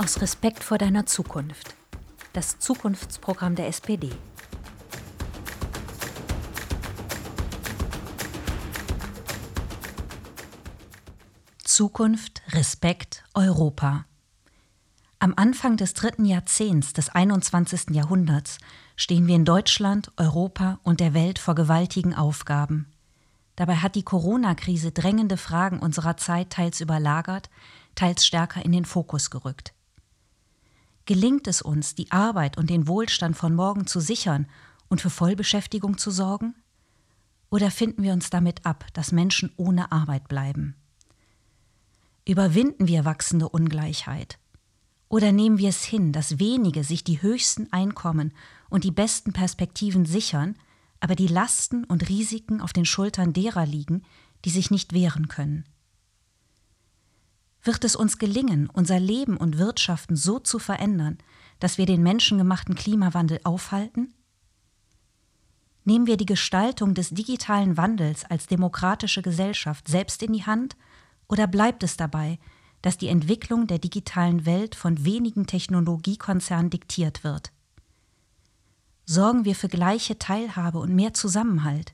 [0.00, 1.74] Aus Respekt vor deiner Zukunft.
[2.32, 4.12] Das Zukunftsprogramm der SPD.
[11.64, 14.04] Zukunft, Respekt, Europa.
[15.18, 17.90] Am Anfang des dritten Jahrzehnts des 21.
[17.90, 18.58] Jahrhunderts
[18.94, 22.86] stehen wir in Deutschland, Europa und der Welt vor gewaltigen Aufgaben.
[23.56, 27.50] Dabei hat die Corona-Krise drängende Fragen unserer Zeit teils überlagert,
[27.96, 29.74] teils stärker in den Fokus gerückt.
[31.08, 34.46] Gelingt es uns, die Arbeit und den Wohlstand von morgen zu sichern
[34.90, 36.54] und für Vollbeschäftigung zu sorgen?
[37.48, 40.76] Oder finden wir uns damit ab, dass Menschen ohne Arbeit bleiben?
[42.26, 44.38] Überwinden wir wachsende Ungleichheit?
[45.08, 48.34] Oder nehmen wir es hin, dass wenige sich die höchsten Einkommen
[48.68, 50.56] und die besten Perspektiven sichern,
[51.00, 54.02] aber die Lasten und Risiken auf den Schultern derer liegen,
[54.44, 55.64] die sich nicht wehren können?
[57.68, 61.18] Wird es uns gelingen, unser Leben und Wirtschaften so zu verändern,
[61.60, 64.14] dass wir den menschengemachten Klimawandel aufhalten?
[65.84, 70.78] Nehmen wir die Gestaltung des digitalen Wandels als demokratische Gesellschaft selbst in die Hand
[71.28, 72.38] oder bleibt es dabei,
[72.80, 77.52] dass die Entwicklung der digitalen Welt von wenigen Technologiekonzernen diktiert wird?
[79.04, 81.92] Sorgen wir für gleiche Teilhabe und mehr Zusammenhalt?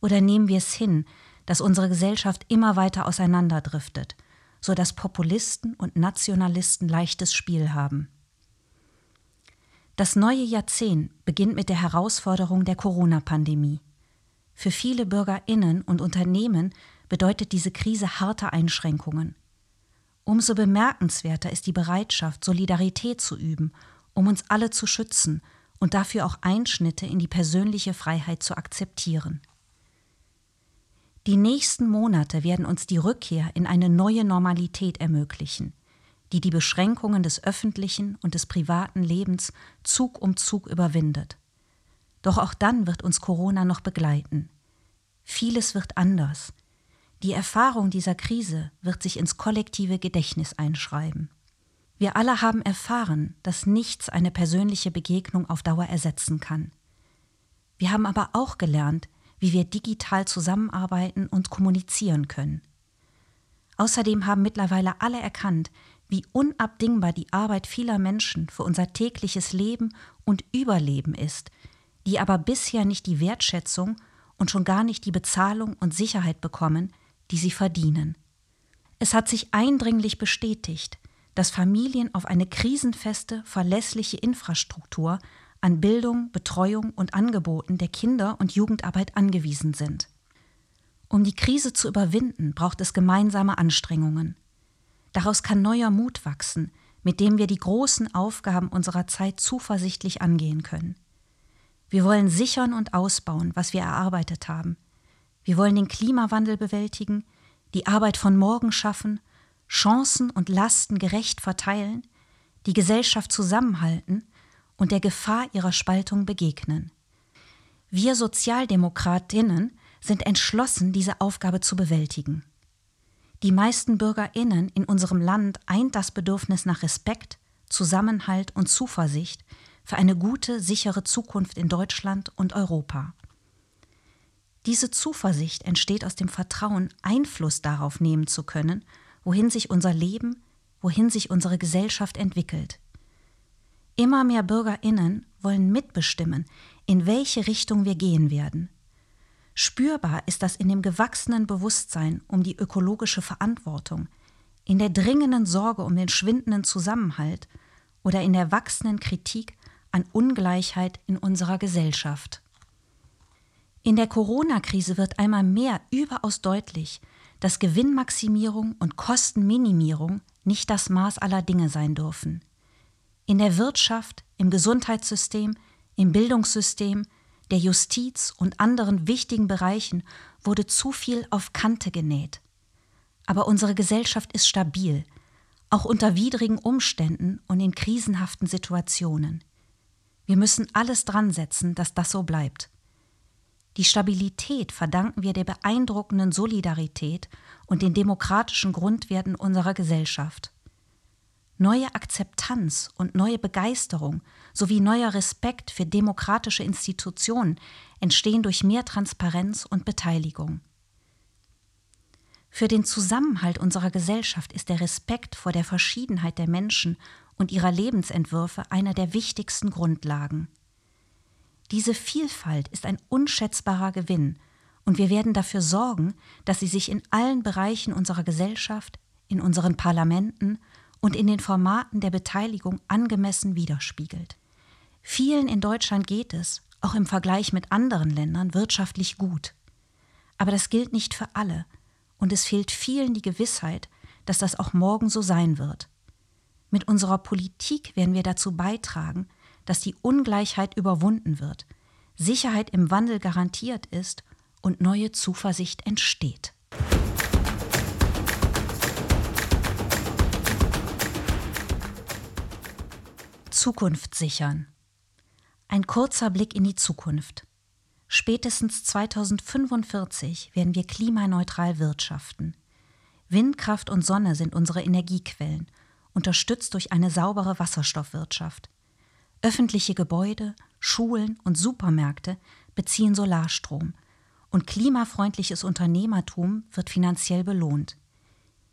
[0.00, 1.04] Oder nehmen wir es hin,
[1.46, 4.14] dass unsere Gesellschaft immer weiter auseinanderdriftet,
[4.60, 8.08] so dass Populisten und Nationalisten leichtes Spiel haben?
[9.96, 13.80] Das neue Jahrzehnt beginnt mit der Herausforderung der Corona-Pandemie.
[14.54, 16.72] Für viele Bürgerinnen und Unternehmen
[17.08, 19.34] bedeutet diese Krise harte Einschränkungen.
[20.24, 23.72] Umso bemerkenswerter ist die Bereitschaft, Solidarität zu üben,
[24.14, 25.42] um uns alle zu schützen
[25.78, 29.40] und dafür auch Einschnitte in die persönliche Freiheit zu akzeptieren.
[31.28, 35.74] Die nächsten Monate werden uns die Rückkehr in eine neue Normalität ermöglichen,
[36.32, 41.36] die die Beschränkungen des öffentlichen und des privaten Lebens Zug um Zug überwindet.
[42.22, 44.48] Doch auch dann wird uns Corona noch begleiten.
[45.22, 46.54] Vieles wird anders.
[47.22, 51.28] Die Erfahrung dieser Krise wird sich ins kollektive Gedächtnis einschreiben.
[51.98, 56.72] Wir alle haben erfahren, dass nichts eine persönliche Begegnung auf Dauer ersetzen kann.
[57.76, 62.62] Wir haben aber auch gelernt, wie wir digital zusammenarbeiten und kommunizieren können.
[63.76, 65.70] Außerdem haben mittlerweile alle erkannt,
[66.08, 69.94] wie unabdingbar die Arbeit vieler Menschen für unser tägliches Leben
[70.24, 71.50] und Überleben ist,
[72.06, 73.96] die aber bisher nicht die Wertschätzung
[74.36, 76.92] und schon gar nicht die Bezahlung und Sicherheit bekommen,
[77.30, 78.16] die sie verdienen.
[78.98, 80.98] Es hat sich eindringlich bestätigt,
[81.34, 85.18] dass Familien auf eine krisenfeste, verlässliche Infrastruktur
[85.60, 90.08] an Bildung, Betreuung und Angeboten der Kinder- und Jugendarbeit angewiesen sind.
[91.08, 94.36] Um die Krise zu überwinden, braucht es gemeinsame Anstrengungen.
[95.12, 96.70] Daraus kann neuer Mut wachsen,
[97.02, 100.96] mit dem wir die großen Aufgaben unserer Zeit zuversichtlich angehen können.
[101.88, 104.76] Wir wollen sichern und ausbauen, was wir erarbeitet haben.
[105.42, 107.24] Wir wollen den Klimawandel bewältigen,
[107.72, 109.20] die Arbeit von morgen schaffen,
[109.66, 112.02] Chancen und Lasten gerecht verteilen,
[112.66, 114.27] die Gesellschaft zusammenhalten
[114.78, 116.90] und der Gefahr ihrer Spaltung begegnen.
[117.90, 122.44] Wir Sozialdemokratinnen sind entschlossen, diese Aufgabe zu bewältigen.
[123.42, 127.38] Die meisten Bürgerinnen in unserem Land eint das Bedürfnis nach Respekt,
[127.68, 129.44] Zusammenhalt und Zuversicht
[129.84, 133.14] für eine gute, sichere Zukunft in Deutschland und Europa.
[134.66, 138.84] Diese Zuversicht entsteht aus dem Vertrauen, Einfluss darauf nehmen zu können,
[139.24, 140.42] wohin sich unser Leben,
[140.80, 142.78] wohin sich unsere Gesellschaft entwickelt.
[143.98, 146.44] Immer mehr Bürgerinnen wollen mitbestimmen,
[146.86, 148.68] in welche Richtung wir gehen werden.
[149.54, 154.06] Spürbar ist das in dem gewachsenen Bewusstsein um die ökologische Verantwortung,
[154.64, 157.48] in der dringenden Sorge um den schwindenden Zusammenhalt
[158.04, 159.58] oder in der wachsenden Kritik
[159.90, 162.40] an Ungleichheit in unserer Gesellschaft.
[163.82, 167.00] In der Corona-Krise wird einmal mehr überaus deutlich,
[167.40, 172.44] dass Gewinnmaximierung und Kostenminimierung nicht das Maß aller Dinge sein dürfen.
[173.28, 175.54] In der Wirtschaft, im Gesundheitssystem,
[175.96, 177.04] im Bildungssystem,
[177.50, 180.02] der Justiz und anderen wichtigen Bereichen
[180.42, 182.40] wurde zu viel auf Kante genäht.
[183.26, 185.04] Aber unsere Gesellschaft ist stabil,
[185.68, 189.44] auch unter widrigen Umständen und in krisenhaften Situationen.
[190.24, 192.70] Wir müssen alles dran setzen, dass das so bleibt.
[193.76, 197.28] Die Stabilität verdanken wir der beeindruckenden Solidarität
[197.66, 200.50] und den demokratischen Grundwerten unserer Gesellschaft.
[201.60, 204.22] Neue Akzeptanz und neue Begeisterung
[204.54, 207.58] sowie neuer Respekt für demokratische Institutionen
[207.98, 210.60] entstehen durch mehr Transparenz und Beteiligung.
[212.48, 216.96] Für den Zusammenhalt unserer Gesellschaft ist der Respekt vor der Verschiedenheit der Menschen
[217.36, 220.48] und ihrer Lebensentwürfe einer der wichtigsten Grundlagen.
[221.72, 224.38] Diese Vielfalt ist ein unschätzbarer Gewinn,
[224.84, 226.14] und wir werden dafür sorgen,
[226.46, 230.58] dass sie sich in allen Bereichen unserer Gesellschaft, in unseren Parlamenten
[231.00, 234.36] und in den Formaten der Beteiligung angemessen widerspiegelt.
[235.02, 239.54] Vielen in Deutschland geht es, auch im Vergleich mit anderen Ländern, wirtschaftlich gut.
[240.36, 241.66] Aber das gilt nicht für alle,
[242.18, 243.88] und es fehlt vielen die Gewissheit,
[244.26, 245.88] dass das auch morgen so sein wird.
[246.70, 249.26] Mit unserer Politik werden wir dazu beitragen,
[249.64, 251.66] dass die Ungleichheit überwunden wird,
[252.16, 254.24] Sicherheit im Wandel garantiert ist
[254.60, 256.52] und neue Zuversicht entsteht.
[263.58, 264.68] Zukunft sichern.
[265.66, 267.44] Ein kurzer Blick in die Zukunft.
[268.06, 272.56] Spätestens 2045 werden wir klimaneutral wirtschaften.
[273.28, 275.66] Windkraft und Sonne sind unsere Energiequellen,
[276.14, 278.70] unterstützt durch eine saubere Wasserstoffwirtschaft.
[279.42, 282.38] Öffentliche Gebäude, Schulen und Supermärkte
[282.76, 283.92] beziehen Solarstrom
[284.50, 287.96] und klimafreundliches Unternehmertum wird finanziell belohnt.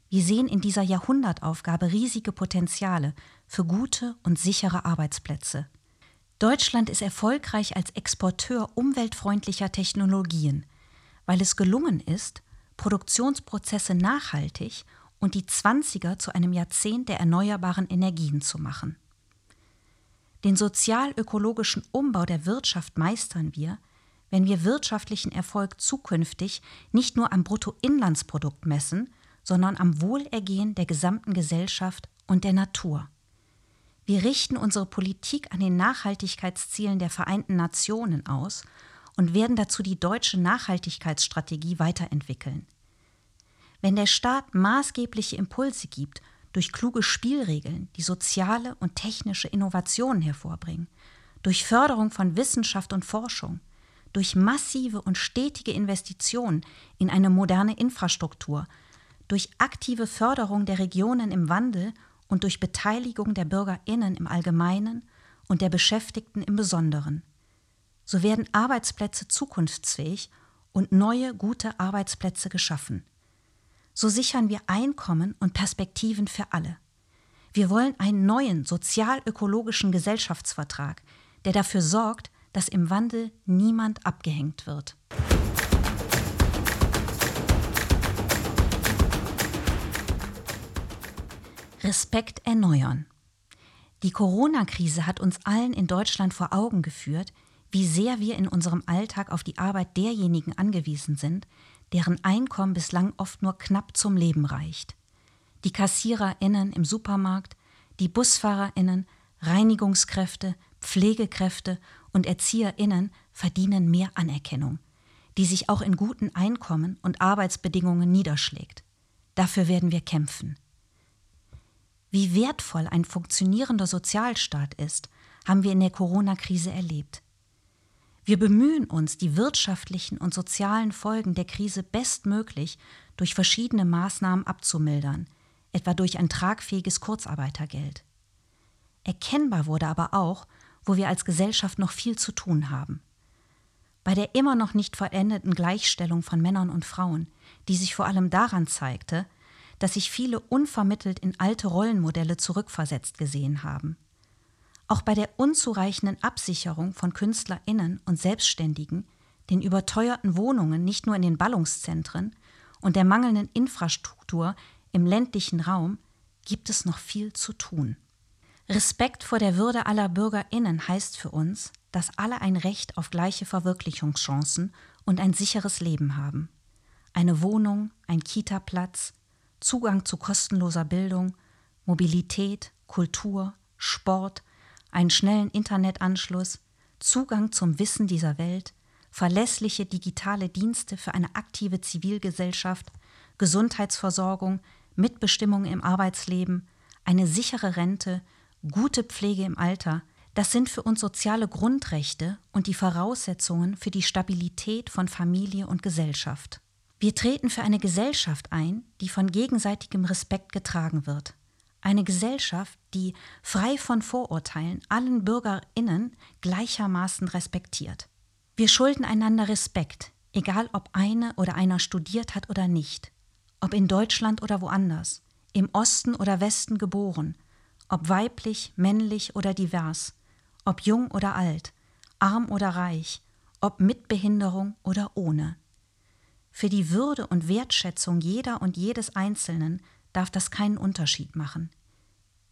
[0.09, 3.15] Wir sehen in dieser Jahrhundertaufgabe riesige Potenziale
[3.47, 5.68] für gute und sichere Arbeitsplätze.
[6.39, 10.65] Deutschland ist erfolgreich als Exporteur umweltfreundlicher Technologien,
[11.25, 12.42] weil es gelungen ist,
[12.77, 14.83] Produktionsprozesse nachhaltig
[15.19, 18.97] und die Zwanziger zu einem Jahrzehnt der erneuerbaren Energien zu machen.
[20.44, 23.80] Den sozial-ökologischen Umbau der Wirtschaft meistern wir,
[24.30, 26.62] wenn wir wirtschaftlichen Erfolg zukünftig
[26.92, 29.09] nicht nur am Bruttoinlandsprodukt messen,
[29.44, 33.07] sondern am Wohlergehen der gesamten Gesellschaft und der Natur.
[34.06, 38.63] Wir richten unsere Politik an den Nachhaltigkeitszielen der Vereinten Nationen aus
[39.18, 42.68] und werden dazu die deutsche Nachhaltigkeitsstrategie weiterentwickeln.
[43.81, 46.22] Wenn der Staat maßgebliche Impulse gibt
[46.54, 50.88] durch kluge Spielregeln, die soziale und technische Innovationen hervorbringen,
[51.42, 53.60] durch Förderung von Wissenschaft und Forschung,
[54.13, 56.62] durch massive und stetige Investitionen
[56.98, 58.68] in eine moderne Infrastruktur,
[59.28, 61.94] durch aktive Förderung der Regionen im Wandel
[62.35, 65.07] und durch Beteiligung der Bürgerinnen im Allgemeinen
[65.47, 67.23] und der Beschäftigten im Besonderen.
[68.03, 70.29] So werden Arbeitsplätze zukunftsfähig
[70.73, 73.05] und neue gute Arbeitsplätze geschaffen.
[73.93, 76.75] So sichern wir Einkommen und Perspektiven für alle.
[77.53, 81.03] Wir wollen einen neuen sozial-ökologischen Gesellschaftsvertrag,
[81.45, 84.97] der dafür sorgt, dass im Wandel niemand abgehängt wird.
[91.85, 93.05] Respekt erneuern.
[94.01, 97.31] Die Corona-Krise hat uns allen in Deutschland vor Augen geführt,
[97.71, 101.47] wie sehr wir in unserem Alltag auf die Arbeit derjenigen angewiesen sind,
[101.93, 104.95] deren Einkommen bislang oft nur knapp zum Leben reicht.
[105.63, 107.55] Die Kassiererinnen im Supermarkt,
[107.99, 109.05] die Busfahrerinnen,
[109.41, 111.79] Reinigungskräfte, Pflegekräfte
[112.11, 114.79] und Erzieherinnen verdienen mehr Anerkennung,
[115.37, 118.83] die sich auch in guten Einkommen und Arbeitsbedingungen niederschlägt.
[119.35, 120.57] Dafür werden wir kämpfen.
[122.15, 125.09] Wie wertvoll ein funktionierender Sozialstaat ist,
[125.45, 127.21] haben wir in der Corona-Krise erlebt.
[128.23, 132.77] Wir bemühen uns, die wirtschaftlichen und sozialen Folgen der Krise bestmöglich
[133.17, 135.27] durch verschiedene Maßnahmen abzumildern,
[135.73, 138.06] etwa durch ein tragfähiges Kurzarbeitergeld.
[139.04, 140.47] Erkennbar wurde aber auch,
[140.85, 143.01] wo wir als Gesellschaft noch viel zu tun haben.
[144.06, 147.28] Bei der immer noch nicht vollendeten Gleichstellung von Männern und Frauen,
[147.68, 149.25] die sich vor allem daran zeigte,
[149.79, 153.97] dass sich viele unvermittelt in alte Rollenmodelle zurückversetzt gesehen haben.
[154.87, 159.07] Auch bei der unzureichenden Absicherung von Künstlerinnen und Selbstständigen,
[159.49, 162.35] den überteuerten Wohnungen nicht nur in den Ballungszentren
[162.81, 164.55] und der mangelnden Infrastruktur
[164.91, 165.97] im ländlichen Raum
[166.45, 167.97] gibt es noch viel zu tun.
[168.69, 173.45] Respekt vor der Würde aller Bürgerinnen heißt für uns, dass alle ein Recht auf gleiche
[173.45, 174.73] Verwirklichungschancen
[175.05, 176.49] und ein sicheres Leben haben.
[177.13, 179.13] Eine Wohnung, ein Kita-Platz,
[179.66, 181.36] Zugang zu kostenloser Bildung,
[181.88, 184.44] Mobilität, Kultur, Sport,
[184.92, 186.60] einen schnellen Internetanschluss,
[187.00, 188.76] Zugang zum Wissen dieser Welt,
[189.10, 192.92] verlässliche digitale Dienste für eine aktive Zivilgesellschaft,
[193.40, 194.60] Gesundheitsversorgung,
[194.95, 196.68] Mitbestimmung im Arbeitsleben,
[197.04, 198.22] eine sichere Rente,
[198.69, 200.04] gute Pflege im Alter,
[200.36, 205.81] das sind für uns soziale Grundrechte und die Voraussetzungen für die Stabilität von Familie und
[205.81, 206.62] Gesellschaft.
[207.06, 211.35] Wir treten für eine Gesellschaft ein, die von gegenseitigem Respekt getragen wird.
[211.80, 218.09] Eine Gesellschaft, die frei von Vorurteilen allen Bürgerinnen gleichermaßen respektiert.
[218.57, 223.12] Wir schulden einander Respekt, egal ob eine oder einer studiert hat oder nicht,
[223.59, 225.21] ob in Deutschland oder woanders,
[225.54, 227.38] im Osten oder Westen geboren,
[227.88, 230.16] ob weiblich, männlich oder divers,
[230.66, 231.71] ob jung oder alt,
[232.18, 233.21] arm oder reich,
[233.62, 235.56] ob mit Behinderung oder ohne.
[236.57, 239.81] Für die Würde und Wertschätzung jeder und jedes Einzelnen
[240.14, 241.69] darf das keinen Unterschied machen.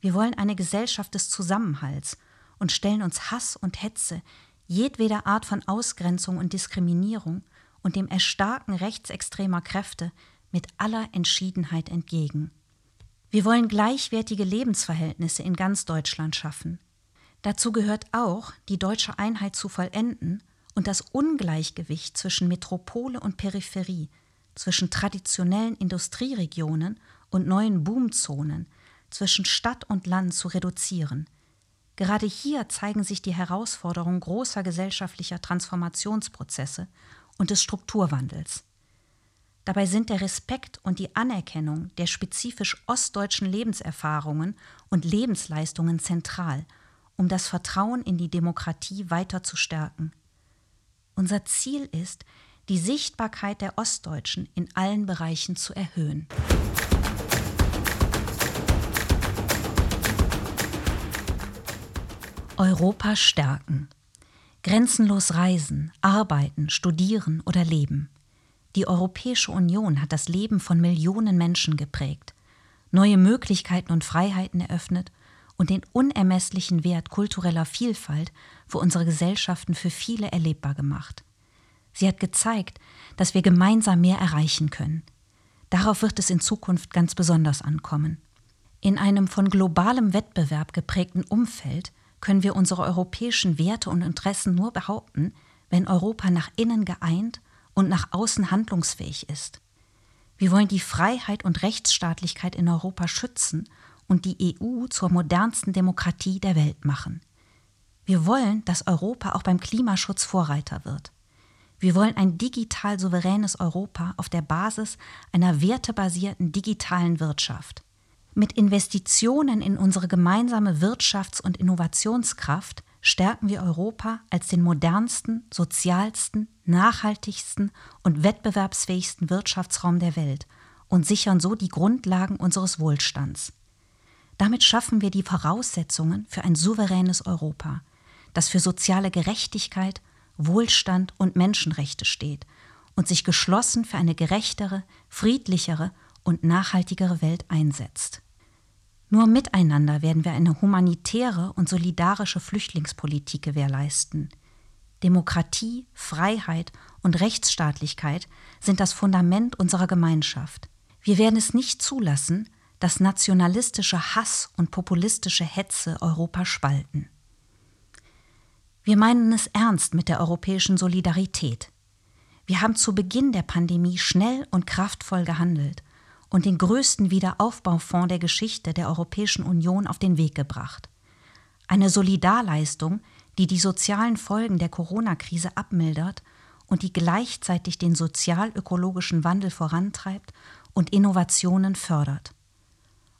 [0.01, 2.17] Wir wollen eine Gesellschaft des Zusammenhalts
[2.59, 4.21] und stellen uns Hass und Hetze,
[4.67, 7.43] jedweder Art von Ausgrenzung und Diskriminierung
[7.81, 10.11] und dem Erstarken rechtsextremer Kräfte
[10.51, 12.51] mit aller Entschiedenheit entgegen.
[13.29, 16.77] Wir wollen gleichwertige Lebensverhältnisse in ganz Deutschland schaffen.
[17.41, 20.43] Dazu gehört auch, die deutsche Einheit zu vollenden
[20.75, 24.09] und das Ungleichgewicht zwischen Metropole und Peripherie,
[24.55, 26.99] zwischen traditionellen Industrieregionen
[27.29, 28.67] und neuen Boomzonen,
[29.09, 31.27] zwischen Stadt und Land zu reduzieren.
[31.95, 36.87] Gerade hier zeigen sich die Herausforderungen großer gesellschaftlicher Transformationsprozesse
[37.37, 38.63] und des Strukturwandels.
[39.65, 44.57] Dabei sind der Respekt und die Anerkennung der spezifisch ostdeutschen Lebenserfahrungen
[44.89, 46.65] und Lebensleistungen zentral,
[47.15, 50.11] um das Vertrauen in die Demokratie weiter zu stärken.
[51.15, 52.25] Unser Ziel ist,
[52.69, 56.27] die Sichtbarkeit der Ostdeutschen in allen Bereichen zu erhöhen.
[62.57, 63.89] Europa stärken.
[64.63, 68.09] Grenzenlos reisen, arbeiten, studieren oder leben.
[68.75, 72.33] Die Europäische Union hat das Leben von Millionen Menschen geprägt,
[72.91, 75.11] neue Möglichkeiten und Freiheiten eröffnet
[75.63, 78.33] und den unermesslichen Wert kultureller Vielfalt
[78.67, 81.23] für unsere Gesellschaften für viele erlebbar gemacht.
[81.93, 82.81] Sie hat gezeigt,
[83.15, 85.03] dass wir gemeinsam mehr erreichen können.
[85.69, 88.17] Darauf wird es in Zukunft ganz besonders ankommen.
[88.81, 94.73] In einem von globalem Wettbewerb geprägten Umfeld können wir unsere europäischen Werte und Interessen nur
[94.73, 95.33] behaupten,
[95.69, 97.39] wenn Europa nach innen geeint
[97.73, 99.61] und nach außen handlungsfähig ist.
[100.37, 103.69] Wir wollen die Freiheit und Rechtsstaatlichkeit in Europa schützen
[104.07, 107.21] und die EU zur modernsten Demokratie der Welt machen.
[108.05, 111.11] Wir wollen, dass Europa auch beim Klimaschutz Vorreiter wird.
[111.79, 114.97] Wir wollen ein digital souveränes Europa auf der Basis
[115.31, 117.83] einer wertebasierten digitalen Wirtschaft.
[118.35, 126.47] Mit Investitionen in unsere gemeinsame Wirtschafts- und Innovationskraft stärken wir Europa als den modernsten, sozialsten,
[126.65, 130.47] nachhaltigsten und wettbewerbsfähigsten Wirtschaftsraum der Welt
[130.87, 133.53] und sichern so die Grundlagen unseres Wohlstands.
[134.37, 137.81] Damit schaffen wir die Voraussetzungen für ein souveränes Europa,
[138.33, 140.01] das für soziale Gerechtigkeit,
[140.37, 142.45] Wohlstand und Menschenrechte steht
[142.95, 145.91] und sich geschlossen für eine gerechtere, friedlichere
[146.23, 148.21] und nachhaltigere Welt einsetzt.
[149.09, 154.29] Nur miteinander werden wir eine humanitäre und solidarische Flüchtlingspolitik gewährleisten.
[155.03, 156.71] Demokratie, Freiheit
[157.01, 158.27] und Rechtsstaatlichkeit
[158.59, 160.69] sind das Fundament unserer Gemeinschaft.
[161.01, 162.49] Wir werden es nicht zulassen,
[162.83, 167.07] dass nationalistische Hass und populistische Hetze Europa spalten.
[168.83, 171.71] Wir meinen es ernst mit der europäischen Solidarität.
[172.45, 175.81] Wir haben zu Beginn der Pandemie schnell und kraftvoll gehandelt
[176.29, 180.89] und den größten Wiederaufbaufonds der Geschichte der Europäischen Union auf den Weg gebracht.
[181.69, 182.99] Eine Solidarleistung,
[183.37, 186.21] die die sozialen Folgen der Corona-Krise abmildert
[186.67, 190.33] und die gleichzeitig den sozial-ökologischen Wandel vorantreibt
[190.73, 192.33] und Innovationen fördert.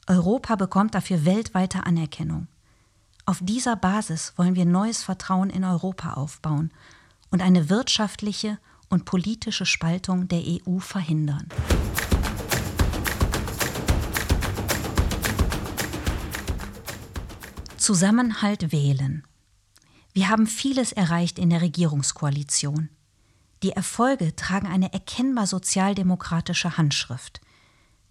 [0.06, 2.48] Europa bekommt dafür weltweite Anerkennung.
[3.24, 6.72] Auf dieser Basis wollen wir neues Vertrauen in Europa aufbauen
[7.30, 8.58] und eine wirtschaftliche
[8.90, 11.48] und politische Spaltung der EU verhindern.
[17.78, 19.24] Zusammenhalt wählen.
[20.12, 22.90] Wir haben vieles erreicht in der Regierungskoalition.
[23.62, 27.40] Die Erfolge tragen eine erkennbar sozialdemokratische Handschrift.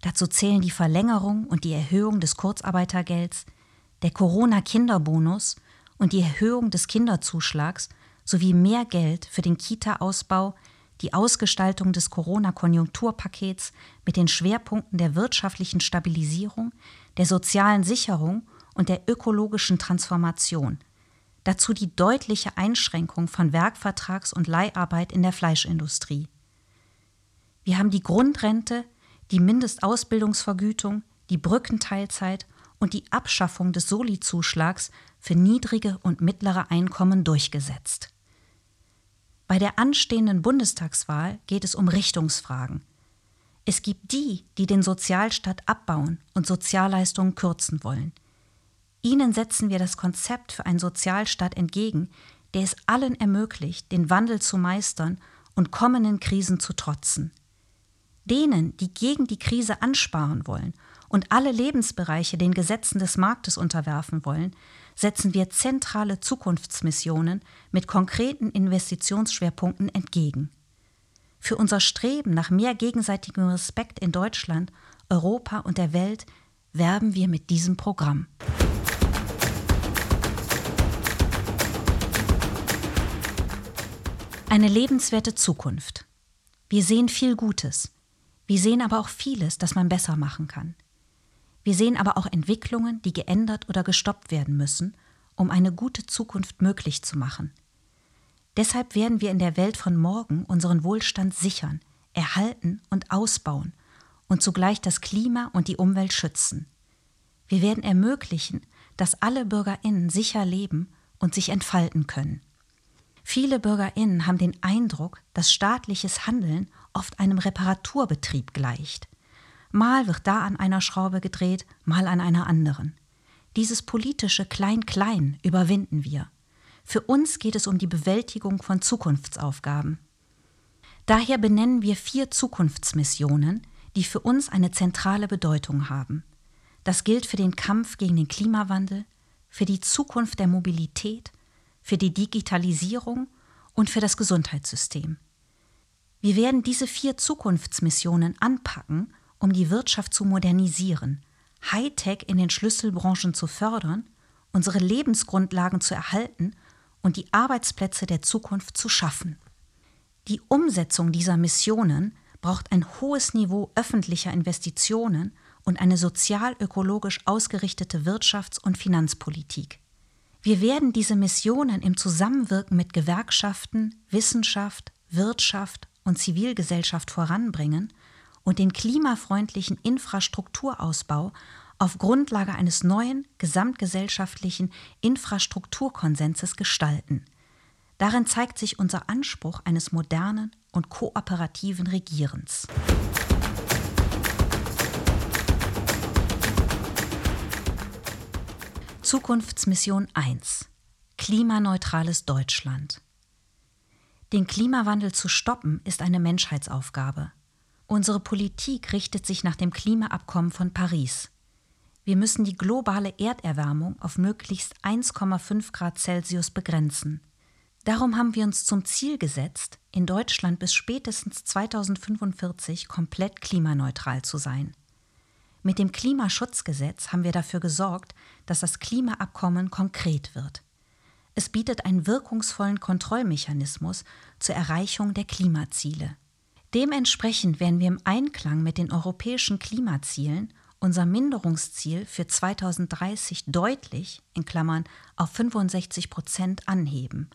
[0.04, 3.46] Dazu zählen die Verlängerung und die Erhöhung des Kurzarbeitergelds,
[4.02, 5.56] der Corona-Kinderbonus
[5.96, 7.88] und die Erhöhung des Kinderzuschlags
[8.22, 10.56] sowie mehr Geld für den Kita-Ausbau,
[11.00, 13.72] die Ausgestaltung des Corona-Konjunkturpakets
[14.04, 16.72] mit den Schwerpunkten der wirtschaftlichen Stabilisierung,
[17.16, 20.80] der sozialen Sicherung und der ökologischen Transformation.
[21.44, 26.28] Dazu die deutliche Einschränkung von Werkvertrags- und Leiharbeit in der Fleischindustrie.
[27.62, 28.84] Wir haben die Grundrente,
[29.30, 32.46] die Mindestausbildungsvergütung, die Brückenteilzeit
[32.78, 38.10] und die Abschaffung des Soli-Zuschlags für niedrige und mittlere Einkommen durchgesetzt.
[39.46, 42.82] Bei der anstehenden Bundestagswahl geht es um Richtungsfragen.
[43.66, 48.12] Es gibt die, die den Sozialstaat abbauen und Sozialleistungen kürzen wollen.
[49.02, 52.10] Ihnen setzen wir das Konzept für einen Sozialstaat entgegen,
[52.54, 55.18] der es allen ermöglicht, den Wandel zu meistern
[55.54, 57.30] und kommenden Krisen zu trotzen.
[58.24, 60.72] Denen, die gegen die Krise ansparen wollen
[61.08, 64.56] und alle Lebensbereiche den Gesetzen des Marktes unterwerfen wollen,
[64.94, 70.50] setzen wir zentrale Zukunftsmissionen mit konkreten Investitionsschwerpunkten entgegen.
[71.38, 74.72] Für unser Streben nach mehr gegenseitigem Respekt in Deutschland,
[75.10, 76.24] Europa und der Welt
[76.72, 78.26] werben wir mit diesem Programm.
[84.48, 86.06] Eine lebenswerte Zukunft.
[86.70, 87.90] Wir sehen viel Gutes.
[88.46, 90.74] Wir sehen aber auch vieles, das man besser machen kann.
[91.62, 94.94] Wir sehen aber auch Entwicklungen, die geändert oder gestoppt werden müssen,
[95.34, 97.52] um eine gute Zukunft möglich zu machen.
[98.56, 101.80] Deshalb werden wir in der Welt von morgen unseren Wohlstand sichern,
[102.12, 103.72] erhalten und ausbauen
[104.28, 106.66] und zugleich das Klima und die Umwelt schützen.
[107.48, 108.62] Wir werden ermöglichen,
[108.96, 112.42] dass alle Bürgerinnen sicher leben und sich entfalten können.
[113.24, 119.08] Viele Bürgerinnen haben den Eindruck, dass staatliches Handeln oft einem Reparaturbetrieb gleicht.
[119.70, 122.94] Mal wird da an einer Schraube gedreht, mal an einer anderen.
[123.56, 126.28] Dieses politische Klein-Klein überwinden wir.
[126.84, 129.98] Für uns geht es um die Bewältigung von Zukunftsaufgaben.
[131.06, 136.24] Daher benennen wir vier Zukunftsmissionen, die für uns eine zentrale Bedeutung haben.
[136.82, 139.04] Das gilt für den Kampf gegen den Klimawandel,
[139.48, 141.32] für die Zukunft der Mobilität,
[141.82, 143.28] für die Digitalisierung
[143.74, 145.16] und für das Gesundheitssystem.
[146.24, 151.22] Wir werden diese vier Zukunftsmissionen anpacken, um die Wirtschaft zu modernisieren,
[151.70, 154.08] Hightech in den Schlüsselbranchen zu fördern,
[154.50, 156.56] unsere Lebensgrundlagen zu erhalten
[157.02, 159.36] und die Arbeitsplätze der Zukunft zu schaffen.
[160.26, 168.62] Die Umsetzung dieser Missionen braucht ein hohes Niveau öffentlicher Investitionen und eine sozial-ökologisch ausgerichtete Wirtschafts-
[168.62, 169.78] und Finanzpolitik.
[170.40, 177.92] Wir werden diese Missionen im Zusammenwirken mit Gewerkschaften, Wissenschaft, Wirtschaft und Zivilgesellschaft voranbringen
[178.44, 181.32] und den klimafreundlichen Infrastrukturausbau
[181.78, 187.24] auf Grundlage eines neuen gesamtgesellschaftlichen Infrastrukturkonsenses gestalten.
[187.98, 192.66] Darin zeigt sich unser Anspruch eines modernen und kooperativen Regierens.
[199.02, 200.66] Zukunftsmission 1
[201.16, 203.00] Klimaneutrales Deutschland
[204.34, 207.30] Den Klimawandel zu stoppen ist eine Menschheitsaufgabe.
[207.86, 211.30] Unsere Politik richtet sich nach dem Klimaabkommen von Paris.
[212.02, 217.20] Wir müssen die globale Erderwärmung auf möglichst 1,5 Grad Celsius begrenzen.
[217.84, 224.38] Darum haben wir uns zum Ziel gesetzt, in Deutschland bis spätestens 2045 komplett klimaneutral zu
[224.38, 224.72] sein.
[225.62, 228.16] Mit dem Klimaschutzgesetz haben wir dafür gesorgt,
[228.46, 230.63] dass das Klimaabkommen konkret wird.
[231.34, 234.04] Es bietet einen wirkungsvollen Kontrollmechanismus
[234.38, 236.16] zur Erreichung der Klimaziele.
[236.74, 244.44] Dementsprechend werden wir im Einklang mit den europäischen Klimazielen unser Minderungsziel für 2030 deutlich in
[244.44, 244.84] Klammern
[245.16, 247.30] auf 65 Prozent anheben.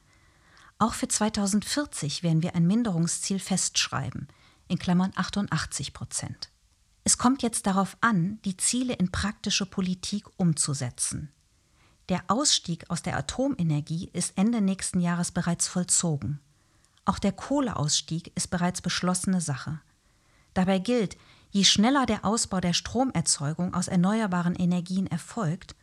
[0.78, 4.28] Auch für 2040 werden wir ein Minderungsziel festschreiben,
[4.68, 6.52] in Klammern 88 Prozent.
[7.04, 11.32] Es kommt jetzt darauf an, die Ziele in praktische Politik umzusetzen.
[12.10, 16.39] Der Ausstieg aus der Atomenergie ist Ende nächsten Jahres bereits vollzogen.
[17.06, 19.80] Auch der Kohleausstieg ist bereits beschlossene Sache.
[20.56, 21.17] Dabei gilt,
[21.52, 25.76] je schneller der Ausbau der Stromerzeugung aus erneuerbaren Energien erfolgt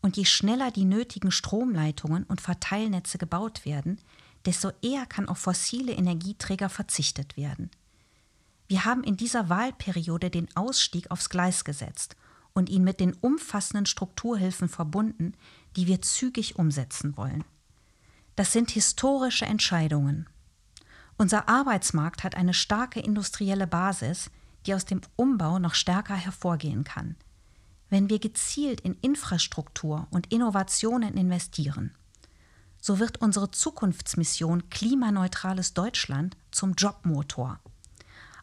[0.00, 4.00] und je schneller die nötigen Stromleitungen und Verteilnetze gebaut werden,
[4.46, 7.70] desto eher kann auf fossile Energieträger verzichtet werden.
[8.68, 12.16] Wir haben in dieser Wahlperiode den Ausstieg aufs Gleis gesetzt
[12.54, 15.34] und ihn mit den umfassenden Strukturhilfen verbunden,
[15.76, 17.44] die wir zügig umsetzen wollen.
[18.36, 20.28] Das sind historische Entscheidungen.
[21.18, 24.30] Unser Arbeitsmarkt hat eine starke industrielle Basis,
[24.66, 27.16] die aus dem Umbau noch stärker hervorgehen kann.
[27.90, 31.94] Wenn wir gezielt in Infrastruktur und Innovationen investieren,
[32.80, 37.60] so wird unsere Zukunftsmission klimaneutrales Deutschland zum Jobmotor.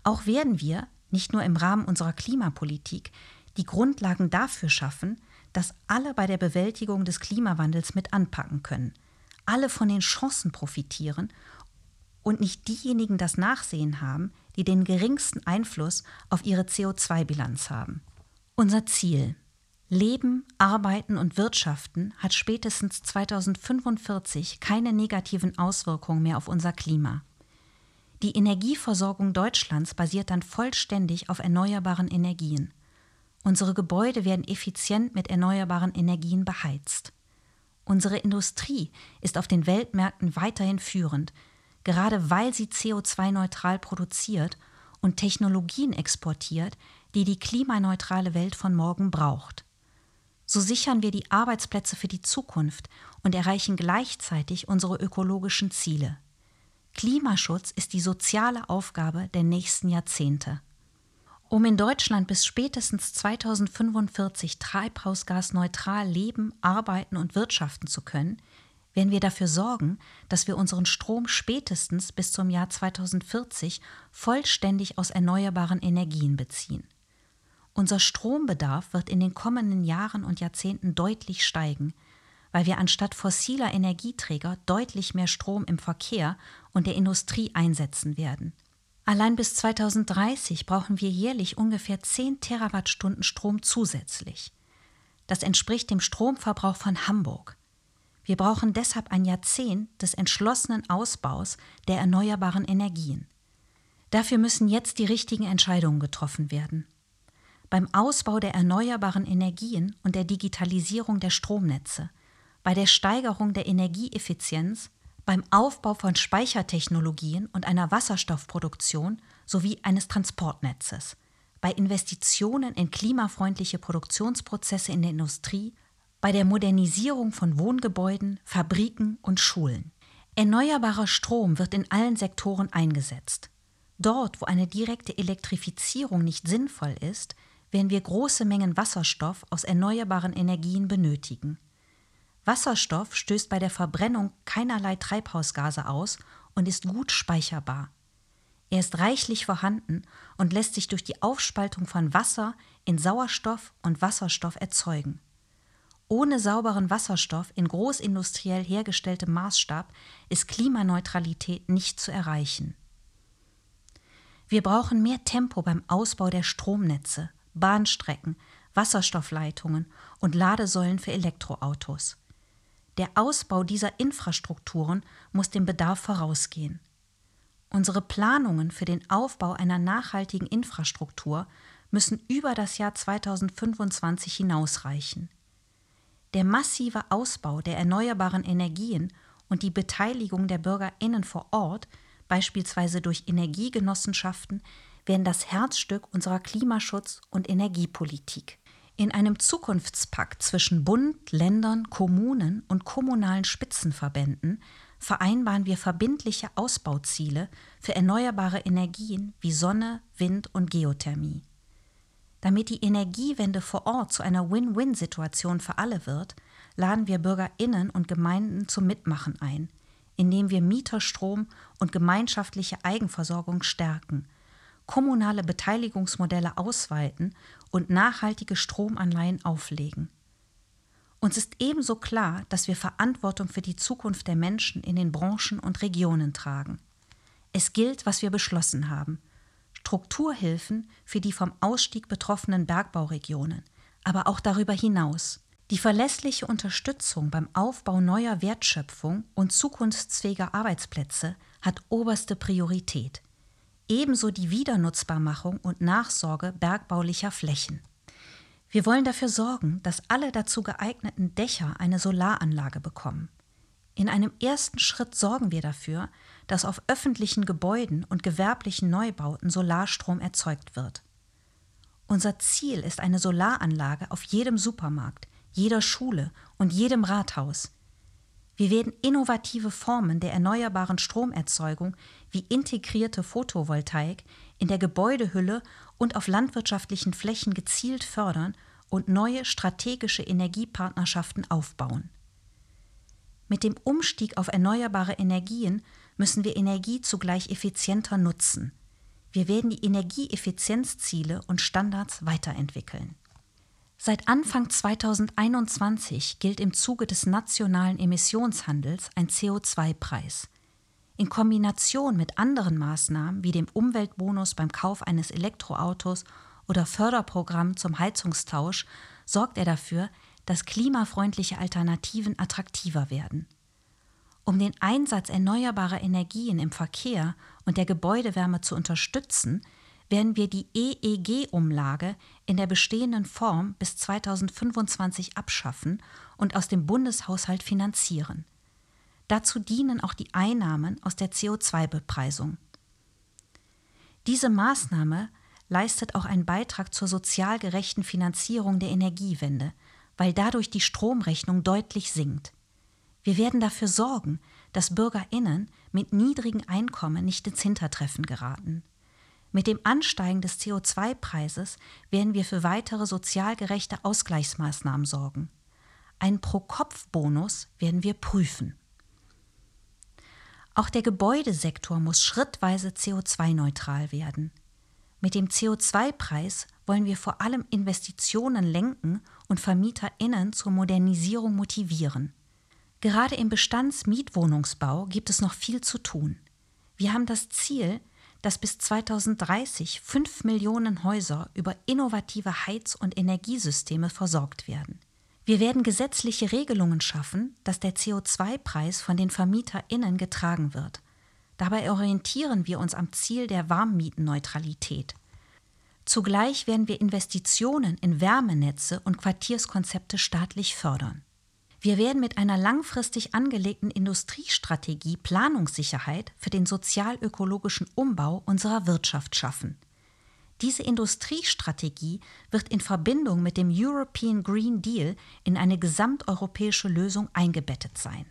[0.04, 3.12] Auch werden wir, nicht nur im Rahmen unserer Klimapolitik,
[3.58, 5.20] die Grundlagen dafür schaffen,
[5.60, 8.94] dass alle bei der Bewältigung des Klimawandels mit anpacken können,
[9.46, 11.34] alle von den Chancen profitieren
[12.24, 18.00] und nicht diejenigen das Nachsehen haben, die den geringsten Einfluss auf ihre CO2-Bilanz haben.
[18.56, 19.36] Unser Ziel
[19.90, 27.22] Leben, Arbeiten und Wirtschaften hat spätestens 2045 keine negativen Auswirkungen mehr auf unser Klima.
[28.24, 32.74] Die Energieversorgung Deutschlands basiert dann vollständig auf erneuerbaren Energien.
[33.44, 37.14] Unsere Gebäude werden effizient mit erneuerbaren Energien beheizt.
[37.86, 41.34] Unsere Industrie ist auf den Weltmärkten weiterhin führend,
[41.84, 44.58] gerade weil sie CO2-neutral produziert
[45.02, 46.78] und Technologien exportiert,
[47.16, 49.66] die die klimaneutrale Welt von morgen braucht.
[50.46, 52.90] So sichern wir die Arbeitsplätze für die Zukunft
[53.24, 56.18] und erreichen gleichzeitig unsere ökologischen Ziele.
[56.94, 60.62] Klimaschutz ist die soziale Aufgabe der nächsten Jahrzehnte.
[61.52, 68.40] Um in Deutschland bis spätestens 2045 treibhausgasneutral leben, arbeiten und wirtschaften zu können,
[68.94, 69.98] werden wir dafür sorgen,
[70.30, 73.82] dass wir unseren Strom spätestens bis zum Jahr 2040
[74.12, 76.84] vollständig aus erneuerbaren Energien beziehen.
[77.74, 81.96] Unser Strombedarf wird in den kommenden Jahren und Jahrzehnten deutlich steigen,
[82.52, 86.38] weil wir anstatt fossiler Energieträger deutlich mehr Strom im Verkehr
[86.74, 88.54] und der Industrie einsetzen werden.
[89.10, 94.54] Allein bis 2030 brauchen wir jährlich ungefähr 10 Terawattstunden Strom zusätzlich.
[95.26, 97.58] Das entspricht dem Stromverbrauch von Hamburg.
[98.24, 103.26] Wir brauchen deshalb ein Jahrzehnt des entschlossenen Ausbaus der erneuerbaren Energien.
[104.12, 106.86] Dafür müssen jetzt die richtigen Entscheidungen getroffen werden.
[107.72, 112.12] Beim Ausbau der erneuerbaren Energien und der Digitalisierung der Stromnetze,
[112.62, 114.92] bei der Steigerung der Energieeffizienz,
[115.30, 121.18] beim Aufbau von Speichertechnologien und einer Wasserstoffproduktion sowie eines Transportnetzes,
[121.62, 125.76] bei Investitionen in klimafreundliche Produktionsprozesse in der Industrie
[126.20, 129.92] bei der Modernisierung von Wohngebäuden, Fabriken und Schulen.
[130.36, 133.52] Erneuerbarer Strom wird in allen Sektoren eingesetzt.
[134.00, 137.36] Dort, wo eine direkte Elektrifizierung nicht sinnvoll ist,
[137.70, 141.60] werden wir große Mengen Wasserstoff aus erneuerbaren Energien benötigen.
[142.46, 146.18] Wasserstoff stößt bei der Verbrennung keinerlei Treibhausgase aus
[146.56, 147.90] und ist gut speicherbar.
[148.70, 150.04] Er ist reichlich vorhanden
[150.38, 155.20] und lässt sich durch die Aufspaltung von Wasser in Sauerstoff und Wasserstoff erzeugen.
[156.08, 159.92] Ohne sauberen Wasserstoff in großindustriell hergestelltem Maßstab
[160.30, 162.76] ist Klimaneutralität nicht zu erreichen.
[164.48, 168.36] Wir brauchen mehr Tempo beim Ausbau der Stromnetze, Bahnstrecken,
[168.74, 172.18] Wasserstoffleitungen und Ladesäulen für Elektroautos.
[173.00, 176.82] Der Ausbau dieser Infrastrukturen muss dem Bedarf vorausgehen.
[177.70, 181.48] Unsere Planungen für den Aufbau einer nachhaltigen Infrastruktur
[181.92, 185.30] müssen über das Jahr 2025 hinausreichen.
[186.34, 189.14] Der massive Ausbau der erneuerbaren Energien
[189.48, 191.88] und die Beteiligung der Bürgerinnen vor Ort,
[192.28, 194.62] beispielsweise durch Energiegenossenschaften,
[195.06, 198.59] werden das Herzstück unserer Klimaschutz- und Energiepolitik.
[199.00, 204.62] In einem Zukunftspakt zwischen Bund, Ländern, Kommunen und kommunalen Spitzenverbänden
[204.98, 207.48] vereinbaren wir verbindliche Ausbauziele
[207.80, 211.44] für erneuerbare Energien wie Sonne, Wind und Geothermie.
[212.42, 216.36] Damit die Energiewende vor Ort zu einer Win-Win-Situation für alle wird,
[216.76, 219.70] laden wir Bürgerinnen und Gemeinden zum Mitmachen ein,
[220.18, 221.48] indem wir Mieterstrom
[221.80, 224.28] und gemeinschaftliche Eigenversorgung stärken,
[224.90, 227.36] kommunale Beteiligungsmodelle ausweiten
[227.72, 230.10] und nachhaltige Stromanleihen auflegen.
[231.20, 235.60] Uns ist ebenso klar, dass wir Verantwortung für die Zukunft der Menschen in den Branchen
[235.60, 236.80] und Regionen tragen.
[237.52, 239.20] Es gilt, was wir beschlossen haben–
[239.90, 243.64] Strukturhilfen für die vom Ausstieg betroffenen Bergbauregionen,
[244.04, 245.40] aber auch darüber hinaus.
[245.72, 253.24] Die verlässliche Unterstützung beim Aufbau neuer Wertschöpfung und zukunftsfähiger Arbeitsplätze hat oberste Priorität.
[253.92, 257.82] Ebenso die Wiedernutzbarmachung und Nachsorge bergbaulicher Flächen.
[258.70, 263.30] Wir wollen dafür sorgen, dass alle dazu geeigneten Dächer eine Solaranlage bekommen.
[263.96, 266.08] In einem ersten Schritt sorgen wir dafür,
[266.46, 271.02] dass auf öffentlichen Gebäuden und gewerblichen Neubauten Solarstrom erzeugt wird.
[272.06, 277.72] Unser Ziel ist eine Solaranlage auf jedem Supermarkt, jeder Schule und jedem Rathaus.
[278.56, 281.96] Wir werden innovative Formen der erneuerbaren Stromerzeugung
[282.32, 284.24] wie integrierte Photovoltaik
[284.58, 285.64] in der Gebäudehülle
[285.98, 288.56] und auf landwirtschaftlichen Flächen gezielt fördern
[288.90, 292.10] und neue strategische Energiepartnerschaften aufbauen.
[293.48, 295.82] Mit dem Umstieg auf erneuerbare Energien
[296.18, 298.72] müssen wir Energie zugleich effizienter nutzen.
[299.32, 303.16] Wir werden die Energieeffizienzziele und Standards weiterentwickeln.
[303.98, 310.48] Seit Anfang 2021 gilt im Zuge des nationalen Emissionshandels ein CO2-Preis.
[311.20, 316.24] In Kombination mit anderen Maßnahmen wie dem Umweltbonus beim Kauf eines Elektroautos
[316.66, 318.86] oder Förderprogramm zum Heizungstausch
[319.26, 320.10] sorgt er dafür,
[320.46, 323.48] dass klimafreundliche Alternativen attraktiver werden.
[324.46, 329.62] Um den Einsatz erneuerbarer Energien im Verkehr und der Gebäudewärme zu unterstützen,
[330.08, 336.02] werden wir die EEG-Umlage in der bestehenden Form bis 2025 abschaffen
[336.38, 338.46] und aus dem Bundeshaushalt finanzieren.
[339.30, 342.58] Dazu dienen auch die Einnahmen aus der CO2-Bepreisung.
[344.26, 345.30] Diese Maßnahme
[345.70, 349.72] leistet auch einen Beitrag zur sozial gerechten Finanzierung der Energiewende,
[350.18, 352.54] weil dadurch die Stromrechnung deutlich sinkt.
[353.24, 354.40] Wir werden dafür sorgen,
[354.74, 358.82] dass Bürgerinnen mit niedrigen Einkommen nicht ins Hintertreffen geraten.
[359.52, 361.78] Mit dem Ansteigen des CO2-Preises
[362.10, 365.50] werden wir für weitere sozial gerechte Ausgleichsmaßnahmen sorgen.
[366.18, 368.79] Einen Pro-Kopf-Bonus werden wir prüfen.
[370.80, 374.50] Auch der Gebäudesektor muss schrittweise CO2-neutral werden.
[375.20, 382.32] Mit dem CO2-Preis wollen wir vor allem Investitionen lenken und VermieterInnen zur Modernisierung motivieren.
[383.02, 386.38] Gerade im Bestandsmietwohnungsbau gibt es noch viel zu tun.
[386.96, 388.00] Wir haben das Ziel,
[388.42, 395.02] dass bis 2030 fünf Millionen Häuser über innovative Heiz- und Energiesysteme versorgt werden.
[395.50, 401.02] Wir werden gesetzliche Regelungen schaffen, dass der CO2-Preis von den VermieterInnen getragen wird.
[401.58, 405.16] Dabei orientieren wir uns am Ziel der Warmmietenneutralität.
[406.06, 411.24] Zugleich werden wir Investitionen in Wärmenetze und Quartierskonzepte staatlich fördern.
[411.82, 419.80] Wir werden mit einer langfristig angelegten Industriestrategie Planungssicherheit für den sozial-ökologischen Umbau unserer Wirtschaft schaffen.
[420.62, 422.20] Diese Industriestrategie
[422.52, 428.26] wird in Verbindung mit dem European Green Deal in eine gesamteuropäische Lösung eingebettet sein.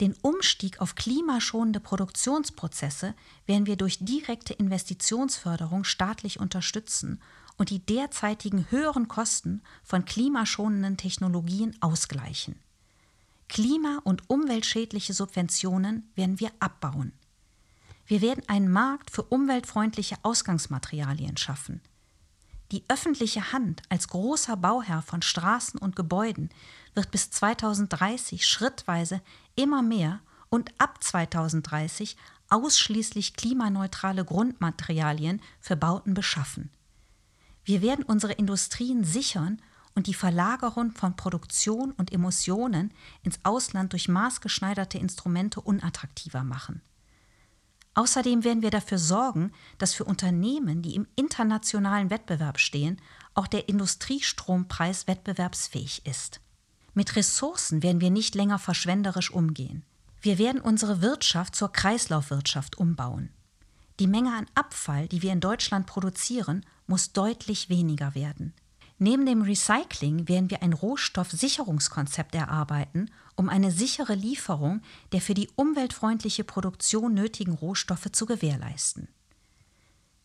[0.00, 3.14] Den Umstieg auf klimaschonende Produktionsprozesse
[3.46, 7.20] werden wir durch direkte Investitionsförderung staatlich unterstützen
[7.56, 12.58] und die derzeitigen höheren Kosten von klimaschonenden Technologien ausgleichen.
[13.48, 17.12] Klima- und umweltschädliche Subventionen werden wir abbauen.
[18.06, 21.80] Wir werden einen Markt für umweltfreundliche Ausgangsmaterialien schaffen.
[22.72, 26.48] Die öffentliche Hand als großer Bauherr von Straßen und Gebäuden
[26.94, 29.20] wird bis 2030 schrittweise
[29.56, 32.16] immer mehr und ab 2030
[32.48, 36.70] ausschließlich klimaneutrale Grundmaterialien für Bauten beschaffen.
[37.64, 39.60] Wir werden unsere Industrien sichern
[39.94, 46.82] und die Verlagerung von Produktion und Emissionen ins Ausland durch maßgeschneiderte Instrumente unattraktiver machen.
[47.94, 53.00] Außerdem werden wir dafür sorgen, dass für Unternehmen, die im internationalen Wettbewerb stehen,
[53.34, 56.40] auch der Industriestrompreis wettbewerbsfähig ist.
[56.94, 59.84] Mit Ressourcen werden wir nicht länger verschwenderisch umgehen.
[60.20, 63.30] Wir werden unsere Wirtschaft zur Kreislaufwirtschaft umbauen.
[63.98, 68.54] Die Menge an Abfall, die wir in Deutschland produzieren, muss deutlich weniger werden.
[68.98, 75.48] Neben dem Recycling werden wir ein Rohstoffsicherungskonzept erarbeiten, um eine sichere Lieferung der für die
[75.56, 79.08] umweltfreundliche Produktion nötigen Rohstoffe zu gewährleisten.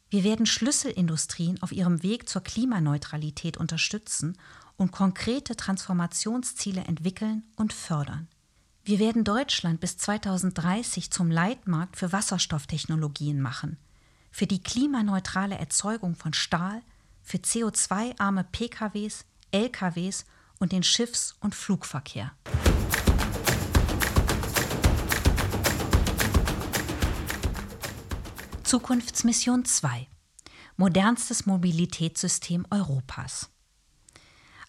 [0.10, 4.38] Wir werden Schlüsselindustrien auf ihrem Weg zur Klimaneutralität unterstützen
[4.78, 8.28] und konkrete Transformationsziele entwickeln und fördern.
[8.86, 13.78] Wir werden Deutschland bis 2030 zum Leitmarkt für Wasserstofftechnologien machen,
[14.32, 16.82] für die klimaneutrale Erzeugung von Stahl,
[17.22, 20.26] für CO2-arme PKWs, LKWs
[20.60, 22.32] und den Schiffs- und Flugverkehr.
[28.68, 30.10] Zukunftsmission 2
[30.76, 33.50] Modernstes Mobilitätssystem Europas.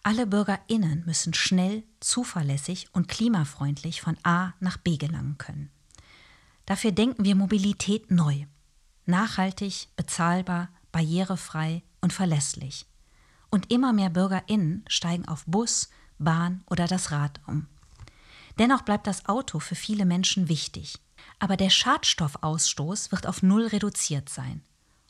[0.03, 5.69] Alle Bürgerinnen müssen schnell, zuverlässig und klimafreundlich von A nach B gelangen können.
[6.65, 8.45] Dafür denken wir Mobilität neu.
[9.05, 12.85] Nachhaltig, bezahlbar, barrierefrei und verlässlich.
[13.49, 17.67] Und immer mehr Bürgerinnen steigen auf Bus, Bahn oder das Rad um.
[18.59, 21.01] Dennoch bleibt das Auto für viele Menschen wichtig.
[21.39, 24.61] Aber der Schadstoffausstoß wird auf Null reduziert sein.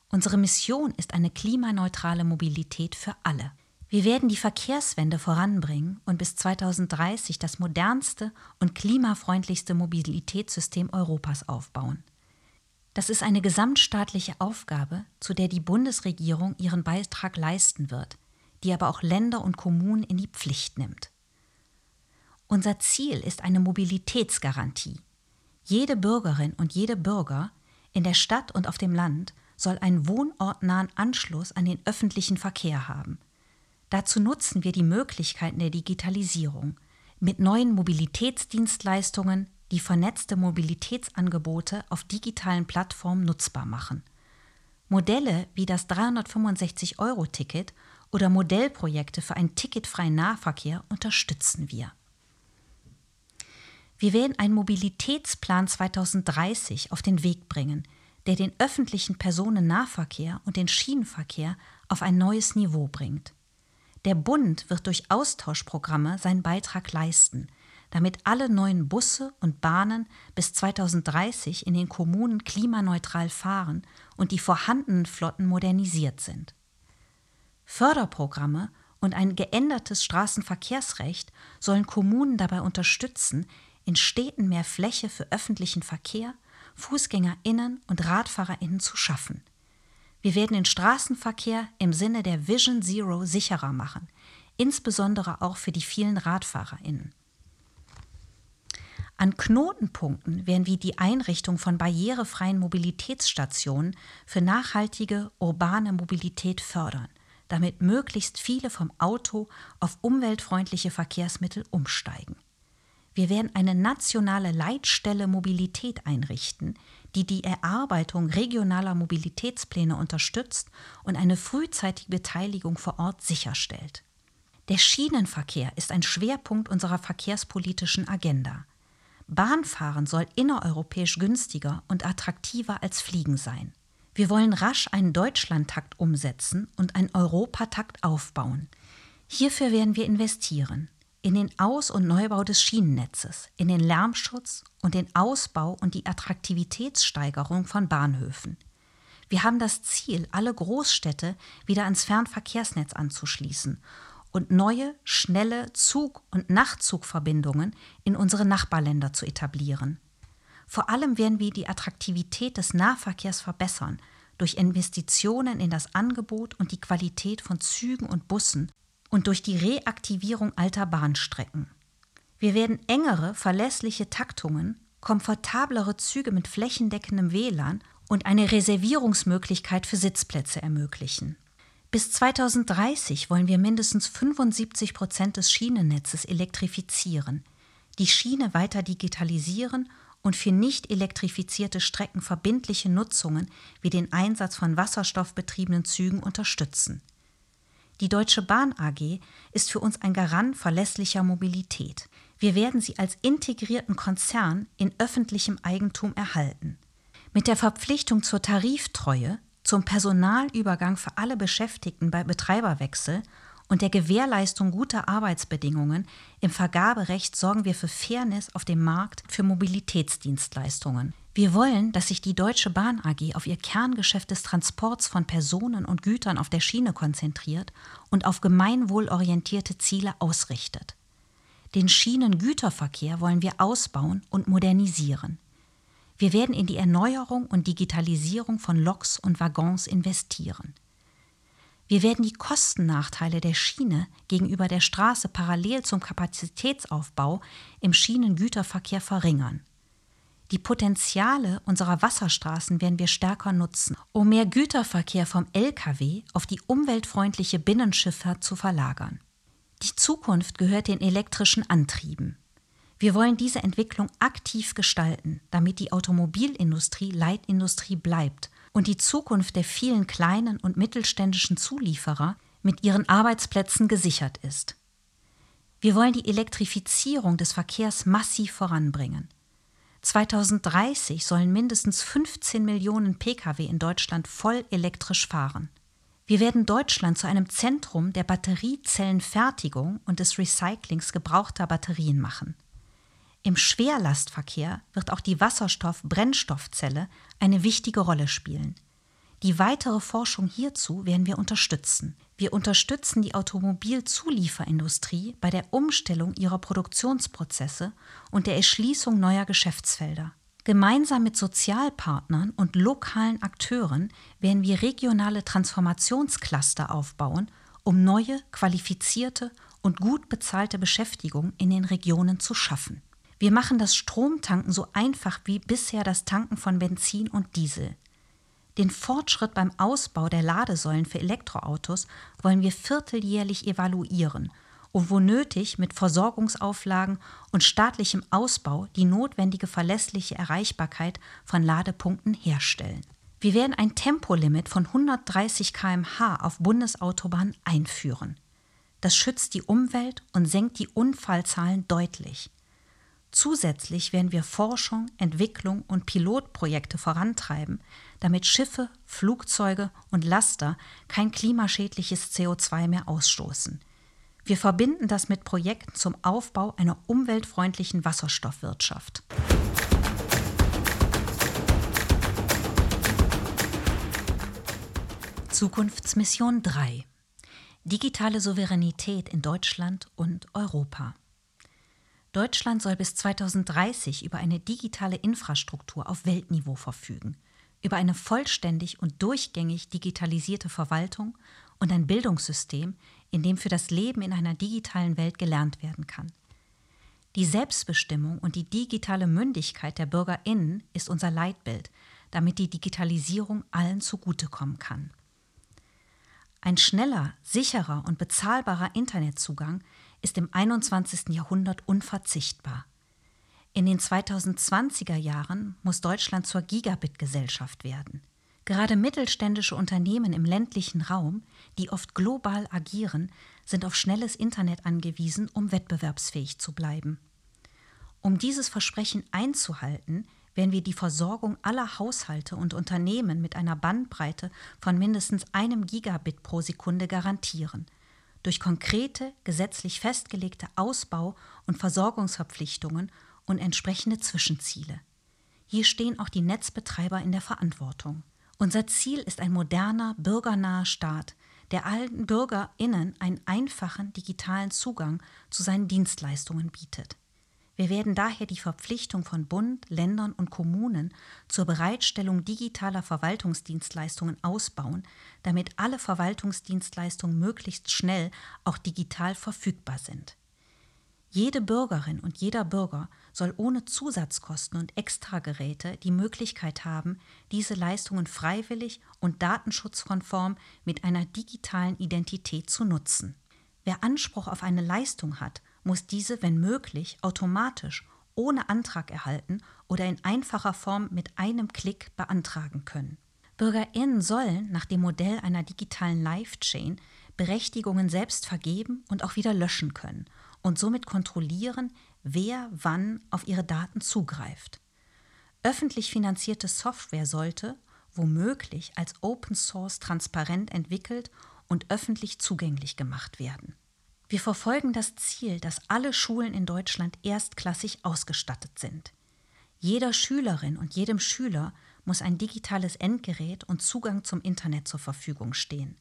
[0.10, 3.52] Unsere Mission ist eine klimaneutrale Mobilität für alle.
[3.90, 12.04] Wir werden die Verkehrswende voranbringen und bis 2030 das modernste und klimafreundlichste Mobilitätssystem Europas aufbauen.
[12.94, 18.18] Das ist eine gesamtstaatliche Aufgabe, zu der die Bundesregierung ihren Beitrag leisten wird,
[18.64, 21.10] die aber auch Länder und Kommunen in die Pflicht nimmt.
[22.48, 25.00] Unser Ziel ist eine Mobilitätsgarantie.
[25.70, 27.52] Jede Bürgerin und jede Bürger
[27.94, 32.88] in der Stadt und auf dem Land soll einen wohnortnahen Anschluss an den öffentlichen Verkehr
[32.88, 33.20] haben–
[33.90, 36.80] Dazu nutzen wir die Möglichkeiten der Digitalisierung
[37.20, 44.04] mit neuen Mobilitätsdienstleistungen, die vernetzte Mobilitätsangebote auf digitalen Plattformen nutzbar machen.
[44.90, 47.74] Modelle wie das 365-Euro-Ticket
[48.12, 51.92] oder Modellprojekte für einen ticketfreien Nahverkehr unterstützen wir.
[54.00, 57.84] Wir werden einen Mobilitätsplan 2030 auf den Weg bringen,
[58.28, 61.58] der den öffentlichen Personennahverkehr und den Schienenverkehr
[61.90, 63.34] auf ein neues Niveau bringt.
[64.06, 67.48] Der Bund wird durch Austauschprogramme seinen Beitrag leisten,
[67.90, 73.82] damit alle neuen Busse und Bahnen bis 2030 in den Kommunen klimaneutral fahren
[74.16, 76.56] und die vorhandenen Flotten modernisiert sind.
[77.66, 83.46] Förderprogramme und ein geändertes Straßenverkehrsrecht sollen Kommunen dabei unterstützen,
[83.90, 86.36] in Städten mehr Fläche für öffentlichen Verkehr,
[86.76, 89.42] Fußgängerinnen und Radfahrerinnen zu schaffen.
[90.22, 94.08] Wir werden den Straßenverkehr im Sinne der Vision Zero sicherer machen,
[94.58, 97.16] insbesondere auch für die vielen Radfahrerinnen.
[99.18, 103.96] An Knotenpunkten werden wir die Einrichtung von barrierefreien Mobilitätsstationen
[104.28, 107.08] für nachhaltige urbane Mobilität fördern,
[107.48, 109.50] damit möglichst viele vom Auto
[109.80, 112.36] auf umweltfreundliche Verkehrsmittel umsteigen.
[113.14, 116.76] Wir werden eine nationale Leitstelle Mobilität einrichten,
[117.16, 120.70] die die Erarbeitung regionaler Mobilitätspläne unterstützt
[121.04, 124.04] und eine frühzeitige Beteiligung vor Ort sicherstellt.
[124.70, 128.66] Der Schienenverkehr ist ein Schwerpunkt unserer verkehrspolitischen Agenda.
[129.28, 133.74] Bahnfahren soll innereuropäisch günstiger und attraktiver als Fliegen sein.
[134.14, 138.68] Wir wollen rasch einen Deutschlandtakt umsetzen und einen Europatakt aufbauen.
[139.28, 140.90] Hierfür werden wir investieren
[141.22, 146.06] in den Aus- und Neubau des Schienennetzes, in den Lärmschutz und den Ausbau und die
[146.06, 148.58] Attraktivitätssteigerung von Bahnhöfen.
[149.28, 153.82] Wir haben das Ziel, alle Großstädte wieder ans Fernverkehrsnetz anzuschließen
[154.32, 160.00] und neue, schnelle Zug- und Nachtzugverbindungen in unsere Nachbarländer zu etablieren.
[160.68, 164.00] Vor allem werden wir die Attraktivität des Nahverkehrs verbessern
[164.38, 168.72] durch Investitionen in das Angebot und die Qualität von Zügen und Bussen
[169.10, 171.68] und durch die Reaktivierung alter Bahnstrecken.
[172.38, 180.62] Wir werden engere, verlässliche Taktungen, komfortablere Züge mit flächendeckendem WLAN und eine Reservierungsmöglichkeit für Sitzplätze
[180.62, 181.38] ermöglichen.
[181.92, 187.44] Bis 2030 wollen wir mindestens 75 Prozent des Schienennetzes elektrifizieren,
[187.98, 189.90] die Schiene weiter digitalisieren
[190.22, 193.50] und für nicht elektrifizierte Strecken verbindliche Nutzungen
[193.82, 197.02] wie den Einsatz von wasserstoffbetriebenen Zügen unterstützen.
[198.02, 199.20] Die Deutsche Bahn AG
[199.52, 202.08] ist für uns ein Garant verlässlicher Mobilität.
[202.38, 206.78] Wir werden sie als integrierten Konzern in öffentlichem Eigentum erhalten.
[207.34, 213.22] Mit der Verpflichtung zur Tariftreue zum Personalübergang für alle Beschäftigten bei Betreiberwechsel
[213.70, 216.08] und der Gewährleistung guter Arbeitsbedingungen
[216.42, 221.14] im Vergaberecht sorgen wir für Fairness auf dem Markt für Mobilitätsdienstleistungen.
[221.36, 225.86] Wir wollen, dass sich die Deutsche Bahn AG auf ihr Kerngeschäft des Transports von Personen
[225.86, 227.72] und Gütern auf der Schiene konzentriert
[228.10, 230.96] und auf gemeinwohlorientierte Ziele ausrichtet.
[231.76, 235.38] Den Schienengüterverkehr wollen wir ausbauen und modernisieren.
[236.18, 240.74] Wir werden in die Erneuerung und Digitalisierung von Loks und Waggons investieren.
[241.90, 247.42] Wir werden die Kostennachteile der Schiene gegenüber der Straße parallel zum Kapazitätsaufbau
[247.82, 249.62] im Schienengüterverkehr verringern.
[250.52, 256.62] Die Potenziale unserer Wasserstraßen werden wir stärker nutzen, um mehr Güterverkehr vom Lkw auf die
[256.68, 259.20] umweltfreundliche Binnenschifffahrt zu verlagern.
[259.82, 262.38] Die Zukunft gehört den elektrischen Antrieben.
[263.00, 269.66] Wir wollen diese Entwicklung aktiv gestalten, damit die Automobilindustrie Leitindustrie bleibt und die Zukunft der
[269.66, 274.78] vielen kleinen und mittelständischen Zulieferer mit ihren Arbeitsplätzen gesichert ist.
[275.82, 279.28] Wir wollen die Elektrifizierung des Verkehrs massiv voranbringen.
[280.02, 285.68] 2030 sollen mindestens 15 Millionen Pkw in Deutschland voll elektrisch fahren.
[286.26, 292.56] Wir werden Deutschland zu einem Zentrum der Batteriezellenfertigung und des Recyclings gebrauchter Batterien machen.
[293.42, 297.08] Im Schwerlastverkehr wird auch die Wasserstoff-Brennstoffzelle
[297.40, 298.76] eine wichtige Rolle spielen.
[299.42, 302.18] Die weitere Forschung hierzu werden wir unterstützen.
[302.38, 307.94] Wir unterstützen die Automobilzulieferindustrie bei der Umstellung ihrer Produktionsprozesse
[308.32, 310.34] und der Erschließung neuer Geschäftsfelder.
[310.66, 317.50] Gemeinsam mit Sozialpartnern und lokalen Akteuren werden wir regionale Transformationscluster aufbauen,
[317.84, 323.02] um neue, qualifizierte und gut bezahlte Beschäftigung in den Regionen zu schaffen.
[323.40, 327.96] Wir machen das Stromtanken so einfach wie bisher das Tanken von Benzin und Diesel.
[328.78, 332.08] Den Fortschritt beim Ausbau der Ladesäulen für Elektroautos
[332.42, 334.52] wollen wir vierteljährlich evaluieren
[334.92, 337.20] und wo nötig mit Versorgungsauflagen
[337.52, 343.06] und staatlichem Ausbau die notwendige verlässliche Erreichbarkeit von Ladepunkten herstellen.
[343.40, 348.36] Wir werden ein Tempolimit von 130 km/h auf Bundesautobahnen einführen.
[349.00, 352.50] Das schützt die Umwelt und senkt die Unfallzahlen deutlich.
[353.32, 357.80] Zusätzlich werden wir Forschung, Entwicklung und Pilotprojekte vorantreiben,
[358.20, 360.78] damit Schiffe, Flugzeuge und Laster
[361.08, 363.80] kein klimaschädliches CO2 mehr ausstoßen.
[364.46, 369.22] Wir verbinden das mit Projekten zum Aufbau einer umweltfreundlichen Wasserstoffwirtschaft.
[375.52, 377.06] Zukunftsmission 3
[377.84, 381.14] Digitale Souveränität in Deutschland und Europa.
[382.32, 387.38] Deutschland soll bis 2030 über eine digitale Infrastruktur auf Weltniveau verfügen,
[387.82, 391.38] über eine vollständig und durchgängig digitalisierte Verwaltung
[391.80, 392.96] und ein Bildungssystem,
[393.32, 396.32] in dem für das Leben in einer digitalen Welt gelernt werden kann.
[397.36, 401.90] Die Selbstbestimmung und die digitale Mündigkeit der Bürgerinnen ist unser Leitbild,
[402.32, 405.12] damit die Digitalisierung allen zugutekommen kann.
[406.62, 409.82] Ein schneller, sicherer und bezahlbarer Internetzugang
[410.22, 411.30] ist im 21.
[411.30, 412.86] Jahrhundert unverzichtbar.
[413.74, 418.22] In den 2020er Jahren muss Deutschland zur Gigabit-Gesellschaft werden.
[418.66, 421.44] Gerade mittelständische Unternehmen im ländlichen Raum,
[421.78, 423.32] die oft global agieren,
[423.66, 427.20] sind auf schnelles Internet angewiesen, um wettbewerbsfähig zu bleiben.
[428.22, 434.52] Um dieses Versprechen einzuhalten, werden wir die Versorgung aller Haushalte und Unternehmen mit einer Bandbreite
[434.82, 437.86] von mindestens einem Gigabit pro Sekunde garantieren.
[438.44, 441.36] Durch konkrete, gesetzlich festgelegte Ausbau-
[441.68, 443.12] und Versorgungsverpflichtungen
[443.46, 445.02] und entsprechende Zwischenziele.
[445.68, 448.24] Hier stehen auch die Netzbetreiber in der Verantwortung.
[448.58, 451.36] Unser Ziel ist ein moderner, bürgernaher Staat,
[451.72, 457.18] der allen BürgerInnen einen einfachen digitalen Zugang zu seinen Dienstleistungen bietet.
[457.80, 461.14] Wir werden daher die Verpflichtung von Bund, Ländern und Kommunen
[461.48, 465.04] zur Bereitstellung digitaler Verwaltungsdienstleistungen ausbauen,
[465.44, 468.32] damit alle Verwaltungsdienstleistungen möglichst schnell
[468.66, 470.36] auch digital verfügbar sind.
[471.30, 477.18] Jede Bürgerin und jeder Bürger soll ohne Zusatzkosten und Extrageräte die Möglichkeit haben,
[477.54, 483.36] diese Leistungen freiwillig und datenschutzkonform mit einer digitalen Identität zu nutzen.
[483.86, 488.06] Wer Anspruch auf eine Leistung hat, muss diese, wenn möglich, automatisch
[488.36, 493.18] ohne Antrag erhalten oder in einfacher Form mit einem Klick beantragen können.
[493.58, 497.02] BürgerInnen sollen nach dem Modell einer digitalen Live-Chain
[497.36, 500.26] Berechtigungen selbst vergeben und auch wieder löschen können
[500.62, 501.92] und somit kontrollieren,
[502.24, 504.80] wer wann auf ihre Daten zugreift.
[505.64, 507.78] Öffentlich finanzierte Software sollte,
[508.14, 511.30] womöglich, als Open Source transparent entwickelt
[511.68, 513.76] und öffentlich zugänglich gemacht werden.
[514.30, 519.12] Wir verfolgen das Ziel, dass alle Schulen in Deutschland erstklassig ausgestattet sind.
[519.80, 521.74] Jeder Schülerin und jedem Schüler
[522.06, 525.98] muss ein digitales Endgerät und Zugang zum Internet zur Verfügung stehen.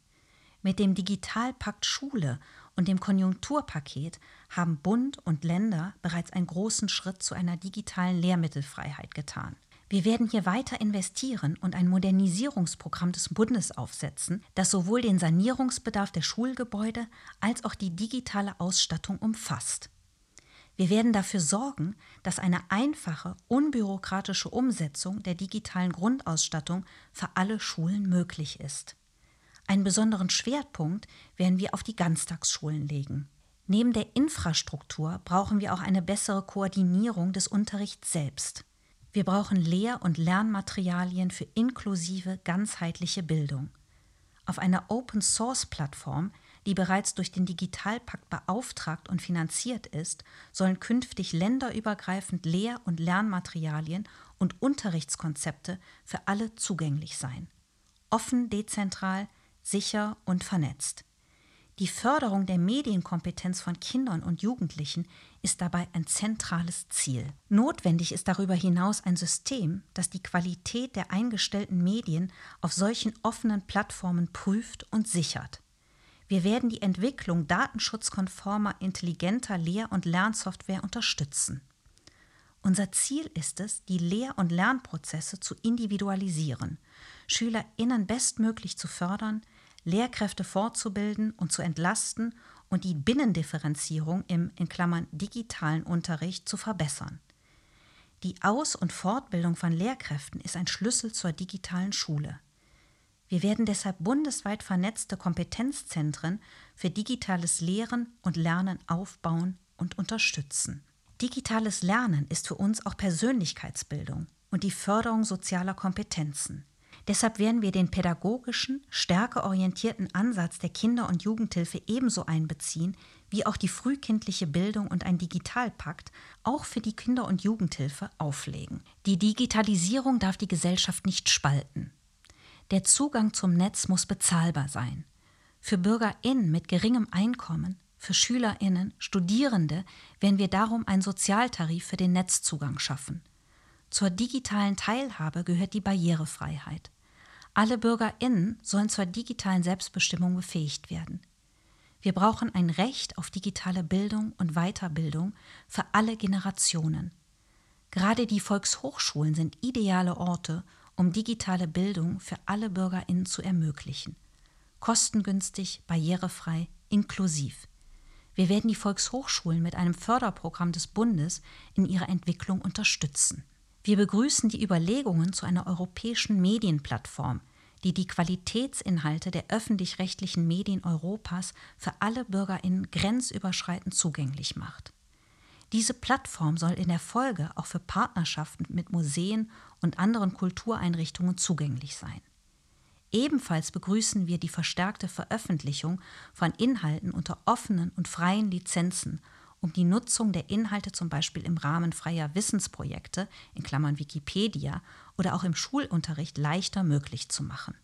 [0.61, 2.39] Mit dem Digitalpakt Schule
[2.77, 4.21] und dem Konjunkturpaket
[4.51, 9.57] haben Bund und Länder bereits einen großen Schritt zu einer digitalen Lehrmittelfreiheit getan.
[9.91, 16.13] Wir werden hier weiter investieren und ein Modernisierungsprogramm des Bundes aufsetzen, das sowohl den Sanierungsbedarf
[16.13, 17.07] der Schulgebäude
[17.41, 19.89] als auch die digitale Ausstattung umfasst.
[20.77, 28.09] Wir werden dafür sorgen, dass eine einfache, unbürokratische Umsetzung der digitalen Grundausstattung für alle Schulen
[28.09, 28.95] möglich ist.
[29.67, 33.29] Einen besonderen Schwerpunkt werden wir auf die Ganztagsschulen legen.
[33.67, 38.65] Neben der Infrastruktur brauchen wir auch eine bessere Koordinierung des Unterrichts selbst.
[39.13, 43.71] Wir brauchen Lehr- und Lernmaterialien für inklusive, ganzheitliche Bildung.
[44.45, 46.33] Auf einer Open-Source-Plattform,
[46.67, 54.07] die bereits durch den Digitalpakt beauftragt und finanziert ist, sollen künftig länderübergreifend Lehr- und Lernmaterialien
[54.39, 57.49] und Unterrichtskonzepte für alle zugänglich sein.
[58.11, 59.29] Offen, dezentral,
[59.63, 61.05] sicher und vernetzt.
[61.79, 65.07] Die Förderung der Medienkompetenz von Kindern und Jugendlichen
[65.43, 67.33] ist dabei ein zentrales Ziel.
[67.49, 73.63] Notwendig ist darüber hinaus ein System, das die Qualität der eingestellten Medien auf solchen offenen
[73.63, 75.63] Plattformen prüft und sichert.
[76.29, 81.63] Wir werden die Entwicklung datenschutzkonformer, intelligenter Lehr- und Lernsoftware unterstützen.
[82.61, 86.79] Unser Ziel ist es, die Lehr- und Lernprozesse zu individualisieren,
[87.27, 89.43] SchülerInnen bestmöglich zu fördern,
[89.85, 92.35] Lehrkräfte fortzubilden und zu entlasten
[92.71, 97.21] und die Binnendifferenzierung im in Klammern digitalen Unterricht zu verbessern.
[98.23, 102.41] Die Aus- und Fortbildung von Lehrkräften ist ein Schlüssel zur digitalen Schule.
[103.29, 106.41] Wir werden deshalb bundesweit vernetzte Kompetenzzentren
[106.75, 110.83] für digitales Lehren und Lernen aufbauen und unterstützen.
[111.21, 116.65] Digitales Lernen ist für uns auch Persönlichkeitsbildung und die Förderung sozialer Kompetenzen.
[117.09, 122.97] Deshalb werden wir den pädagogischen, stärker orientierten Ansatz der Kinder- und Jugendhilfe ebenso einbeziehen
[123.31, 128.83] wie auch die frühkindliche Bildung und ein Digitalpakt auch für die Kinder- und Jugendhilfe auflegen.
[129.07, 131.93] Die Digitalisierung darf die Gesellschaft nicht spalten.
[132.71, 135.07] Der Zugang zum Netz muss bezahlbar sein.
[135.61, 139.85] Für BürgerInnen mit geringem Einkommen, Für Schülerinnen, Studierende
[140.21, 143.23] werden wir darum einen Sozialtarif für den Netzzugang schaffen.
[143.91, 146.93] Zur digitalen Teilhabe gehört die Barrierefreiheit.
[147.59, 151.21] Alle Bürgerinnen sollen zur digitalen Selbstbestimmung befähigt werden.
[152.01, 155.33] Wir brauchen ein Recht auf digitale Bildung und Weiterbildung
[155.67, 157.11] für alle Generationen.
[157.91, 160.63] Gerade die Volkshochschulen sind ideale Orte,
[160.95, 164.15] um digitale Bildung für alle Bürgerinnen zu ermöglichen.
[164.79, 167.67] Kostengünstig, barrierefrei, inklusiv.
[168.37, 171.43] Wir werden die Volkshochschulen mit einem Förderprogramm des Bundes
[171.75, 173.43] in ihrer Entwicklung unterstützen.
[173.83, 177.41] Wir begrüßen die Überlegungen zu einer europäischen Medienplattform,
[177.85, 184.93] die die Qualitätsinhalte der öffentlich-rechtlichen Medien Europas für alle Bürgerinnen grenzüberschreitend zugänglich macht.
[185.73, 189.51] Diese Plattform soll in der Folge auch für Partnerschaften mit Museen
[189.83, 192.21] und anderen Kultureinrichtungen zugänglich sein.
[193.13, 196.01] Ebenfalls begrüßen wir die verstärkte Veröffentlichung
[196.33, 199.21] von Inhalten unter offenen und freien Lizenzen,
[199.61, 204.83] um die Nutzung der Inhalte zum Beispiel im Rahmen freier Wissensprojekte in Klammern Wikipedia
[205.19, 207.75] oder auch im Schulunterricht leichter möglich zu machen.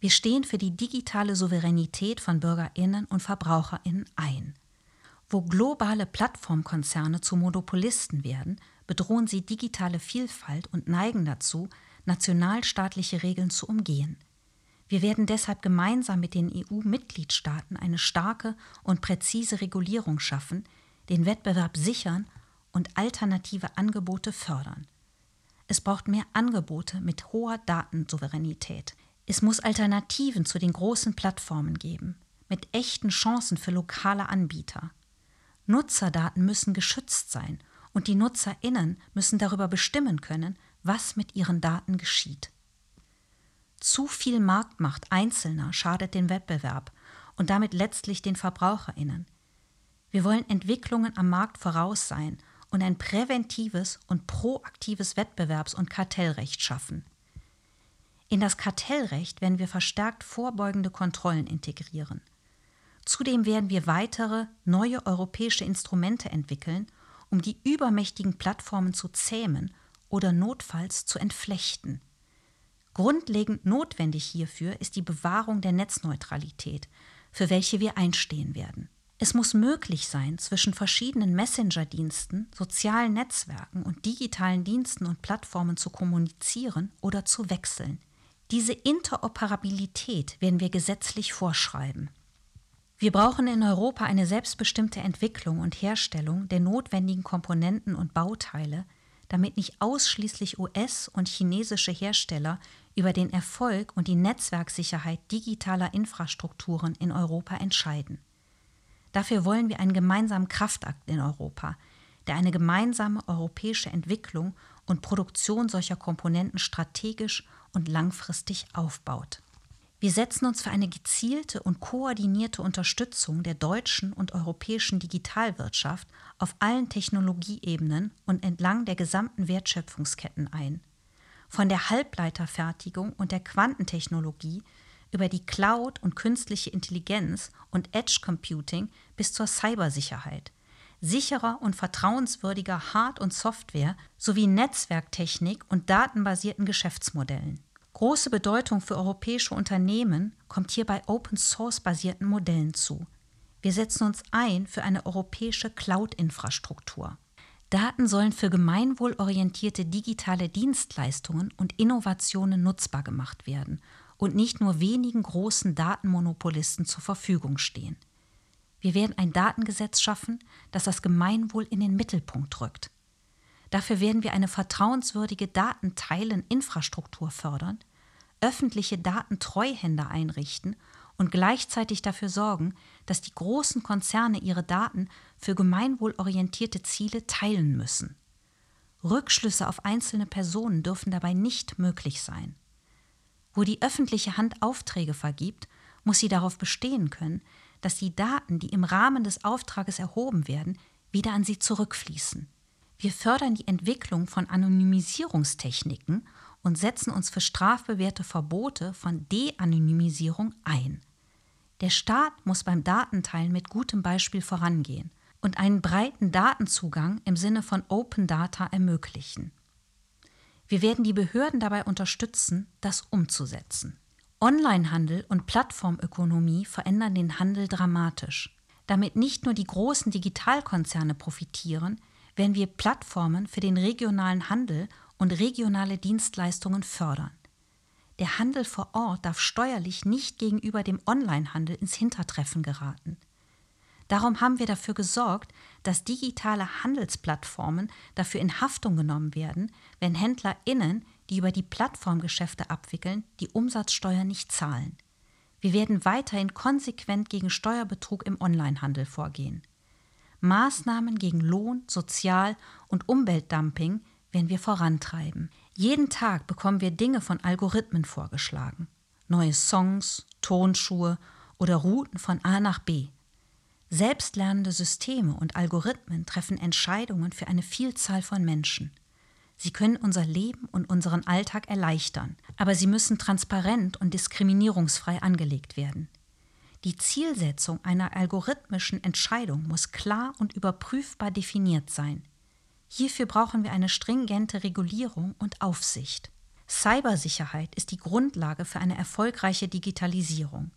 [0.00, 4.54] Wir stehen für die digitale Souveränität von Bürgerinnen und Verbraucherinnen ein.
[5.30, 11.68] Wo globale Plattformkonzerne zu Monopolisten werden, bedrohen sie digitale Vielfalt und neigen dazu,
[12.04, 14.16] nationalstaatliche Regeln zu umgehen.
[14.88, 20.64] Wir werden deshalb gemeinsam mit den EU-Mitgliedstaaten eine starke und präzise Regulierung schaffen,
[21.08, 22.26] den Wettbewerb sichern
[22.72, 24.86] und alternative Angebote fördern.
[25.72, 28.94] Es braucht mehr Angebote mit hoher Datensouveränität.
[29.24, 32.18] Es muss Alternativen zu den großen Plattformen geben,
[32.50, 34.90] mit echten Chancen für lokale Anbieter.
[35.64, 37.58] Nutzerdaten müssen geschützt sein
[37.94, 42.50] und die Nutzerinnen müssen darüber bestimmen können, was mit ihren Daten geschieht.
[43.80, 46.92] Zu viel Marktmacht Einzelner schadet dem Wettbewerb
[47.36, 49.24] und damit letztlich den Verbraucherinnen.
[50.10, 52.36] Wir wollen Entwicklungen am Markt voraus sein
[52.72, 57.04] und ein präventives und proaktives Wettbewerbs- und Kartellrecht schaffen.
[58.28, 62.22] In das Kartellrecht werden wir verstärkt vorbeugende Kontrollen integrieren.
[63.04, 66.86] Zudem werden wir weitere neue europäische Instrumente entwickeln,
[67.30, 69.72] um die übermächtigen Plattformen zu zähmen
[70.08, 72.00] oder notfalls zu entflechten.
[72.94, 76.88] Grundlegend notwendig hierfür ist die Bewahrung der Netzneutralität,
[77.32, 78.88] für welche wir einstehen werden.
[79.22, 85.90] Es muss möglich sein, zwischen verschiedenen Messenger-Diensten, sozialen Netzwerken und digitalen Diensten und Plattformen zu
[85.90, 88.00] kommunizieren oder zu wechseln.
[88.50, 92.10] Diese Interoperabilität werden wir gesetzlich vorschreiben.
[92.98, 98.86] Wir brauchen in Europa eine selbstbestimmte Entwicklung und Herstellung der notwendigen Komponenten und Bauteile,
[99.28, 102.58] damit nicht ausschließlich US- und chinesische Hersteller
[102.96, 108.18] über den Erfolg und die Netzwerksicherheit digitaler Infrastrukturen in Europa entscheiden.
[109.12, 111.76] Dafür wollen wir einen gemeinsamen Kraftakt in Europa,
[112.26, 114.54] der eine gemeinsame europäische Entwicklung
[114.86, 119.42] und Produktion solcher Komponenten strategisch und langfristig aufbaut.
[120.00, 126.08] Wir setzen uns für eine gezielte und koordinierte Unterstützung der deutschen und europäischen Digitalwirtschaft
[126.38, 130.80] auf allen Technologieebenen und entlang der gesamten Wertschöpfungsketten ein.
[131.48, 134.64] Von der Halbleiterfertigung und der Quantentechnologie
[135.12, 140.50] über die Cloud und künstliche Intelligenz und Edge Computing bis zur Cybersicherheit,
[141.00, 147.60] sicherer und vertrauenswürdiger Hard- und Software sowie Netzwerktechnik und datenbasierten Geschäftsmodellen.
[147.92, 153.06] Große Bedeutung für europäische Unternehmen kommt hier bei Open-Source-basierten Modellen zu.
[153.60, 157.18] Wir setzen uns ein für eine europäische Cloud-Infrastruktur.
[157.70, 163.80] Daten sollen für gemeinwohlorientierte digitale Dienstleistungen und Innovationen nutzbar gemacht werden
[164.22, 167.96] und nicht nur wenigen großen Datenmonopolisten zur Verfügung stehen.
[168.78, 170.38] Wir werden ein Datengesetz schaffen,
[170.70, 172.92] das das Gemeinwohl in den Mittelpunkt rückt.
[173.70, 177.80] Dafür werden wir eine vertrauenswürdige Datenteilen-Infrastruktur fördern,
[178.40, 180.76] öffentliche Datentreuhänder einrichten
[181.16, 188.14] und gleichzeitig dafür sorgen, dass die großen Konzerne ihre Daten für gemeinwohlorientierte Ziele teilen müssen.
[189.02, 192.54] Rückschlüsse auf einzelne Personen dürfen dabei nicht möglich sein.
[193.54, 195.68] Wo die öffentliche Hand Aufträge vergibt,
[196.04, 197.42] muss sie darauf bestehen können,
[197.80, 200.78] dass die Daten, die im Rahmen des Auftrages erhoben werden,
[201.10, 202.48] wieder an sie zurückfließen.
[202.98, 206.26] Wir fördern die Entwicklung von Anonymisierungstechniken
[206.62, 211.00] und setzen uns für strafbewährte Verbote von De-Anonymisierung ein.
[211.80, 217.64] Der Staat muss beim Datenteilen mit gutem Beispiel vorangehen und einen breiten Datenzugang im Sinne
[217.64, 219.50] von Open Data ermöglichen.
[220.72, 223.98] Wir werden die Behörden dabei unterstützen, das umzusetzen.
[224.40, 228.56] Onlinehandel und Plattformökonomie verändern den Handel dramatisch.
[228.86, 232.00] Damit nicht nur die großen Digitalkonzerne profitieren,
[232.36, 237.32] werden wir Plattformen für den regionalen Handel und regionale Dienstleistungen fördern.
[238.18, 243.18] Der Handel vor Ort darf steuerlich nicht gegenüber dem Onlinehandel ins Hintertreffen geraten.
[244.12, 245.54] Darum haben wir dafür gesorgt,
[245.84, 253.24] dass digitale Handelsplattformen dafür in Haftung genommen werden, wenn HändlerInnen, die über die Plattformgeschäfte abwickeln,
[253.40, 254.98] die Umsatzsteuer nicht zahlen.
[255.62, 259.62] Wir werden weiterhin konsequent gegen Steuerbetrug im Onlinehandel vorgehen.
[260.40, 262.58] Maßnahmen gegen Lohn-, Sozial-
[262.88, 265.48] und Umweltdumping werden wir vorantreiben.
[265.74, 268.88] Jeden Tag bekommen wir Dinge von Algorithmen vorgeschlagen.
[269.28, 271.16] Neue Songs, Tonschuhe
[271.56, 273.08] oder Routen von A nach B.
[273.94, 278.90] Selbstlernende Systeme und Algorithmen treffen Entscheidungen für eine Vielzahl von Menschen.
[279.58, 285.76] Sie können unser Leben und unseren Alltag erleichtern, aber sie müssen transparent und diskriminierungsfrei angelegt
[285.76, 286.08] werden.
[286.84, 292.22] Die Zielsetzung einer algorithmischen Entscheidung muss klar und überprüfbar definiert sein.
[292.88, 296.30] Hierfür brauchen wir eine stringente Regulierung und Aufsicht.
[296.66, 300.70] Cybersicherheit ist die Grundlage für eine erfolgreiche Digitalisierung.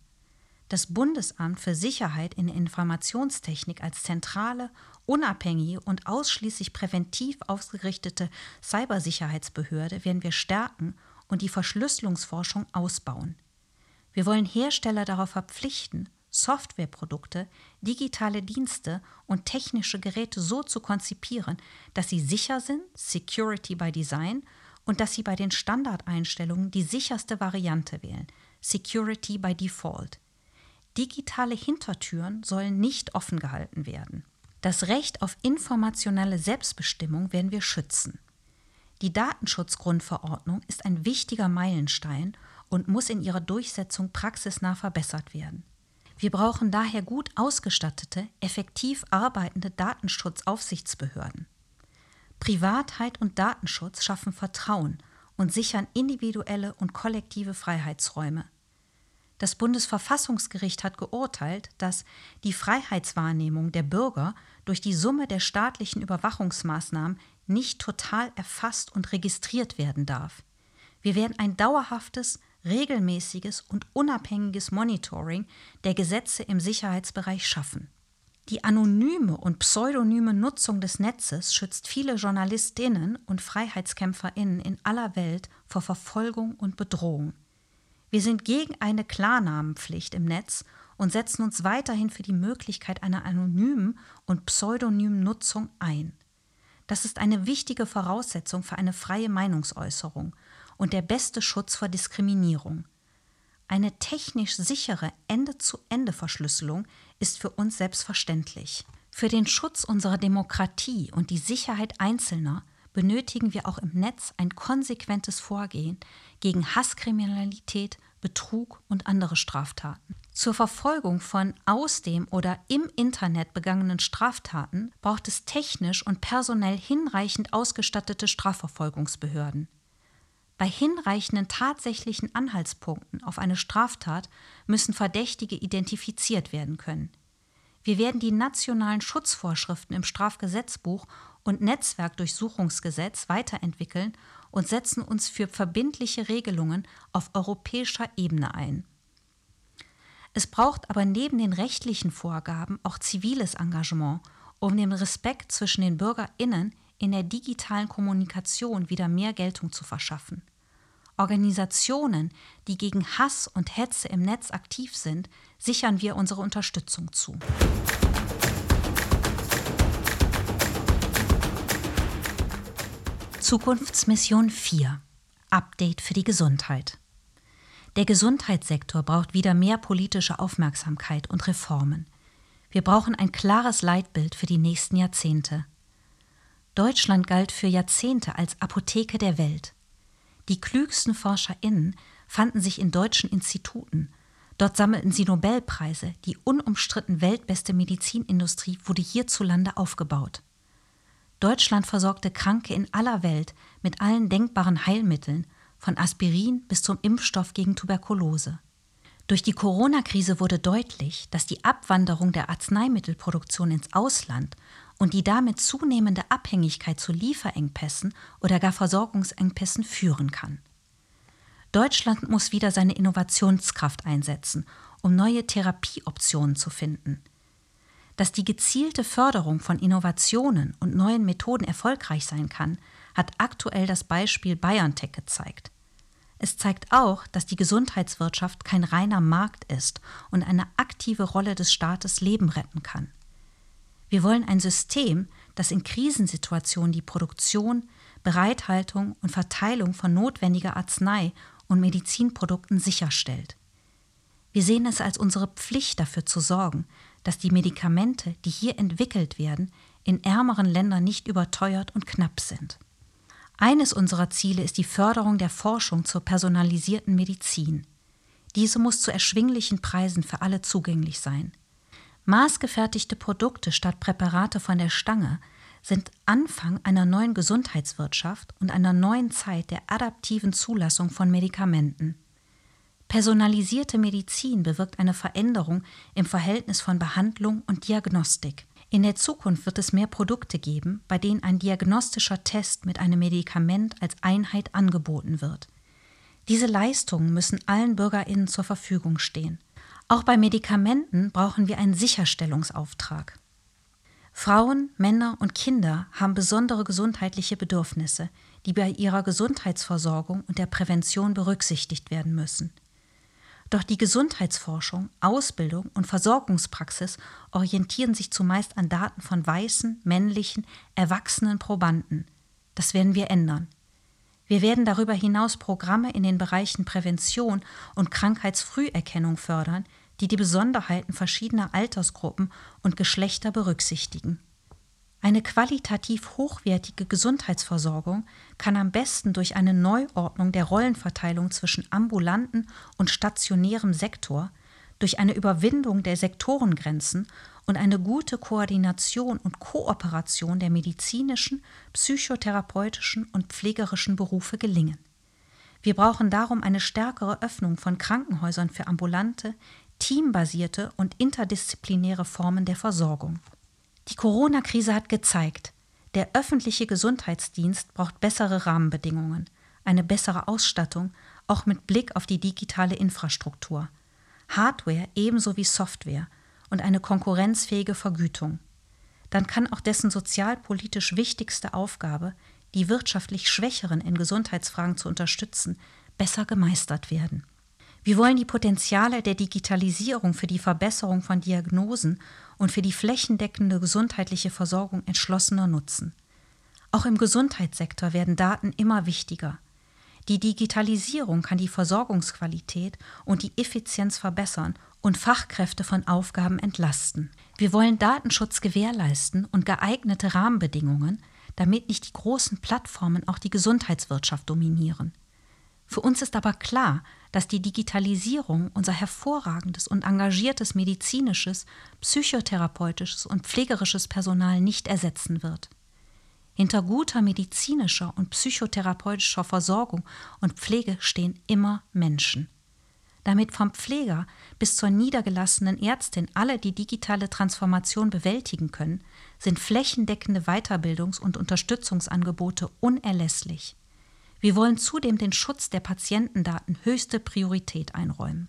[0.68, 4.70] Das Bundesamt für Sicherheit in Informationstechnik als zentrale,
[5.06, 8.28] unabhängige und ausschließlich präventiv ausgerichtete
[8.62, 10.94] Cybersicherheitsbehörde werden wir stärken
[11.28, 13.36] und die Verschlüsselungsforschung ausbauen.
[14.12, 17.46] Wir wollen Hersteller darauf verpflichten, Softwareprodukte,
[17.80, 21.56] digitale Dienste und technische Geräte so zu konzipieren,
[21.94, 24.42] dass sie sicher sind, Security by Design,
[24.84, 28.26] und dass sie bei den Standardeinstellungen die sicherste Variante wählen,
[28.60, 30.20] Security by Default.
[30.96, 34.24] Digitale Hintertüren sollen nicht offen gehalten werden.
[34.62, 38.18] Das Recht auf informationelle Selbstbestimmung werden wir schützen.
[39.02, 42.36] Die Datenschutzgrundverordnung ist ein wichtiger Meilenstein
[42.68, 45.64] und muss in ihrer Durchsetzung praxisnah verbessert werden.
[46.18, 51.46] Wir brauchen daher gut ausgestattete, effektiv arbeitende Datenschutzaufsichtsbehörden.
[52.40, 54.98] Privatheit und Datenschutz schaffen Vertrauen
[55.36, 58.46] und sichern individuelle und kollektive Freiheitsräume.
[59.38, 62.04] Das Bundesverfassungsgericht hat geurteilt, dass
[62.42, 64.34] die Freiheitswahrnehmung der Bürger
[64.64, 70.42] durch die Summe der staatlichen Überwachungsmaßnahmen nicht total erfasst und registriert werden darf.
[71.02, 75.46] Wir werden ein dauerhaftes, regelmäßiges und unabhängiges Monitoring
[75.84, 77.88] der Gesetze im Sicherheitsbereich schaffen.
[78.48, 85.48] Die anonyme und pseudonyme Nutzung des Netzes schützt viele Journalistinnen und Freiheitskämpferinnen in aller Welt
[85.66, 87.32] vor Verfolgung und Bedrohung.
[88.16, 90.64] Wir sind gegen eine Klarnamenpflicht im Netz
[90.96, 96.14] und setzen uns weiterhin für die Möglichkeit einer anonymen und pseudonymen Nutzung ein.
[96.86, 100.34] Das ist eine wichtige Voraussetzung für eine freie Meinungsäußerung
[100.78, 102.86] und der beste Schutz vor Diskriminierung.
[103.68, 106.86] Eine technisch sichere Ende-zu-Ende-Verschlüsselung
[107.18, 108.86] ist für uns selbstverständlich.
[109.10, 112.64] Für den Schutz unserer Demokratie und die Sicherheit Einzelner
[112.96, 115.98] benötigen wir auch im Netz ein konsequentes Vorgehen
[116.40, 120.14] gegen Hasskriminalität, Betrug und andere Straftaten.
[120.32, 126.78] Zur Verfolgung von aus dem oder im Internet begangenen Straftaten braucht es technisch und personell
[126.78, 129.68] hinreichend ausgestattete Strafverfolgungsbehörden.
[130.56, 134.30] Bei hinreichenden tatsächlichen Anhaltspunkten auf eine Straftat
[134.66, 137.10] müssen Verdächtige identifiziert werden können.
[137.84, 141.06] Wir werden die nationalen Schutzvorschriften im Strafgesetzbuch
[141.46, 144.12] und Netzwerkdurchsuchungsgesetz weiterentwickeln
[144.50, 148.84] und setzen uns für verbindliche Regelungen auf europäischer Ebene ein.
[150.34, 154.20] Es braucht aber neben den rechtlichen Vorgaben auch ziviles Engagement,
[154.58, 160.42] um dem Respekt zwischen den Bürgerinnen in der digitalen Kommunikation wieder mehr Geltung zu verschaffen.
[161.16, 162.30] Organisationen,
[162.68, 167.38] die gegen Hass und Hetze im Netz aktiv sind, sichern wir unsere Unterstützung zu.
[173.46, 175.00] Zukunftsmission 4
[175.50, 176.98] Update für die Gesundheit.
[177.94, 182.08] Der Gesundheitssektor braucht wieder mehr politische Aufmerksamkeit und Reformen.
[182.72, 185.64] Wir brauchen ein klares Leitbild für die nächsten Jahrzehnte.
[186.74, 189.74] Deutschland galt für Jahrzehnte als Apotheke der Welt.
[190.48, 191.94] Die klügsten ForscherInnen
[192.26, 194.10] fanden sich in deutschen Instituten.
[194.58, 196.16] Dort sammelten sie Nobelpreise.
[196.24, 200.42] Die unumstritten weltbeste Medizinindustrie wurde hierzulande aufgebaut.
[201.40, 205.46] Deutschland versorgte Kranke in aller Welt mit allen denkbaren Heilmitteln,
[205.78, 208.58] von Aspirin bis zum Impfstoff gegen Tuberkulose.
[209.26, 214.56] Durch die Corona-Krise wurde deutlich, dass die Abwanderung der Arzneimittelproduktion ins Ausland
[214.98, 220.60] und die damit zunehmende Abhängigkeit zu Lieferengpässen oder gar Versorgungsengpässen führen kann.
[221.72, 224.64] Deutschland muss wieder seine Innovationskraft einsetzen,
[225.02, 227.22] um neue Therapieoptionen zu finden.
[228.16, 232.78] Dass die gezielte Förderung von Innovationen und neuen Methoden erfolgreich sein kann,
[233.14, 235.70] hat aktuell das Beispiel BioNTech gezeigt.
[236.38, 240.00] Es zeigt auch, dass die Gesundheitswirtschaft kein reiner Markt ist
[240.30, 243.10] und eine aktive Rolle des Staates Leben retten kann.
[244.08, 247.88] Wir wollen ein System, das in Krisensituationen die Produktion,
[248.22, 251.32] Bereithaltung und Verteilung von notwendiger Arznei
[251.68, 253.56] und Medizinprodukten sicherstellt.
[254.52, 256.86] Wir sehen es als unsere Pflicht dafür zu sorgen,
[257.26, 259.72] dass die Medikamente, die hier entwickelt werden,
[260.04, 262.78] in ärmeren Ländern nicht überteuert und knapp sind.
[263.58, 267.86] Eines unserer Ziele ist die Förderung der Forschung zur personalisierten Medizin.
[268.54, 271.52] Diese muss zu erschwinglichen Preisen für alle zugänglich sein.
[272.26, 275.40] Maßgefertigte Produkte statt Präparate von der Stange
[275.82, 282.16] sind Anfang einer neuen Gesundheitswirtschaft und einer neuen Zeit der adaptiven Zulassung von Medikamenten.
[283.08, 285.82] Personalisierte Medizin bewirkt eine Veränderung
[286.14, 288.66] im Verhältnis von Behandlung und Diagnostik.
[288.90, 293.18] In der Zukunft wird es mehr Produkte geben, bei denen ein diagnostischer Test mit einem
[293.18, 295.68] Medikament als Einheit angeboten wird.
[296.48, 299.58] Diese Leistungen müssen allen Bürgerinnen zur Verfügung stehen.
[300.08, 303.38] Auch bei Medikamenten brauchen wir einen Sicherstellungsauftrag.
[304.32, 308.28] Frauen, Männer und Kinder haben besondere gesundheitliche Bedürfnisse,
[308.66, 312.70] die bei ihrer Gesundheitsversorgung und der Prävention berücksichtigt werden müssen.
[313.70, 317.18] Doch die Gesundheitsforschung, Ausbildung und Versorgungspraxis
[317.50, 322.26] orientieren sich zumeist an Daten von weißen, männlichen, erwachsenen Probanden.
[322.74, 323.66] Das werden wir ändern.
[324.46, 327.62] Wir werden darüber hinaus Programme in den Bereichen Prävention
[327.96, 329.84] und Krankheitsfrüherkennung fördern,
[330.20, 332.52] die die Besonderheiten verschiedener Altersgruppen
[332.82, 334.38] und Geschlechter berücksichtigen.
[335.20, 338.26] Eine qualitativ hochwertige Gesundheitsversorgung
[338.58, 344.50] kann am besten durch eine Neuordnung der Rollenverteilung zwischen ambulanten und stationärem Sektor,
[344.98, 347.26] durch eine Überwindung der Sektorengrenzen
[347.66, 354.98] und eine gute Koordination und Kooperation der medizinischen, psychotherapeutischen und pflegerischen Berufe gelingen.
[355.82, 359.54] Wir brauchen darum eine stärkere Öffnung von Krankenhäusern für ambulante,
[359.98, 363.38] teambasierte und interdisziplinäre Formen der Versorgung.
[364.08, 365.72] Die Corona-Krise hat gezeigt,
[366.16, 369.50] der öffentliche Gesundheitsdienst braucht bessere Rahmenbedingungen,
[369.84, 371.12] eine bessere Ausstattung,
[371.46, 373.90] auch mit Blick auf die digitale Infrastruktur,
[374.48, 376.26] Hardware ebenso wie Software
[376.70, 378.60] und eine konkurrenzfähige Vergütung.
[379.28, 382.32] Dann kann auch dessen sozialpolitisch wichtigste Aufgabe,
[382.74, 385.78] die wirtschaftlich Schwächeren in Gesundheitsfragen zu unterstützen,
[386.16, 387.44] besser gemeistert werden.
[388.04, 392.20] Wir wollen die Potenziale der Digitalisierung für die Verbesserung von Diagnosen
[392.58, 396.12] und für die flächendeckende gesundheitliche Versorgung entschlossener nutzen.
[396.92, 399.58] Auch im Gesundheitssektor werden Daten immer wichtiger.
[400.28, 407.30] Die Digitalisierung kann die Versorgungsqualität und die Effizienz verbessern und Fachkräfte von Aufgaben entlasten.
[407.58, 411.22] Wir wollen Datenschutz gewährleisten und geeignete Rahmenbedingungen,
[411.54, 415.12] damit nicht die großen Plattformen auch die Gesundheitswirtschaft dominieren.
[415.86, 421.66] Für uns ist aber klar, dass die Digitalisierung unser hervorragendes und engagiertes medizinisches,
[422.00, 425.68] psychotherapeutisches und pflegerisches Personal nicht ersetzen wird.
[426.54, 430.04] Hinter guter medizinischer und psychotherapeutischer Versorgung
[430.40, 432.48] und Pflege stehen immer Menschen.
[433.24, 434.26] Damit vom Pfleger
[434.58, 439.02] bis zur niedergelassenen Ärztin alle die digitale Transformation bewältigen können,
[439.38, 443.76] sind flächendeckende Weiterbildungs- und Unterstützungsangebote unerlässlich.
[444.40, 448.48] Wir wollen zudem den Schutz der Patientendaten höchste Priorität einräumen.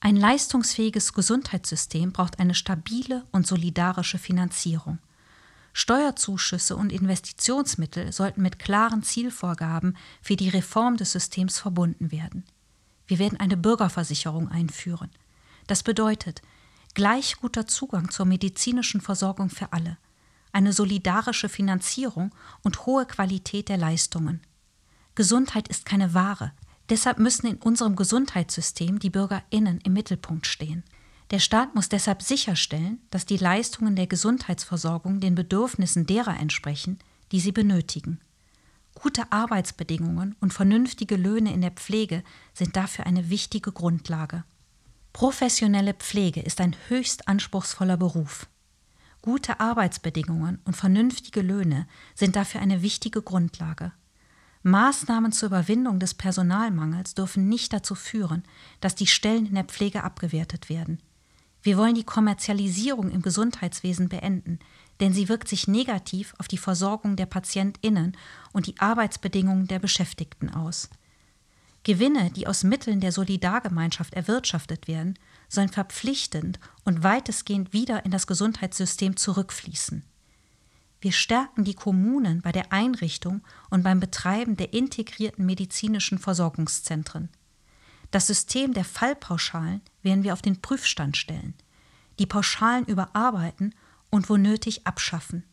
[0.00, 4.98] Ein leistungsfähiges Gesundheitssystem braucht eine stabile und solidarische Finanzierung.
[5.72, 12.44] Steuerzuschüsse und Investitionsmittel sollten mit klaren Zielvorgaben für die Reform des Systems verbunden werden.
[13.06, 15.10] Wir werden eine Bürgerversicherung einführen.
[15.66, 16.42] Das bedeutet
[16.94, 19.98] gleich guter Zugang zur medizinischen Versorgung für alle,
[20.52, 24.40] eine solidarische Finanzierung und hohe Qualität der Leistungen.
[25.18, 26.52] Gesundheit ist keine Ware.
[26.90, 30.84] Deshalb müssen in unserem Gesundheitssystem die Bürgerinnen im Mittelpunkt stehen.
[31.32, 37.00] Der Staat muss deshalb sicherstellen, dass die Leistungen der Gesundheitsversorgung den Bedürfnissen derer entsprechen,
[37.32, 38.20] die sie benötigen.
[38.94, 42.22] Gute Arbeitsbedingungen und vernünftige Löhne in der Pflege
[42.54, 44.44] sind dafür eine wichtige Grundlage.
[45.12, 48.46] Professionelle Pflege ist ein höchst anspruchsvoller Beruf.
[49.20, 53.90] Gute Arbeitsbedingungen und vernünftige Löhne sind dafür eine wichtige Grundlage.
[54.70, 58.42] Maßnahmen zur Überwindung des Personalmangels dürfen nicht dazu führen,
[58.80, 61.00] dass die Stellen in der Pflege abgewertet werden.
[61.62, 64.58] Wir wollen die Kommerzialisierung im Gesundheitswesen beenden,
[65.00, 68.16] denn sie wirkt sich negativ auf die Versorgung der Patientinnen
[68.52, 70.88] und die Arbeitsbedingungen der Beschäftigten aus.
[71.84, 78.26] Gewinne, die aus Mitteln der Solidargemeinschaft erwirtschaftet werden, sollen verpflichtend und weitestgehend wieder in das
[78.26, 80.02] Gesundheitssystem zurückfließen.
[81.00, 87.28] Wir stärken die Kommunen bei der Einrichtung und beim Betreiben der integrierten medizinischen Versorgungszentren.
[88.10, 91.54] Das System der Fallpauschalen werden wir auf den Prüfstand stellen,
[92.18, 93.74] die Pauschalen überarbeiten
[94.10, 95.44] und wo nötig abschaffen.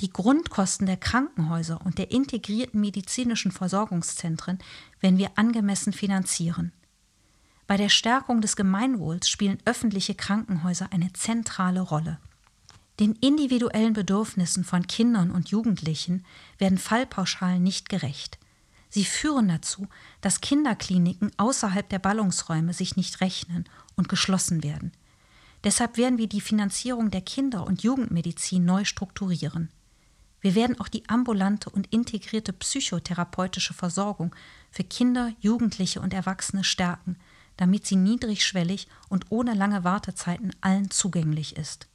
[0.00, 4.58] Die Grundkosten der Krankenhäuser und der integrierten medizinischen Versorgungszentren
[5.00, 6.72] werden wir angemessen finanzieren.
[7.66, 12.18] Bei der Stärkung des Gemeinwohls spielen öffentliche Krankenhäuser eine zentrale Rolle.
[13.00, 16.24] Den individuellen Bedürfnissen von Kindern und Jugendlichen
[16.58, 18.38] werden Fallpauschalen nicht gerecht.
[18.88, 19.86] Sie führen dazu,
[20.20, 24.92] dass Kinderkliniken außerhalb der Ballungsräume sich nicht rechnen und geschlossen werden.
[25.62, 29.70] Deshalb werden wir die Finanzierung der Kinder- und Jugendmedizin neu strukturieren.
[30.40, 34.34] Wir werden auch die ambulante und integrierte psychotherapeutische Versorgung
[34.70, 37.16] für Kinder, Jugendliche und Erwachsene stärken,
[37.56, 41.88] damit sie niedrigschwellig und ohne lange Wartezeiten allen zugänglich ist.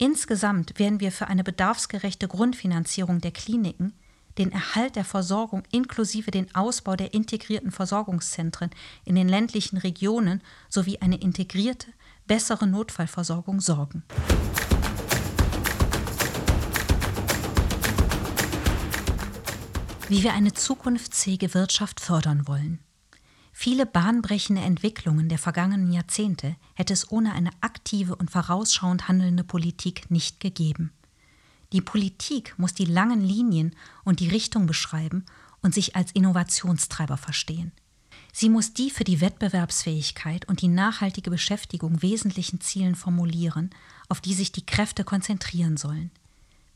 [0.00, 3.94] Insgesamt werden wir für eine bedarfsgerechte Grundfinanzierung der Kliniken,
[4.38, 8.70] den Erhalt der Versorgung inklusive den Ausbau der integrierten Versorgungszentren
[9.04, 11.88] in den ländlichen Regionen sowie eine integrierte,
[12.28, 14.04] bessere Notfallversorgung sorgen.
[20.08, 22.78] Wie wir eine zukunftsfähige Wirtschaft fördern wollen.
[23.60, 30.12] Viele bahnbrechende Entwicklungen der vergangenen Jahrzehnte hätte es ohne eine aktive und vorausschauend handelnde Politik
[30.12, 30.92] nicht gegeben.
[31.72, 35.26] Die Politik muss die langen Linien und die Richtung beschreiben
[35.60, 37.72] und sich als Innovationstreiber verstehen.
[38.32, 43.70] Sie muss die für die Wettbewerbsfähigkeit und die nachhaltige Beschäftigung wesentlichen Zielen formulieren,
[44.08, 46.12] auf die sich die Kräfte konzentrieren sollen.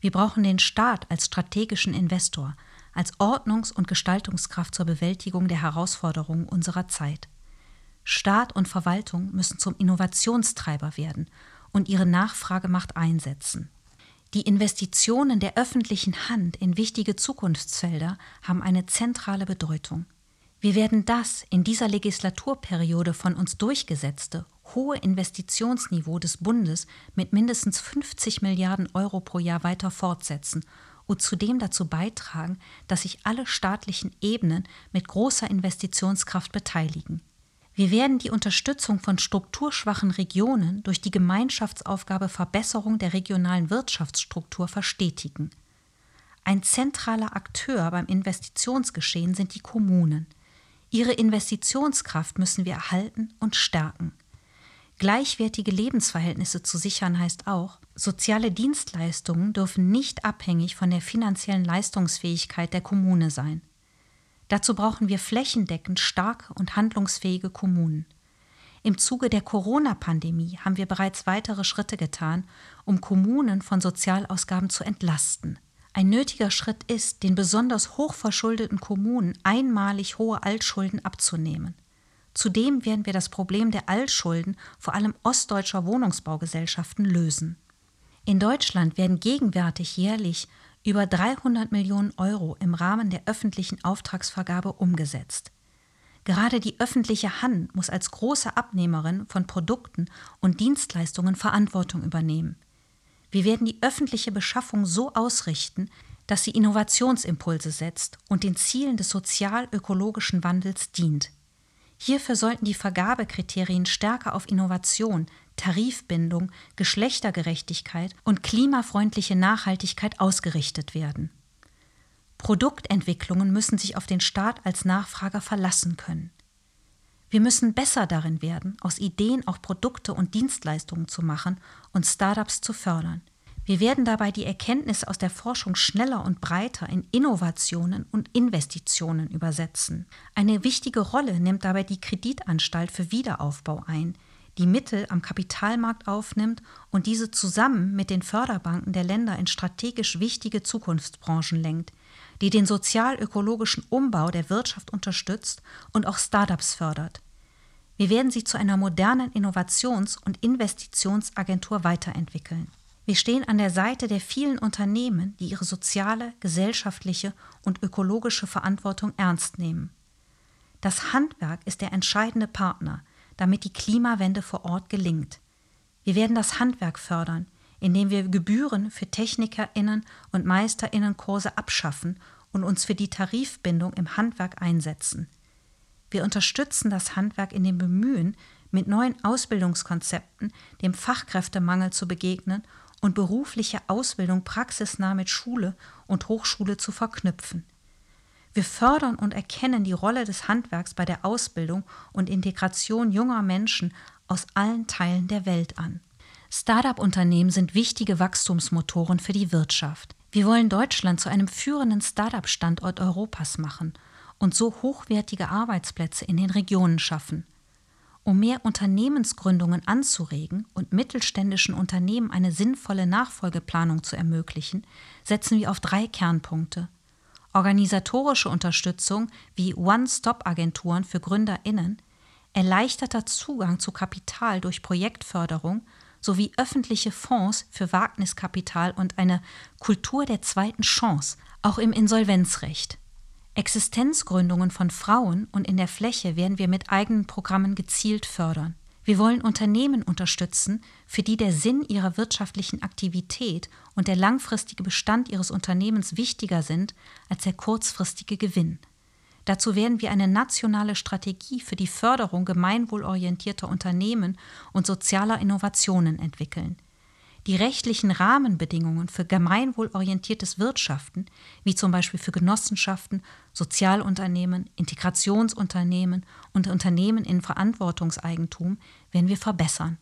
[0.01, 2.57] Wir brauchen den Staat als strategischen Investor,
[2.93, 7.27] als Ordnungs- und Gestaltungskraft zur Bewältigung der Herausforderungen unserer Zeit.
[8.03, 11.29] Staat und Verwaltung müssen zum Innovationstreiber werden
[11.71, 13.69] und ihre Nachfragemacht einsetzen.
[14.33, 20.05] Die Investitionen der öffentlichen Hand in wichtige Zukunftsfelder haben eine zentrale Bedeutung.
[20.59, 27.79] Wir werden das in dieser Legislaturperiode von uns durchgesetzte hohe Investitionsniveau des Bundes mit mindestens
[27.79, 30.63] 50 Milliarden Euro pro Jahr weiter fortsetzen
[31.05, 37.21] und zudem dazu beitragen, dass sich alle staatlichen Ebenen mit großer Investitionskraft beteiligen.
[37.75, 45.49] Wir werden die Unterstützung von strukturschwachen Regionen durch die Gemeinschaftsaufgabe Verbesserung der regionalen Wirtschaftsstruktur verstetigen.
[46.43, 50.27] Ein zentraler Akteur beim Investitionsgeschehen sind die Kommunen.
[50.91, 54.13] Ihre Investitionskraft müssen wir erhalten und stärken.
[54.99, 62.73] Gleichwertige Lebensverhältnisse zu sichern heißt auch, soziale Dienstleistungen dürfen nicht abhängig von der finanziellen Leistungsfähigkeit
[62.73, 63.61] der Kommune sein.
[64.47, 68.05] Dazu brauchen wir flächendeckend starke und handlungsfähige Kommunen.
[68.83, 72.45] Im Zuge der Corona-Pandemie haben wir bereits weitere Schritte getan,
[72.85, 75.57] um Kommunen von Sozialausgaben zu entlasten.
[75.93, 81.75] Ein nötiger Schritt ist, den besonders hochverschuldeten Kommunen einmalig hohe Altschulden abzunehmen.
[82.33, 87.57] Zudem werden wir das Problem der Altschulden vor allem ostdeutscher Wohnungsbaugesellschaften lösen.
[88.25, 90.47] In Deutschland werden gegenwärtig jährlich
[90.85, 95.51] über 300 Millionen Euro im Rahmen der öffentlichen Auftragsvergabe umgesetzt.
[96.25, 100.05] Gerade die öffentliche Hand muss als große Abnehmerin von Produkten
[100.39, 102.55] und Dienstleistungen Verantwortung übernehmen.
[103.29, 105.89] Wir werden die öffentliche Beschaffung so ausrichten,
[106.27, 111.31] dass sie Innovationsimpulse setzt und den Zielen des sozial-ökologischen Wandels dient.
[112.05, 115.25] Hierfür sollten die Vergabekriterien stärker auf Innovation,
[115.55, 121.29] Tarifbindung, Geschlechtergerechtigkeit und klimafreundliche Nachhaltigkeit ausgerichtet werden.
[122.37, 126.31] Produktentwicklungen müssen sich auf den Staat als Nachfrager verlassen können.
[127.29, 131.57] Wir müssen besser darin werden, aus Ideen auch Produkte und Dienstleistungen zu machen
[131.93, 133.21] und Startups zu fördern.
[133.65, 139.29] Wir werden dabei die Erkenntnisse aus der Forschung schneller und breiter in Innovationen und Investitionen
[139.29, 140.05] übersetzen.
[140.35, 144.15] Eine wichtige Rolle nimmt dabei die Kreditanstalt für Wiederaufbau ein,
[144.57, 146.61] die Mittel am Kapitalmarkt aufnimmt
[146.91, 151.93] und diese zusammen mit den Förderbanken der Länder in strategisch wichtige Zukunftsbranchen lenkt,
[152.41, 157.21] die den sozial-ökologischen Umbau der Wirtschaft unterstützt und auch Startups fördert.
[157.95, 162.67] Wir werden sie zu einer modernen Innovations- und Investitionsagentur weiterentwickeln.
[163.05, 167.33] Wir stehen an der Seite der vielen Unternehmen, die ihre soziale, gesellschaftliche
[167.63, 169.89] und ökologische Verantwortung ernst nehmen.
[170.79, 173.03] Das Handwerk ist der entscheidende Partner,
[173.35, 175.39] damit die Klimawende vor Ort gelingt.
[176.03, 177.47] Wir werden das Handwerk fördern,
[177.79, 182.19] indem wir Gebühren für Technikerinnen und Meisterinnenkurse abschaffen
[182.53, 185.27] und uns für die Tarifbindung im Handwerk einsetzen.
[186.09, 188.37] Wir unterstützen das Handwerk in dem Bemühen,
[188.71, 190.51] mit neuen Ausbildungskonzepten
[190.81, 192.63] dem Fachkräftemangel zu begegnen
[193.03, 195.75] und berufliche Ausbildung praxisnah mit Schule
[196.07, 197.65] und Hochschule zu verknüpfen.
[198.53, 201.83] Wir fördern und erkennen die Rolle des Handwerks bei der Ausbildung
[202.13, 203.93] und Integration junger Menschen
[204.27, 205.99] aus allen Teilen der Welt an.
[206.49, 210.15] Start-up-Unternehmen sind wichtige Wachstumsmotoren für die Wirtschaft.
[210.31, 213.93] Wir wollen Deutschland zu einem führenden Start-up-Standort Europas machen
[214.37, 217.45] und so hochwertige Arbeitsplätze in den Regionen schaffen.
[218.25, 224.87] Um mehr Unternehmensgründungen anzuregen und mittelständischen Unternehmen eine sinnvolle Nachfolgeplanung zu ermöglichen,
[225.25, 226.87] setzen wir auf drei Kernpunkte.
[227.51, 232.01] Organisatorische Unterstützung wie One-Stop-Agenturen für Gründerinnen,
[232.53, 235.85] erleichterter Zugang zu Kapital durch Projektförderung
[236.21, 239.41] sowie öffentliche Fonds für Wagniskapital und eine
[239.79, 242.97] Kultur der zweiten Chance, auch im Insolvenzrecht.
[243.55, 248.75] Existenzgründungen von Frauen und in der Fläche werden wir mit eigenen Programmen gezielt fördern.
[249.05, 255.29] Wir wollen Unternehmen unterstützen, für die der Sinn ihrer wirtschaftlichen Aktivität und der langfristige Bestand
[255.29, 256.95] ihres Unternehmens wichtiger sind
[257.29, 258.79] als der kurzfristige Gewinn.
[259.45, 264.37] Dazu werden wir eine nationale Strategie für die Förderung gemeinwohlorientierter Unternehmen
[264.71, 266.77] und sozialer Innovationen entwickeln.
[267.45, 271.25] Die rechtlichen Rahmenbedingungen für gemeinwohlorientiertes Wirtschaften,
[271.65, 273.21] wie zum Beispiel für Genossenschaften,
[273.51, 278.77] Sozialunternehmen, Integrationsunternehmen und Unternehmen in Verantwortungseigentum,
[279.11, 279.97] werden wir verbessern.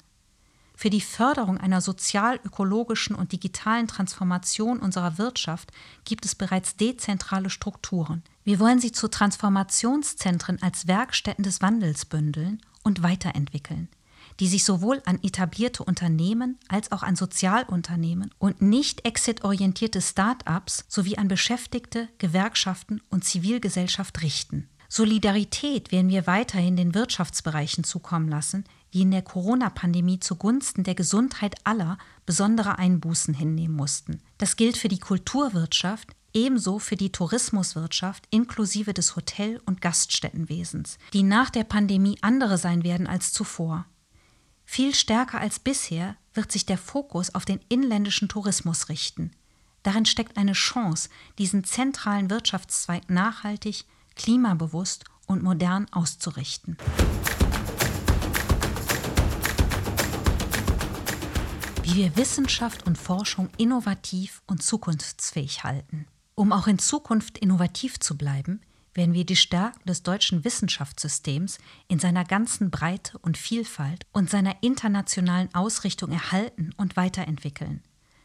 [0.76, 5.72] Für die Förderung einer sozial-ökologischen und digitalen Transformation unserer Wirtschaft
[6.06, 8.24] gibt es bereits dezentrale Strukturen.
[8.44, 13.90] Wir wollen sie zu Transformationszentren als Werkstätten des Wandels bündeln und weiterentwickeln,
[14.42, 21.16] die sich sowohl an etablierte Unternehmen als auch an Sozialunternehmen und nicht exit-orientierte Start-ups sowie
[21.16, 24.68] an Beschäftigte, Gewerkschaften und Zivilgesellschaft richten.
[24.90, 31.56] Solidarität werden wir weiterhin den Wirtschaftsbereichen zukommen lassen, die in der Corona-Pandemie zugunsten der Gesundheit
[31.64, 34.24] aller besondere Einbußen hinnehmen mussten.
[34.40, 41.22] Das gilt für die Kulturwirtschaft, ebenso für die Tourismuswirtschaft inklusive des Hotel- und Gaststättenwesens, die
[41.22, 43.86] nach der Pandemie andere sein werden als zuvor.
[44.74, 49.32] Viel stärker als bisher wird sich der Fokus auf den inländischen Tourismus richten.
[49.84, 53.84] Darin steckt eine Chance, diesen zentralen Wirtschaftszweig nachhaltig,
[54.16, 56.78] klimabewusst und modern auszurichten.
[61.84, 66.08] wie wir Wissenschaft und Forschung innovativ und zukunftsfähig halten.
[66.34, 68.62] Um auch in Zukunft innovativ zu bleiben,
[68.94, 74.62] werden wir die Stärken des deutschen Wissenschaftssystems in seiner ganzen Breite und Vielfalt und seiner
[74.62, 77.82] internationalen Ausrichtung erhalten und weiterentwickeln.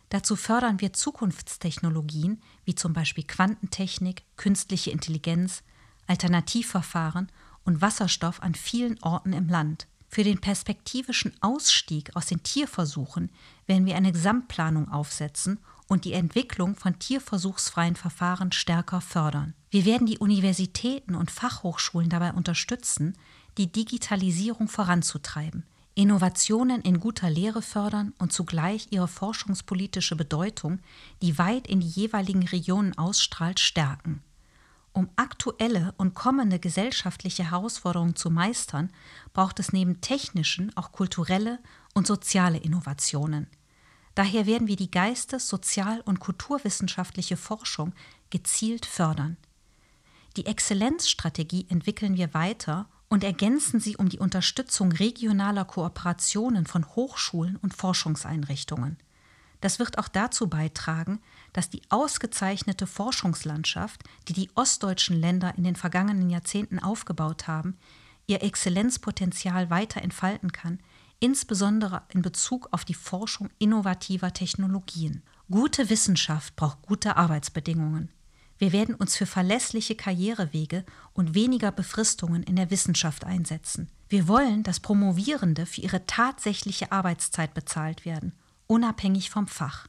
[0.08, 5.62] Dazu fördern wir Zukunftstechnologien wie zum Beispiel Quantentechnik, künstliche Intelligenz,
[6.06, 7.30] Alternativverfahren
[7.64, 9.88] und Wasserstoff an vielen Orten im Land.
[10.08, 13.30] Für den perspektivischen Ausstieg aus den Tierversuchen
[13.66, 15.58] werden wir eine Gesamtplanung aufsetzen
[15.88, 19.54] und die Entwicklung von tierversuchsfreien Verfahren stärker fördern.
[19.70, 23.16] Wir werden die Universitäten und Fachhochschulen dabei unterstützen,
[23.58, 25.64] die Digitalisierung voranzutreiben,
[25.94, 30.80] Innovationen in guter Lehre fördern und zugleich ihre forschungspolitische Bedeutung,
[31.22, 34.22] die weit in die jeweiligen Regionen ausstrahlt, stärken.
[34.92, 38.90] Um aktuelle und kommende gesellschaftliche Herausforderungen zu meistern,
[39.34, 41.58] braucht es neben technischen auch kulturelle
[41.94, 43.46] und soziale Innovationen.
[44.16, 47.92] Daher werden wir die geistes-, sozial- und kulturwissenschaftliche Forschung
[48.30, 49.36] gezielt fördern.
[50.36, 57.56] Die Exzellenzstrategie entwickeln wir weiter und ergänzen sie um die Unterstützung regionaler Kooperationen von Hochschulen
[57.56, 58.96] und Forschungseinrichtungen.
[59.60, 61.20] Das wird auch dazu beitragen,
[61.52, 67.76] dass die ausgezeichnete Forschungslandschaft, die die ostdeutschen Länder in den vergangenen Jahrzehnten aufgebaut haben,
[68.26, 70.80] ihr Exzellenzpotenzial weiter entfalten kann,
[71.20, 75.22] insbesondere in Bezug auf die Forschung innovativer Technologien.
[75.50, 78.10] Gute Wissenschaft braucht gute Arbeitsbedingungen.
[78.58, 83.90] Wir werden uns für verlässliche Karrierewege und weniger Befristungen in der Wissenschaft einsetzen.
[84.08, 88.32] Wir wollen, dass Promovierende für ihre tatsächliche Arbeitszeit bezahlt werden
[88.66, 89.86] unabhängig vom Fach.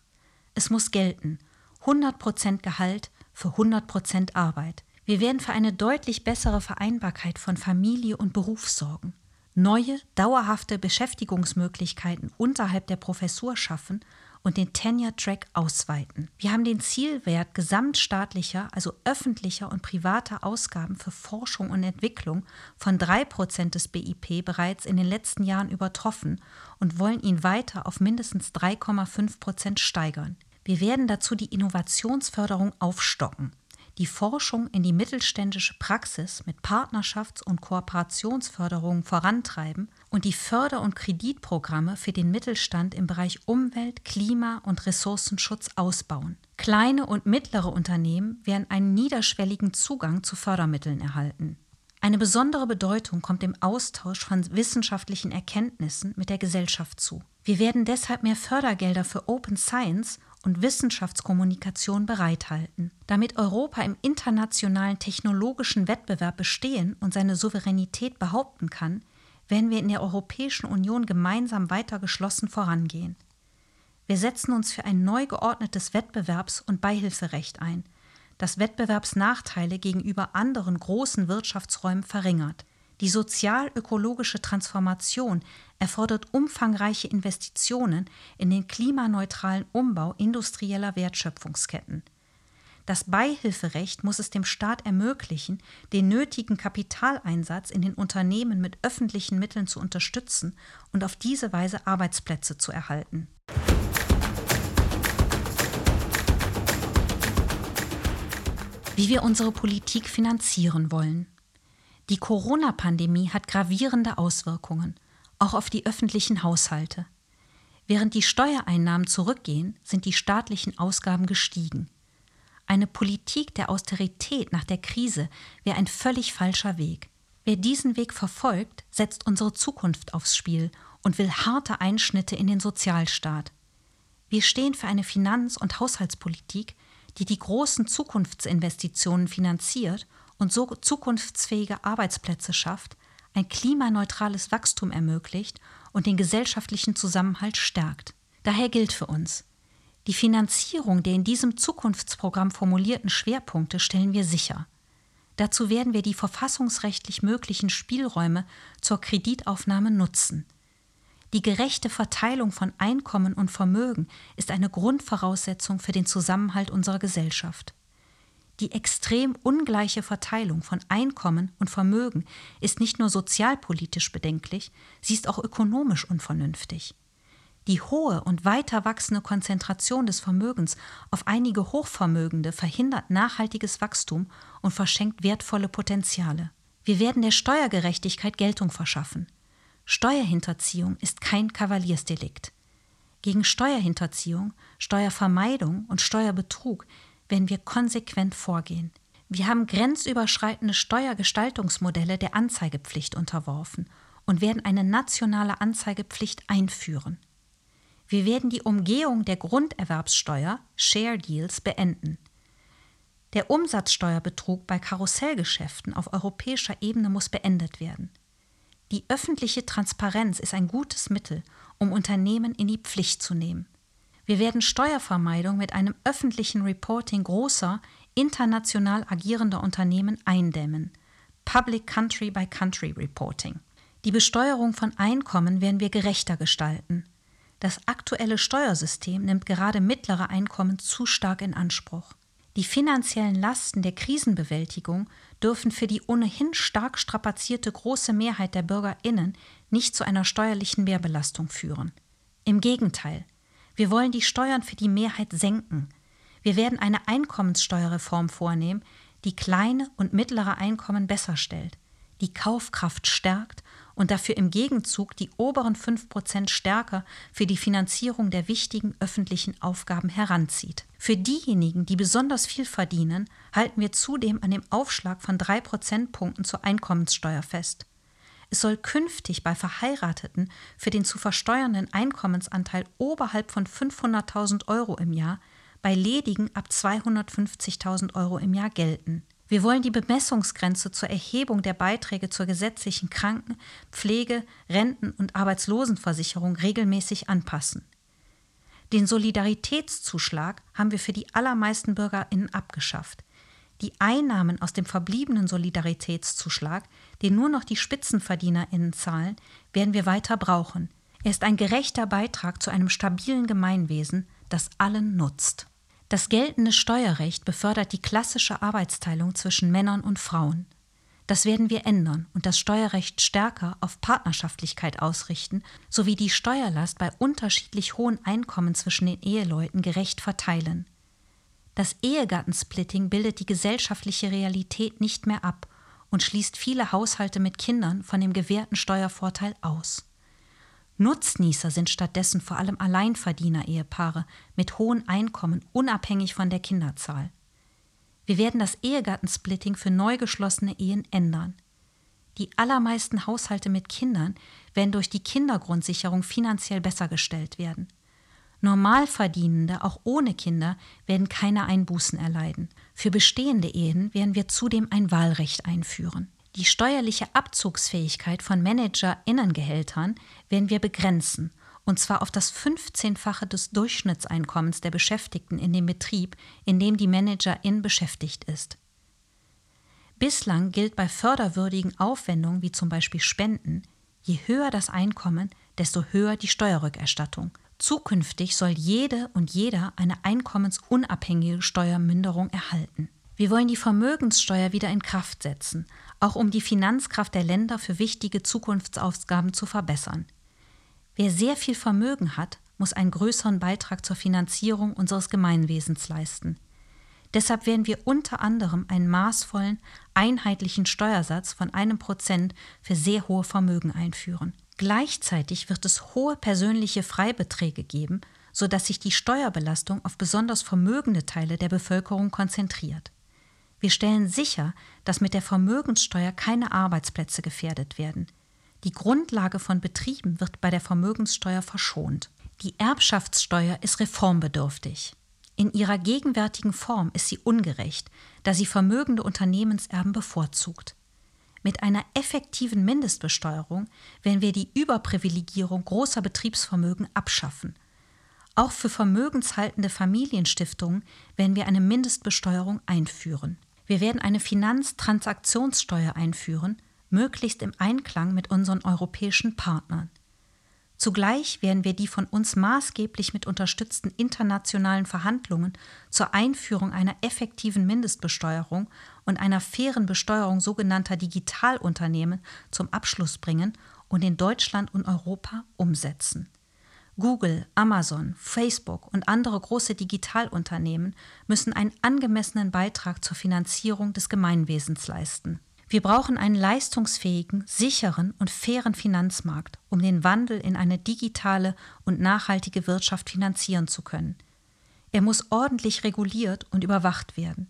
[0.55, 1.39] Es muss gelten,
[1.83, 4.83] 100% Gehalt für 100% Arbeit.
[5.05, 9.13] Wir werden für eine deutlich bessere Vereinbarkeit von Familie und Beruf sorgen,
[9.57, 14.01] neue, dauerhafte Beschäftigungsmöglichkeiten unterhalb der Professur schaffen
[14.43, 16.29] und den Tenure-Track ausweiten.
[16.37, 22.45] Wir haben den Zielwert gesamtstaatlicher, also öffentlicher und privater Ausgaben für Forschung und Entwicklung
[22.77, 26.39] von 3% des BIP bereits in den letzten Jahren übertroffen
[26.79, 30.37] und wollen ihn weiter auf mindestens 3,5% steigern.
[30.63, 33.53] Wir werden dazu die Innovationsförderung aufstocken
[33.97, 40.95] die Forschung in die mittelständische Praxis mit Partnerschafts- und Kooperationsförderungen vorantreiben und die Förder- und
[40.95, 46.37] Kreditprogramme für den Mittelstand im Bereich Umwelt, Klima und Ressourcenschutz ausbauen.
[46.57, 51.57] Kleine und mittlere Unternehmen werden einen niederschwelligen Zugang zu Fördermitteln erhalten.
[51.99, 57.23] Eine besondere Bedeutung kommt dem Austausch von wissenschaftlichen Erkenntnissen mit der Gesellschaft zu.
[57.43, 62.91] Wir werden deshalb mehr Fördergelder für Open Science und Wissenschaftskommunikation bereithalten.
[63.07, 69.03] Damit Europa im internationalen technologischen Wettbewerb bestehen und seine Souveränität behaupten kann,
[69.47, 73.15] werden wir in der Europäischen Union gemeinsam weiter geschlossen vorangehen.
[74.05, 77.83] Wir setzen uns für ein neu geordnetes Wettbewerbs- und Beihilferecht ein,
[78.37, 82.65] das Wettbewerbsnachteile gegenüber anderen großen Wirtschaftsräumen verringert.
[83.01, 85.41] Die sozial-ökologische Transformation
[85.79, 92.03] erfordert umfangreiche Investitionen in den klimaneutralen Umbau industrieller Wertschöpfungsketten.
[92.87, 95.61] Das Beihilferecht muss es dem Staat ermöglichen,
[95.91, 100.55] den nötigen Kapitaleinsatz in den Unternehmen mit öffentlichen Mitteln zu unterstützen
[100.93, 103.27] und auf diese Weise Arbeitsplätze zu erhalten.
[108.95, 111.27] Wie wir unsere Politik finanzieren wollen.
[112.09, 114.95] Die Corona-Pandemie hat gravierende Auswirkungen,
[115.39, 117.05] auch auf die öffentlichen Haushalte.
[117.87, 121.89] Während die Steuereinnahmen zurückgehen, sind die staatlichen Ausgaben gestiegen.
[122.65, 125.29] Eine Politik der Austerität nach der Krise
[125.63, 127.09] wäre ein völlig falscher Weg.
[127.45, 130.69] Wer diesen Weg verfolgt, setzt unsere Zukunft aufs Spiel
[131.01, 133.53] und will harte Einschnitte in den Sozialstaat.
[134.27, 136.75] Wir stehen für eine Finanz- und Haushaltspolitik,
[137.17, 140.07] die die großen Zukunftsinvestitionen finanziert
[140.37, 142.97] und so zukunftsfähige Arbeitsplätze schafft,
[143.33, 145.59] ein klimaneutrales Wachstum ermöglicht
[145.91, 148.13] und den gesellschaftlichen Zusammenhalt stärkt.
[148.43, 149.43] Daher gilt für uns,
[150.07, 154.65] die Finanzierung der in diesem Zukunftsprogramm formulierten Schwerpunkte stellen wir sicher.
[155.35, 158.45] Dazu werden wir die verfassungsrechtlich möglichen Spielräume
[158.81, 160.45] zur Kreditaufnahme nutzen.
[161.33, 164.07] Die gerechte Verteilung von Einkommen und Vermögen
[164.37, 167.73] ist eine Grundvoraussetzung für den Zusammenhalt unserer Gesellschaft.
[168.59, 172.25] Die extrem ungleiche Verteilung von Einkommen und Vermögen
[172.59, 176.95] ist nicht nur sozialpolitisch bedenklich, sie ist auch ökonomisch unvernünftig.
[177.67, 180.77] Die hohe und weiter wachsende Konzentration des Vermögens
[181.11, 184.31] auf einige Hochvermögende verhindert nachhaltiges Wachstum
[184.61, 186.51] und verschenkt wertvolle Potenziale.
[186.85, 189.27] Wir werden der Steuergerechtigkeit Geltung verschaffen.
[189.83, 192.53] Steuerhinterziehung ist kein Kavaliersdelikt.
[193.21, 196.85] Gegen Steuerhinterziehung, Steuervermeidung und Steuerbetrug
[197.29, 198.91] werden wir konsequent vorgehen.
[199.29, 203.89] Wir haben grenzüberschreitende Steuergestaltungsmodelle der Anzeigepflicht unterworfen
[204.25, 207.17] und werden eine nationale Anzeigepflicht einführen.
[208.07, 212.17] Wir werden die Umgehung der Grunderwerbssteuer, Share Deals, beenden.
[213.33, 218.09] Der Umsatzsteuerbetrug bei Karussellgeschäften auf europäischer Ebene muss beendet werden.
[218.91, 221.43] Die öffentliche Transparenz ist ein gutes Mittel,
[221.77, 223.67] um Unternehmen in die Pflicht zu nehmen.
[224.27, 227.81] Wir werden Steuervermeidung mit einem öffentlichen Reporting großer,
[228.13, 230.91] international agierender Unternehmen eindämmen.
[231.45, 233.61] Public Country by Country Reporting.
[234.03, 237.05] Die Besteuerung von Einkommen werden wir gerechter gestalten.
[237.61, 242.11] Das aktuelle Steuersystem nimmt gerade mittlere Einkommen zu stark in Anspruch.
[242.57, 245.09] Die finanziellen Lasten der Krisenbewältigung
[245.41, 249.37] dürfen für die ohnehin stark strapazierte große Mehrheit der Bürgerinnen
[249.69, 251.93] nicht zu einer steuerlichen Mehrbelastung führen.
[252.43, 253.23] Im Gegenteil,
[253.77, 255.87] wir wollen die Steuern für die Mehrheit senken.
[256.41, 258.83] Wir werden eine Einkommenssteuerreform vornehmen,
[259.23, 261.77] die kleine und mittlere Einkommen besser stellt,
[262.19, 268.47] die Kaufkraft stärkt und dafür im Gegenzug die oberen 5% stärker für die Finanzierung der
[268.47, 270.85] wichtigen öffentlichen Aufgaben heranzieht.
[270.97, 276.45] Für diejenigen, die besonders viel verdienen, halten wir zudem an dem Aufschlag von 3 Prozentpunkten
[276.45, 277.85] zur Einkommenssteuer fest.
[278.49, 285.11] Es soll künftig bei Verheirateten für den zu versteuernden Einkommensanteil oberhalb von 500.000 Euro im
[285.11, 285.39] Jahr
[285.81, 289.23] bei ledigen ab 250.000 Euro im Jahr gelten.
[289.49, 293.57] Wir wollen die Bemessungsgrenze zur Erhebung der Beiträge zur gesetzlichen Kranken-,
[293.91, 297.85] Pflege-, Renten- und Arbeitslosenversicherung regelmäßig anpassen.
[298.93, 303.23] Den Solidaritätszuschlag haben wir für die allermeisten BürgerInnen abgeschafft.
[303.81, 306.83] Die Einnahmen aus dem verbliebenen Solidaritätszuschlag,
[307.21, 309.35] den nur noch die SpitzenverdienerInnen zahlen,
[309.73, 310.89] werden wir weiter brauchen.
[311.23, 315.67] Er ist ein gerechter Beitrag zu einem stabilen Gemeinwesen, das allen nutzt.
[316.09, 320.65] Das geltende Steuerrecht befördert die klassische Arbeitsteilung zwischen Männern und Frauen.
[321.27, 327.11] Das werden wir ändern und das Steuerrecht stärker auf Partnerschaftlichkeit ausrichten, sowie die Steuerlast bei
[327.19, 330.85] unterschiedlich hohen Einkommen zwischen den Eheleuten gerecht verteilen.
[331.77, 335.67] Das Ehegattensplitting bildet die gesellschaftliche Realität nicht mehr ab
[336.09, 340.09] und schließt viele Haushalte mit Kindern von dem gewährten Steuervorteil aus.
[340.97, 344.25] Nutznießer sind stattdessen vor allem Alleinverdiener-Ehepaare
[344.55, 347.29] mit hohen Einkommen, unabhängig von der Kinderzahl.
[348.25, 351.53] Wir werden das Ehegattensplitting für neu geschlossene Ehen ändern.
[352.39, 354.33] Die allermeisten Haushalte mit Kindern
[354.73, 357.87] werden durch die Kindergrundsicherung finanziell besser gestellt werden.
[358.61, 362.69] Normalverdienende, auch ohne Kinder, werden keine Einbußen erleiden.
[362.93, 366.31] Für bestehende Ehen werden wir zudem ein Wahlrecht einführen.
[366.55, 370.15] Die steuerliche Abzugsfähigkeit von Managerinnengehältern
[370.49, 371.51] werden wir begrenzen,
[371.85, 376.35] und zwar auf das 15-fache des Durchschnittseinkommens der Beschäftigten in dem Betrieb,
[376.65, 378.77] in dem die Managerin beschäftigt ist.
[380.17, 383.83] Bislang gilt bei förderwürdigen Aufwendungen wie zum Beispiel Spenden,
[384.23, 387.51] je höher das Einkommen, desto höher die Steuerrückerstattung.
[387.79, 393.09] Zukünftig soll jede und jeder eine einkommensunabhängige Steuerminderung erhalten.
[393.35, 395.85] Wir wollen die Vermögenssteuer wieder in Kraft setzen,
[396.19, 400.25] auch um die Finanzkraft der Länder für wichtige Zukunftsaufgaben zu verbessern.
[401.15, 406.57] Wer sehr viel Vermögen hat, muss einen größeren Beitrag zur Finanzierung unseres Gemeinwesens leisten.
[407.33, 409.79] Deshalb werden wir unter anderem einen maßvollen,
[410.15, 414.53] einheitlichen Steuersatz von einem Prozent für sehr hohe Vermögen einführen.
[414.77, 418.21] Gleichzeitig wird es hohe persönliche Freibeträge geben,
[418.51, 423.11] sodass sich die Steuerbelastung auf besonders vermögende Teile der Bevölkerung konzentriert.
[423.79, 424.73] Wir stellen sicher,
[425.03, 428.27] dass mit der Vermögenssteuer keine Arbeitsplätze gefährdet werden.
[428.83, 432.29] Die Grundlage von Betrieben wird bei der Vermögenssteuer verschont.
[432.61, 435.13] Die Erbschaftssteuer ist reformbedürftig.
[435.55, 438.11] In ihrer gegenwärtigen Form ist sie ungerecht,
[438.43, 440.95] da sie vermögende Unternehmenserben bevorzugt.
[441.67, 443.89] Mit einer effektiven Mindestbesteuerung
[444.23, 447.75] werden wir die Überprivilegierung großer Betriebsvermögen abschaffen.
[448.55, 451.03] Auch für vermögenshaltende Familienstiftungen
[451.35, 453.57] werden wir eine Mindestbesteuerung einführen.
[453.85, 460.09] Wir werden eine Finanztransaktionssteuer einführen, möglichst im Einklang mit unseren europäischen Partnern.
[460.95, 465.73] Zugleich werden wir die von uns maßgeblich mit unterstützten internationalen Verhandlungen
[466.09, 468.89] zur Einführung einer effektiven Mindestbesteuerung
[469.27, 472.41] und einer fairen Besteuerung sogenannter Digitalunternehmen
[472.71, 473.73] zum Abschluss bringen
[474.07, 476.49] und in Deutschland und Europa umsetzen.
[477.19, 481.15] Google, Amazon, Facebook und andere große Digitalunternehmen
[481.47, 485.59] müssen einen angemessenen Beitrag zur Finanzierung des Gemeinwesens leisten.
[485.89, 492.19] Wir brauchen einen leistungsfähigen, sicheren und fairen Finanzmarkt, um den Wandel in eine digitale und
[492.19, 494.35] nachhaltige Wirtschaft finanzieren zu können.
[495.11, 497.67] Er muss ordentlich reguliert und überwacht werden.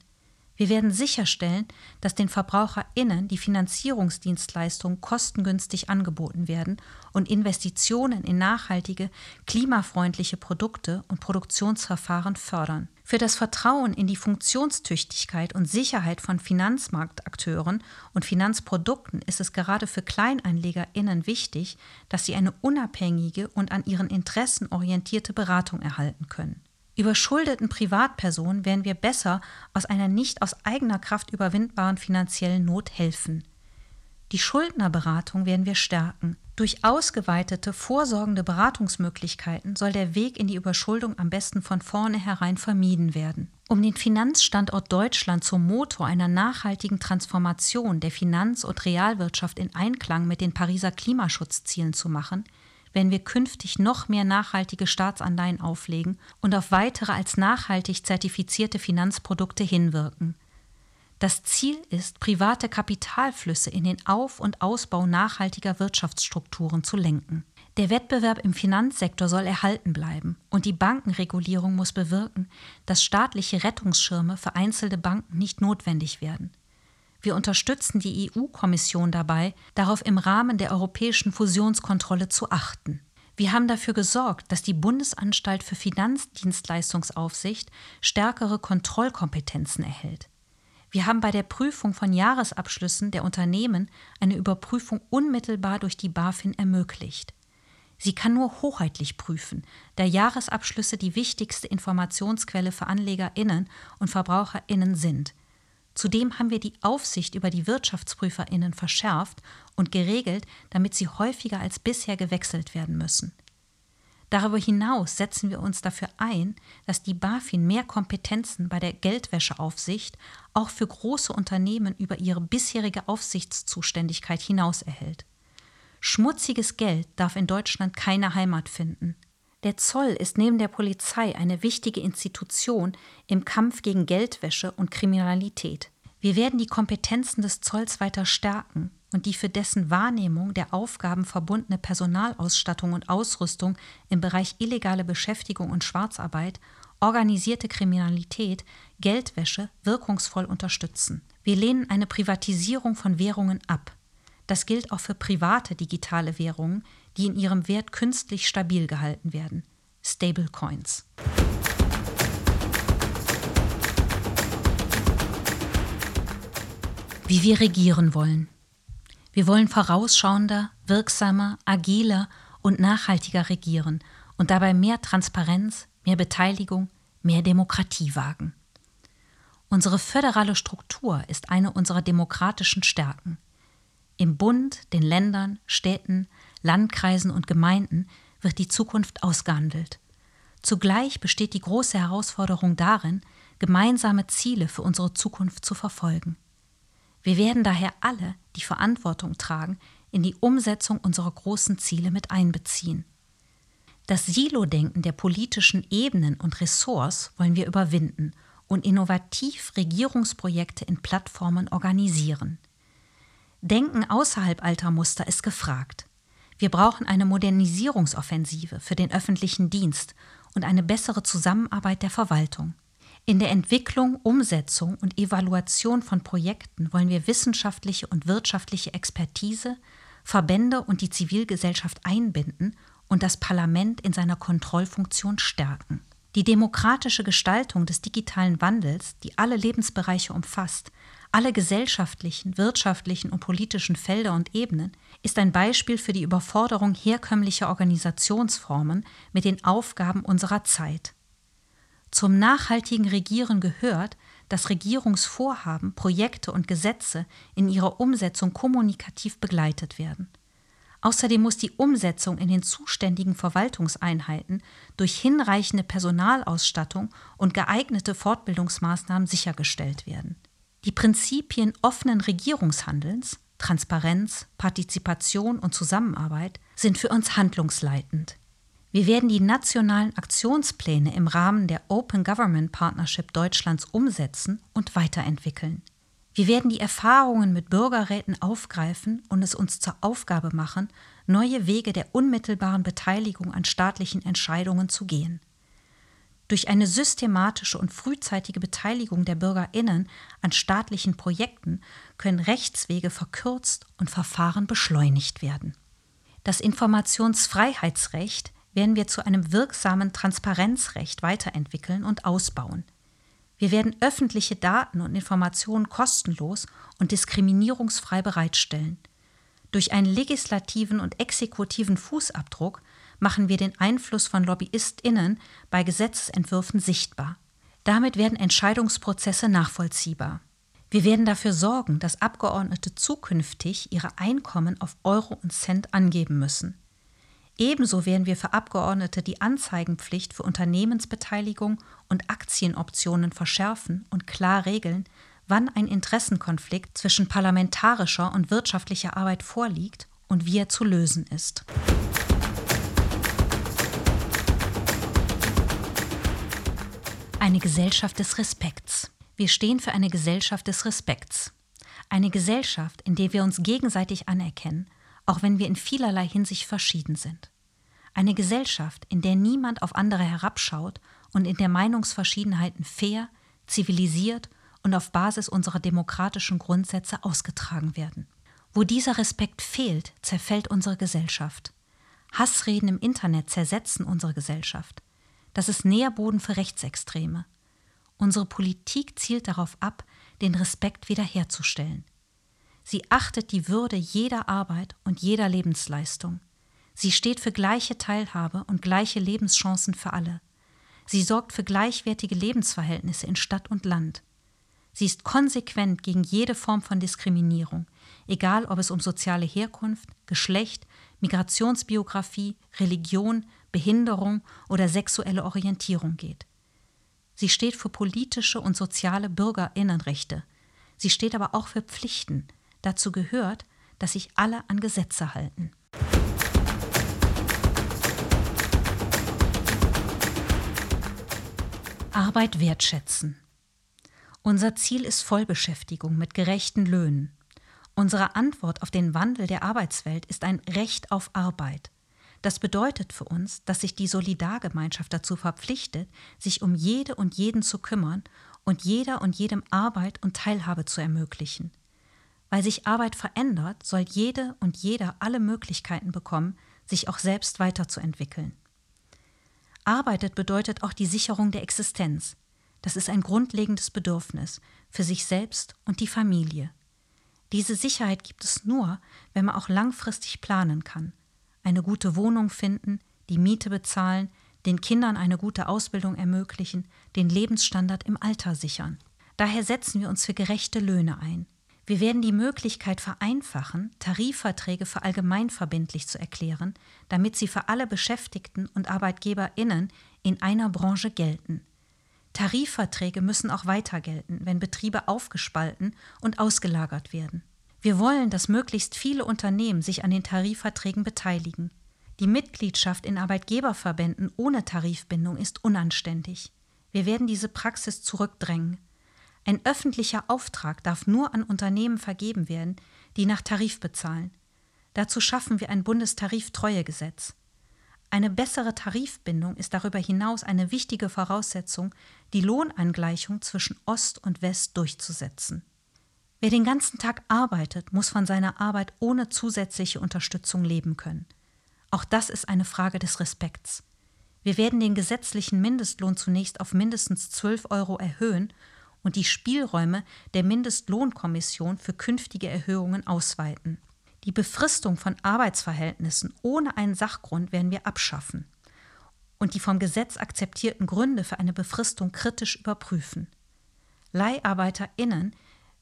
[0.58, 1.68] Wir werden sicherstellen,
[2.02, 6.78] dass den VerbraucherInnen die Finanzierungsdienstleistungen kostengünstig angeboten werden
[7.14, 9.12] und Investitionen in nachhaltige,
[9.46, 12.90] klimafreundliche Produkte und Produktionsverfahren fördern.
[13.04, 17.82] Für das Vertrauen in die Funktionstüchtigkeit und Sicherheit von Finanzmarktakteuren
[18.14, 21.78] und Finanzprodukten ist es gerade für KleineinlegerInnen wichtig,
[22.10, 26.67] dass sie eine unabhängige und an ihren Interessen orientierte Beratung erhalten können.
[26.98, 29.40] Überschuldeten Privatpersonen werden wir besser
[29.74, 33.44] aus einer nicht aus eigener Kraft überwindbaren finanziellen Not helfen.
[34.32, 36.38] Die Schuldnerberatung werden wir stärken.
[36.56, 43.14] Durch ausgeweitete, vorsorgende Beratungsmöglichkeiten soll der Weg in die Überschuldung am besten von vornherein vermieden
[43.14, 43.52] werden.
[43.70, 50.26] Um den Finanzstandort Deutschland zum Motor einer nachhaltigen Transformation der Finanz- und Realwirtschaft in Einklang
[50.26, 52.44] mit den Pariser Klimaschutzzielen zu machen,
[52.94, 59.64] wenn wir künftig noch mehr nachhaltige Staatsanleihen auflegen und auf weitere als nachhaltig zertifizierte Finanzprodukte
[59.64, 60.36] hinwirken.
[61.20, 67.44] Das Ziel ist, private Kapitalflüsse in den Auf- und Ausbau nachhaltiger Wirtschaftsstrukturen zu lenken.
[67.78, 72.50] Der Wettbewerb im Finanzsektor soll erhalten bleiben und die Bankenregulierung muss bewirken,
[72.86, 76.52] dass staatliche Rettungsschirme für einzelne Banken nicht notwendig werden.
[77.22, 83.02] Wir unterstützen die EU-Kommission dabei, darauf im Rahmen der europäischen Fusionskontrolle zu achten.
[83.36, 87.72] Wir haben dafür gesorgt, dass die Bundesanstalt für Finanzdienstleistungsaufsicht
[88.02, 90.30] stärkere Kontrollkompetenzen erhält.
[90.90, 96.54] Wir haben bei der Prüfung von Jahresabschlüssen der Unternehmen eine Überprüfung unmittelbar durch die BaFin
[96.58, 97.34] ermöglicht.
[98.00, 99.64] Sie kann nur hoheitlich prüfen,
[99.96, 103.70] da Jahresabschlüsse die wichtigste Informationsquelle für Anlegerinnen
[104.00, 105.34] und Verbraucherinnen sind.
[105.98, 109.42] Zudem haben wir die Aufsicht über die Wirtschaftsprüferinnen verschärft
[109.76, 113.34] und geregelt, damit sie häufiger als bisher gewechselt werden müssen.
[114.30, 116.56] Darüber hinaus setzen wir uns dafür ein,
[116.86, 120.20] dass die BaFin mehr Kompetenzen bei der Geldwäscheaufsicht
[120.54, 125.26] auch für große Unternehmen über ihre bisherige Aufsichtszuständigkeit hinaus erhält.
[126.00, 129.16] Schmutziges Geld darf in Deutschland keine Heimat finden.
[129.64, 132.92] Der Zoll ist neben der Polizei eine wichtige Institution
[133.26, 135.90] im Kampf gegen Geldwäsche und Kriminalität.
[136.20, 141.26] Wir werden die Kompetenzen des Zolls weiter stärken und die für dessen Wahrnehmung der Aufgaben
[141.26, 143.78] verbundene Personalausstattung und Ausrüstung
[144.10, 146.60] im Bereich illegale Beschäftigung und Schwarzarbeit,
[147.00, 148.64] organisierte Kriminalität,
[149.00, 151.24] Geldwäsche wirkungsvoll unterstützen.
[151.44, 153.92] Wir lehnen eine Privatisierung von Währungen ab.
[154.48, 156.84] Das gilt auch für private digitale Währungen,
[157.18, 159.64] die in ihrem Wert künstlich stabil gehalten werden.
[160.04, 161.06] Stablecoins.
[167.28, 168.48] Wie wir regieren wollen.
[169.34, 172.30] Wir wollen vorausschauender, wirksamer, agiler
[172.62, 174.00] und nachhaltiger regieren
[174.38, 176.90] und dabei mehr Transparenz, mehr Beteiligung,
[177.22, 178.54] mehr Demokratie wagen.
[179.70, 183.38] Unsere föderale Struktur ist eine unserer demokratischen Stärken.
[184.16, 186.28] Im Bund, den Ländern, Städten,
[186.62, 188.08] Landkreisen und Gemeinden
[188.42, 190.00] wird die Zukunft ausgehandelt.
[190.62, 193.22] Zugleich besteht die große Herausforderung darin,
[193.60, 196.38] gemeinsame Ziele für unsere Zukunft zu verfolgen.
[197.24, 199.80] Wir werden daher alle, die Verantwortung tragen,
[200.12, 203.06] in die Umsetzung unserer großen Ziele mit einbeziehen.
[204.08, 208.32] Das Silo-Denken der politischen Ebenen und Ressorts wollen wir überwinden
[208.68, 212.58] und innovativ Regierungsprojekte in Plattformen organisieren.
[213.62, 216.07] Denken außerhalb alter Muster ist gefragt.
[216.58, 220.16] Wir brauchen eine Modernisierungsoffensive für den öffentlichen Dienst
[220.56, 222.74] und eine bessere Zusammenarbeit der Verwaltung.
[223.26, 229.78] In der Entwicklung, Umsetzung und Evaluation von Projekten wollen wir wissenschaftliche und wirtschaftliche Expertise,
[230.24, 232.76] Verbände und die Zivilgesellschaft einbinden
[233.08, 236.02] und das Parlament in seiner Kontrollfunktion stärken.
[236.36, 240.92] Die demokratische Gestaltung des digitalen Wandels, die alle Lebensbereiche umfasst,
[241.38, 247.70] alle gesellschaftlichen, wirtschaftlichen und politischen Felder und Ebenen, ist ein Beispiel für die Überforderung herkömmlicher
[247.70, 251.14] Organisationsformen mit den Aufgaben unserer Zeit.
[252.10, 254.18] Zum nachhaltigen Regieren gehört,
[254.50, 260.30] dass Regierungsvorhaben, Projekte und Gesetze in ihrer Umsetzung kommunikativ begleitet werden.
[261.02, 264.64] Außerdem muss die Umsetzung in den zuständigen Verwaltungseinheiten
[264.98, 270.36] durch hinreichende Personalausstattung und geeignete Fortbildungsmaßnahmen sichergestellt werden.
[270.88, 278.38] Die Prinzipien offenen Regierungshandelns, Transparenz, Partizipation und Zusammenarbeit sind für uns handlungsleitend.
[278.94, 285.82] Wir werden die nationalen Aktionspläne im Rahmen der Open Government Partnership Deutschlands umsetzen und weiterentwickeln.
[286.34, 290.88] Wir werden die Erfahrungen mit Bürgerräten aufgreifen und es uns zur Aufgabe machen,
[291.26, 295.42] neue Wege der unmittelbaren Beteiligung an staatlichen Entscheidungen zu gehen.
[296.48, 300.10] Durch eine systematische und frühzeitige Beteiligung der Bürgerinnen
[300.42, 301.82] an staatlichen Projekten
[302.18, 305.76] können Rechtswege verkürzt und Verfahren beschleunigt werden.
[306.44, 312.86] Das Informationsfreiheitsrecht werden wir zu einem wirksamen Transparenzrecht weiterentwickeln und ausbauen.
[313.58, 316.68] Wir werden öffentliche Daten und Informationen kostenlos
[317.00, 318.98] und diskriminierungsfrei bereitstellen.
[319.72, 322.82] Durch einen legislativen und exekutiven Fußabdruck
[323.20, 325.40] machen wir den Einfluss von Lobbyistinnen
[325.70, 327.38] bei Gesetzentwürfen sichtbar.
[327.84, 330.42] Damit werden Entscheidungsprozesse nachvollziehbar.
[330.90, 336.78] Wir werden dafür sorgen, dass Abgeordnete zukünftig ihre Einkommen auf Euro und Cent angeben müssen.
[337.58, 345.06] Ebenso werden wir für Abgeordnete die Anzeigenpflicht für Unternehmensbeteiligung und Aktienoptionen verschärfen und klar regeln,
[345.48, 351.66] wann ein Interessenkonflikt zwischen parlamentarischer und wirtschaftlicher Arbeit vorliegt und wie er zu lösen ist.
[357.48, 359.10] Eine Gesellschaft des Respekts.
[359.38, 361.54] Wir stehen für eine Gesellschaft des Respekts.
[362.10, 364.90] Eine Gesellschaft, in der wir uns gegenseitig anerkennen
[365.26, 367.50] auch wenn wir in vielerlei Hinsicht verschieden sind.
[368.14, 371.00] Eine Gesellschaft, in der niemand auf andere herabschaut
[371.32, 373.30] und in der Meinungsverschiedenheiten fair,
[373.66, 374.50] zivilisiert
[374.84, 378.28] und auf Basis unserer demokratischen Grundsätze ausgetragen werden.
[378.74, 381.74] Wo dieser Respekt fehlt, zerfällt unsere Gesellschaft.
[382.34, 385.02] Hassreden im Internet zersetzen unsere Gesellschaft.
[385.58, 387.48] Das ist Nährboden für Rechtsextreme.
[388.18, 390.04] Unsere Politik zielt darauf ab,
[390.40, 392.06] den Respekt wiederherzustellen.
[392.84, 396.42] Sie achtet die Würde jeder Arbeit und jeder Lebensleistung.
[396.94, 400.42] Sie steht für gleiche Teilhabe und gleiche Lebenschancen für alle.
[401.08, 404.22] Sie sorgt für gleichwertige Lebensverhältnisse in Stadt und Land.
[404.94, 407.88] Sie ist konsequent gegen jede Form von Diskriminierung,
[408.28, 410.86] egal ob es um soziale Herkunft, Geschlecht,
[411.20, 416.46] Migrationsbiografie, Religion, Behinderung oder sexuelle Orientierung geht.
[417.36, 420.44] Sie steht für politische und soziale Bürgerinnenrechte.
[420.98, 422.48] Sie steht aber auch für Pflichten,
[422.82, 423.66] Dazu gehört,
[424.00, 425.72] dass sich alle an Gesetze halten.
[432.12, 433.38] Arbeit wertschätzen.
[434.42, 437.36] Unser Ziel ist Vollbeschäftigung mit gerechten Löhnen.
[437.96, 441.92] Unsere Antwort auf den Wandel der Arbeitswelt ist ein Recht auf Arbeit.
[442.42, 447.64] Das bedeutet für uns, dass sich die Solidargemeinschaft dazu verpflichtet, sich um jede und jeden
[447.64, 448.24] zu kümmern
[448.64, 451.72] und jeder und jedem Arbeit und Teilhabe zu ermöglichen.
[452.50, 458.54] Weil sich Arbeit verändert, soll jede und jeder alle Möglichkeiten bekommen, sich auch selbst weiterzuentwickeln.
[459.84, 462.36] Arbeitet bedeutet auch die Sicherung der Existenz.
[462.82, 466.72] Das ist ein grundlegendes Bedürfnis für sich selbst und die Familie.
[467.52, 469.00] Diese Sicherheit gibt es nur,
[469.34, 471.14] wenn man auch langfristig planen kann,
[471.68, 474.30] eine gute Wohnung finden, die Miete bezahlen,
[474.66, 476.88] den Kindern eine gute Ausbildung ermöglichen,
[477.18, 478.98] den Lebensstandard im Alter sichern.
[479.36, 481.46] Daher setzen wir uns für gerechte Löhne ein.
[481.86, 486.74] Wir werden die Möglichkeit vereinfachen, Tarifverträge für allgemeinverbindlich zu erklären,
[487.10, 489.92] damit sie für alle Beschäftigten und Arbeitgeberinnen
[490.24, 491.62] in einer Branche gelten.
[492.32, 497.44] Tarifverträge müssen auch weiter gelten, wenn Betriebe aufgespalten und ausgelagert werden.
[497.82, 501.72] Wir wollen, dass möglichst viele Unternehmen sich an den Tarifverträgen beteiligen.
[502.20, 506.52] Die Mitgliedschaft in Arbeitgeberverbänden ohne Tarifbindung ist unanständig.
[506.92, 508.80] Wir werden diese Praxis zurückdrängen.
[509.46, 512.76] Ein öffentlicher Auftrag darf nur an Unternehmen vergeben werden,
[513.16, 514.32] die nach Tarif bezahlen.
[514.94, 517.36] Dazu schaffen wir ein Bundestariftreuegesetz.
[518.10, 521.94] Eine bessere Tarifbindung ist darüber hinaus eine wichtige Voraussetzung,
[522.34, 525.64] die Lohnangleichung zwischen Ost und West durchzusetzen.
[526.40, 531.26] Wer den ganzen Tag arbeitet, muss von seiner Arbeit ohne zusätzliche Unterstützung leben können.
[531.90, 533.84] Auch das ist eine Frage des Respekts.
[534.44, 538.54] Wir werden den gesetzlichen Mindestlohn zunächst auf mindestens 12 Euro erhöhen
[539.02, 540.04] und die Spielräume
[540.34, 543.80] der Mindestlohnkommission für künftige Erhöhungen ausweiten.
[544.26, 548.46] Die Befristung von Arbeitsverhältnissen ohne einen Sachgrund werden wir abschaffen
[549.40, 553.28] und die vom Gesetz akzeptierten Gründe für eine Befristung kritisch überprüfen.
[554.12, 555.36] Leiharbeiterinnen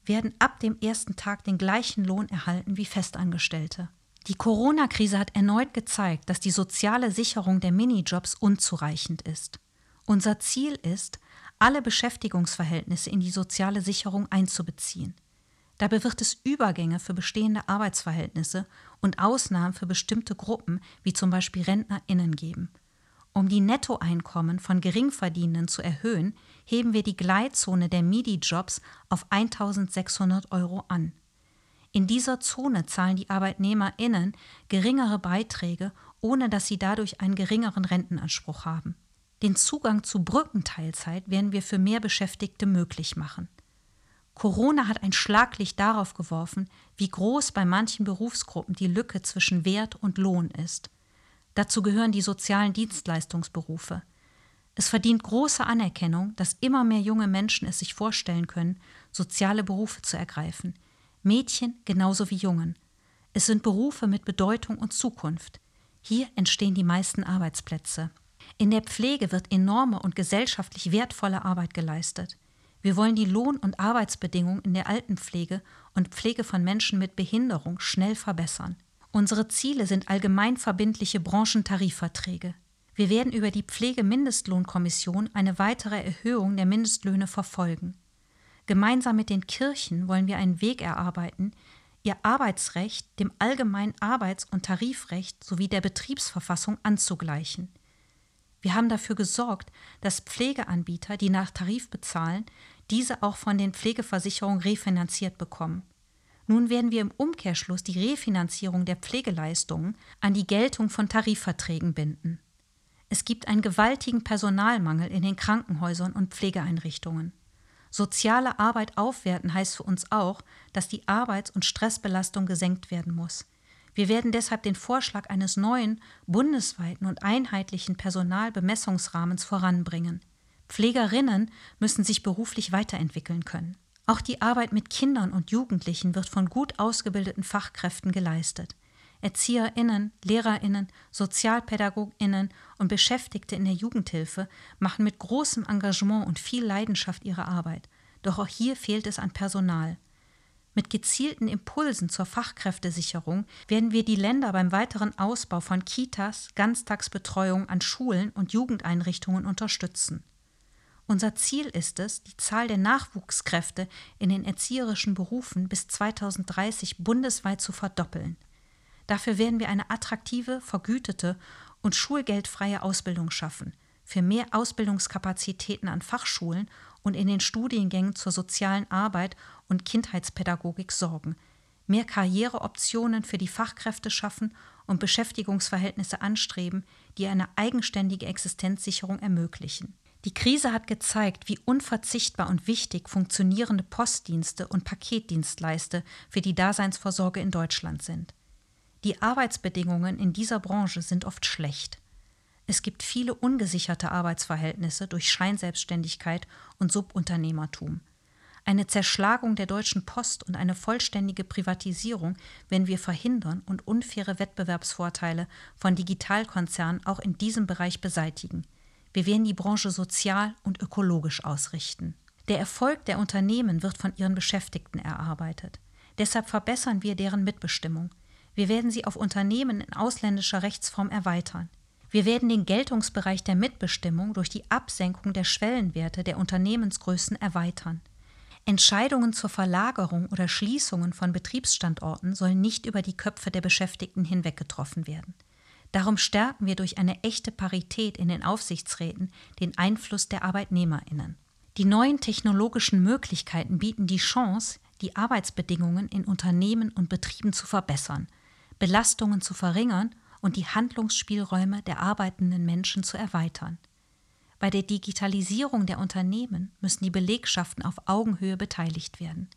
[0.08, 3.88] werden ab dem ersten Tag den gleichen Lohn erhalten wie Festangestellte.
[4.26, 9.60] Die Corona-Krise hat erneut gezeigt, dass die soziale Sicherung der Minijobs unzureichend ist.
[10.04, 11.18] Unser Ziel ist,
[11.58, 15.14] alle Beschäftigungsverhältnisse in die soziale Sicherung einzubeziehen.
[15.78, 18.66] Dabei wird es Übergänge für bestehende Arbeitsverhältnisse
[19.00, 22.70] und Ausnahmen für bestimmte Gruppen, wie zum Beispiel RentnerInnen, geben.
[23.36, 26.34] Um die Nettoeinkommen von Geringverdienenden zu erhöhen,
[26.64, 28.80] heben wir die Gleitzone der MIDI-Jobs
[29.10, 31.12] auf 1600 Euro an.
[31.92, 34.34] In dieser Zone zahlen die ArbeitnehmerInnen
[34.70, 35.92] geringere Beiträge,
[36.22, 38.96] ohne dass sie dadurch einen geringeren Rentenanspruch haben.
[39.42, 43.50] Den Zugang zu Brückenteilzeit werden wir für mehr Beschäftigte möglich machen.
[44.32, 49.94] Corona hat ein Schlaglicht darauf geworfen, wie groß bei manchen Berufsgruppen die Lücke zwischen Wert
[49.96, 50.88] und Lohn ist.
[51.56, 54.02] Dazu gehören die sozialen Dienstleistungsberufe.
[54.74, 58.78] Es verdient große Anerkennung, dass immer mehr junge Menschen es sich vorstellen können,
[59.10, 60.74] soziale Berufe zu ergreifen.
[61.22, 62.76] Mädchen genauso wie Jungen.
[63.32, 65.60] Es sind Berufe mit Bedeutung und Zukunft.
[66.02, 68.10] Hier entstehen die meisten Arbeitsplätze.
[68.58, 72.36] In der Pflege wird enorme und gesellschaftlich wertvolle Arbeit geleistet.
[72.82, 75.62] Wir wollen die Lohn- und Arbeitsbedingungen in der Altenpflege
[75.94, 78.76] und Pflege von Menschen mit Behinderung schnell verbessern.
[79.16, 82.54] Unsere Ziele sind allgemein verbindliche Branchentarifverträge.
[82.94, 87.96] Wir werden über die Pflegemindestlohnkommission eine weitere Erhöhung der Mindestlöhne verfolgen.
[88.66, 91.52] Gemeinsam mit den Kirchen wollen wir einen Weg erarbeiten,
[92.02, 97.70] ihr Arbeitsrecht dem allgemeinen Arbeits- und Tarifrecht sowie der Betriebsverfassung anzugleichen.
[98.60, 99.72] Wir haben dafür gesorgt,
[100.02, 102.44] dass Pflegeanbieter, die nach Tarif bezahlen,
[102.90, 105.84] diese auch von den Pflegeversicherungen refinanziert bekommen.
[106.46, 112.38] Nun werden wir im Umkehrschluss die Refinanzierung der Pflegeleistungen an die Geltung von Tarifverträgen binden.
[113.08, 117.32] Es gibt einen gewaltigen Personalmangel in den Krankenhäusern und Pflegeeinrichtungen.
[117.90, 120.42] Soziale Arbeit aufwerten heißt für uns auch,
[120.72, 123.46] dass die Arbeits- und Stressbelastung gesenkt werden muss.
[123.94, 130.20] Wir werden deshalb den Vorschlag eines neuen, bundesweiten und einheitlichen Personalbemessungsrahmens voranbringen.
[130.68, 133.76] Pflegerinnen müssen sich beruflich weiterentwickeln können.
[134.06, 138.76] Auch die Arbeit mit Kindern und Jugendlichen wird von gut ausgebildeten Fachkräften geleistet.
[139.20, 147.24] Erzieherinnen, Lehrerinnen, Sozialpädagoginnen und Beschäftigte in der Jugendhilfe machen mit großem Engagement und viel Leidenschaft
[147.24, 147.88] ihre Arbeit.
[148.22, 149.96] Doch auch hier fehlt es an Personal.
[150.74, 157.68] Mit gezielten Impulsen zur Fachkräftesicherung werden wir die Länder beim weiteren Ausbau von Kitas, Ganztagsbetreuung
[157.68, 160.22] an Schulen und Jugendeinrichtungen unterstützen.
[161.08, 163.88] Unser Ziel ist es, die Zahl der Nachwuchskräfte
[164.18, 168.36] in den erzieherischen Berufen bis 2030 bundesweit zu verdoppeln.
[169.06, 171.36] Dafür werden wir eine attraktive, vergütete
[171.80, 173.72] und schulgeldfreie Ausbildung schaffen,
[174.04, 176.68] für mehr Ausbildungskapazitäten an Fachschulen
[177.04, 179.36] und in den Studiengängen zur sozialen Arbeit
[179.68, 181.36] und Kindheitspädagogik sorgen,
[181.86, 184.56] mehr Karriereoptionen für die Fachkräfte schaffen
[184.88, 186.84] und Beschäftigungsverhältnisse anstreben,
[187.16, 189.94] die eine eigenständige Existenzsicherung ermöglichen.
[190.26, 197.38] Die Krise hat gezeigt, wie unverzichtbar und wichtig funktionierende Postdienste und Paketdienstleister für die Daseinsvorsorge
[197.38, 198.34] in Deutschland sind.
[199.04, 201.98] Die Arbeitsbedingungen in dieser Branche sind oft schlecht.
[202.66, 206.48] Es gibt viele ungesicherte Arbeitsverhältnisse durch Scheinselbstständigkeit
[206.80, 208.00] und Subunternehmertum.
[208.64, 212.36] Eine Zerschlagung der Deutschen Post und eine vollständige Privatisierung
[212.68, 215.46] werden wir verhindern und unfaire Wettbewerbsvorteile
[215.76, 218.66] von Digitalkonzernen auch in diesem Bereich beseitigen.
[219.16, 222.12] Wir werden die Branche sozial und ökologisch ausrichten.
[222.48, 225.80] Der Erfolg der Unternehmen wird von ihren Beschäftigten erarbeitet.
[226.18, 228.10] Deshalb verbessern wir deren Mitbestimmung.
[228.54, 231.70] Wir werden sie auf Unternehmen in ausländischer Rechtsform erweitern.
[232.10, 238.02] Wir werden den Geltungsbereich der Mitbestimmung durch die Absenkung der Schwellenwerte der Unternehmensgrößen erweitern.
[238.66, 244.58] Entscheidungen zur Verlagerung oder Schließungen von Betriebsstandorten sollen nicht über die Köpfe der Beschäftigten hinweg
[244.58, 245.32] getroffen werden.
[245.92, 249.30] Darum stärken wir durch eine echte Parität in den Aufsichtsräten
[249.60, 251.36] den Einfluss der Arbeitnehmerinnen.
[251.76, 258.28] Die neuen technologischen Möglichkeiten bieten die Chance, die Arbeitsbedingungen in Unternehmen und Betrieben zu verbessern,
[258.78, 263.78] Belastungen zu verringern und die Handlungsspielräume der arbeitenden Menschen zu erweitern.
[264.58, 269.48] Bei der Digitalisierung der Unternehmen müssen die Belegschaften auf Augenhöhe beteiligt werden.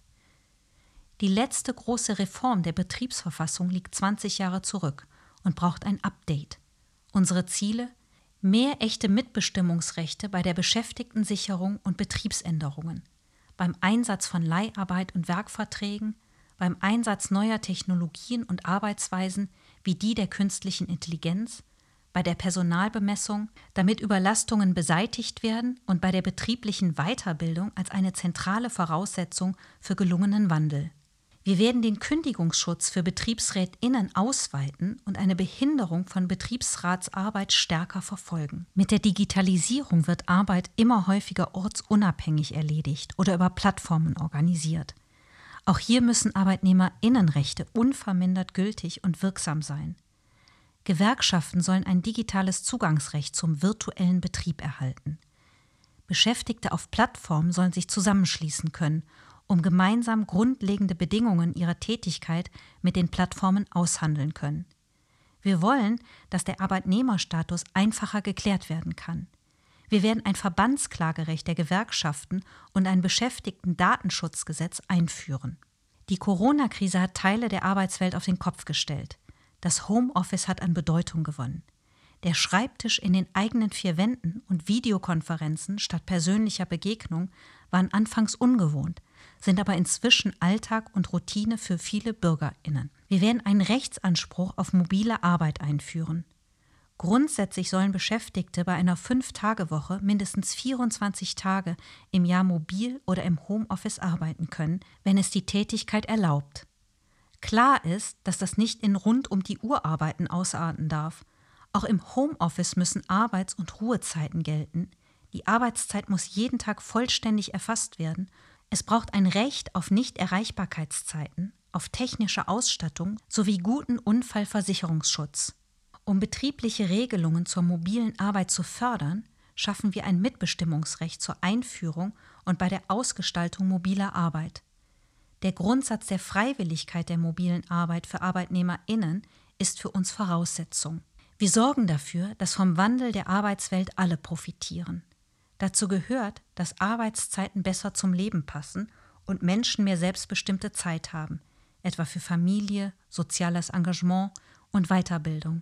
[1.22, 5.08] Die letzte große Reform der Betriebsverfassung liegt 20 Jahre zurück
[5.44, 6.60] und braucht ein Update.
[7.12, 7.90] Unsere Ziele?
[8.42, 13.04] Mehr echte Mitbestimmungsrechte bei der Beschäftigtensicherung und Betriebsänderungen,
[13.58, 16.16] beim Einsatz von Leiharbeit und Werkverträgen,
[16.58, 19.50] beim Einsatz neuer Technologien und Arbeitsweisen
[19.84, 21.64] wie die der künstlichen Intelligenz,
[22.14, 28.70] bei der Personalbemessung, damit Überlastungen beseitigt werden und bei der betrieblichen Weiterbildung als eine zentrale
[28.70, 30.92] Voraussetzung für gelungenen Wandel.
[31.44, 38.68] Wir werden den Kündigungsschutz für BetriebsrätInnen ausweiten und eine Behinderung von Betriebsratsarbeit stärker verfolgen.
[38.76, 44.96] Mit der Digitalisierung wird Arbeit immer häufiger ortsunabhängig erledigt oder über Plattformen organisiert.
[45.66, 49.96] Auch hier müssen ArbeitnehmerInnenrechte unvermindert gültig und wirksam sein.
[50.84, 55.20] Gewerkschaften sollen ein digitales Zugangsrecht zum virtuellen Betrieb erhalten.
[56.08, 59.04] Beschäftigte auf Plattformen sollen sich zusammenschließen können,
[59.50, 62.50] um gemeinsam grundlegende Bedingungen ihrer Tätigkeit
[62.82, 64.66] mit den Plattformen aushandeln können.
[65.42, 66.00] Wir wollen,
[66.30, 69.28] dass der Arbeitnehmerstatus einfacher geklärt werden kann.
[69.90, 72.44] Wir werden ein Verbandsklagerecht der Gewerkschaften
[72.74, 75.58] und ein Beschäftigten-Datenschutzgesetz einführen.
[76.10, 79.18] Die Corona-Krise hat Teile der Arbeitswelt auf den Kopf gestellt.
[79.62, 81.64] Das Homeoffice hat an Bedeutung gewonnen.
[82.24, 87.32] Der Schreibtisch in den eigenen vier Wänden und Videokonferenzen statt persönlicher Begegnung
[87.72, 89.02] waren anfangs ungewohnt,
[89.40, 92.92] sind aber inzwischen Alltag und Routine für viele Bürgerinnen.
[93.08, 96.26] Wir werden einen Rechtsanspruch auf mobile Arbeit einführen.
[97.00, 101.78] Grundsätzlich sollen Beschäftigte bei einer Fünf-Tage-Woche mindestens 24 Tage
[102.12, 106.68] im Jahr mobil oder im Homeoffice arbeiten können, wenn es die Tätigkeit erlaubt.
[107.40, 111.24] Klar ist, dass das nicht in rund um die Uhr Arbeiten ausarten darf.
[111.72, 114.92] Auch im Homeoffice müssen Arbeits- und Ruhezeiten gelten.
[115.32, 118.30] Die Arbeitszeit muss jeden Tag vollständig erfasst werden.
[118.70, 125.56] Es braucht ein Recht auf Nichterreichbarkeitszeiten, auf technische Ausstattung sowie guten Unfallversicherungsschutz.
[126.06, 132.14] Um betriebliche Regelungen zur mobilen Arbeit zu fördern, schaffen wir ein Mitbestimmungsrecht zur Einführung
[132.46, 134.64] und bei der Ausgestaltung mobiler Arbeit.
[135.42, 139.24] Der Grundsatz der Freiwilligkeit der mobilen Arbeit für Arbeitnehmerinnen
[139.58, 141.02] ist für uns Voraussetzung.
[141.38, 145.04] Wir sorgen dafür, dass vom Wandel der Arbeitswelt alle profitieren.
[145.60, 148.90] Dazu gehört, dass Arbeitszeiten besser zum Leben passen
[149.26, 151.42] und Menschen mehr selbstbestimmte Zeit haben,
[151.84, 154.32] etwa für Familie, soziales Engagement
[154.72, 155.62] und Weiterbildung.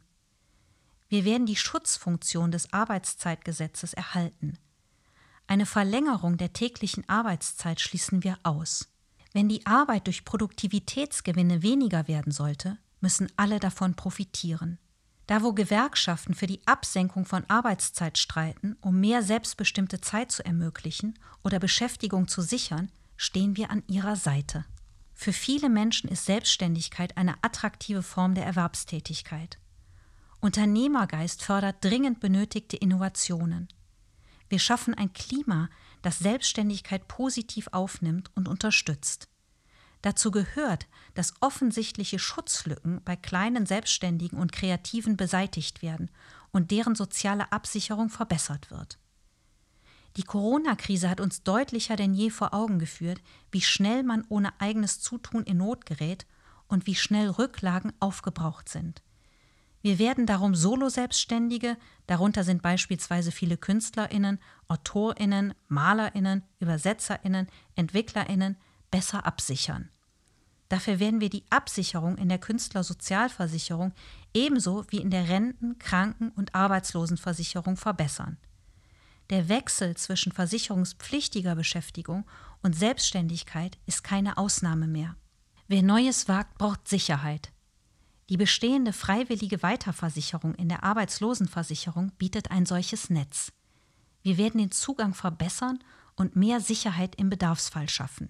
[1.09, 4.57] Wir werden die Schutzfunktion des Arbeitszeitgesetzes erhalten.
[5.47, 8.89] Eine Verlängerung der täglichen Arbeitszeit schließen wir aus.
[9.33, 14.77] Wenn die Arbeit durch Produktivitätsgewinne weniger werden sollte, müssen alle davon profitieren.
[15.27, 21.19] Da wo Gewerkschaften für die Absenkung von Arbeitszeit streiten, um mehr selbstbestimmte Zeit zu ermöglichen
[21.43, 24.65] oder Beschäftigung zu sichern, stehen wir an ihrer Seite.
[25.13, 29.59] Für viele Menschen ist Selbstständigkeit eine attraktive Form der Erwerbstätigkeit.
[30.39, 33.67] Unternehmergeist fördert dringend benötigte Innovationen.
[34.47, 35.69] Wir schaffen ein Klima,
[36.03, 39.27] das Selbstständigkeit positiv aufnimmt und unterstützt.
[40.01, 46.11] Dazu gehört, dass offensichtliche Schutzlücken bei kleinen Selbstständigen und Kreativen beseitigt werden
[46.51, 48.99] und deren soziale Absicherung verbessert wird.
[50.17, 53.21] Die Corona-Krise hat uns deutlicher denn je vor Augen geführt,
[53.51, 56.25] wie schnell man ohne eigenes Zutun in Not gerät
[56.67, 59.03] und wie schnell Rücklagen aufgebraucht sind.
[59.83, 68.57] Wir werden darum Solo-Selbstständige, darunter sind beispielsweise viele KünstlerInnen, AutorInnen, MalerInnen, ÜbersetzerInnen, EntwicklerInnen,
[68.91, 69.89] besser absichern.
[70.69, 73.93] Dafür werden wir die Absicherung in der Künstlersozialversicherung
[74.33, 78.37] ebenso wie in der Renten-, Kranken- und Arbeitslosenversicherung verbessern.
[79.29, 82.25] Der Wechsel zwischen versicherungspflichtiger Beschäftigung
[82.61, 85.15] und Selbstständigkeit ist keine Ausnahme mehr.
[85.67, 87.51] Wer Neues wagt, braucht Sicherheit.
[88.29, 93.51] Die bestehende freiwillige Weiterversicherung in der Arbeitslosenversicherung bietet ein solches Netz.
[94.21, 95.79] Wir werden den Zugang verbessern
[96.15, 98.29] und mehr Sicherheit im Bedarfsfall schaffen.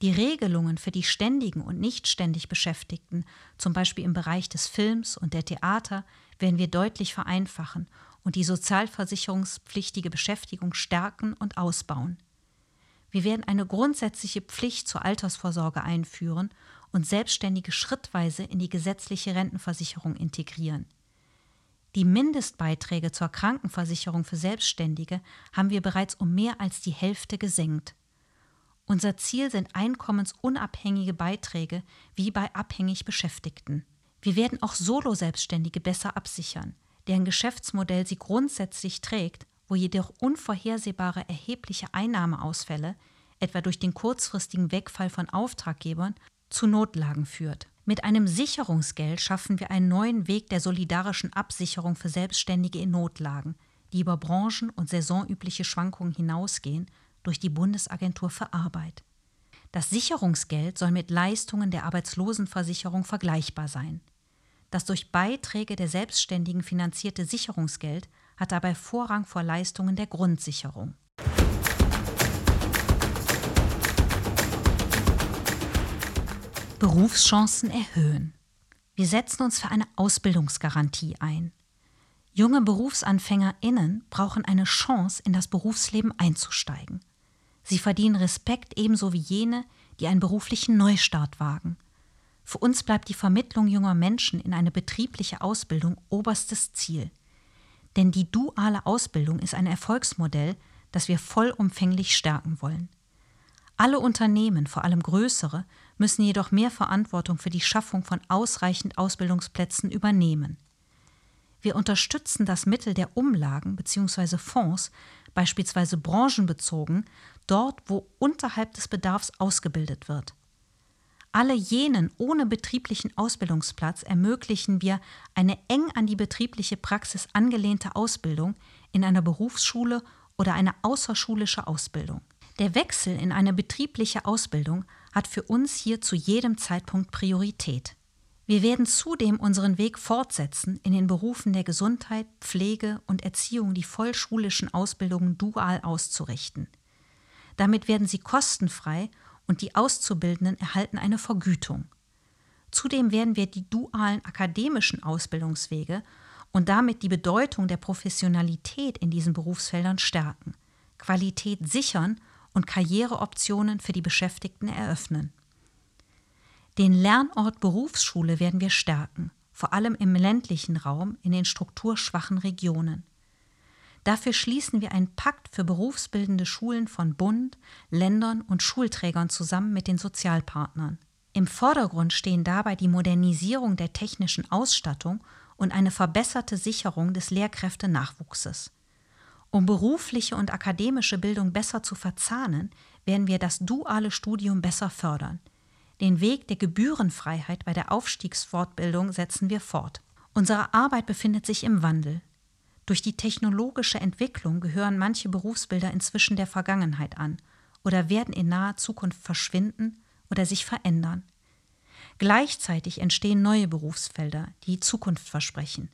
[0.00, 3.24] Die Regelungen für die ständigen und nicht ständig Beschäftigten,
[3.56, 6.04] zum Beispiel im Bereich des Films und der Theater,
[6.38, 7.88] werden wir deutlich vereinfachen
[8.22, 12.18] und die sozialversicherungspflichtige Beschäftigung stärken und ausbauen.
[13.10, 16.50] Wir werden eine grundsätzliche Pflicht zur Altersvorsorge einführen
[16.92, 20.86] und Selbstständige schrittweise in die gesetzliche Rentenversicherung integrieren.
[21.94, 25.20] Die Mindestbeiträge zur Krankenversicherung für Selbstständige
[25.52, 27.94] haben wir bereits um mehr als die Hälfte gesenkt.
[28.88, 31.82] Unser Ziel sind einkommensunabhängige Beiträge
[32.16, 33.84] wie bei abhängig Beschäftigten.
[34.22, 36.74] Wir werden auch Solo-Selbstständige besser absichern,
[37.06, 42.96] deren Geschäftsmodell sie grundsätzlich trägt, wo jedoch unvorhersehbare erhebliche Einnahmeausfälle,
[43.40, 46.14] etwa durch den kurzfristigen Wegfall von Auftraggebern,
[46.48, 47.68] zu Notlagen führt.
[47.84, 53.54] Mit einem Sicherungsgeld schaffen wir einen neuen Weg der solidarischen Absicherung für Selbstständige in Notlagen,
[53.92, 56.86] die über branchen- und saisonübliche Schwankungen hinausgehen,
[57.28, 59.04] durch die Bundesagentur für Arbeit.
[59.70, 64.00] Das Sicherungsgeld soll mit Leistungen der Arbeitslosenversicherung vergleichbar sein.
[64.70, 70.94] Das durch Beiträge der Selbstständigen finanzierte Sicherungsgeld hat dabei Vorrang vor Leistungen der Grundsicherung.
[76.78, 78.32] Berufschancen erhöhen.
[78.94, 81.52] Wir setzen uns für eine Ausbildungsgarantie ein.
[82.32, 87.00] Junge BerufsanfängerInnen brauchen eine Chance, in das Berufsleben einzusteigen.
[87.68, 89.62] Sie verdienen Respekt ebenso wie jene,
[90.00, 91.76] die einen beruflichen Neustart wagen.
[92.42, 97.10] Für uns bleibt die Vermittlung junger Menschen in eine betriebliche Ausbildung oberstes Ziel.
[97.94, 100.56] Denn die duale Ausbildung ist ein Erfolgsmodell,
[100.92, 102.88] das wir vollumfänglich stärken wollen.
[103.76, 105.66] Alle Unternehmen, vor allem größere,
[105.98, 110.56] müssen jedoch mehr Verantwortung für die Schaffung von ausreichend Ausbildungsplätzen übernehmen.
[111.60, 114.38] Wir unterstützen das Mittel der Umlagen bzw.
[114.38, 114.90] Fonds,
[115.34, 117.04] beispielsweise branchenbezogen,
[117.46, 120.34] dort, wo unterhalb des Bedarfs ausgebildet wird.
[121.32, 125.00] Alle jenen ohne betrieblichen Ausbildungsplatz ermöglichen wir
[125.34, 128.54] eine eng an die betriebliche Praxis angelehnte Ausbildung
[128.92, 130.02] in einer Berufsschule
[130.38, 132.22] oder eine außerschulische Ausbildung.
[132.58, 137.94] Der Wechsel in eine betriebliche Ausbildung hat für uns hier zu jedem Zeitpunkt Priorität.
[138.48, 143.82] Wir werden zudem unseren Weg fortsetzen, in den Berufen der Gesundheit, Pflege und Erziehung die
[143.82, 146.66] vollschulischen Ausbildungen dual auszurichten.
[147.58, 149.10] Damit werden sie kostenfrei
[149.46, 151.84] und die Auszubildenden erhalten eine Vergütung.
[152.70, 156.02] Zudem werden wir die dualen akademischen Ausbildungswege
[156.50, 160.54] und damit die Bedeutung der Professionalität in diesen Berufsfeldern stärken,
[160.96, 162.18] Qualität sichern
[162.54, 165.34] und Karriereoptionen für die Beschäftigten eröffnen.
[166.78, 173.02] Den Lernort Berufsschule werden wir stärken, vor allem im ländlichen Raum in den strukturschwachen Regionen.
[174.04, 177.58] Dafür schließen wir einen Pakt für berufsbildende Schulen von Bund,
[177.90, 180.98] Ländern und Schulträgern zusammen mit den Sozialpartnern.
[181.32, 185.24] Im Vordergrund stehen dabei die Modernisierung der technischen Ausstattung
[185.56, 188.70] und eine verbesserte Sicherung des Lehrkräftenachwuchses.
[189.50, 192.70] Um berufliche und akademische Bildung besser zu verzahnen,
[193.04, 195.40] werden wir das duale Studium besser fördern.
[196.00, 200.00] Den Weg der Gebührenfreiheit bei der Aufstiegsfortbildung setzen wir fort.
[200.32, 202.22] Unsere Arbeit befindet sich im Wandel.
[202.86, 207.36] Durch die technologische Entwicklung gehören manche Berufsbilder inzwischen der Vergangenheit an
[207.84, 211.24] oder werden in naher Zukunft verschwinden oder sich verändern.
[212.18, 215.88] Gleichzeitig entstehen neue Berufsfelder, die Zukunft versprechen.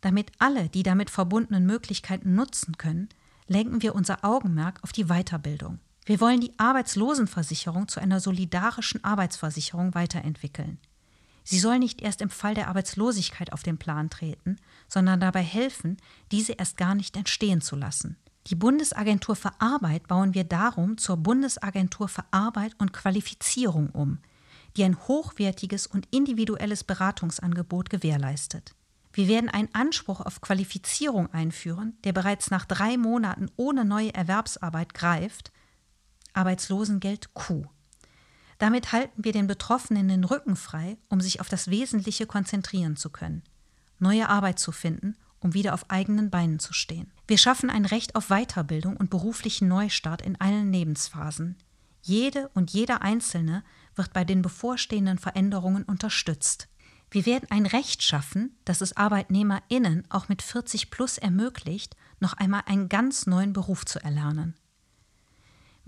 [0.00, 3.08] Damit alle die damit verbundenen Möglichkeiten nutzen können,
[3.48, 5.78] lenken wir unser Augenmerk auf die Weiterbildung.
[6.06, 10.78] Wir wollen die Arbeitslosenversicherung zu einer solidarischen Arbeitsversicherung weiterentwickeln.
[11.42, 14.56] Sie soll nicht erst im Fall der Arbeitslosigkeit auf den Plan treten,
[14.88, 15.96] sondern dabei helfen,
[16.30, 18.16] diese erst gar nicht entstehen zu lassen.
[18.46, 24.18] Die Bundesagentur für Arbeit bauen wir darum zur Bundesagentur für Arbeit und Qualifizierung um,
[24.76, 28.76] die ein hochwertiges und individuelles Beratungsangebot gewährleistet.
[29.12, 34.94] Wir werden einen Anspruch auf Qualifizierung einführen, der bereits nach drei Monaten ohne neue Erwerbsarbeit
[34.94, 35.50] greift.
[36.36, 37.64] Arbeitslosengeld Q.
[38.58, 43.10] Damit halten wir den Betroffenen den Rücken frei, um sich auf das Wesentliche konzentrieren zu
[43.10, 43.42] können,
[43.98, 47.12] neue Arbeit zu finden, um wieder auf eigenen Beinen zu stehen.
[47.26, 51.56] Wir schaffen ein Recht auf Weiterbildung und beruflichen Neustart in allen Lebensphasen.
[52.02, 53.64] Jede und jeder Einzelne
[53.94, 56.68] wird bei den bevorstehenden Veränderungen unterstützt.
[57.10, 62.62] Wir werden ein Recht schaffen, das es ArbeitnehmerInnen auch mit 40 plus ermöglicht, noch einmal
[62.66, 64.54] einen ganz neuen Beruf zu erlernen.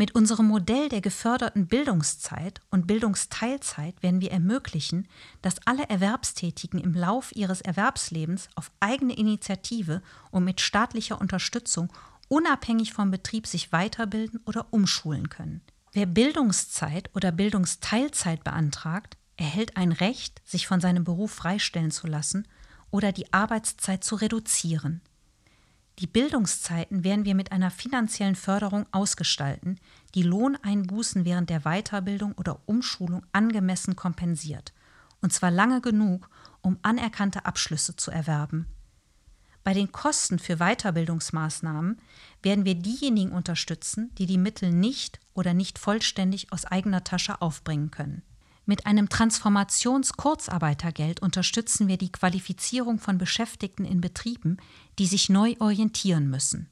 [0.01, 5.09] Mit unserem Modell der geförderten Bildungszeit und Bildungsteilzeit werden wir ermöglichen,
[5.43, 10.01] dass alle Erwerbstätigen im Lauf ihres Erwerbslebens auf eigene Initiative
[10.31, 11.93] und mit staatlicher Unterstützung
[12.29, 15.63] unabhängig vom Betrieb sich weiterbilden oder umschulen können.
[15.93, 22.47] Wer Bildungszeit oder Bildungsteilzeit beantragt, erhält ein Recht, sich von seinem Beruf freistellen zu lassen
[22.93, 25.01] oder die Arbeitszeit zu reduzieren.
[25.99, 29.81] Die Bildungszeiten werden wir mit einer finanziellen Förderung ausgestalten,
[30.15, 34.73] die Lohneinbußen während der Weiterbildung oder Umschulung angemessen kompensiert,
[35.21, 36.31] und zwar lange genug,
[36.63, 38.67] um anerkannte Abschlüsse zu erwerben.
[39.65, 42.01] Bei den Kosten für Weiterbildungsmaßnahmen
[42.43, 47.91] werden wir diejenigen unterstützen, die die Mittel nicht oder nicht vollständig aus eigener Tasche aufbringen
[47.91, 48.23] können.
[48.69, 54.59] Mit einem Transformations-Kurzarbeitergeld unterstützen wir die Qualifizierung von Beschäftigten in Betrieben,
[54.99, 56.69] die sich neu orientieren müssen.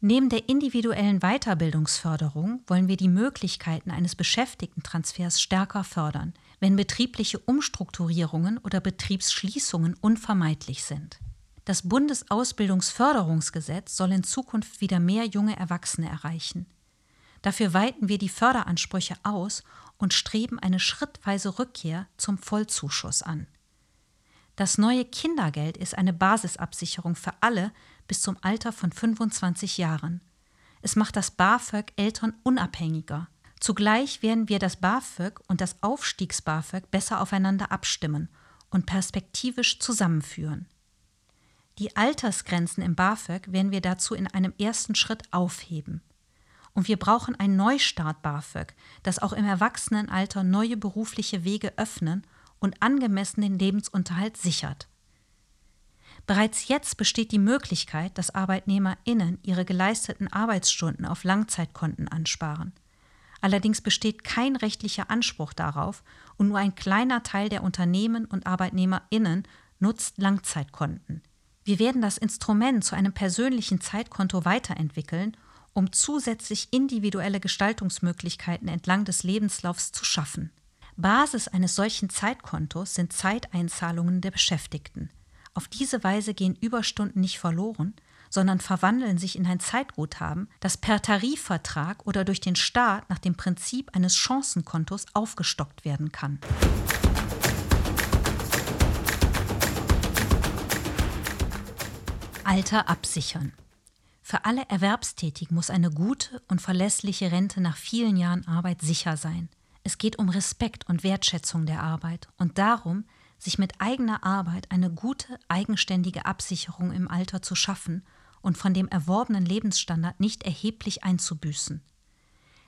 [0.00, 8.58] Neben der individuellen Weiterbildungsförderung wollen wir die Möglichkeiten eines Beschäftigtentransfers stärker fördern, wenn betriebliche Umstrukturierungen
[8.58, 11.20] oder Betriebsschließungen unvermeidlich sind.
[11.64, 16.66] Das Bundesausbildungsförderungsgesetz soll in Zukunft wieder mehr junge Erwachsene erreichen.
[17.42, 19.62] Dafür weiten wir die Förderansprüche aus
[19.98, 23.46] und streben eine schrittweise Rückkehr zum Vollzuschuss an.
[24.56, 27.72] Das neue Kindergeld ist eine Basisabsicherung für alle
[28.08, 30.22] bis zum Alter von 25 Jahren.
[30.80, 33.28] Es macht das BAföG Eltern unabhängiger.
[33.60, 38.28] Zugleich werden wir das BAföG und das Aufstiegs-BAföG besser aufeinander abstimmen
[38.70, 40.66] und perspektivisch zusammenführen.
[41.78, 46.02] Die Altersgrenzen im BAföG werden wir dazu in einem ersten Schritt aufheben.
[46.76, 52.22] Und wir brauchen ein Neustart BAföG, das auch im Erwachsenenalter neue berufliche Wege öffnen
[52.58, 54.86] und angemessen den Lebensunterhalt sichert.
[56.26, 62.74] Bereits jetzt besteht die Möglichkeit, dass ArbeitnehmerInnen ihre geleisteten Arbeitsstunden auf Langzeitkonten ansparen.
[63.40, 66.04] Allerdings besteht kein rechtlicher Anspruch darauf
[66.36, 69.48] und nur ein kleiner Teil der Unternehmen und ArbeitnehmerInnen
[69.78, 71.22] nutzt Langzeitkonten.
[71.64, 75.38] Wir werden das Instrument zu einem persönlichen Zeitkonto weiterentwickeln
[75.76, 80.50] um zusätzlich individuelle Gestaltungsmöglichkeiten entlang des Lebenslaufs zu schaffen.
[80.96, 85.10] Basis eines solchen Zeitkontos sind Zeiteinzahlungen der Beschäftigten.
[85.52, 87.92] Auf diese Weise gehen Überstunden nicht verloren,
[88.30, 93.34] sondern verwandeln sich in ein Zeitguthaben, das per Tarifvertrag oder durch den Staat nach dem
[93.34, 96.38] Prinzip eines Chancenkontos aufgestockt werden kann.
[102.44, 103.52] Alter absichern.
[104.28, 109.48] Für alle Erwerbstätigen muss eine gute und verlässliche Rente nach vielen Jahren Arbeit sicher sein.
[109.84, 113.04] Es geht um Respekt und Wertschätzung der Arbeit und darum,
[113.38, 118.04] sich mit eigener Arbeit eine gute, eigenständige Absicherung im Alter zu schaffen
[118.40, 121.80] und von dem erworbenen Lebensstandard nicht erheblich einzubüßen.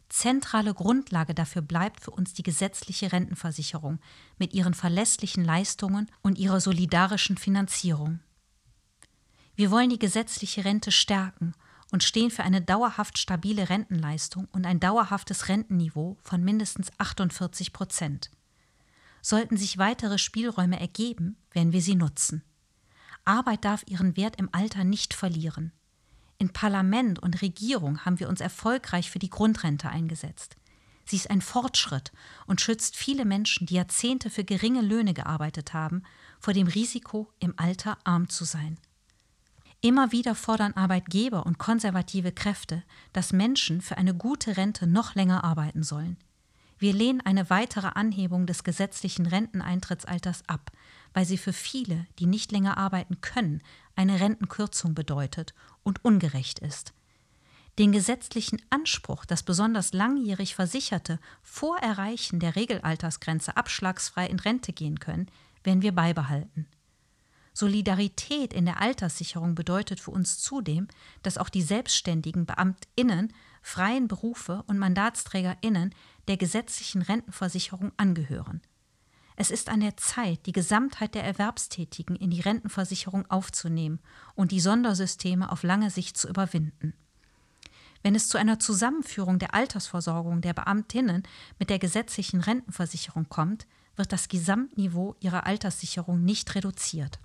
[0.08, 3.98] Zentrale Grundlage dafür bleibt für uns die gesetzliche Rentenversicherung
[4.38, 8.20] mit ihren verlässlichen Leistungen und ihrer solidarischen Finanzierung.
[9.58, 11.52] Wir wollen die gesetzliche Rente stärken
[11.90, 18.30] und stehen für eine dauerhaft stabile Rentenleistung und ein dauerhaftes Rentenniveau von mindestens 48 Prozent.
[19.20, 22.44] Sollten sich weitere Spielräume ergeben, werden wir sie nutzen.
[23.24, 25.72] Arbeit darf ihren Wert im Alter nicht verlieren.
[26.38, 30.56] In Parlament und Regierung haben wir uns erfolgreich für die Grundrente eingesetzt.
[31.04, 32.12] Sie ist ein Fortschritt
[32.46, 36.04] und schützt viele Menschen, die Jahrzehnte für geringe Löhne gearbeitet haben,
[36.38, 38.78] vor dem Risiko, im Alter arm zu sein.
[39.80, 42.82] Immer wieder fordern Arbeitgeber und konservative Kräfte,
[43.12, 46.16] dass Menschen für eine gute Rente noch länger arbeiten sollen.
[46.78, 50.72] Wir lehnen eine weitere Anhebung des gesetzlichen Renteneintrittsalters ab,
[51.12, 53.62] weil sie für viele, die nicht länger arbeiten können,
[53.94, 56.92] eine Rentenkürzung bedeutet und ungerecht ist.
[57.78, 64.98] Den gesetzlichen Anspruch, dass besonders langjährig Versicherte vor Erreichen der Regelaltersgrenze abschlagsfrei in Rente gehen
[64.98, 65.28] können,
[65.62, 66.66] werden wir beibehalten.
[67.58, 70.86] Solidarität in der Alterssicherung bedeutet für uns zudem,
[71.24, 73.32] dass auch die selbstständigen Beamtinnen,
[73.62, 75.92] freien Berufe und Mandatsträgerinnen
[76.28, 78.60] der gesetzlichen Rentenversicherung angehören.
[79.34, 83.98] Es ist an der Zeit, die Gesamtheit der Erwerbstätigen in die Rentenversicherung aufzunehmen
[84.36, 86.94] und die Sondersysteme auf lange Sicht zu überwinden.
[88.04, 91.24] Wenn es zu einer Zusammenführung der Altersversorgung der Beamtinnen
[91.58, 93.66] mit der gesetzlichen Rentenversicherung kommt,
[93.96, 97.18] wird das Gesamtniveau ihrer Alterssicherung nicht reduziert.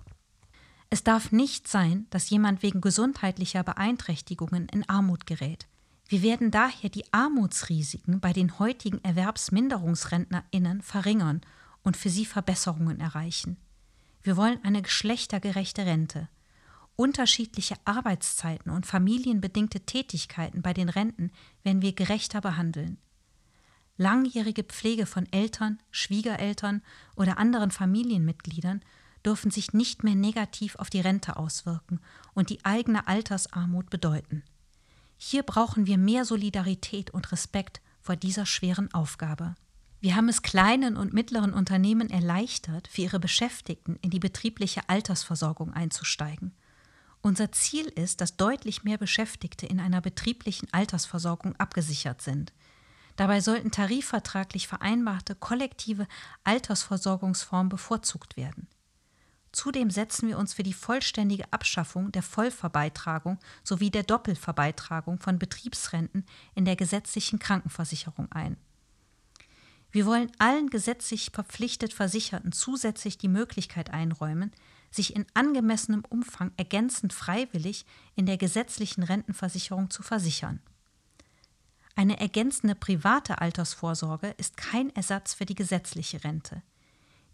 [0.90, 5.66] Es darf nicht sein, dass jemand wegen gesundheitlicher Beeinträchtigungen in Armut gerät.
[6.06, 11.40] Wir werden daher die Armutsrisiken bei den heutigen Erwerbsminderungsrentnerinnen verringern
[11.82, 13.56] und für sie Verbesserungen erreichen.
[14.22, 16.28] Wir wollen eine geschlechtergerechte Rente.
[16.96, 21.32] Unterschiedliche Arbeitszeiten und familienbedingte Tätigkeiten bei den Renten
[21.62, 22.98] werden wir gerechter behandeln.
[23.96, 26.82] Langjährige Pflege von Eltern, Schwiegereltern
[27.16, 28.82] oder anderen Familienmitgliedern
[29.24, 32.00] dürfen sich nicht mehr negativ auf die Rente auswirken
[32.34, 34.42] und die eigene Altersarmut bedeuten.
[35.16, 39.54] Hier brauchen wir mehr Solidarität und Respekt vor dieser schweren Aufgabe.
[40.00, 45.72] Wir haben es kleinen und mittleren Unternehmen erleichtert, für ihre Beschäftigten in die betriebliche Altersversorgung
[45.72, 46.52] einzusteigen.
[47.22, 52.52] Unser Ziel ist, dass deutlich mehr Beschäftigte in einer betrieblichen Altersversorgung abgesichert sind.
[53.16, 56.06] Dabei sollten tarifvertraglich vereinbarte kollektive
[56.42, 58.68] Altersversorgungsformen bevorzugt werden.
[59.54, 66.26] Zudem setzen wir uns für die vollständige Abschaffung der Vollverbeitragung sowie der Doppelverbeitragung von Betriebsrenten
[66.56, 68.56] in der gesetzlichen Krankenversicherung ein.
[69.92, 74.50] Wir wollen allen gesetzlich verpflichtet Versicherten zusätzlich die Möglichkeit einräumen,
[74.90, 77.86] sich in angemessenem Umfang ergänzend freiwillig
[78.16, 80.58] in der gesetzlichen Rentenversicherung zu versichern.
[81.94, 86.60] Eine ergänzende private Altersvorsorge ist kein Ersatz für die gesetzliche Rente.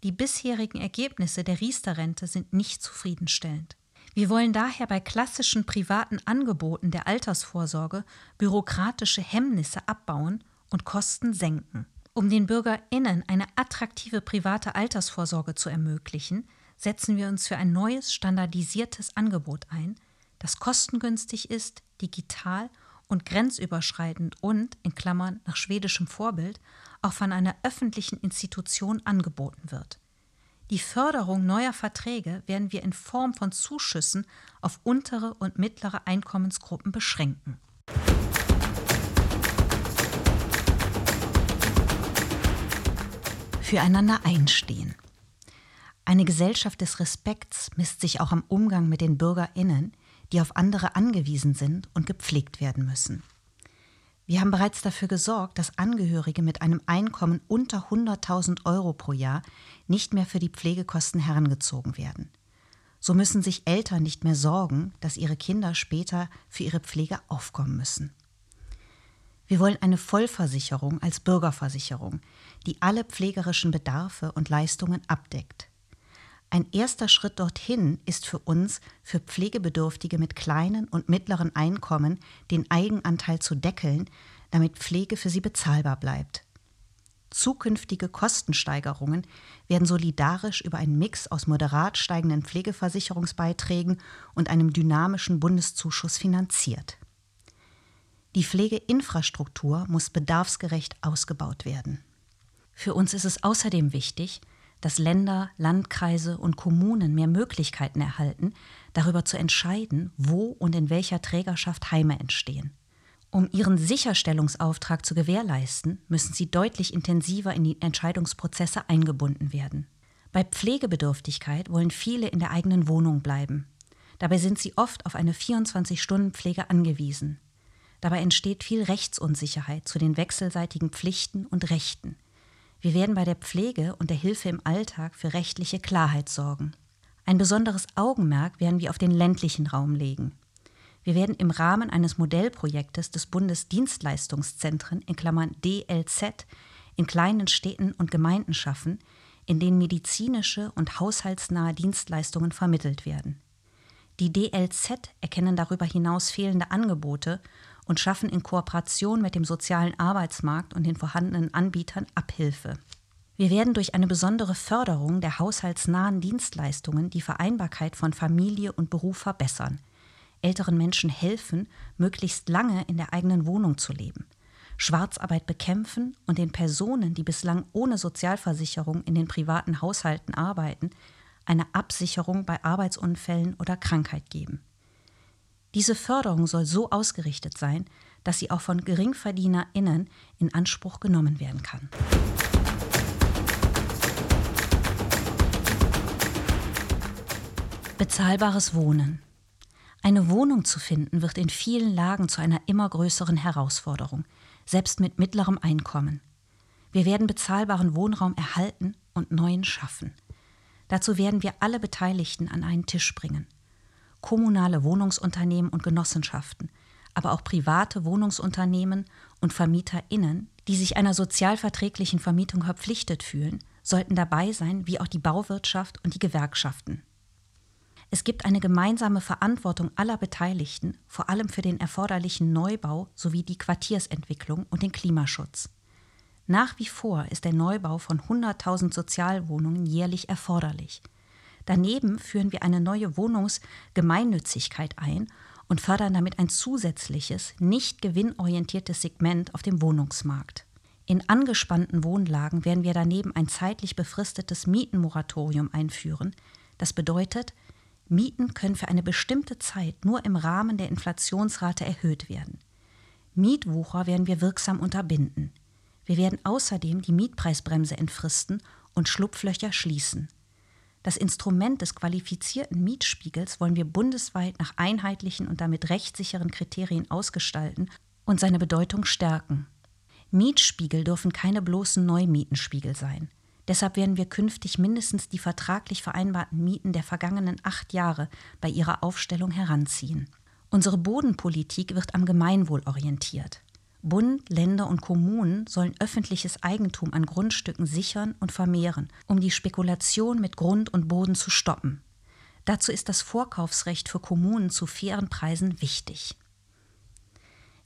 [0.03, 3.77] Die bisherigen Ergebnisse der Riester-Rente sind nicht zufriedenstellend.
[4.13, 8.03] Wir wollen daher bei klassischen privaten Angeboten der Altersvorsorge
[8.37, 11.85] bürokratische Hemmnisse abbauen und Kosten senken.
[12.13, 18.11] Um den BürgerInnen eine attraktive private Altersvorsorge zu ermöglichen, setzen wir uns für ein neues,
[18.13, 19.95] standardisiertes Angebot ein,
[20.39, 22.69] das kostengünstig ist, digital
[23.07, 26.59] und grenzüberschreitend und, in Klammern nach schwedischem Vorbild,
[27.01, 29.99] auch von einer öffentlichen Institution angeboten wird.
[30.69, 34.25] Die Förderung neuer Verträge werden wir in Form von Zuschüssen
[34.61, 37.59] auf untere und mittlere Einkommensgruppen beschränken.
[43.61, 44.95] Füreinander einstehen.
[46.05, 49.93] Eine Gesellschaft des Respekts misst sich auch am Umgang mit den Bürgerinnen,
[50.31, 53.23] die auf andere angewiesen sind und gepflegt werden müssen.
[54.31, 59.41] Wir haben bereits dafür gesorgt, dass Angehörige mit einem Einkommen unter 100.000 Euro pro Jahr
[59.87, 62.31] nicht mehr für die Pflegekosten herangezogen werden.
[63.01, 67.75] So müssen sich Eltern nicht mehr sorgen, dass ihre Kinder später für ihre Pflege aufkommen
[67.75, 68.13] müssen.
[69.47, 72.21] Wir wollen eine Vollversicherung als Bürgerversicherung,
[72.65, 75.67] die alle pflegerischen Bedarfe und Leistungen abdeckt.
[76.53, 82.19] Ein erster Schritt dorthin ist für uns, für Pflegebedürftige mit kleinen und mittleren Einkommen
[82.51, 84.09] den Eigenanteil zu deckeln,
[84.51, 86.43] damit Pflege für sie bezahlbar bleibt.
[87.29, 89.25] Zukünftige Kostensteigerungen
[89.69, 94.01] werden solidarisch über einen Mix aus moderat steigenden Pflegeversicherungsbeiträgen
[94.33, 96.97] und einem dynamischen Bundeszuschuss finanziert.
[98.35, 102.03] Die Pflegeinfrastruktur muss bedarfsgerecht ausgebaut werden.
[102.73, 104.41] Für uns ist es außerdem wichtig,
[104.81, 108.53] dass Länder, Landkreise und Kommunen mehr Möglichkeiten erhalten,
[108.93, 112.71] darüber zu entscheiden, wo und in welcher Trägerschaft Heime entstehen.
[113.29, 119.87] Um ihren Sicherstellungsauftrag zu gewährleisten, müssen sie deutlich intensiver in die Entscheidungsprozesse eingebunden werden.
[120.33, 123.67] Bei Pflegebedürftigkeit wollen viele in der eigenen Wohnung bleiben.
[124.19, 127.39] Dabei sind sie oft auf eine 24-Stunden-Pflege angewiesen.
[128.01, 132.17] Dabei entsteht viel Rechtsunsicherheit zu den wechselseitigen Pflichten und Rechten.
[132.81, 136.71] Wir werden bei der Pflege und der Hilfe im Alltag für rechtliche Klarheit sorgen.
[137.25, 140.33] Ein besonderes Augenmerk werden wir auf den ländlichen Raum legen.
[141.03, 146.47] Wir werden im Rahmen eines Modellprojektes des Bundesdienstleistungszentren in Klammern DLZ
[146.95, 148.99] in kleinen Städten und Gemeinden schaffen,
[149.45, 153.39] in denen medizinische und haushaltsnahe Dienstleistungen vermittelt werden.
[154.19, 157.41] Die DLZ erkennen darüber hinaus fehlende Angebote
[157.85, 162.73] und schaffen in Kooperation mit dem sozialen Arbeitsmarkt und den vorhandenen Anbietern Abhilfe.
[163.37, 169.17] Wir werden durch eine besondere Förderung der haushaltsnahen Dienstleistungen die Vereinbarkeit von Familie und Beruf
[169.17, 169.79] verbessern,
[170.41, 171.67] älteren Menschen helfen,
[171.97, 174.27] möglichst lange in der eigenen Wohnung zu leben,
[174.77, 180.91] Schwarzarbeit bekämpfen und den Personen, die bislang ohne Sozialversicherung in den privaten Haushalten arbeiten,
[181.45, 184.61] eine Absicherung bei Arbeitsunfällen oder Krankheit geben.
[185.73, 187.85] Diese Förderung soll so ausgerichtet sein,
[188.25, 191.89] dass sie auch von Geringverdienerinnen in Anspruch genommen werden kann.
[197.97, 199.21] Bezahlbares Wohnen.
[200.01, 204.25] Eine Wohnung zu finden wird in vielen Lagen zu einer immer größeren Herausforderung,
[204.65, 206.19] selbst mit mittlerem Einkommen.
[206.91, 210.13] Wir werden bezahlbaren Wohnraum erhalten und neuen schaffen.
[210.89, 213.47] Dazu werden wir alle Beteiligten an einen Tisch bringen.
[214.21, 216.69] Kommunale Wohnungsunternehmen und Genossenschaften,
[217.13, 219.05] aber auch private Wohnungsunternehmen
[219.41, 225.19] und VermieterInnen, die sich einer sozialverträglichen Vermietung verpflichtet fühlen, sollten dabei sein, wie auch die
[225.19, 227.03] Bauwirtschaft und die Gewerkschaften.
[228.13, 233.57] Es gibt eine gemeinsame Verantwortung aller Beteiligten, vor allem für den erforderlichen Neubau sowie die
[233.57, 235.69] Quartiersentwicklung und den Klimaschutz.
[236.45, 241.01] Nach wie vor ist der Neubau von 100.000 Sozialwohnungen jährlich erforderlich.
[241.65, 245.27] Daneben führen wir eine neue Wohnungsgemeinnützigkeit ein
[245.67, 250.65] und fördern damit ein zusätzliches, nicht gewinnorientiertes Segment auf dem Wohnungsmarkt.
[251.05, 256.35] In angespannten Wohnlagen werden wir daneben ein zeitlich befristetes Mietenmoratorium einführen.
[256.77, 257.53] Das bedeutet,
[258.07, 262.59] Mieten können für eine bestimmte Zeit nur im Rahmen der Inflationsrate erhöht werden.
[263.35, 265.53] Mietwucher werden wir wirksam unterbinden.
[266.05, 268.61] Wir werden außerdem die Mietpreisbremse entfristen
[268.93, 270.27] und Schlupflöcher schließen.
[271.03, 277.89] Das Instrument des qualifizierten Mietspiegels wollen wir bundesweit nach einheitlichen und damit rechtssicheren Kriterien ausgestalten
[278.25, 279.67] und seine Bedeutung stärken.
[280.29, 283.29] Mietspiegel dürfen keine bloßen Neumietenspiegel sein.
[283.67, 288.29] Deshalb werden wir künftig mindestens die vertraglich vereinbarten Mieten der vergangenen acht Jahre
[288.59, 290.29] bei ihrer Aufstellung heranziehen.
[290.69, 293.61] Unsere Bodenpolitik wird am Gemeinwohl orientiert.
[294.03, 300.41] Bund, Länder und Kommunen sollen öffentliches Eigentum an Grundstücken sichern und vermehren, um die Spekulation
[300.41, 302.01] mit Grund und Boden zu stoppen.
[302.65, 306.35] Dazu ist das Vorkaufsrecht für Kommunen zu fairen Preisen wichtig.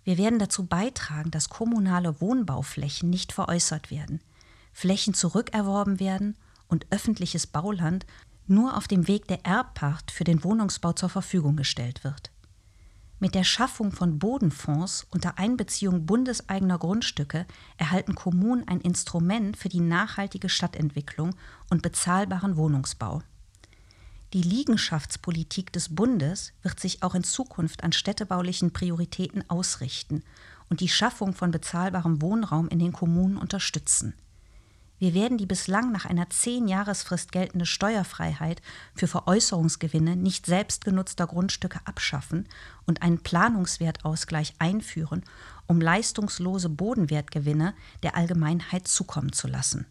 [0.03, 4.21] Wir werden dazu beitragen, dass kommunale Wohnbauflächen nicht veräußert werden.
[4.71, 6.37] Flächen zurückerworben werden
[6.67, 8.05] und öffentliches Bauland
[8.47, 12.31] nur auf dem Weg der Erbpacht für den Wohnungsbau zur Verfügung gestellt wird.
[13.19, 17.45] Mit der Schaffung von Bodenfonds unter Einbeziehung bundeseigener Grundstücke
[17.77, 21.33] erhalten Kommunen ein Instrument für die nachhaltige Stadtentwicklung
[21.69, 23.21] und bezahlbaren Wohnungsbau.
[24.33, 30.23] Die Liegenschaftspolitik des Bundes wird sich auch in Zukunft an städtebaulichen Prioritäten ausrichten
[30.69, 34.13] und die Schaffung von bezahlbarem Wohnraum in den Kommunen unterstützen.
[34.97, 38.61] Wir werden die bislang nach einer Zehn-Jahresfrist geltende Steuerfreiheit
[38.95, 42.47] für Veräußerungsgewinne nicht selbstgenutzter Grundstücke abschaffen
[42.85, 45.23] und einen Planungswertausgleich einführen,
[45.67, 47.73] um leistungslose Bodenwertgewinne
[48.03, 49.85] der Allgemeinheit zukommen zu lassen.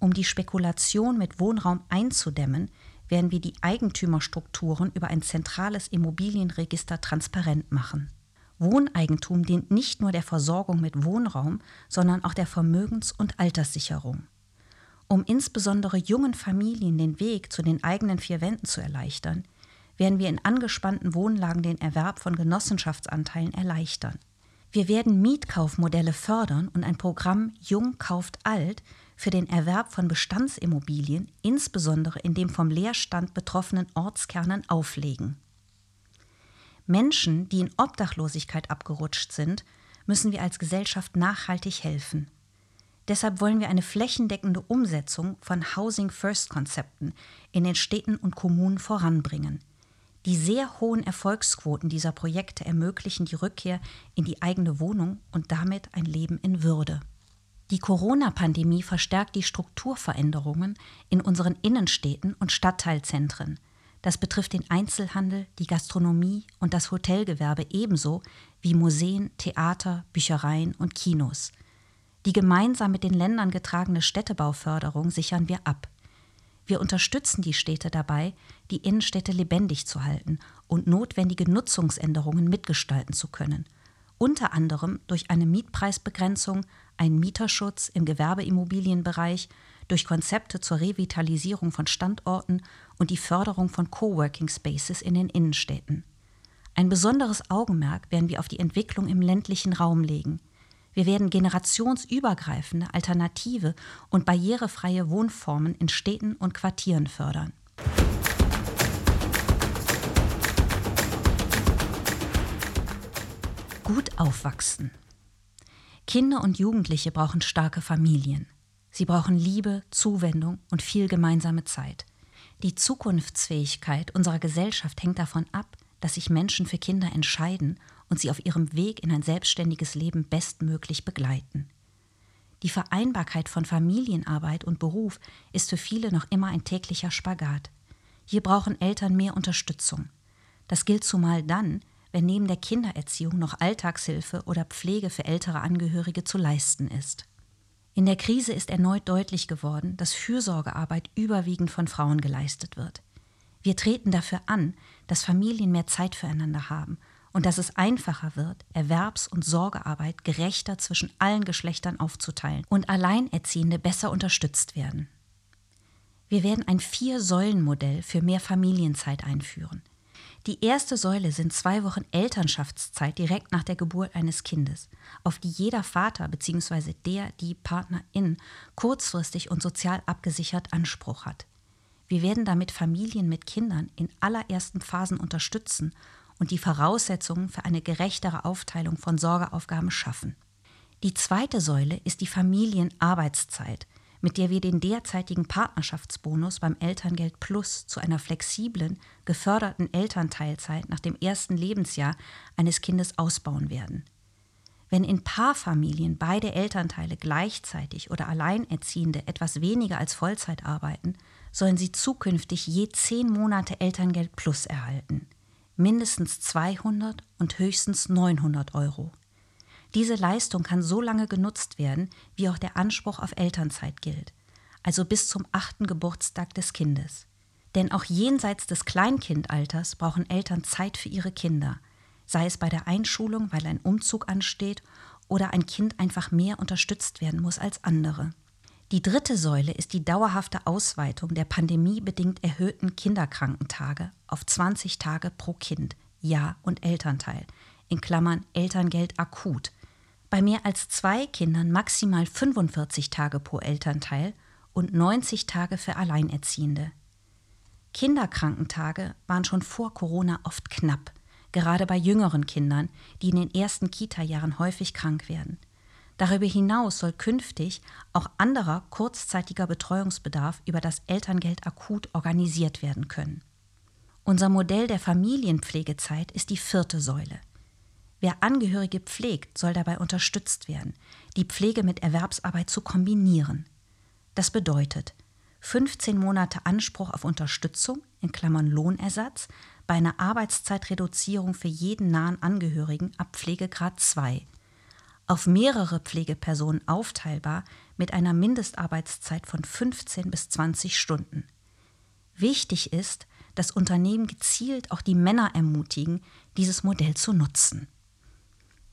[0.00, 2.70] Um die Spekulation mit Wohnraum einzudämmen,
[3.08, 8.10] werden wir die Eigentümerstrukturen über ein zentrales Immobilienregister transparent machen.
[8.60, 14.24] Wohneigentum dient nicht nur der Versorgung mit Wohnraum, sondern auch der Vermögens- und Alterssicherung.
[15.08, 19.44] Um insbesondere jungen Familien den Weg zu den eigenen vier Wänden zu erleichtern,
[19.96, 24.18] werden wir in angespannten Wohnlagen den Erwerb von Genossenschaftsanteilen erleichtern.
[24.72, 28.84] Wir werden Mietkaufmodelle fördern und ein Programm Jung kauft alt
[29.16, 35.36] für den Erwerb von Bestandsimmobilien, insbesondere in dem vom Leerstand betroffenen Ortskernen, auflegen.
[36.90, 39.64] Menschen, die in Obdachlosigkeit abgerutscht sind,
[40.06, 42.26] müssen wir als Gesellschaft nachhaltig helfen.
[43.06, 47.14] Deshalb wollen wir eine flächendeckende Umsetzung von Housing First Konzepten
[47.52, 49.60] in den Städten und Kommunen voranbringen.
[50.26, 53.80] Die sehr hohen Erfolgsquoten dieser Projekte ermöglichen die Rückkehr
[54.16, 57.00] in die eigene Wohnung und damit ein Leben in Würde.
[57.70, 60.76] Die Corona-Pandemie verstärkt die Strukturveränderungen
[61.08, 63.60] in unseren Innenstädten und Stadtteilzentren–
[64.02, 68.22] das betrifft den Einzelhandel, die Gastronomie und das Hotelgewerbe ebenso
[68.62, 71.52] wie Museen, Theater, Büchereien und Kinos.
[72.26, 75.88] Die gemeinsam mit den Ländern getragene Städtebauförderung sichern wir ab.
[76.66, 78.34] Wir unterstützen die Städte dabei,
[78.70, 83.66] die Innenstädte lebendig zu halten und notwendige Nutzungsänderungen mitgestalten zu können,
[84.18, 86.64] unter anderem durch eine Mietpreisbegrenzung,
[86.96, 89.48] einen Mieterschutz im Gewerbeimmobilienbereich,
[89.90, 92.62] durch Konzepte zur Revitalisierung von Standorten
[92.98, 96.04] und die Förderung von Coworking Spaces in den Innenstädten.
[96.74, 100.40] Ein besonderes Augenmerk werden wir auf die Entwicklung im ländlichen Raum legen.
[100.92, 103.74] Wir werden generationsübergreifende, alternative
[104.08, 107.52] und barrierefreie Wohnformen in Städten und Quartieren fördern.
[113.84, 114.92] Gut aufwachsen.
[116.06, 118.46] Kinder und Jugendliche brauchen starke Familien.
[118.90, 122.04] Sie brauchen Liebe, Zuwendung und viel gemeinsame Zeit.
[122.62, 128.30] Die Zukunftsfähigkeit unserer Gesellschaft hängt davon ab, dass sich Menschen für Kinder entscheiden und sie
[128.30, 131.68] auf ihrem Weg in ein selbstständiges Leben bestmöglich begleiten.
[132.62, 135.18] Die Vereinbarkeit von Familienarbeit und Beruf
[135.52, 137.70] ist für viele noch immer ein täglicher Spagat.
[138.26, 140.10] Hier brauchen Eltern mehr Unterstützung.
[140.68, 141.80] Das gilt zumal dann,
[142.12, 147.26] wenn neben der Kindererziehung noch Alltagshilfe oder Pflege für ältere Angehörige zu leisten ist.
[147.94, 153.02] In der Krise ist erneut deutlich geworden, dass Fürsorgearbeit überwiegend von Frauen geleistet wird.
[153.62, 154.74] Wir treten dafür an,
[155.06, 156.98] dass Familien mehr Zeit füreinander haben
[157.32, 163.78] und dass es einfacher wird, Erwerbs- und Sorgearbeit gerechter zwischen allen Geschlechtern aufzuteilen und Alleinerziehende
[163.78, 165.08] besser unterstützt werden.
[166.28, 169.82] Wir werden ein Vier-Säulen-Modell für mehr Familienzeit einführen.
[170.46, 174.88] Die erste Säule sind zwei Wochen Elternschaftszeit direkt nach der Geburt eines Kindes,
[175.22, 176.94] auf die jeder Vater bzw.
[177.04, 178.38] der, die Partnerin
[178.74, 181.46] kurzfristig und sozial abgesichert Anspruch hat.
[182.08, 185.94] Wir werden damit Familien mit Kindern in allerersten Phasen unterstützen
[186.38, 190.36] und die Voraussetzungen für eine gerechtere Aufteilung von Sorgeaufgaben schaffen.
[191.02, 193.86] Die zweite Säule ist die Familienarbeitszeit,
[194.20, 201.00] mit der wir den derzeitigen Partnerschaftsbonus beim Elterngeld Plus zu einer flexiblen, geförderten Elternteilzeit nach
[201.00, 202.16] dem ersten Lebensjahr
[202.56, 204.04] eines Kindes ausbauen werden.
[204.90, 211.14] Wenn in Paarfamilien beide Elternteile gleichzeitig oder Alleinerziehende etwas weniger als Vollzeit arbeiten,
[211.52, 215.28] sollen sie zukünftig je zehn Monate Elterngeld Plus erhalten.
[215.76, 219.12] Mindestens 200 und höchstens 900 Euro.
[219.94, 224.32] Diese Leistung kann so lange genutzt werden, wie auch der Anspruch auf Elternzeit gilt,
[224.82, 227.26] also bis zum achten Geburtstag des Kindes.
[227.74, 231.78] Denn auch jenseits des Kleinkindalters brauchen Eltern Zeit für ihre Kinder,
[232.26, 234.82] sei es bei der Einschulung, weil ein Umzug ansteht
[235.28, 238.32] oder ein Kind einfach mehr unterstützt werden muss als andere.
[238.92, 245.52] Die dritte Säule ist die dauerhafte Ausweitung der pandemiebedingt erhöhten Kinderkrankentage auf 20 Tage pro
[245.52, 247.46] Kind, Jahr und Elternteil,
[247.88, 249.70] in Klammern Elterngeld akut,
[250.30, 254.32] bei mehr als zwei Kindern maximal 45 Tage pro Elternteil
[254.72, 256.92] und 90 Tage für Alleinerziehende.
[257.92, 261.12] Kinderkrankentage waren schon vor Corona oft knapp,
[261.50, 262.88] gerade bei jüngeren Kindern,
[263.20, 265.58] die in den ersten Kita-Jahren häufig krank werden.
[266.16, 267.80] Darüber hinaus soll künftig
[268.12, 273.42] auch anderer kurzzeitiger Betreuungsbedarf über das Elterngeld akut organisiert werden können.
[274.22, 277.40] Unser Modell der Familienpflegezeit ist die vierte Säule.
[278.20, 280.94] Wer Angehörige pflegt, soll dabei unterstützt werden,
[281.36, 283.66] die Pflege mit Erwerbsarbeit zu kombinieren.
[284.34, 285.14] Das bedeutet
[285.60, 289.48] 15 Monate Anspruch auf Unterstützung in Klammern Lohnersatz
[289.86, 294.46] bei einer Arbeitszeitreduzierung für jeden nahen Angehörigen ab Pflegegrad 2,
[295.26, 297.64] auf mehrere Pflegepersonen aufteilbar
[297.96, 301.44] mit einer Mindestarbeitszeit von 15 bis 20 Stunden.
[302.36, 306.22] Wichtig ist, dass Unternehmen gezielt auch die Männer ermutigen,
[306.56, 307.88] dieses Modell zu nutzen.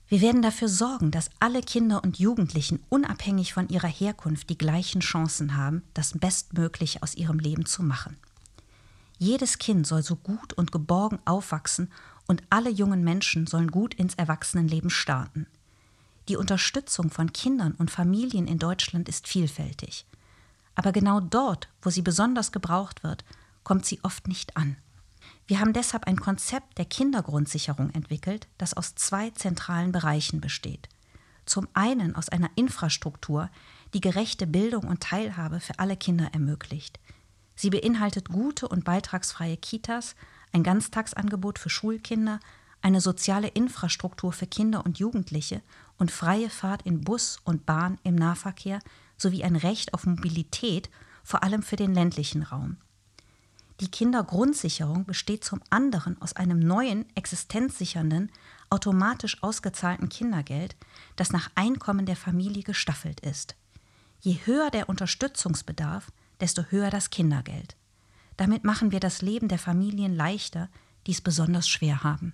[0.09, 5.01] Wir werden dafür sorgen, dass alle Kinder und Jugendlichen unabhängig von ihrer Herkunft die gleichen
[5.01, 8.15] Chancen haben, das Bestmögliche aus ihrem Leben zu machen.
[9.19, 11.91] Jedes Kind soll so gut und geborgen aufwachsen
[12.25, 15.47] und alle jungen Menschen sollen gut ins Erwachsenenleben starten.
[16.29, 20.05] Die Unterstützung von Kindern und Familien in Deutschland ist vielfältig.
[20.75, 23.25] Aber genau dort, wo sie besonders gebraucht wird,
[23.63, 24.77] kommt sie oft nicht an.
[25.47, 30.89] Wir haben deshalb ein Konzept der Kindergrundsicherung entwickelt, das aus zwei zentralen Bereichen besteht.
[31.45, 33.49] Zum einen aus einer Infrastruktur,
[33.93, 36.99] die gerechte Bildung und Teilhabe für alle Kinder ermöglicht.
[37.55, 40.15] Sie beinhaltet gute und beitragsfreie Kitas,
[40.51, 42.41] ein Ganztagsangebot für Schulkinder,
[42.81, 45.61] eine soziale Infrastruktur für Kinder und Jugendliche
[45.97, 48.79] und freie Fahrt in Bus und Bahn im Nahverkehr
[49.15, 50.89] sowie ein Recht auf Mobilität,
[51.23, 52.77] vor allem für den ländlichen Raum.
[53.79, 58.31] Die Kindergrundsicherung besteht zum anderen aus einem neuen, existenzsichernden,
[58.69, 60.75] automatisch ausgezahlten Kindergeld,
[61.15, 63.55] das nach Einkommen der Familie gestaffelt ist.
[64.19, 67.75] Je höher der Unterstützungsbedarf, desto höher das Kindergeld.
[68.35, 70.69] Damit machen wir das Leben der Familien leichter,
[71.05, 72.33] die es besonders schwer haben.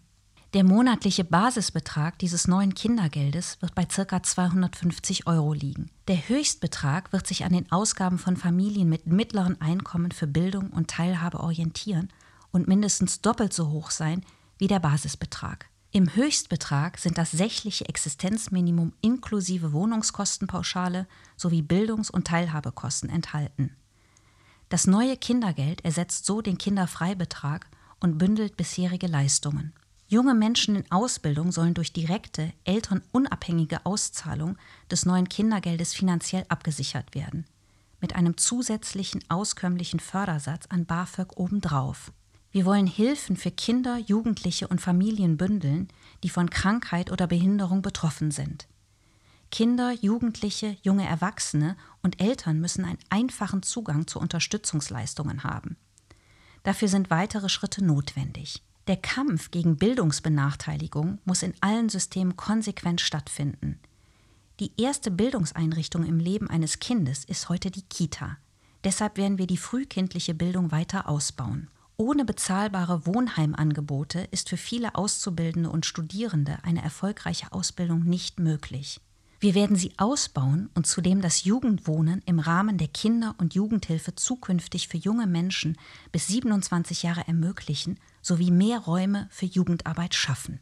[0.53, 4.21] Der monatliche Basisbetrag dieses neuen Kindergeldes wird bei ca.
[4.21, 5.89] 250 Euro liegen.
[6.07, 10.91] Der Höchstbetrag wird sich an den Ausgaben von Familien mit mittleren Einkommen für Bildung und
[10.91, 12.09] Teilhabe orientieren
[12.51, 14.23] und mindestens doppelt so hoch sein
[14.59, 15.69] wie der Basisbetrag.
[15.89, 23.75] Im Höchstbetrag sind das sächliche Existenzminimum inklusive Wohnungskostenpauschale sowie Bildungs- und Teilhabekosten enthalten.
[24.69, 29.73] Das neue Kindergeld ersetzt so den Kinderfreibetrag und bündelt bisherige Leistungen.
[30.13, 34.59] Junge Menschen in Ausbildung sollen durch direkte, elternunabhängige Auszahlung
[34.91, 37.47] des neuen Kindergeldes finanziell abgesichert werden,
[37.99, 42.13] mit einem zusätzlichen auskömmlichen Fördersatz an BAföG obendrauf.
[42.51, 45.87] Wir wollen Hilfen für Kinder, Jugendliche und Familien bündeln,
[46.21, 48.67] die von Krankheit oder Behinderung betroffen sind.
[49.49, 55.75] Kinder, Jugendliche, junge Erwachsene und Eltern müssen einen einfachen Zugang zu Unterstützungsleistungen haben.
[56.61, 58.61] Dafür sind weitere Schritte notwendig.
[58.87, 63.79] Der Kampf gegen Bildungsbenachteiligung muss in allen Systemen konsequent stattfinden.
[64.59, 68.37] Die erste Bildungseinrichtung im Leben eines Kindes ist heute die Kita.
[68.83, 71.69] Deshalb werden wir die frühkindliche Bildung weiter ausbauen.
[71.95, 78.99] Ohne bezahlbare Wohnheimangebote ist für viele Auszubildende und Studierende eine erfolgreiche Ausbildung nicht möglich.
[79.39, 84.89] Wir werden sie ausbauen und zudem das Jugendwohnen im Rahmen der Kinder- und Jugendhilfe zukünftig
[84.89, 85.77] für junge Menschen
[86.11, 90.59] bis 27 Jahre ermöglichen sowie mehr Räume für Jugendarbeit schaffen.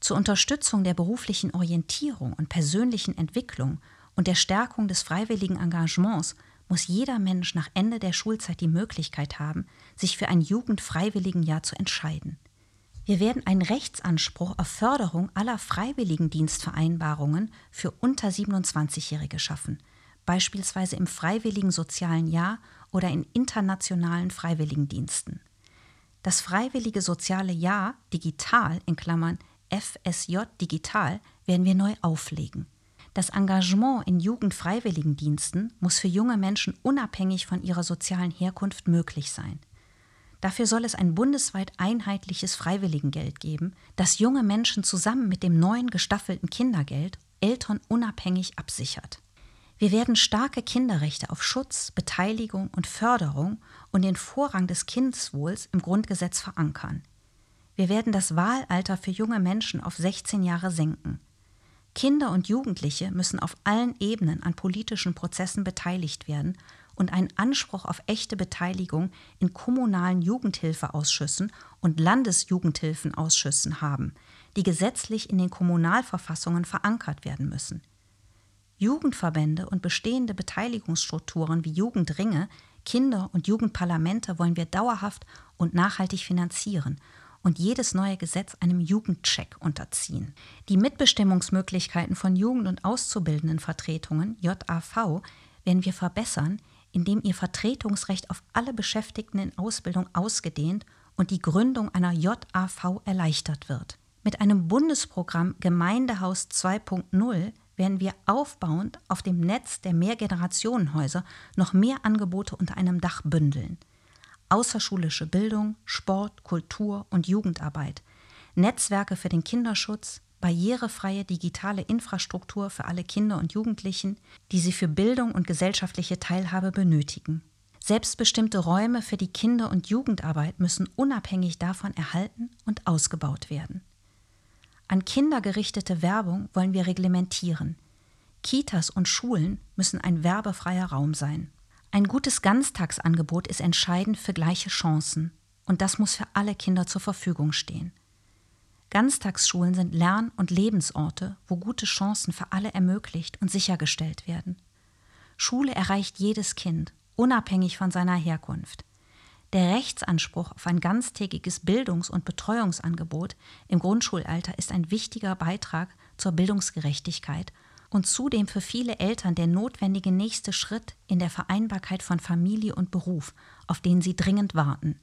[0.00, 3.78] Zur Unterstützung der beruflichen Orientierung und persönlichen Entwicklung
[4.16, 6.34] und der Stärkung des freiwilligen Engagements
[6.68, 11.76] muss jeder Mensch nach Ende der Schulzeit die Möglichkeit haben, sich für ein Jugendfreiwilligenjahr zu
[11.76, 12.38] entscheiden.
[13.04, 19.78] Wir werden einen Rechtsanspruch auf Förderung aller Freiwilligendienstvereinbarungen für unter 27-Jährige schaffen,
[20.24, 22.58] beispielsweise im freiwilligen sozialen Jahr
[22.90, 25.40] oder in internationalen Freiwilligendiensten.
[26.22, 29.38] Das freiwillige soziale Jahr digital in Klammern
[29.70, 32.66] FSJ digital werden wir neu auflegen.
[33.14, 39.58] Das Engagement in Jugendfreiwilligendiensten muss für junge Menschen unabhängig von ihrer sozialen Herkunft möglich sein.
[40.40, 45.88] Dafür soll es ein bundesweit einheitliches Freiwilligengeld geben, das junge Menschen zusammen mit dem neuen
[45.88, 49.21] gestaffelten Kindergeld Eltern unabhängig absichert.
[49.82, 53.60] Wir werden starke Kinderrechte auf Schutz, Beteiligung und Förderung
[53.90, 57.02] und den Vorrang des Kindeswohls im Grundgesetz verankern.
[57.74, 61.18] Wir werden das Wahlalter für junge Menschen auf 16 Jahre senken.
[61.96, 66.56] Kinder und Jugendliche müssen auf allen Ebenen an politischen Prozessen beteiligt werden
[66.94, 69.10] und einen Anspruch auf echte Beteiligung
[69.40, 71.50] in kommunalen Jugendhilfeausschüssen
[71.80, 74.14] und Landesjugendhilfenausschüssen haben,
[74.54, 77.82] die gesetzlich in den Kommunalverfassungen verankert werden müssen.
[78.82, 82.48] Jugendverbände und bestehende Beteiligungsstrukturen wie Jugendringe,
[82.84, 85.24] Kinder- und Jugendparlamente wollen wir dauerhaft
[85.56, 87.00] und nachhaltig finanzieren
[87.44, 90.34] und jedes neue Gesetz einem Jugendcheck unterziehen.
[90.68, 95.22] Die Mitbestimmungsmöglichkeiten von Jugend- und Auszubildendenvertretungen, JAV,
[95.64, 96.60] werden wir verbessern,
[96.90, 100.86] indem ihr Vertretungsrecht auf alle Beschäftigten in Ausbildung ausgedehnt
[101.16, 103.98] und die Gründung einer JAV erleichtert wird.
[104.24, 111.24] Mit einem Bundesprogramm Gemeindehaus 2.0 werden wir aufbauend auf dem Netz der Mehrgenerationenhäuser
[111.56, 113.78] noch mehr Angebote unter einem Dach bündeln
[114.52, 118.02] außerschulische Bildung, Sport, Kultur und Jugendarbeit,
[118.54, 124.18] Netzwerke für den Kinderschutz, barrierefreie digitale Infrastruktur für alle Kinder und Jugendlichen,
[124.50, 127.42] die sie für Bildung und gesellschaftliche Teilhabe benötigen.
[127.80, 133.80] Selbstbestimmte Räume für die Kinder- und Jugendarbeit müssen unabhängig davon erhalten und ausgebaut werden.
[134.88, 137.76] An Kinder gerichtete Werbung wollen wir reglementieren.
[138.42, 141.50] Kitas und Schulen müssen ein werbefreier Raum sein.
[141.90, 145.32] Ein gutes Ganztagsangebot ist entscheidend für gleiche Chancen
[145.64, 147.92] und das muss für alle Kinder zur Verfügung stehen.
[148.90, 154.56] Ganztagsschulen sind Lern- und Lebensorte, wo gute Chancen für alle ermöglicht und sichergestellt werden.
[155.36, 158.84] Schule erreicht jedes Kind, unabhängig von seiner Herkunft.
[159.52, 163.36] Der Rechtsanspruch auf ein ganztägiges Bildungs- und Betreuungsangebot
[163.68, 167.52] im Grundschulalter ist ein wichtiger Beitrag zur Bildungsgerechtigkeit
[167.90, 172.90] und zudem für viele Eltern der notwendige nächste Schritt in der Vereinbarkeit von Familie und
[172.90, 173.34] Beruf,
[173.66, 174.98] auf den sie dringend warten.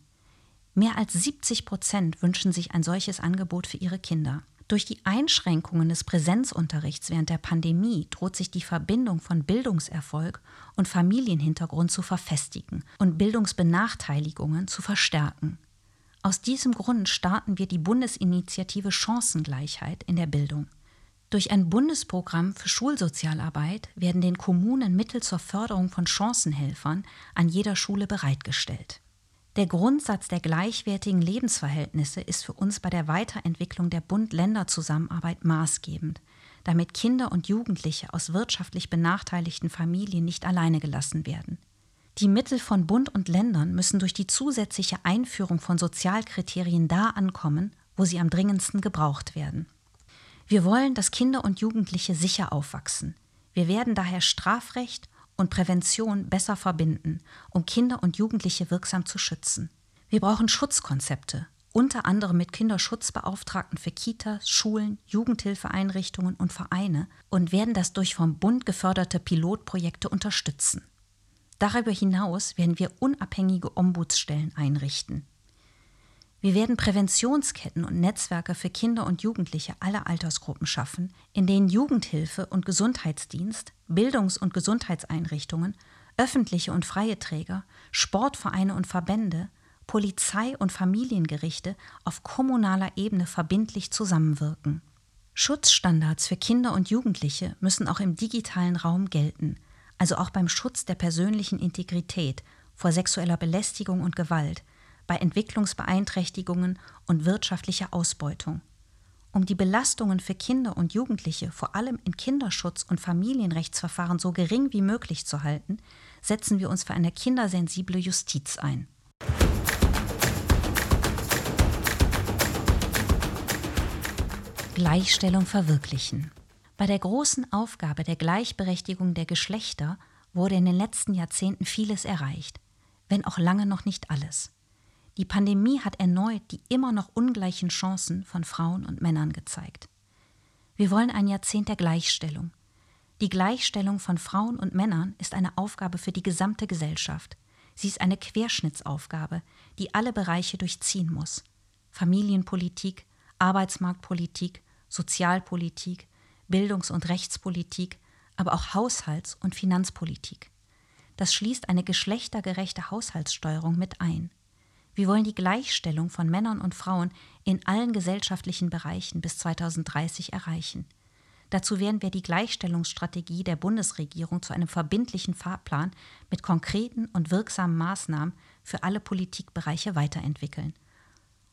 [0.73, 4.41] Mehr als 70 Prozent wünschen sich ein solches Angebot für ihre Kinder.
[4.69, 10.39] Durch die Einschränkungen des Präsenzunterrichts während der Pandemie droht sich die Verbindung von Bildungserfolg
[10.75, 15.57] und Familienhintergrund zu verfestigen und Bildungsbenachteiligungen zu verstärken.
[16.21, 20.67] Aus diesem Grund starten wir die Bundesinitiative Chancengleichheit in der Bildung.
[21.31, 27.75] Durch ein Bundesprogramm für Schulsozialarbeit werden den Kommunen Mittel zur Förderung von Chancenhelfern an jeder
[27.75, 29.01] Schule bereitgestellt.
[29.55, 36.21] Der Grundsatz der gleichwertigen Lebensverhältnisse ist für uns bei der Weiterentwicklung der Bund-Länder-Zusammenarbeit maßgebend,
[36.63, 41.57] damit Kinder und Jugendliche aus wirtschaftlich benachteiligten Familien nicht alleine gelassen werden.
[42.19, 47.71] Die Mittel von Bund und Ländern müssen durch die zusätzliche Einführung von Sozialkriterien da ankommen,
[47.95, 49.67] wo sie am dringendsten gebraucht werden.
[50.47, 53.15] Wir wollen, dass Kinder und Jugendliche sicher aufwachsen.
[53.53, 55.08] Wir werden daher Strafrecht
[55.39, 59.69] und Prävention besser verbinden, um Kinder und Jugendliche wirksam zu schützen.
[60.09, 67.73] Wir brauchen Schutzkonzepte, unter anderem mit Kinderschutzbeauftragten für Kitas, Schulen, Jugendhilfeeinrichtungen und Vereine und werden
[67.73, 70.83] das durch vom Bund geförderte Pilotprojekte unterstützen.
[71.59, 75.25] Darüber hinaus werden wir unabhängige Ombudsstellen einrichten.
[76.41, 82.45] Wir werden Präventionsketten und Netzwerke für Kinder und Jugendliche aller Altersgruppen schaffen, in denen Jugendhilfe
[82.45, 85.75] und Gesundheitsdienst, Bildungs- und Gesundheitseinrichtungen,
[86.15, 89.49] öffentliche und freie Träger, Sportvereine und Verbände,
[89.85, 91.75] Polizei und Familiengerichte
[92.05, 94.81] auf kommunaler Ebene verbindlich zusammenwirken.
[95.33, 99.55] Schutzstandards für Kinder und Jugendliche müssen auch im digitalen Raum gelten,
[99.97, 102.43] also auch beim Schutz der persönlichen Integrität
[102.75, 104.63] vor sexueller Belästigung und Gewalt,
[105.09, 106.77] bei Entwicklungsbeeinträchtigungen
[107.07, 108.61] und wirtschaftlicher Ausbeutung.
[109.31, 114.71] Um die Belastungen für Kinder und Jugendliche vor allem in Kinderschutz und Familienrechtsverfahren so gering
[114.71, 115.77] wie möglich zu halten,
[116.21, 118.87] setzen wir uns für eine kindersensible Justiz ein.
[124.75, 126.29] Gleichstellung verwirklichen.
[126.77, 129.97] Bei der großen Aufgabe der Gleichberechtigung der Geschlechter
[130.35, 132.59] wurde in den letzten Jahrzehnten vieles erreicht,
[133.07, 134.51] wenn auch lange noch nicht alles.
[135.17, 139.89] Die Pandemie hat erneut die immer noch ungleichen Chancen von Frauen und Männern gezeigt.
[140.75, 142.51] Wir wollen ein Jahrzehnt der Gleichstellung.
[143.21, 147.35] Die Gleichstellung von Frauen und Männern ist eine Aufgabe für die gesamte Gesellschaft.
[147.75, 149.41] Sie ist eine Querschnittsaufgabe,
[149.77, 151.43] die alle Bereiche durchziehen muss.
[151.91, 153.05] Familienpolitik,
[153.39, 156.07] Arbeitsmarktpolitik, Sozialpolitik,
[156.47, 157.99] Bildungs- und Rechtspolitik,
[158.37, 160.49] aber auch Haushalts- und Finanzpolitik.
[161.17, 164.31] Das schließt eine geschlechtergerechte Haushaltssteuerung mit ein.
[164.99, 167.11] Wir wollen die Gleichstellung von Männern und Frauen
[167.45, 170.83] in allen gesellschaftlichen Bereichen bis 2030 erreichen.
[171.49, 175.91] Dazu werden wir die Gleichstellungsstrategie der Bundesregierung zu einem verbindlichen Fahrplan
[176.29, 180.73] mit konkreten und wirksamen Maßnahmen für alle Politikbereiche weiterentwickeln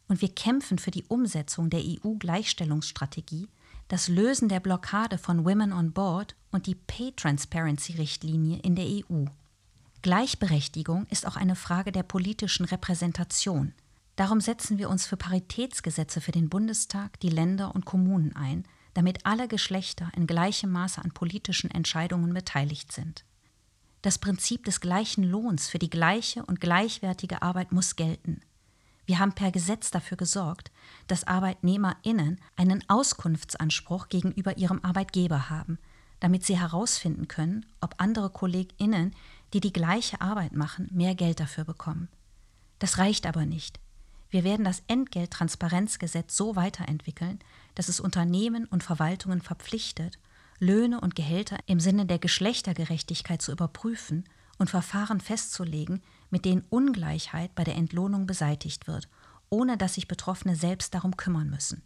[0.08, 3.48] und wir kämpfen für die Umsetzung der EU-Gleichstellungsstrategie,
[3.88, 9.26] das Lösen der Blockade von Women on Board und die Pay Transparency-Richtlinie in der EU.
[10.06, 13.74] Gleichberechtigung ist auch eine Frage der politischen Repräsentation.
[14.14, 18.62] Darum setzen wir uns für Paritätsgesetze für den Bundestag, die Länder und Kommunen ein,
[18.94, 23.24] damit alle Geschlechter in gleichem Maße an politischen Entscheidungen beteiligt sind.
[24.02, 28.42] Das Prinzip des gleichen Lohns für die gleiche und gleichwertige Arbeit muss gelten.
[29.06, 30.70] Wir haben per Gesetz dafür gesorgt,
[31.08, 35.80] dass Arbeitnehmerinnen einen Auskunftsanspruch gegenüber ihrem Arbeitgeber haben,
[36.20, 39.14] damit sie herausfinden können, ob andere Kolleginnen,
[39.52, 42.08] die die gleiche Arbeit machen, mehr Geld dafür bekommen.
[42.78, 43.80] Das reicht aber nicht.
[44.28, 47.38] Wir werden das Entgelttransparenzgesetz so weiterentwickeln,
[47.74, 50.18] dass es Unternehmen und Verwaltungen verpflichtet,
[50.58, 54.24] Löhne und Gehälter im Sinne der Geschlechtergerechtigkeit zu überprüfen
[54.58, 59.08] und Verfahren festzulegen, mit denen Ungleichheit bei der Entlohnung beseitigt wird,
[59.48, 61.82] ohne dass sich Betroffene selbst darum kümmern müssen.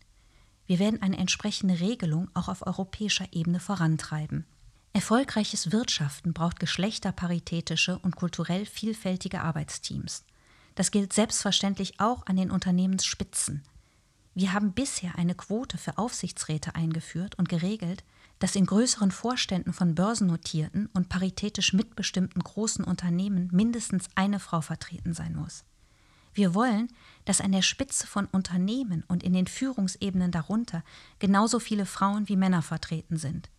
[0.66, 4.47] Wir werden eine entsprechende Regelung auch auf europäischer Ebene vorantreiben.
[4.92, 10.24] Erfolgreiches Wirtschaften braucht geschlechterparitätische und kulturell vielfältige Arbeitsteams.
[10.74, 13.62] Das gilt selbstverständlich auch an den Unternehmensspitzen.
[14.34, 18.02] Wir haben bisher eine Quote für Aufsichtsräte eingeführt und geregelt,
[18.40, 25.14] dass in größeren Vorständen von börsennotierten und paritätisch mitbestimmten großen Unternehmen mindestens eine Frau vertreten
[25.14, 25.64] sein muss.
[26.32, 26.88] Wir wollen,
[27.26, 30.82] dass an der Spitze von Unternehmen und in den Führungsebenen darunter
[31.18, 33.50] genauso viele Frauen wie Männer vertreten sind.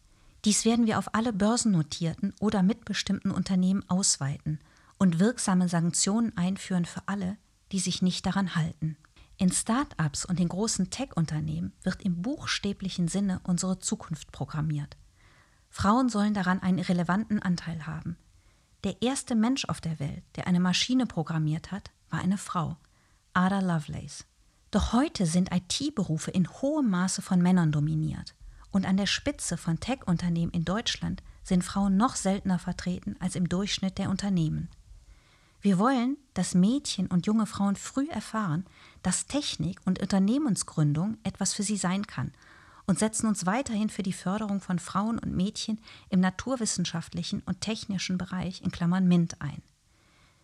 [0.45, 4.59] Dies werden wir auf alle börsennotierten oder mitbestimmten Unternehmen ausweiten
[4.97, 7.37] und wirksame Sanktionen einführen für alle,
[7.71, 8.97] die sich nicht daran halten.
[9.37, 14.97] In Start-ups und den großen Tech-Unternehmen wird im buchstäblichen Sinne unsere Zukunft programmiert.
[15.69, 18.17] Frauen sollen daran einen relevanten Anteil haben.
[18.83, 22.77] Der erste Mensch auf der Welt, der eine Maschine programmiert hat, war eine Frau,
[23.33, 24.25] Ada Lovelace.
[24.71, 28.35] Doch heute sind IT-Berufe in hohem Maße von Männern dominiert.
[28.71, 33.49] Und an der Spitze von Tech-Unternehmen in Deutschland sind Frauen noch seltener vertreten als im
[33.49, 34.69] Durchschnitt der Unternehmen.
[35.61, 38.65] Wir wollen, dass Mädchen und junge Frauen früh erfahren,
[39.03, 42.31] dass Technik und Unternehmensgründung etwas für sie sein kann
[42.87, 45.79] und setzen uns weiterhin für die Förderung von Frauen und Mädchen
[46.09, 49.61] im naturwissenschaftlichen und technischen Bereich in Klammern MINT ein.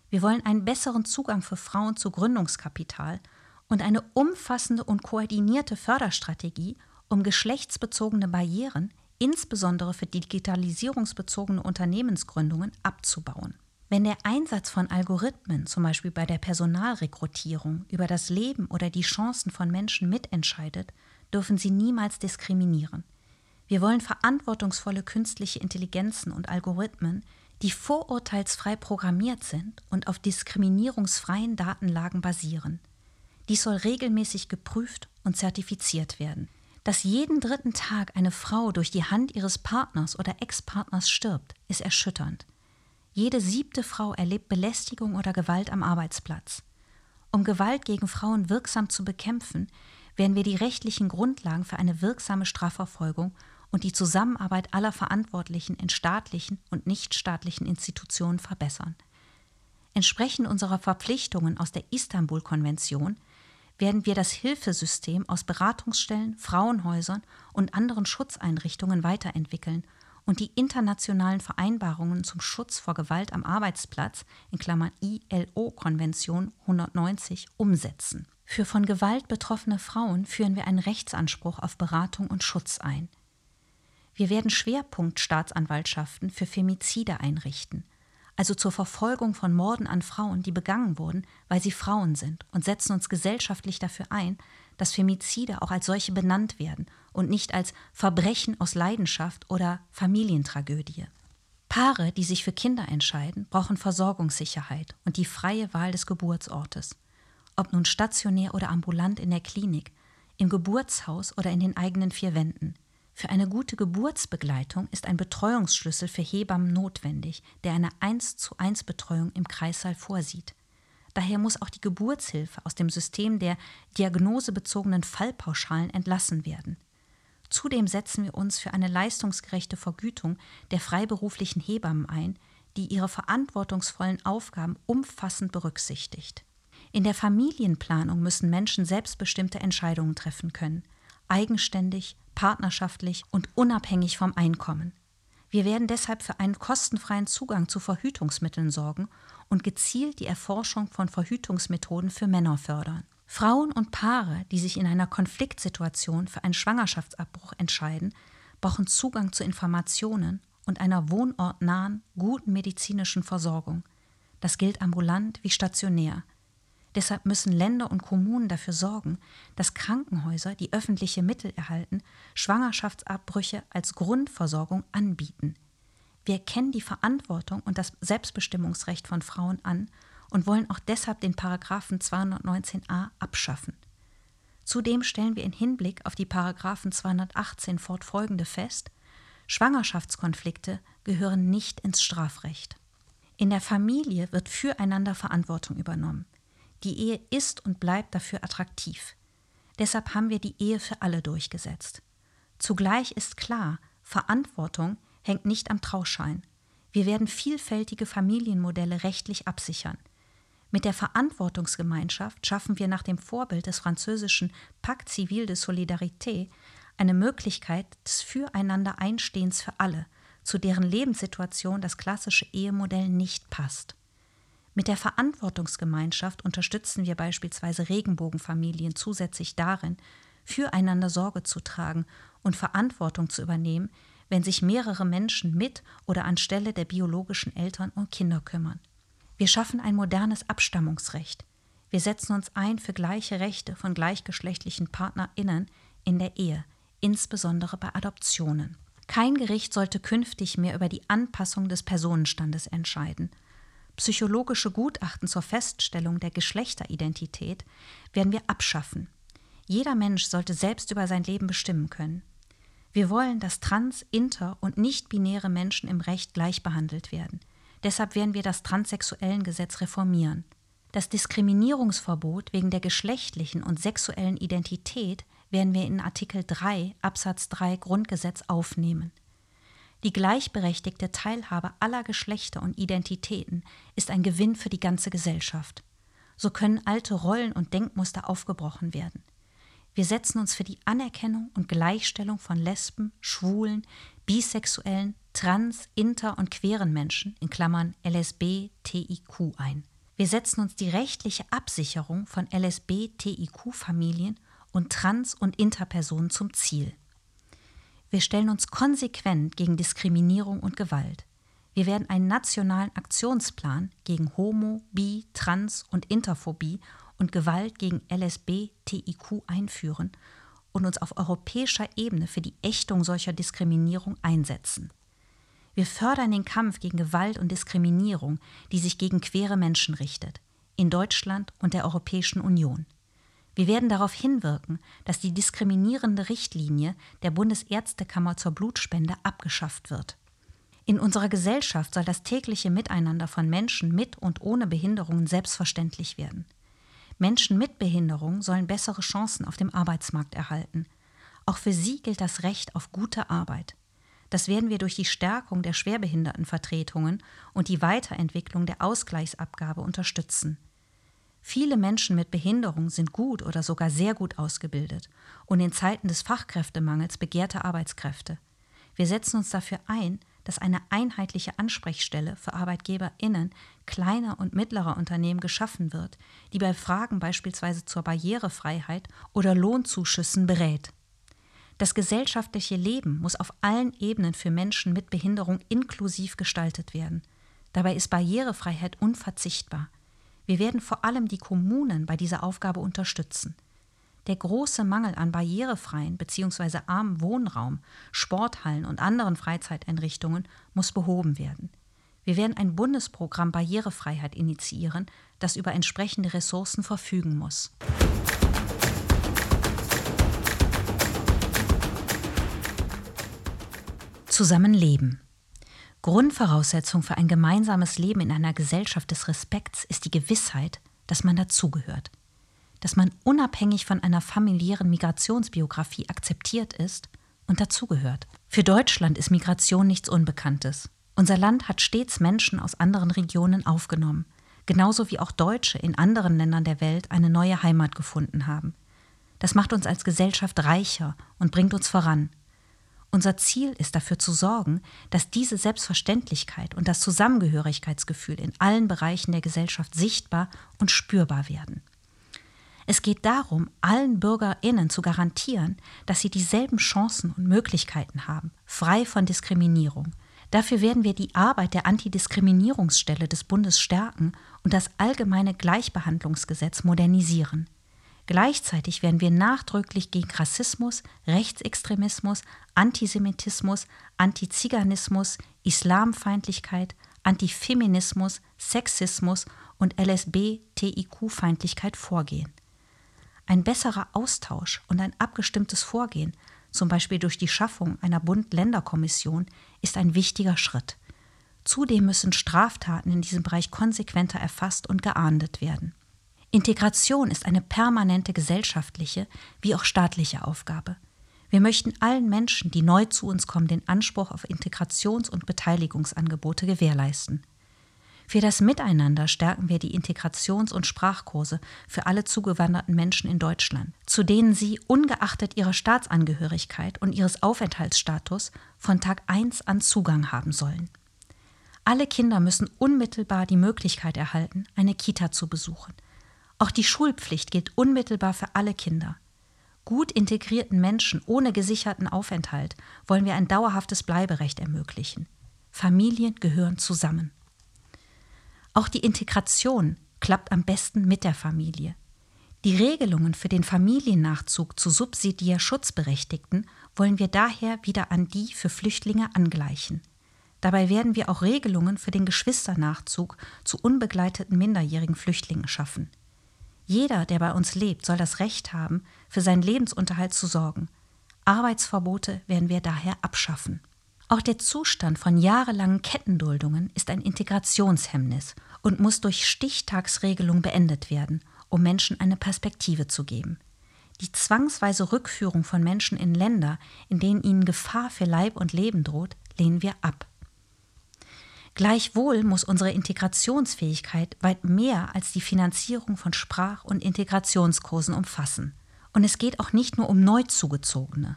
[0.09, 3.19] Wir wollen einen besseren Zugang für Frauen zu Gründungskapital
[3.67, 6.77] und eine umfassende und koordinierte Förderstrategie,
[7.09, 13.55] um geschlechtsbezogene Barrieren, insbesondere für digitalisierungsbezogene Unternehmensgründungen, abzubauen.
[13.89, 19.01] Wenn der Einsatz von Algorithmen, zum Beispiel bei der Personalrekrutierung, über das Leben oder die
[19.01, 20.91] Chancen von Menschen mitentscheidet,
[21.33, 23.03] dürfen sie niemals diskriminieren.
[23.67, 27.23] Wir wollen verantwortungsvolle künstliche Intelligenzen und Algorithmen,
[27.61, 32.79] die vorurteilsfrei programmiert sind und auf diskriminierungsfreien Datenlagen basieren.
[33.49, 36.49] Dies soll regelmäßig geprüft und zertifiziert werden.
[36.87, 41.81] Dass jeden dritten Tag eine Frau durch die Hand ihres Partners oder Ex-Partners stirbt, ist
[41.81, 42.45] erschütternd.
[43.11, 46.63] Jede siebte Frau erlebt Belästigung oder Gewalt am Arbeitsplatz.
[47.29, 49.67] Um Gewalt gegen Frauen wirksam zu bekämpfen,
[50.15, 53.35] werden wir die rechtlichen Grundlagen für eine wirksame Strafverfolgung
[53.69, 58.95] und die Zusammenarbeit aller Verantwortlichen in staatlichen und nichtstaatlichen Institutionen verbessern.
[59.93, 63.17] Entsprechend unserer Verpflichtungen aus der Istanbul-Konvention
[63.77, 67.21] werden wir das Hilfesystem aus Beratungsstellen, Frauenhäusern
[67.53, 69.83] und anderen Schutzeinrichtungen weiterentwickeln
[70.25, 78.27] und die internationalen Vereinbarungen zum Schutz vor Gewalt am Arbeitsplatz in Klammern ILO-Konvention 190 umsetzen.
[78.45, 83.09] Für von Gewalt betroffene Frauen führen wir einen Rechtsanspruch auf Beratung und Schutz ein.
[84.15, 87.83] Wir werden Schwerpunktstaatsanwaltschaften für Femizide einrichten,
[88.37, 92.63] also zur Verfolgung von Morden an Frauen, die begangen wurden, weil sie Frauen sind, und
[92.63, 94.37] setzen uns gesellschaftlich dafür ein,
[94.77, 101.07] dass Femizide auch als solche benannt werden und nicht als Verbrechen aus Leidenschaft oder Familientragödie.
[101.67, 106.95] Paare, die sich für Kinder entscheiden, brauchen Versorgungssicherheit und die freie Wahl des Geburtsortes
[107.57, 109.91] ob nun stationär oder ambulant in der Klinik,
[110.37, 112.75] im Geburtshaus oder in den eigenen vier Wänden.
[113.19, 118.83] Für eine gute Geburtsbegleitung ist ein Betreuungsschlüssel für Hebammen notwendig, der eine 1 zu 1
[118.83, 120.53] Betreuung im Kreissaal vorsieht.
[121.15, 123.57] Daher muss auch die Geburtshilfe aus dem System der
[123.97, 126.77] diagnosebezogenen Fallpauschalen entlassen werden.
[127.49, 130.37] Zudem setzen wir uns für eine leistungsgerechte Vergütung
[130.69, 132.37] der freiberuflichen Hebammen ein,
[132.75, 136.45] die ihre verantwortungsvollen Aufgaben umfassend berücksichtigt.
[136.91, 140.83] In der Familienplanung müssen Menschen selbstbestimmte Entscheidungen treffen können,
[141.27, 144.93] eigenständig, partnerschaftlich und unabhängig vom Einkommen.
[145.49, 149.07] Wir werden deshalb für einen kostenfreien Zugang zu Verhütungsmitteln sorgen
[149.49, 153.03] und gezielt die Erforschung von Verhütungsmethoden für Männer fördern.
[153.25, 158.13] Frauen und Paare, die sich in einer Konfliktsituation für einen Schwangerschaftsabbruch entscheiden,
[158.61, 163.83] brauchen Zugang zu Informationen und einer wohnortnahen, guten medizinischen Versorgung.
[164.39, 166.23] Das gilt ambulant wie stationär.
[166.95, 169.19] Deshalb müssen Länder und Kommunen dafür sorgen,
[169.55, 172.01] dass Krankenhäuser, die öffentliche Mittel erhalten,
[172.33, 175.55] Schwangerschaftsabbrüche als Grundversorgung anbieten.
[176.25, 179.89] Wir erkennen die Verantwortung und das Selbstbestimmungsrecht von Frauen an
[180.29, 183.73] und wollen auch deshalb den Paragraphen 219a abschaffen.
[184.65, 188.91] Zudem stellen wir in Hinblick auf die Paragraphen 218 fortfolgende fest,
[189.47, 192.75] Schwangerschaftskonflikte gehören nicht ins Strafrecht.
[193.37, 196.25] In der Familie wird füreinander Verantwortung übernommen.
[196.83, 199.15] Die Ehe ist und bleibt dafür attraktiv.
[199.79, 202.01] Deshalb haben wir die Ehe für alle durchgesetzt.
[202.59, 206.43] Zugleich ist klar, Verantwortung hängt nicht am Trauschein.
[206.91, 209.97] Wir werden vielfältige Familienmodelle rechtlich absichern.
[210.71, 214.51] Mit der Verantwortungsgemeinschaft schaffen wir nach dem Vorbild des französischen
[214.81, 216.49] Pacte Civil de Solidarité
[216.97, 220.07] eine Möglichkeit des Füreinander-Einstehens für alle,
[220.43, 223.95] zu deren Lebenssituation das klassische Ehemodell nicht passt.
[224.77, 229.97] Mit der Verantwortungsgemeinschaft unterstützen wir beispielsweise Regenbogenfamilien zusätzlich darin,
[230.45, 232.05] füreinander Sorge zu tragen
[232.43, 233.89] und Verantwortung zu übernehmen,
[234.29, 238.79] wenn sich mehrere Menschen mit oder anstelle der biologischen Eltern um Kinder kümmern.
[239.37, 241.43] Wir schaffen ein modernes Abstammungsrecht.
[241.89, 245.71] Wir setzen uns ein für gleiche Rechte von gleichgeschlechtlichen Partnerinnen
[246.03, 246.63] in der Ehe,
[246.99, 248.77] insbesondere bei Adoptionen.
[249.07, 253.31] Kein Gericht sollte künftig mehr über die Anpassung des Personenstandes entscheiden–
[253.97, 257.65] Psychologische Gutachten zur Feststellung der Geschlechteridentität
[258.13, 259.09] werden wir abschaffen.
[259.67, 262.21] Jeder Mensch sollte selbst über sein Leben bestimmen können.
[262.93, 267.39] Wir wollen, dass trans-, inter- und nicht-binäre Menschen im Recht gleich behandelt werden.
[267.83, 270.45] Deshalb werden wir das transsexuellen Gesetz reformieren.
[270.91, 277.77] Das Diskriminierungsverbot wegen der geschlechtlichen und sexuellen Identität werden wir in Artikel 3 Absatz 3
[277.77, 279.11] Grundgesetz aufnehmen.
[280.03, 283.63] Die gleichberechtigte Teilhabe aller Geschlechter und Identitäten
[283.95, 285.83] ist ein Gewinn für die ganze Gesellschaft.
[286.35, 289.23] So können alte Rollen und Denkmuster aufgebrochen werden.
[289.95, 293.81] Wir setzen uns für die Anerkennung und Gleichstellung von Lesben, Schwulen,
[294.27, 299.83] Bisexuellen, Trans-, Inter- und queeren Menschen in Klammern LSB, TIQ ein.
[300.15, 304.39] Wir setzen uns die rechtliche Absicherung von LSB-TIQ-Familien
[304.71, 306.93] und Trans- und Interpersonen zum Ziel.
[308.09, 311.25] Wir stellen uns konsequent gegen Diskriminierung und Gewalt.
[311.73, 316.79] Wir werden einen nationalen Aktionsplan gegen Homo, Bi, Trans und Interphobie
[317.19, 320.11] und Gewalt gegen LSB, TIQ einführen
[320.71, 324.91] und uns auf europäischer Ebene für die Ächtung solcher Diskriminierung einsetzen.
[325.75, 328.39] Wir fördern den Kampf gegen Gewalt und Diskriminierung,
[328.71, 330.41] die sich gegen queere Menschen richtet,
[330.75, 332.85] in Deutschland und der Europäischen Union.
[333.57, 336.93] Wir werden darauf hinwirken, dass die diskriminierende Richtlinie
[337.23, 340.15] der Bundesärztekammer zur Blutspende abgeschafft wird.
[340.85, 346.45] In unserer Gesellschaft soll das tägliche Miteinander von Menschen mit und ohne Behinderungen selbstverständlich werden.
[347.17, 350.85] Menschen mit Behinderung sollen bessere Chancen auf dem Arbeitsmarkt erhalten.
[351.47, 353.75] Auch für sie gilt das Recht auf gute Arbeit.
[354.29, 357.23] Das werden wir durch die Stärkung der Schwerbehindertenvertretungen
[357.55, 360.59] und die Weiterentwicklung der Ausgleichsabgabe unterstützen.
[361.49, 365.07] Viele Menschen mit Behinderung sind gut oder sogar sehr gut ausgebildet
[365.45, 368.37] und in Zeiten des Fachkräftemangels begehrte Arbeitskräfte.
[368.97, 373.51] Wir setzen uns dafür ein, dass eine einheitliche Ansprechstelle für ArbeitgeberInnen
[373.85, 376.17] kleiner und mittlerer Unternehmen geschaffen wird,
[376.51, 380.89] die bei Fragen beispielsweise zur Barrierefreiheit oder Lohnzuschüssen berät.
[381.77, 387.21] Das gesellschaftliche Leben muss auf allen Ebenen für Menschen mit Behinderung inklusiv gestaltet werden.
[387.71, 389.87] Dabei ist Barrierefreiheit unverzichtbar.
[390.47, 393.53] Wir werden vor allem die Kommunen bei dieser Aufgabe unterstützen.
[394.27, 396.79] Der große Mangel an barrierefreien bzw.
[396.87, 397.79] armen Wohnraum,
[398.13, 401.69] Sporthallen und anderen Freizeiteinrichtungen muss behoben werden.
[402.23, 405.05] Wir werden ein Bundesprogramm Barrierefreiheit initiieren,
[405.39, 407.73] das über entsprechende Ressourcen verfügen muss.
[414.27, 415.19] Zusammenleben.
[416.07, 421.35] Grundvoraussetzung für ein gemeinsames Leben in einer Gesellschaft des Respekts ist die Gewissheit, dass man
[421.35, 422.11] dazugehört,
[422.79, 427.09] dass man unabhängig von einer familiären Migrationsbiografie akzeptiert ist
[427.45, 428.25] und dazugehört.
[428.47, 430.89] Für Deutschland ist Migration nichts Unbekanntes.
[431.15, 434.23] Unser Land hat stets Menschen aus anderen Regionen aufgenommen,
[434.65, 438.75] genauso wie auch Deutsche in anderen Ländern der Welt eine neue Heimat gefunden haben.
[439.39, 442.29] Das macht uns als Gesellschaft reicher und bringt uns voran.
[443.11, 449.31] Unser Ziel ist dafür zu sorgen, dass diese Selbstverständlichkeit und das Zusammengehörigkeitsgefühl in allen Bereichen
[449.31, 451.81] der Gesellschaft sichtbar und spürbar werden.
[452.85, 459.05] Es geht darum, allen Bürgerinnen zu garantieren, dass sie dieselben Chancen und Möglichkeiten haben, frei
[459.05, 460.13] von Diskriminierung.
[460.51, 464.31] Dafür werden wir die Arbeit der Antidiskriminierungsstelle des Bundes stärken
[464.63, 467.67] und das allgemeine Gleichbehandlungsgesetz modernisieren.
[468.27, 472.41] Gleichzeitig werden wir nachdrücklich gegen Rassismus, Rechtsextremismus,
[472.75, 473.87] Antisemitismus,
[474.17, 476.93] Antiziganismus, Islamfeindlichkeit,
[477.23, 479.45] Antifeminismus, Sexismus
[479.79, 482.51] und LSB-TIQ-Feindlichkeit vorgehen.
[483.45, 486.33] Ein besserer Austausch und ein abgestimmtes Vorgehen,
[486.71, 489.45] zum Beispiel durch die Schaffung einer Bund-Länder-Kommission,
[489.81, 490.97] ist ein wichtiger Schritt.
[491.63, 495.95] Zudem müssen Straftaten in diesem Bereich konsequenter erfasst und geahndet werden.
[496.51, 499.27] Integration ist eine permanente gesellschaftliche
[499.61, 500.95] wie auch staatliche Aufgabe.
[501.49, 506.65] Wir möchten allen Menschen, die neu zu uns kommen, den Anspruch auf Integrations- und Beteiligungsangebote
[506.65, 507.43] gewährleisten.
[508.29, 513.93] Für das Miteinander stärken wir die Integrations- und Sprachkurse für alle zugewanderten Menschen in Deutschland,
[514.05, 520.51] zu denen sie ungeachtet ihrer Staatsangehörigkeit und ihres Aufenthaltsstatus von Tag 1 an Zugang haben
[520.51, 520.89] sollen.
[521.85, 525.93] Alle Kinder müssen unmittelbar die Möglichkeit erhalten, eine Kita zu besuchen–
[526.59, 529.17] auch die Schulpflicht gilt unmittelbar für alle Kinder.
[529.85, 532.75] Gut integrierten Menschen ohne gesicherten Aufenthalt
[533.07, 535.27] wollen wir ein dauerhaftes Bleiberecht ermöglichen.
[535.71, 537.31] Familien gehören zusammen.
[538.73, 541.95] Auch die Integration klappt am besten mit der Familie.
[542.65, 548.69] Die Regelungen für den Familiennachzug zu subsidiär Schutzberechtigten wollen wir daher wieder an die für
[548.69, 550.01] Flüchtlinge angleichen.
[550.59, 556.09] Dabei werden wir auch Regelungen für den Geschwisternachzug zu unbegleiteten minderjährigen Flüchtlingen schaffen.
[556.87, 560.87] Jeder, der bei uns lebt, soll das Recht haben, für seinen Lebensunterhalt zu sorgen.
[561.43, 563.81] Arbeitsverbote werden wir daher abschaffen.
[564.29, 571.43] Auch der Zustand von jahrelangen Kettenduldungen ist ein Integrationshemmnis und muss durch Stichtagsregelung beendet werden,
[571.69, 573.59] um Menschen eine Perspektive zu geben.
[574.21, 579.03] Die zwangsweise Rückführung von Menschen in Länder, in denen ihnen Gefahr für Leib und Leben
[579.03, 580.25] droht, lehnen wir ab.
[581.77, 588.73] Gleichwohl muss unsere Integrationsfähigkeit weit mehr als die Finanzierung von Sprach- und Integrationskursen umfassen.
[589.13, 591.35] Und es geht auch nicht nur um Neuzugezogene.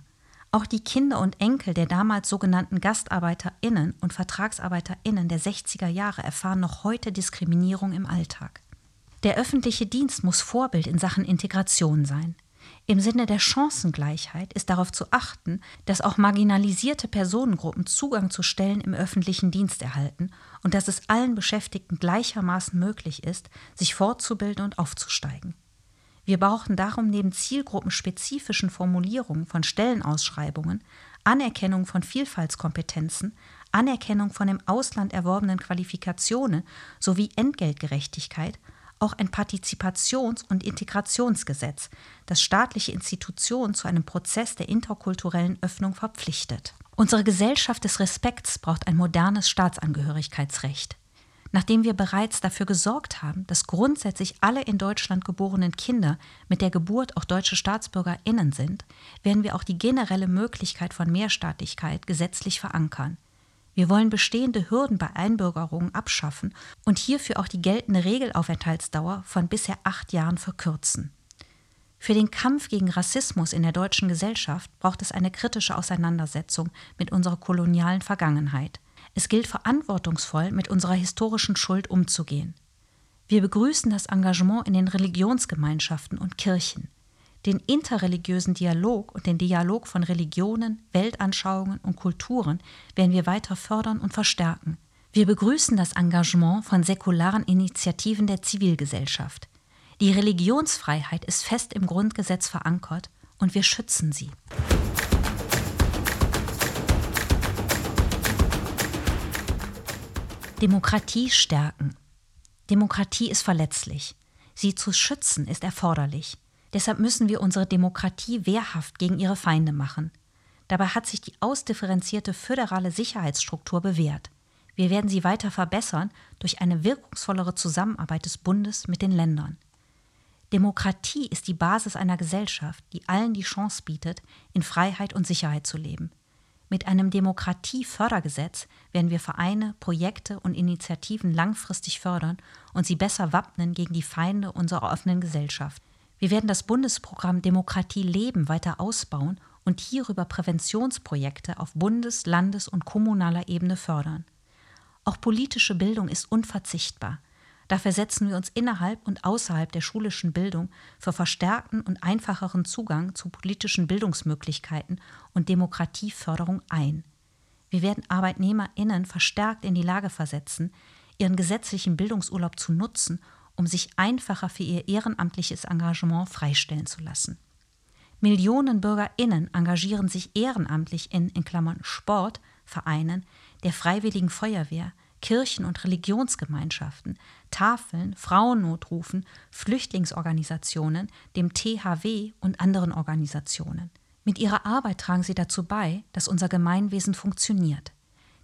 [0.51, 6.61] Auch die Kinder und Enkel der damals sogenannten GastarbeiterInnen und VertragsarbeiterInnen der 60er Jahre erfahren
[6.61, 8.63] noch heute Diskriminierung im Alltag.
[9.25, 12.35] Der öffentliche Dienst muss Vorbild in Sachen Integration sein.
[12.91, 18.81] Im Sinne der Chancengleichheit ist darauf zu achten, dass auch marginalisierte Personengruppen Zugang zu Stellen
[18.81, 20.33] im öffentlichen Dienst erhalten
[20.65, 25.55] und dass es allen Beschäftigten gleichermaßen möglich ist, sich fortzubilden und aufzusteigen.
[26.25, 30.83] Wir brauchen darum neben zielgruppenspezifischen Formulierungen von Stellenausschreibungen,
[31.23, 33.37] Anerkennung von Vielfaltskompetenzen,
[33.71, 36.65] Anerkennung von im Ausland erworbenen Qualifikationen
[36.99, 38.59] sowie Entgeltgerechtigkeit
[39.01, 41.91] auch ein Partizipations- und Integrationsgesetz,
[42.27, 46.75] das staatliche Institutionen zu einem Prozess der interkulturellen Öffnung verpflichtet.
[46.97, 50.97] Unsere Gesellschaft des Respekts braucht ein modernes Staatsangehörigkeitsrecht.
[51.53, 56.19] Nachdem wir bereits dafür gesorgt haben, dass grundsätzlich alle in Deutschland geborenen Kinder
[56.49, 58.85] mit der Geburt auch deutsche Staatsbürgerinnen sind,
[59.25, 63.17] werden wir auch die generelle Möglichkeit von Mehrstaatlichkeit gesetzlich verankern.
[63.75, 69.79] Wir wollen bestehende Hürden bei Einbürgerungen abschaffen und hierfür auch die geltende Regelaufenthaltsdauer von bisher
[69.85, 71.13] acht Jahren verkürzen.
[71.99, 77.13] Für den Kampf gegen Rassismus in der deutschen Gesellschaft braucht es eine kritische Auseinandersetzung mit
[77.13, 78.81] unserer kolonialen Vergangenheit.
[79.15, 82.55] Es gilt verantwortungsvoll, mit unserer historischen Schuld umzugehen.
[83.29, 86.89] Wir begrüßen das Engagement in den Religionsgemeinschaften und Kirchen,
[87.47, 92.61] den interreligiösen Dialog und den Dialog von Religionen, Weltanschauungen und Kulturen
[92.95, 94.77] werden wir weiter fördern und verstärken.
[95.13, 99.49] Wir begrüßen das Engagement von säkularen Initiativen der Zivilgesellschaft.
[100.01, 104.31] Die Religionsfreiheit ist fest im Grundgesetz verankert und wir schützen sie.
[110.61, 111.97] Demokratie stärken.
[112.69, 114.15] Demokratie ist verletzlich.
[114.55, 116.37] Sie zu schützen ist erforderlich.
[116.73, 120.11] Deshalb müssen wir unsere Demokratie wehrhaft gegen ihre Feinde machen.
[120.69, 124.31] Dabei hat sich die ausdifferenzierte föderale Sicherheitsstruktur bewährt.
[124.77, 129.59] Wir werden sie weiter verbessern durch eine wirkungsvollere Zusammenarbeit des Bundes mit den Ländern.
[130.53, 134.23] Demokratie ist die Basis einer Gesellschaft, die allen die Chance bietet,
[134.53, 136.11] in Freiheit und Sicherheit zu leben.
[136.69, 142.39] Mit einem Demokratiefördergesetz werden wir Vereine, Projekte und Initiativen langfristig fördern
[142.73, 145.83] und sie besser wappnen gegen die Feinde unserer offenen Gesellschaft.
[146.21, 152.85] Wir werden das Bundesprogramm Demokratie leben weiter ausbauen und hierüber Präventionsprojekte auf Bundes-, Landes- und
[152.85, 154.27] kommunaler Ebene fördern.
[155.05, 157.21] Auch politische Bildung ist unverzichtbar.
[157.69, 160.69] Dafür setzen wir uns innerhalb und außerhalb der schulischen Bildung
[160.99, 165.01] für verstärkten und einfacheren Zugang zu politischen Bildungsmöglichkeiten
[165.33, 167.03] und Demokratieförderung ein.
[167.71, 170.75] Wir werden Arbeitnehmerinnen verstärkt in die Lage versetzen,
[171.17, 173.21] ihren gesetzlichen Bildungsurlaub zu nutzen,
[173.61, 177.37] um sich einfacher für ihr ehrenamtliches Engagement freistellen zu lassen.
[178.23, 183.27] Millionen Bürgerinnen engagieren sich ehrenamtlich in, in Klammern Sport, Vereinen,
[183.63, 187.19] der Freiwilligen Feuerwehr, Kirchen- und Religionsgemeinschaften,
[187.51, 193.91] Tafeln, Frauennotrufen, Flüchtlingsorganisationen, dem THW und anderen Organisationen.
[194.25, 197.93] Mit ihrer Arbeit tragen sie dazu bei, dass unser Gemeinwesen funktioniert.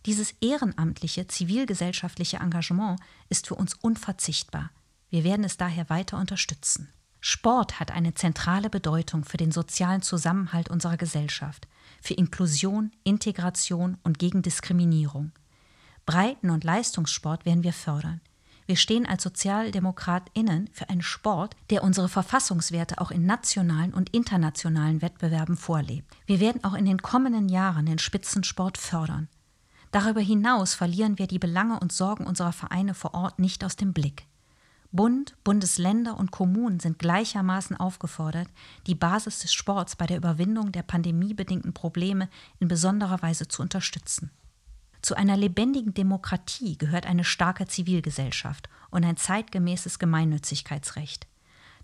[0.04, 4.68] Dieses ehrenamtliche, zivilgesellschaftliche Engagement ist für uns unverzichtbar.
[5.10, 6.92] Wir werden es daher weiter unterstützen.
[7.20, 11.66] Sport hat eine zentrale Bedeutung für den sozialen Zusammenhalt unserer Gesellschaft,
[12.00, 15.32] für Inklusion, Integration und gegen Diskriminierung.
[16.04, 18.20] Breiten- und Leistungssport werden wir fördern.
[18.66, 25.02] Wir stehen als SozialdemokratInnen für einen Sport, der unsere Verfassungswerte auch in nationalen und internationalen
[25.02, 26.16] Wettbewerben vorlebt.
[26.26, 29.28] Wir werden auch in den kommenden Jahren den Spitzensport fördern.
[29.92, 33.92] Darüber hinaus verlieren wir die Belange und Sorgen unserer Vereine vor Ort nicht aus dem
[33.92, 34.26] Blick.
[34.92, 38.48] Bund, Bundesländer und Kommunen sind gleichermaßen aufgefordert,
[38.86, 44.30] die Basis des Sports bei der Überwindung der pandemiebedingten Probleme in besonderer Weise zu unterstützen.
[45.02, 51.26] Zu einer lebendigen Demokratie gehört eine starke Zivilgesellschaft und ein zeitgemäßes Gemeinnützigkeitsrecht.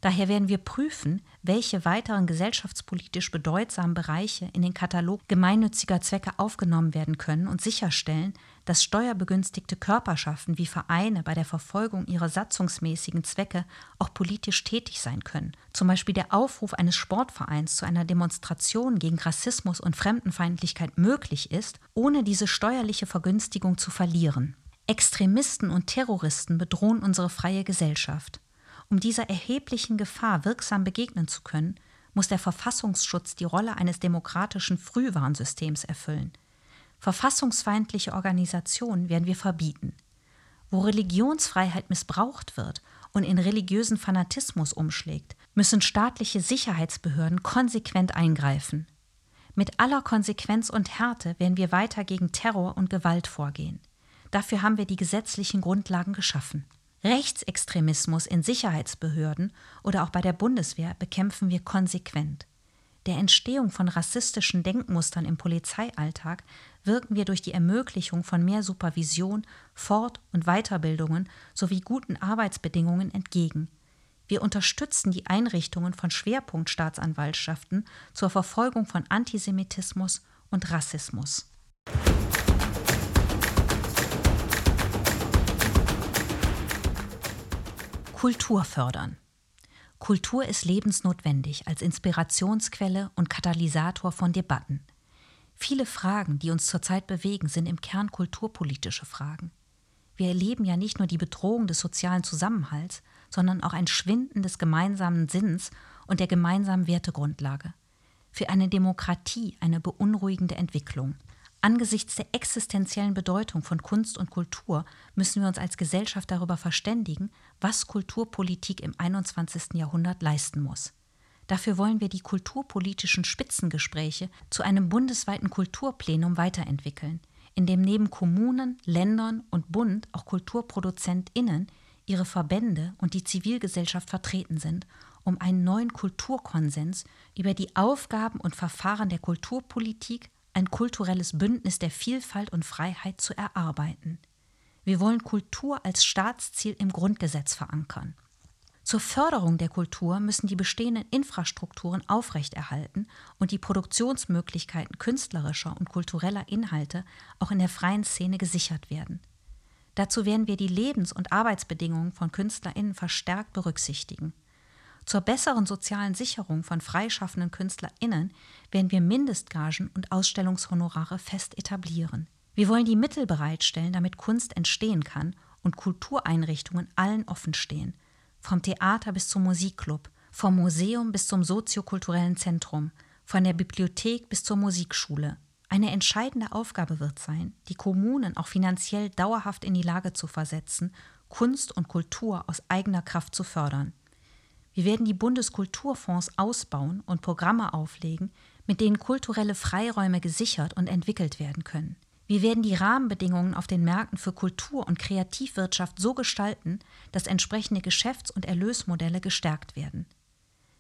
[0.03, 6.93] Daher werden wir prüfen, welche weiteren gesellschaftspolitisch bedeutsamen Bereiche in den Katalog gemeinnütziger Zwecke aufgenommen
[6.93, 13.65] werden können und sicherstellen, dass steuerbegünstigte Körperschaften wie Vereine bei der Verfolgung ihrer satzungsmäßigen Zwecke
[14.01, 15.53] auch politisch tätig sein können.
[15.73, 21.79] Zum Beispiel der Aufruf eines Sportvereins zu einer Demonstration gegen Rassismus und Fremdenfeindlichkeit möglich ist,
[21.95, 24.57] ohne diese steuerliche Vergünstigung zu verlieren.
[24.89, 28.42] Extremisten und Terroristen bedrohen unsere freie Gesellschaft.
[28.93, 31.77] Um dieser erheblichen Gefahr wirksam begegnen zu können,
[32.13, 36.31] muss der Verfassungsschutz die Rolle eines demokratischen Frühwarnsystems erfüllen.
[36.99, 39.95] Verfassungsfeindliche Organisationen werden wir verbieten.
[40.71, 42.83] Wo Religionsfreiheit missbraucht wird
[43.15, 48.87] und in religiösen Fanatismus umschlägt, müssen staatliche Sicherheitsbehörden konsequent eingreifen.
[49.55, 53.81] Mit aller Konsequenz und Härte werden wir weiter gegen Terror und Gewalt vorgehen.
[54.31, 56.67] Dafür haben wir die gesetzlichen Grundlagen geschaffen.
[57.05, 62.47] Rechtsextremismus in Sicherheitsbehörden oder auch bei der Bundeswehr bekämpfen wir konsequent.
[63.07, 66.45] Der Entstehung von rassistischen Denkmustern im Polizeialltag
[66.85, 73.67] wirken wir durch die Ermöglichung von mehr Supervision, Fort- und Weiterbildungen sowie guten Arbeitsbedingungen entgegen.
[74.29, 81.51] Wir unterstützen die Einrichtungen von Schwerpunktstaatsanwaltschaften zur Verfolgung von Antisemitismus und Rassismus.
[88.23, 89.17] Kultur fördern.
[89.99, 94.79] Kultur ist lebensnotwendig als Inspirationsquelle und Katalysator von Debatten.
[95.57, 99.51] Viele Fragen, die uns zurzeit bewegen, sind im Kern kulturpolitische Fragen.
[100.15, 104.57] Wir erleben ja nicht nur die Bedrohung des sozialen Zusammenhalts, sondern auch ein Schwinden des
[104.57, 105.73] gemeinsamen Sinns
[106.07, 107.75] und der gemeinsamen Wertegrundlage.
[108.31, 111.17] Für eine Demokratie eine beunruhigende Entwicklung.
[111.65, 114.85] Angesichts der existenziellen Bedeutung von Kunst und Kultur
[115.15, 119.75] müssen wir uns als Gesellschaft darüber verständigen, was Kulturpolitik im 21.
[119.75, 120.93] Jahrhundert leisten muss.
[121.47, 127.21] Dafür wollen wir die kulturpolitischen Spitzengespräche zu einem bundesweiten Kulturplenum weiterentwickeln,
[127.55, 131.69] in dem neben Kommunen, Ländern und Bund auch Kulturproduzentinnen,
[132.07, 134.89] ihre Verbände und die Zivilgesellschaft vertreten sind,
[135.23, 137.05] um einen neuen Kulturkonsens
[137.39, 143.37] über die Aufgaben und Verfahren der Kulturpolitik ein kulturelles Bündnis der Vielfalt und Freiheit zu
[143.37, 144.19] erarbeiten.
[144.85, 148.15] Wir wollen Kultur als Staatsziel im Grundgesetz verankern.
[148.83, 153.07] Zur Förderung der Kultur müssen die bestehenden Infrastrukturen aufrechterhalten
[153.39, 157.05] und die Produktionsmöglichkeiten künstlerischer und kultureller Inhalte
[157.39, 159.21] auch in der freien Szene gesichert werden.
[159.95, 164.33] Dazu werden wir die Lebens- und Arbeitsbedingungen von Künstlerinnen verstärkt berücksichtigen.
[165.05, 168.33] Zur besseren sozialen Sicherung von freischaffenden Künstlerinnen
[168.71, 172.29] werden wir Mindestgagen und Ausstellungshonorare fest etablieren.
[172.55, 177.95] Wir wollen die Mittel bereitstellen, damit Kunst entstehen kann und Kultureinrichtungen allen offen stehen,
[178.41, 182.91] vom Theater bis zum Musikclub, vom Museum bis zum soziokulturellen Zentrum,
[183.25, 185.39] von der Bibliothek bis zur Musikschule.
[185.69, 190.93] Eine entscheidende Aufgabe wird sein, die Kommunen auch finanziell dauerhaft in die Lage zu versetzen,
[191.29, 193.95] Kunst und Kultur aus eigener Kraft zu fördern.
[194.75, 198.31] Wir werden die Bundeskulturfonds ausbauen und Programme auflegen,
[198.67, 201.97] mit denen kulturelle Freiräume gesichert und entwickelt werden können.
[202.27, 206.79] Wir werden die Rahmenbedingungen auf den Märkten für Kultur- und Kreativwirtschaft so gestalten,
[207.11, 210.07] dass entsprechende Geschäfts- und Erlösmodelle gestärkt werden.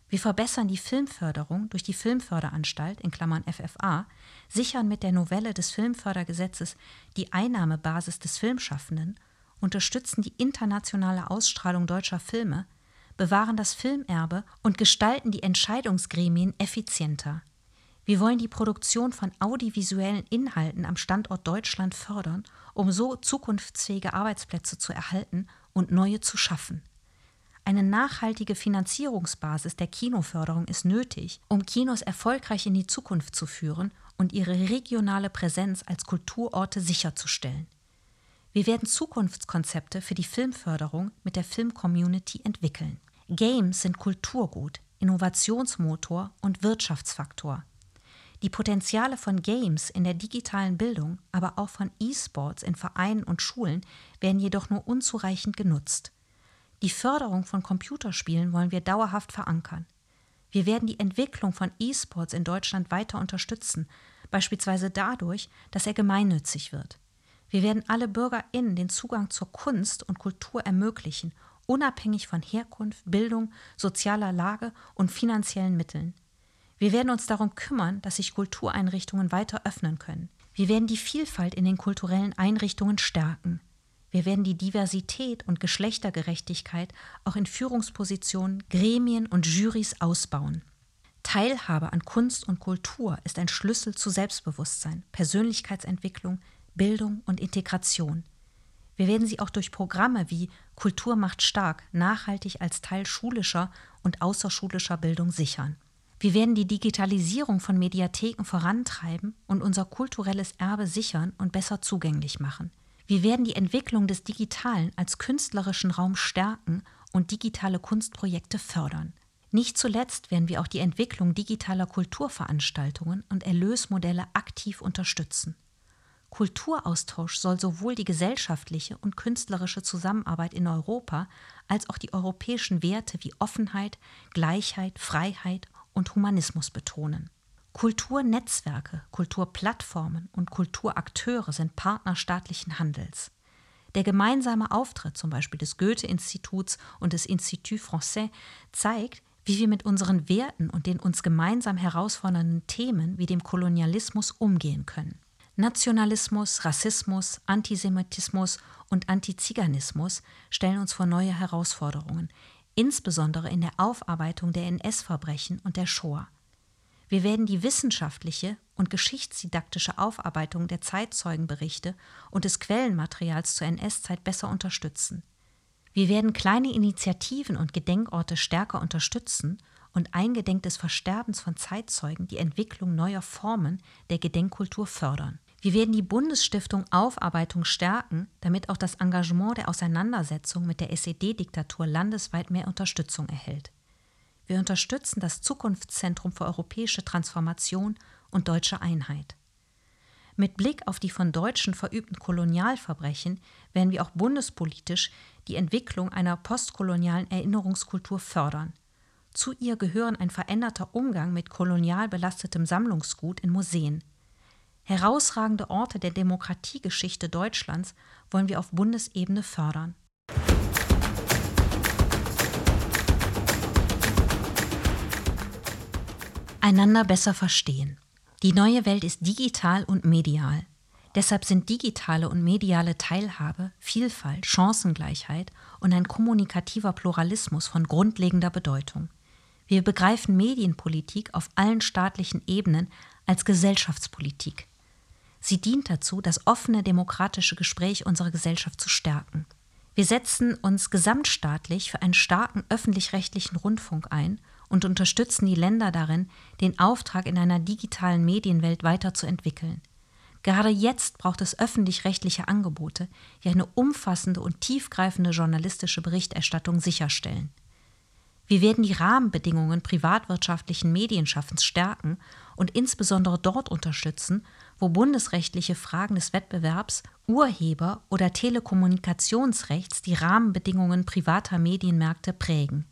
[0.08, 4.06] Wir verbessern die Filmförderung durch die Filmförderanstalt in Klammern FFA,
[4.48, 6.76] sichern mit der Novelle des Filmfördergesetzes
[7.16, 9.18] die Einnahmebasis des Filmschaffenden,
[9.60, 12.66] unterstützen die internationale Ausstrahlung deutscher Filme,
[13.16, 17.42] bewahren das Filmerbe und gestalten die Entscheidungsgremien effizienter.
[18.04, 24.76] Wir wollen die Produktion von audiovisuellen Inhalten am Standort Deutschland fördern, um so zukunftsfähige Arbeitsplätze
[24.76, 26.82] zu erhalten und neue zu schaffen.
[27.64, 33.92] Eine nachhaltige Finanzierungsbasis der Kinoförderung ist nötig, um Kinos erfolgreich in die Zukunft zu führen
[34.18, 37.68] und ihre regionale Präsenz als Kulturorte sicherzustellen.
[38.52, 43.00] Wir werden Zukunftskonzepte für die Filmförderung mit der Filmcommunity entwickeln.
[43.28, 47.64] Games sind Kulturgut, Innovationsmotor und Wirtschaftsfaktor.
[48.42, 53.40] Die Potenziale von Games in der digitalen Bildung, aber auch von E-Sports in Vereinen und
[53.40, 53.82] Schulen
[54.20, 56.10] werden jedoch nur unzureichend genutzt.
[56.82, 59.86] Die Förderung von Computerspielen wollen wir dauerhaft verankern.
[60.50, 63.88] Wir werden die Entwicklung von E-Sports in Deutschland weiter unterstützen,
[64.32, 66.98] beispielsweise dadurch, dass er gemeinnützig wird.
[67.48, 71.32] Wir werden alle BürgerInnen den Zugang zur Kunst und Kultur ermöglichen
[71.66, 76.14] unabhängig von Herkunft, Bildung, sozialer Lage und finanziellen Mitteln.
[76.78, 80.28] Wir werden uns darum kümmern, dass sich Kultureinrichtungen weiter öffnen können.
[80.54, 83.60] Wir werden die Vielfalt in den kulturellen Einrichtungen stärken.
[84.10, 86.92] Wir werden die Diversität und Geschlechtergerechtigkeit
[87.24, 90.62] auch in Führungspositionen, Gremien und Jurys ausbauen.
[91.22, 96.40] Teilhabe an Kunst und Kultur ist ein Schlüssel zu Selbstbewusstsein, Persönlichkeitsentwicklung,
[96.74, 98.24] Bildung und Integration.
[98.96, 103.70] Wir werden sie auch durch Programme wie Kultur macht stark nachhaltig als Teil schulischer
[104.02, 105.76] und außerschulischer Bildung sichern.
[106.18, 112.38] Wir werden die Digitalisierung von Mediatheken vorantreiben und unser kulturelles Erbe sichern und besser zugänglich
[112.38, 112.70] machen.
[113.08, 119.12] Wir werden die Entwicklung des Digitalen als künstlerischen Raum stärken und digitale Kunstprojekte fördern.
[119.50, 125.56] Nicht zuletzt werden wir auch die Entwicklung digitaler Kulturveranstaltungen und Erlösmodelle aktiv unterstützen.
[126.32, 131.28] Kulturaustausch soll sowohl die gesellschaftliche und künstlerische Zusammenarbeit in Europa
[131.68, 133.98] als auch die europäischen Werte wie Offenheit,
[134.32, 137.28] Gleichheit, Freiheit und Humanismus betonen.
[137.74, 143.30] Kulturnetzwerke, Kulturplattformen und Kulturakteure sind Partner staatlichen Handels.
[143.94, 148.30] Der gemeinsame Auftritt zum Beispiel des Goethe-Instituts und des Institut Français
[148.72, 154.30] zeigt, wie wir mit unseren Werten und den uns gemeinsam herausfordernden Themen wie dem Kolonialismus
[154.30, 155.21] umgehen können.
[155.56, 158.58] Nationalismus, Rassismus, Antisemitismus
[158.88, 162.30] und Antiziganismus stellen uns vor neue Herausforderungen,
[162.74, 166.28] insbesondere in der Aufarbeitung der NS-Verbrechen und der Shoah.
[167.08, 171.94] Wir werden die wissenschaftliche und geschichtsdidaktische Aufarbeitung der Zeitzeugenberichte
[172.30, 175.22] und des Quellenmaterials zur NS-Zeit besser unterstützen.
[175.92, 179.58] Wir werden kleine Initiativen und Gedenkorte stärker unterstützen
[179.94, 185.38] und eingedenk des Versterbens von Zeitzeugen die Entwicklung neuer Formen der Gedenkkultur fördern.
[185.60, 191.86] Wir werden die Bundesstiftung Aufarbeitung stärken, damit auch das Engagement der Auseinandersetzung mit der SED-Diktatur
[191.86, 193.70] landesweit mehr Unterstützung erhält.
[194.46, 197.96] Wir unterstützen das Zukunftszentrum für europäische Transformation
[198.30, 199.36] und deutsche Einheit.
[200.34, 203.40] Mit Blick auf die von Deutschen verübten Kolonialverbrechen
[203.72, 205.12] werden wir auch bundespolitisch
[205.46, 208.72] die Entwicklung einer postkolonialen Erinnerungskultur fördern.
[209.34, 214.04] Zu ihr gehören ein veränderter Umgang mit kolonial belastetem Sammlungsgut in Museen.
[214.82, 217.94] Herausragende Orte der Demokratiegeschichte Deutschlands
[218.30, 219.94] wollen wir auf Bundesebene fördern.
[226.60, 227.98] Einander besser verstehen.
[228.42, 230.66] Die neue Welt ist digital und medial.
[231.14, 239.08] Deshalb sind digitale und mediale Teilhabe, Vielfalt, Chancengleichheit und ein kommunikativer Pluralismus von grundlegender Bedeutung.
[239.72, 242.88] Wir begreifen Medienpolitik auf allen staatlichen Ebenen
[243.24, 244.66] als Gesellschaftspolitik.
[245.40, 249.46] Sie dient dazu, das offene demokratische Gespräch unserer Gesellschaft zu stärken.
[249.94, 256.28] Wir setzen uns gesamtstaatlich für einen starken öffentlich-rechtlichen Rundfunk ein und unterstützen die Länder darin,
[256.60, 259.80] den Auftrag in einer digitalen Medienwelt weiterzuentwickeln.
[260.42, 263.08] Gerade jetzt braucht es öffentlich-rechtliche Angebote,
[263.42, 267.48] die eine umfassende und tiefgreifende journalistische Berichterstattung sicherstellen.
[268.52, 272.18] Wir werden die Rahmenbedingungen privatwirtschaftlichen Medienschaffens stärken
[272.54, 274.44] und insbesondere dort unterstützen,
[274.78, 282.84] wo bundesrechtliche Fragen des Wettbewerbs, Urheber- oder Telekommunikationsrechts die Rahmenbedingungen privater Medienmärkte prägen.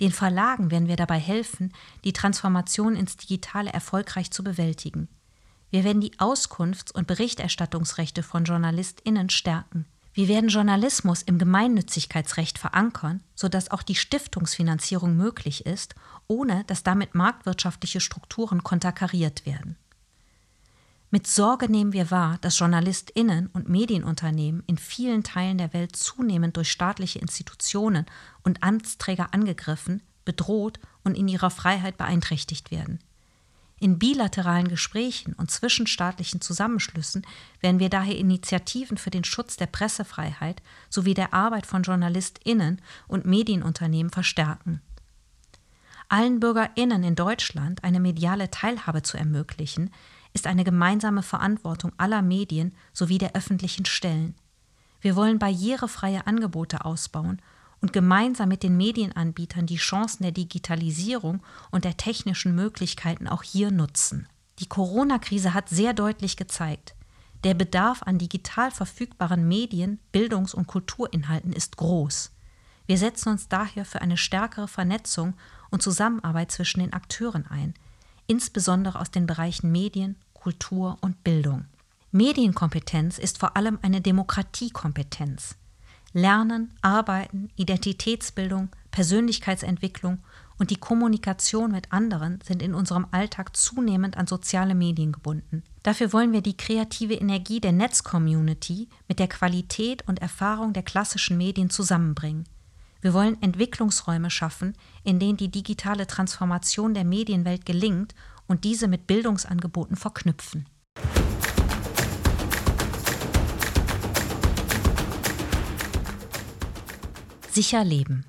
[0.00, 1.72] Den Verlagen werden wir dabei helfen,
[2.04, 5.08] die Transformation ins Digitale erfolgreich zu bewältigen.
[5.70, 9.84] Wir werden die Auskunfts- und Berichterstattungsrechte von JournalistInnen stärken.
[10.14, 15.94] Wir werden Journalismus im Gemeinnützigkeitsrecht verankern, sodass auch die Stiftungsfinanzierung möglich ist,
[16.26, 19.76] ohne dass damit marktwirtschaftliche Strukturen konterkariert werden.
[21.10, 26.56] Mit Sorge nehmen wir wahr, dass JournalistInnen und Medienunternehmen in vielen Teilen der Welt zunehmend
[26.56, 28.06] durch staatliche Institutionen
[28.42, 32.98] und Amtsträger angegriffen, bedroht und in ihrer Freiheit beeinträchtigt werden.
[33.82, 37.26] In bilateralen Gesprächen und zwischenstaatlichen Zusammenschlüssen
[37.60, 43.26] werden wir daher Initiativen für den Schutz der Pressefreiheit sowie der Arbeit von JournalistInnen und
[43.26, 44.80] Medienunternehmen verstärken.
[46.08, 49.90] Allen BürgerInnen in Deutschland eine mediale Teilhabe zu ermöglichen,
[50.32, 54.36] ist eine gemeinsame Verantwortung aller Medien sowie der öffentlichen Stellen.
[55.00, 57.42] Wir wollen barrierefreie Angebote ausbauen
[57.82, 63.70] und gemeinsam mit den Medienanbietern die Chancen der Digitalisierung und der technischen Möglichkeiten auch hier
[63.70, 64.28] nutzen.
[64.60, 66.94] Die Corona-Krise hat sehr deutlich gezeigt,
[67.44, 72.30] der Bedarf an digital verfügbaren Medien, Bildungs- und Kulturinhalten ist groß.
[72.86, 75.34] Wir setzen uns daher für eine stärkere Vernetzung
[75.70, 77.74] und Zusammenarbeit zwischen den Akteuren ein,
[78.28, 81.64] insbesondere aus den Bereichen Medien, Kultur und Bildung.
[82.12, 85.56] Medienkompetenz ist vor allem eine Demokratiekompetenz.
[86.12, 90.18] Lernen, Arbeiten, Identitätsbildung, Persönlichkeitsentwicklung
[90.58, 95.62] und die Kommunikation mit anderen sind in unserem Alltag zunehmend an soziale Medien gebunden.
[95.82, 101.36] Dafür wollen wir die kreative Energie der Netzcommunity mit der Qualität und Erfahrung der klassischen
[101.36, 102.44] Medien zusammenbringen.
[103.00, 108.14] Wir wollen Entwicklungsräume schaffen, in denen die digitale Transformation der Medienwelt gelingt
[108.46, 110.66] und diese mit Bildungsangeboten verknüpfen.
[117.52, 118.24] Sicher leben.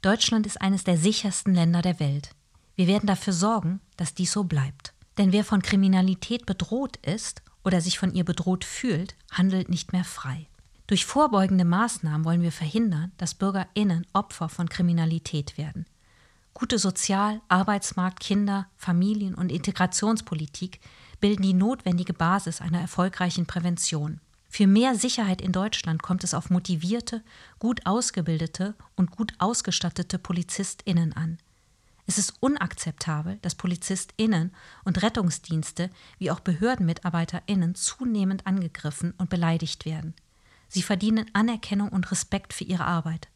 [0.00, 2.30] Deutschland ist eines der sichersten Länder der Welt.
[2.74, 4.94] Wir werden dafür sorgen, dass dies so bleibt.
[5.16, 10.02] Denn wer von Kriminalität bedroht ist oder sich von ihr bedroht fühlt, handelt nicht mehr
[10.02, 10.48] frei.
[10.88, 15.86] Durch vorbeugende Maßnahmen wollen wir verhindern, dass Bürgerinnen Opfer von Kriminalität werden.
[16.52, 20.80] Gute Sozial-, Arbeitsmarkt-, Kinder-, Familien- und Integrationspolitik
[21.20, 24.20] bilden die notwendige Basis einer erfolgreichen Prävention.
[24.54, 27.22] Für mehr Sicherheit in Deutschland kommt es auf motivierte,
[27.58, 31.38] gut ausgebildete und gut ausgestattete Polizistinnen an.
[32.06, 40.12] Es ist unakzeptabel, dass Polizistinnen und Rettungsdienste wie auch Behördenmitarbeiterinnen zunehmend angegriffen und beleidigt werden.
[40.68, 43.28] Sie verdienen Anerkennung und Respekt für ihre Arbeit.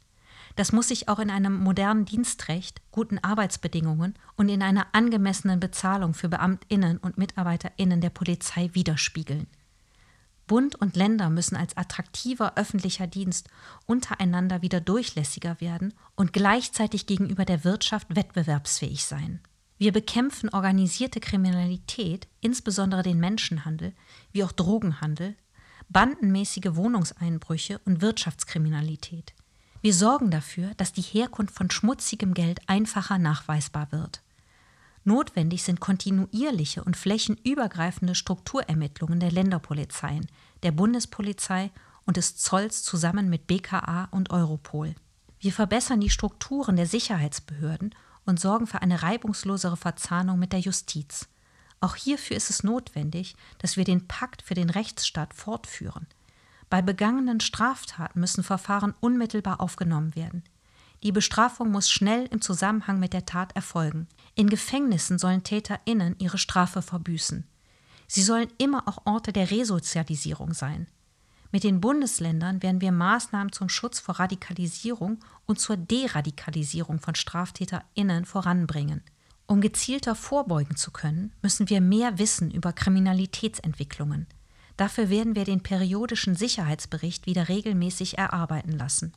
[0.54, 6.12] Das muss sich auch in einem modernen Dienstrecht, guten Arbeitsbedingungen und in einer angemessenen Bezahlung
[6.12, 9.46] für Beamtinnen und Mitarbeiterinnen der Polizei widerspiegeln.
[10.46, 13.48] Bund und Länder müssen als attraktiver öffentlicher Dienst
[13.86, 19.40] untereinander wieder durchlässiger werden und gleichzeitig gegenüber der Wirtschaft wettbewerbsfähig sein.
[19.78, 23.92] Wir bekämpfen organisierte Kriminalität, insbesondere den Menschenhandel,
[24.32, 25.36] wie auch Drogenhandel,
[25.88, 29.34] bandenmäßige Wohnungseinbrüche und Wirtschaftskriminalität.
[29.82, 34.22] Wir sorgen dafür, dass die Herkunft von schmutzigem Geld einfacher nachweisbar wird.
[35.06, 40.26] Notwendig sind kontinuierliche und flächenübergreifende Strukturermittlungen der Länderpolizeien,
[40.64, 41.70] der Bundespolizei
[42.06, 44.96] und des Zolls zusammen mit BKA und Europol.
[45.38, 47.94] Wir verbessern die Strukturen der Sicherheitsbehörden
[48.24, 51.28] und sorgen für eine reibungslosere Verzahnung mit der Justiz.
[51.80, 56.08] Auch hierfür ist es notwendig, dass wir den Pakt für den Rechtsstaat fortführen.
[56.68, 60.42] Bei begangenen Straftaten müssen Verfahren unmittelbar aufgenommen werden.
[61.06, 64.08] Die Bestrafung muss schnell im Zusammenhang mit der Tat erfolgen.
[64.34, 67.46] In Gefängnissen sollen TäterInnen ihre Strafe verbüßen.
[68.08, 70.88] Sie sollen immer auch Orte der Resozialisierung sein.
[71.52, 78.24] Mit den Bundesländern werden wir Maßnahmen zum Schutz vor Radikalisierung und zur Deradikalisierung von StraftäterInnen
[78.24, 79.04] voranbringen.
[79.46, 84.26] Um gezielter vorbeugen zu können, müssen wir mehr wissen über Kriminalitätsentwicklungen.
[84.76, 89.12] Dafür werden wir den periodischen Sicherheitsbericht wieder regelmäßig erarbeiten lassen.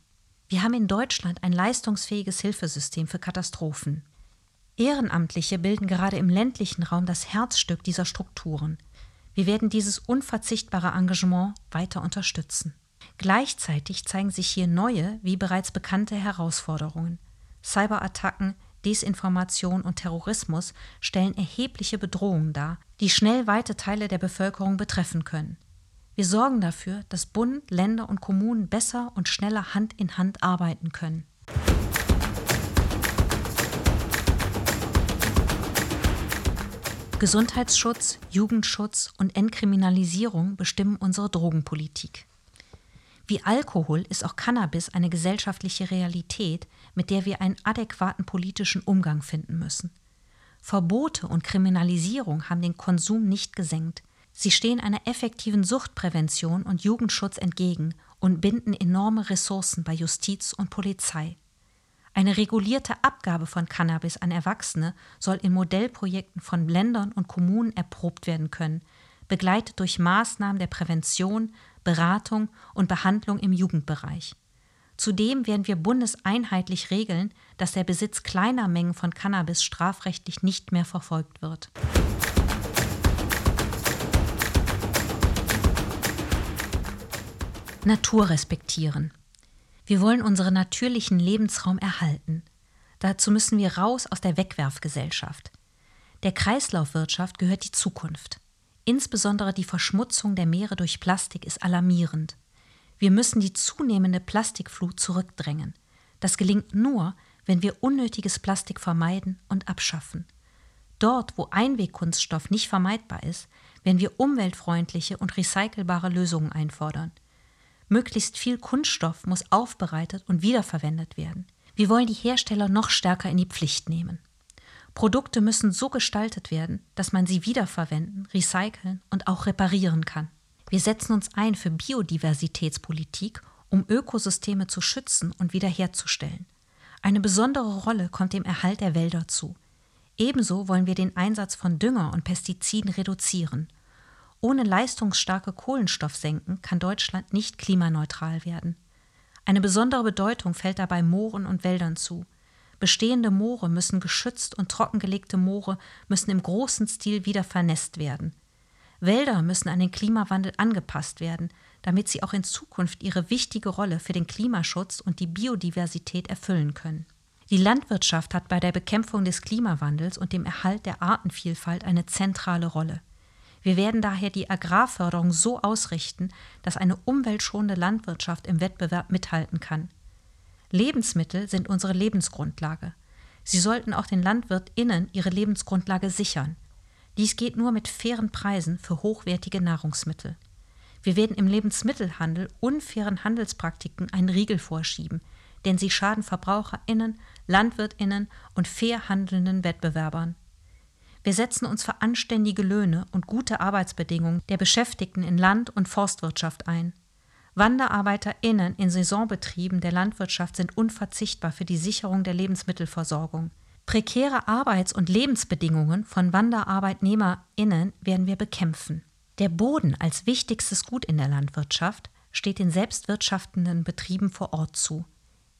[0.50, 4.03] Wir haben in Deutschland ein leistungsfähiges Hilfesystem für Katastrophen.
[4.78, 8.80] Ehrenamtliche bilden gerade im ländlichen Raum das Herzstück dieser Strukturen.
[9.36, 12.74] Wir werden dieses unverzichtbare Engagement weiter unterstützen.
[13.19, 17.19] Gleichzeitig zeigen sich hier neue, wie bereits bekannte Herausforderungen.
[17.64, 18.56] Cyberattacken,
[18.86, 25.58] Desinformation und Terrorismus stellen erhebliche Bedrohungen dar, die schnell weite Teile der Bevölkerung betreffen können.
[26.19, 30.91] Wir sorgen dafür, dass Bund, Länder und Kommunen besser und schneller Hand in Hand arbeiten
[30.91, 31.25] können.
[37.19, 42.25] Gesundheitsschutz, Jugendschutz und Entkriminalisierung bestimmen unsere Drogenpolitik.
[43.25, 49.22] Wie Alkohol ist auch Cannabis eine gesellschaftliche Realität, mit der wir einen adäquaten politischen Umgang
[49.22, 49.89] finden müssen.
[50.59, 54.03] Verbote und Kriminalisierung haben den Konsum nicht gesenkt.
[54.42, 60.69] Sie stehen einer effektiven Suchtprävention und Jugendschutz entgegen und binden enorme Ressourcen bei Justiz und
[60.69, 61.35] Polizei.
[62.14, 68.27] Eine regulierte Abgabe von Cannabis an Erwachsene soll in Modellprojekten von Ländern und Kommunen erprobt
[68.27, 68.82] werden können,
[69.27, 71.53] begleitet durch Maßnahmen der Prävention,
[71.84, 74.38] Beratung und Behandlung im Jugendbereich.
[74.95, 80.85] Zudem werden wir bundeseinheitlich regeln, dass der Besitz kleiner Mengen von Cannabis strafrechtlich nicht mehr
[80.85, 81.69] verfolgt wird.
[87.90, 89.11] Natur respektieren.
[89.88, 92.43] Wir wollen unseren natürlichen Lebensraum erhalten.
[93.00, 95.51] Dazu müssen wir raus aus der Wegwerfgesellschaft.
[96.22, 98.42] Der Kreislaufwirtschaft gehört die Zukunft.
[98.85, 102.38] Insbesondere die Verschmutzung der Meere durch Plastik ist alarmierend.
[103.00, 105.74] Wir müssen die zunehmende Plastikflut zurückdrängen.
[106.19, 110.27] Das gelingt nur, wenn wir unnötiges Plastik vermeiden und abschaffen.
[111.00, 113.48] Dort, wo Einwegkunststoff nicht vermeidbar ist,
[113.84, 117.11] werden wir umweltfreundliche und recycelbare Lösungen einfordern.
[117.90, 121.45] Möglichst viel Kunststoff muss aufbereitet und wiederverwendet werden.
[121.76, 124.19] Wir wollen die Hersteller noch stärker in die Pflicht nehmen.
[124.93, 130.27] Produkte müssen so gestaltet werden, dass man sie wiederverwenden, recyceln und auch reparieren kann.
[130.69, 136.45] Wir setzen uns ein für Biodiversitätspolitik, um Ökosysteme zu schützen und wiederherzustellen.
[137.01, 139.56] Eine besondere Rolle kommt dem Erhalt der Wälder zu.
[140.18, 143.69] Ebenso wollen wir den Einsatz von Dünger und Pestiziden reduzieren.
[144.42, 148.76] Ohne leistungsstarke Kohlenstoffsenken kann Deutschland nicht klimaneutral werden.
[149.45, 152.26] Eine besondere Bedeutung fällt dabei Mooren und Wäldern zu.
[152.80, 155.77] Bestehende Moore müssen geschützt und trockengelegte Moore
[156.08, 158.34] müssen im großen Stil wieder vernässt werden.
[159.01, 161.50] Wälder müssen an den Klimawandel angepasst werden,
[161.82, 166.74] damit sie auch in Zukunft ihre wichtige Rolle für den Klimaschutz und die Biodiversität erfüllen
[166.74, 167.06] können.
[167.50, 172.68] Die Landwirtschaft hat bei der Bekämpfung des Klimawandels und dem Erhalt der Artenvielfalt eine zentrale
[172.68, 173.01] Rolle.
[173.62, 176.30] Wir werden daher die Agrarförderung so ausrichten,
[176.62, 179.90] dass eine umweltschonende Landwirtschaft im Wettbewerb mithalten kann.
[180.72, 182.94] Lebensmittel sind unsere Lebensgrundlage.
[183.44, 186.56] Sie sollten auch den LandwirtInnen ihre Lebensgrundlage sichern.
[187.18, 190.38] Dies geht nur mit fairen Preisen für hochwertige Nahrungsmittel.
[191.02, 195.22] Wir werden im Lebensmittelhandel unfairen Handelspraktiken einen Riegel vorschieben,
[195.66, 200.36] denn sie schaden VerbraucherInnen, LandwirtInnen und fair handelnden Wettbewerbern.
[201.23, 206.67] Wir setzen uns für anständige Löhne und gute Arbeitsbedingungen der Beschäftigten in Land- und Forstwirtschaft
[206.67, 206.93] ein.
[207.56, 213.51] WanderarbeiterInnen in Saisonbetrieben der Landwirtschaft sind unverzichtbar für die Sicherung der Lebensmittelversorgung.
[213.85, 219.03] Prekäre Arbeits- und Lebensbedingungen von WanderarbeitnehmerInnen werden wir bekämpfen.
[219.39, 225.06] Der Boden als wichtigstes Gut in der Landwirtschaft steht den selbstwirtschaftenden Betrieben vor Ort zu.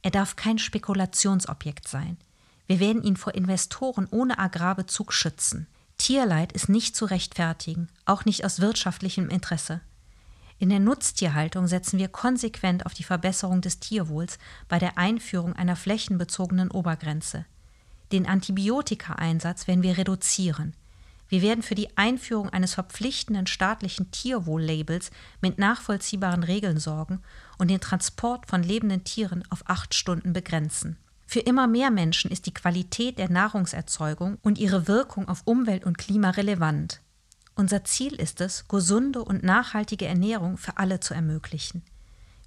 [0.02, 2.18] Er darf kein Spekulationsobjekt sein.
[2.70, 5.66] Wir werden ihn vor Investoren ohne Agrarbezug schützen.
[5.98, 9.82] Tierleid ist nicht zu rechtfertigen, auch nicht aus wirtschaftlichem Interesse.
[10.60, 15.76] In der Nutztierhaltung setzen wir konsequent auf die Verbesserung des Tierwohls bei der Einführung einer
[15.76, 17.44] flächenbezogenen Obergrenze.
[18.12, 20.76] Den Antibiotikaeinsatz werden wir reduzieren.
[21.28, 25.10] Wir werden für die Einführung eines verpflichtenden staatlichen Tierwohl-Labels
[25.42, 27.24] mit nachvollziehbaren Regeln sorgen
[27.58, 30.98] und den Transport von lebenden Tieren auf acht Stunden begrenzen.
[31.32, 36.00] Für immer mehr Menschen ist die Qualität der Nahrungserzeugung und ihre Wirkung auf Umwelt und
[36.00, 37.02] Klima relevant.
[37.54, 41.84] Unser Ziel ist es, gesunde und nachhaltige Ernährung für alle zu ermöglichen.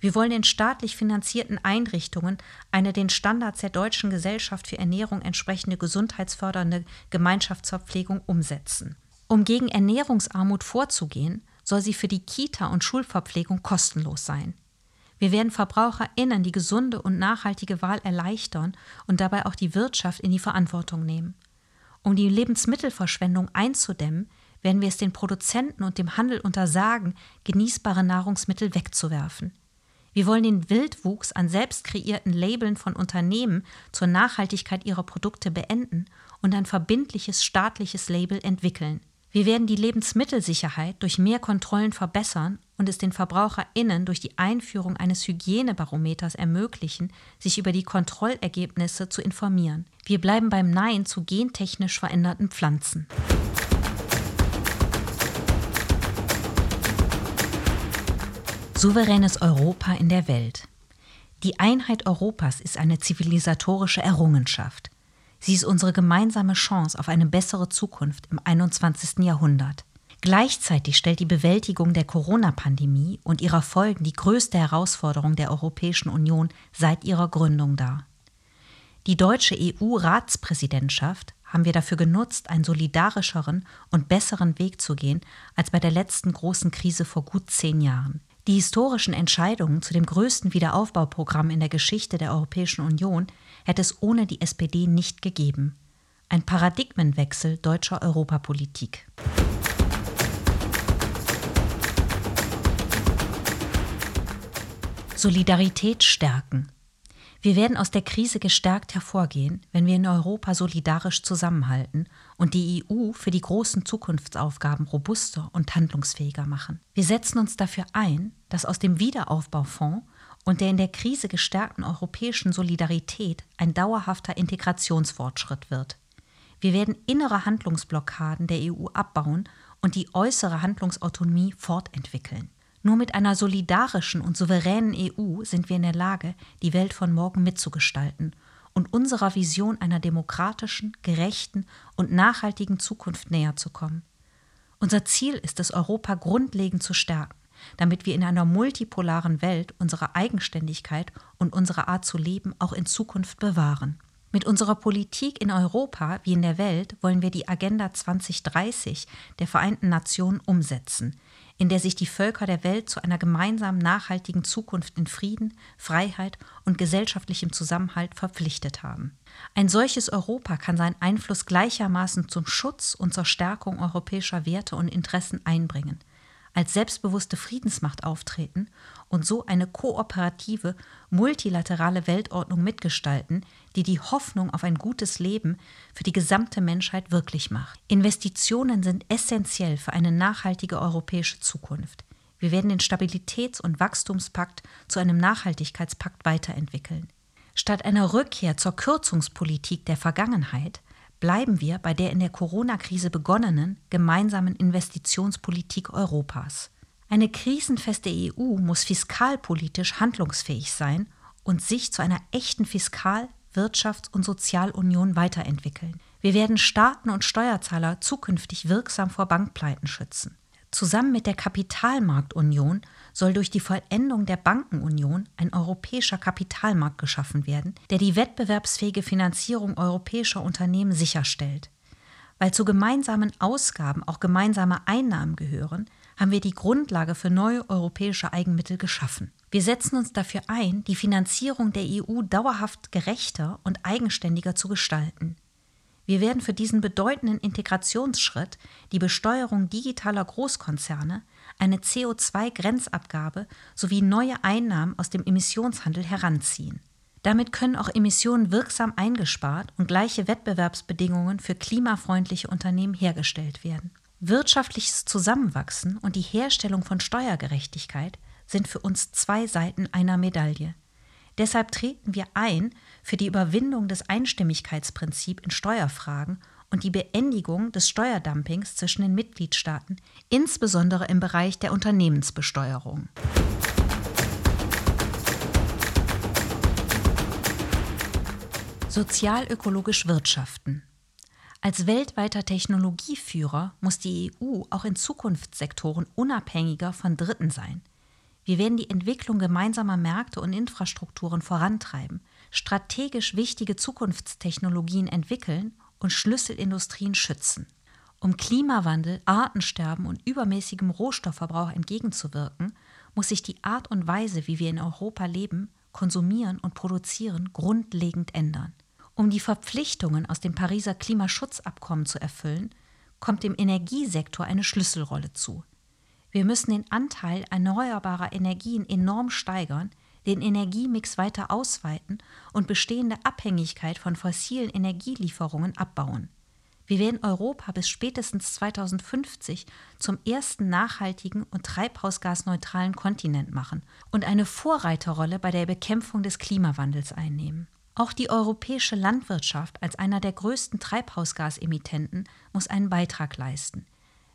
[0.00, 2.38] Wir wollen den staatlich finanzierten Einrichtungen
[2.72, 8.96] eine den Standards der deutschen Gesellschaft für Ernährung entsprechende gesundheitsfördernde Gemeinschaftsverpflegung umsetzen.
[9.28, 14.54] Um gegen Ernährungsarmut vorzugehen, soll sie für die Kita- und Schulverpflegung kostenlos sein.
[15.22, 18.76] Wir werden VerbraucherInnen die gesunde und nachhaltige Wahl erleichtern
[19.06, 21.36] und dabei auch die Wirtschaft in die Verantwortung nehmen.
[22.02, 24.28] Um die Lebensmittelverschwendung einzudämmen,
[24.62, 29.52] werden wir es den Produzenten und dem Handel untersagen, genießbare Nahrungsmittel wegzuwerfen.
[30.12, 36.06] Wir wollen den Wildwuchs an selbst kreierten Labeln von Unternehmen zur Nachhaltigkeit ihrer Produkte beenden
[36.40, 38.98] und ein verbindliches staatliches Label entwickeln.
[39.34, 44.98] Wir werden die Lebensmittelsicherheit durch mehr Kontrollen verbessern und es den VerbraucherInnen durch die Einführung
[44.98, 49.86] eines Hygienebarometers ermöglichen, sich über die Kontrollergebnisse zu informieren.
[50.04, 53.06] Wir bleiben beim Nein zu gentechnisch veränderten Pflanzen.
[58.76, 60.68] Souveränes Europa in der Welt.
[61.42, 64.91] Die Einheit Europas ist eine zivilisatorische Errungenschaft.
[65.44, 69.24] Sie ist unsere gemeinsame Chance auf eine bessere Zukunft im 21.
[69.24, 69.84] Jahrhundert.
[70.20, 76.48] Gleichzeitig stellt die Bewältigung der Corona-Pandemie und ihrer Folgen die größte Herausforderung der Europäischen Union
[76.72, 78.06] seit ihrer Gründung dar.
[79.08, 85.22] Die deutsche EU-Ratspräsidentschaft haben wir dafür genutzt, einen solidarischeren und besseren Weg zu gehen
[85.56, 88.20] als bei der letzten großen Krise vor gut zehn Jahren.
[88.48, 93.28] Die historischen Entscheidungen zu dem größten Wiederaufbauprogramm in der Geschichte der Europäischen Union
[93.64, 95.76] hätte es ohne die SPD nicht gegeben.
[96.28, 99.06] Ein Paradigmenwechsel deutscher Europapolitik.
[105.14, 106.72] Solidarität stärken.
[107.44, 112.06] Wir werden aus der Krise gestärkt hervorgehen, wenn wir in Europa solidarisch zusammenhalten
[112.36, 116.78] und die EU für die großen Zukunftsaufgaben robuster und handlungsfähiger machen.
[116.94, 120.06] Wir setzen uns dafür ein, dass aus dem Wiederaufbaufonds
[120.44, 125.98] und der in der Krise gestärkten europäischen Solidarität ein dauerhafter Integrationsfortschritt wird.
[126.60, 129.48] Wir werden innere Handlungsblockaden der EU abbauen
[129.80, 132.50] und die äußere Handlungsautonomie fortentwickeln.
[132.82, 137.12] Nur mit einer solidarischen und souveränen EU sind wir in der Lage, die Welt von
[137.12, 138.34] morgen mitzugestalten
[138.74, 144.02] und unserer Vision einer demokratischen, gerechten und nachhaltigen Zukunft näher zu kommen.
[144.80, 147.38] Unser Ziel ist es, Europa grundlegend zu stärken,
[147.76, 152.86] damit wir in einer multipolaren Welt unsere Eigenständigkeit und unsere Art zu leben auch in
[152.86, 153.98] Zukunft bewahren.
[154.32, 159.06] Mit unserer Politik in Europa wie in der Welt wollen wir die Agenda 2030
[159.38, 161.20] der Vereinten Nationen umsetzen,
[161.58, 166.38] in der sich die Völker der Welt zu einer gemeinsamen nachhaltigen Zukunft in Frieden, Freiheit
[166.64, 169.16] und gesellschaftlichem Zusammenhalt verpflichtet haben.
[169.54, 174.88] Ein solches Europa kann seinen Einfluss gleichermaßen zum Schutz und zur Stärkung europäischer Werte und
[174.88, 175.98] Interessen einbringen–
[176.54, 178.68] als selbstbewusste Friedensmacht auftreten
[179.08, 180.74] und so eine kooperative,
[181.10, 183.44] multilaterale Weltordnung mitgestalten,
[183.76, 185.58] die die Hoffnung auf ein gutes Leben
[185.94, 187.80] für die gesamte Menschheit wirklich macht.
[187.88, 192.04] Investitionen sind essentiell für eine nachhaltige europäische Zukunft.
[192.38, 197.08] Wir werden den Stabilitäts- und Wachstumspakt zu einem Nachhaltigkeitspakt weiterentwickeln.
[197.54, 200.80] Statt einer Rückkehr zur Kürzungspolitik der Vergangenheit
[201.22, 206.72] bleiben wir bei der in der Corona-Krise begonnenen gemeinsamen Investitionspolitik Europas.
[207.08, 211.06] Eine krisenfeste EU muss fiskalpolitisch handlungsfähig sein
[211.44, 216.00] und sich zu einer echten Fiskal-, Wirtschafts- und Sozialunion weiterentwickeln.
[216.22, 220.36] Wir werden Staaten und Steuerzahler zukünftig wirksam vor Bankpleiten schützen.
[220.72, 222.80] Zusammen mit der Kapitalmarktunion
[223.12, 229.76] soll durch die Vollendung der Bankenunion ein europäischer Kapitalmarkt geschaffen werden, der die wettbewerbsfähige Finanzierung
[229.76, 231.68] europäischer Unternehmen sicherstellt.
[232.38, 238.32] Weil zu gemeinsamen Ausgaben auch gemeinsame Einnahmen gehören, haben wir die Grundlage für neue europäische
[238.32, 239.30] Eigenmittel geschaffen.
[239.50, 245.36] Wir setzen uns dafür ein, die Finanzierung der EU dauerhaft gerechter und eigenständiger zu gestalten.
[246.04, 248.58] Wir werden für diesen bedeutenden Integrationsschritt,
[248.90, 251.22] die Besteuerung digitaler Großkonzerne,
[251.58, 256.80] eine CO2-Grenzabgabe sowie neue Einnahmen aus dem Emissionshandel heranziehen.
[257.22, 263.92] Damit können auch Emissionen wirksam eingespart und gleiche Wettbewerbsbedingungen für klimafreundliche Unternehmen hergestellt werden.
[264.18, 270.74] Wirtschaftliches Zusammenwachsen und die Herstellung von Steuergerechtigkeit sind für uns zwei Seiten einer Medaille.
[271.38, 276.38] Deshalb treten wir ein für die Überwindung des Einstimmigkeitsprinzips in Steuerfragen
[276.70, 279.96] und die Beendigung des Steuerdumpings zwischen den Mitgliedstaaten,
[280.30, 283.08] insbesondere im Bereich der Unternehmensbesteuerung.
[288.88, 290.82] Sozialökologisch wirtschaften.
[291.60, 297.82] Als weltweiter Technologieführer muss die EU auch in Zukunftssektoren unabhängiger von Dritten sein.
[298.44, 302.20] Wir werden die Entwicklung gemeinsamer Märkte und Infrastrukturen vorantreiben,
[302.52, 307.66] strategisch wichtige Zukunftstechnologien entwickeln und Schlüsselindustrien schützen.
[308.20, 312.74] Um Klimawandel, Artensterben und übermäßigem Rohstoffverbrauch entgegenzuwirken,
[313.16, 318.34] muss sich die Art und Weise, wie wir in Europa leben, konsumieren und produzieren, grundlegend
[318.34, 318.74] ändern.
[319.14, 322.70] Um die Verpflichtungen aus dem Pariser Klimaschutzabkommen zu erfüllen,
[323.18, 325.64] kommt dem Energiesektor eine Schlüsselrolle zu.
[326.30, 329.90] Wir müssen den Anteil erneuerbarer Energien enorm steigern,
[330.26, 332.18] den Energiemix weiter ausweiten
[332.52, 336.28] und bestehende Abhängigkeit von fossilen Energielieferungen abbauen.
[336.86, 339.66] Wir werden Europa bis spätestens 2050
[339.98, 347.12] zum ersten nachhaltigen und treibhausgasneutralen Kontinent machen und eine Vorreiterrolle bei der Bekämpfung des Klimawandels
[347.12, 347.68] einnehmen.
[347.94, 353.86] Auch die europäische Landwirtschaft als einer der größten Treibhausgasemittenten muss einen Beitrag leisten.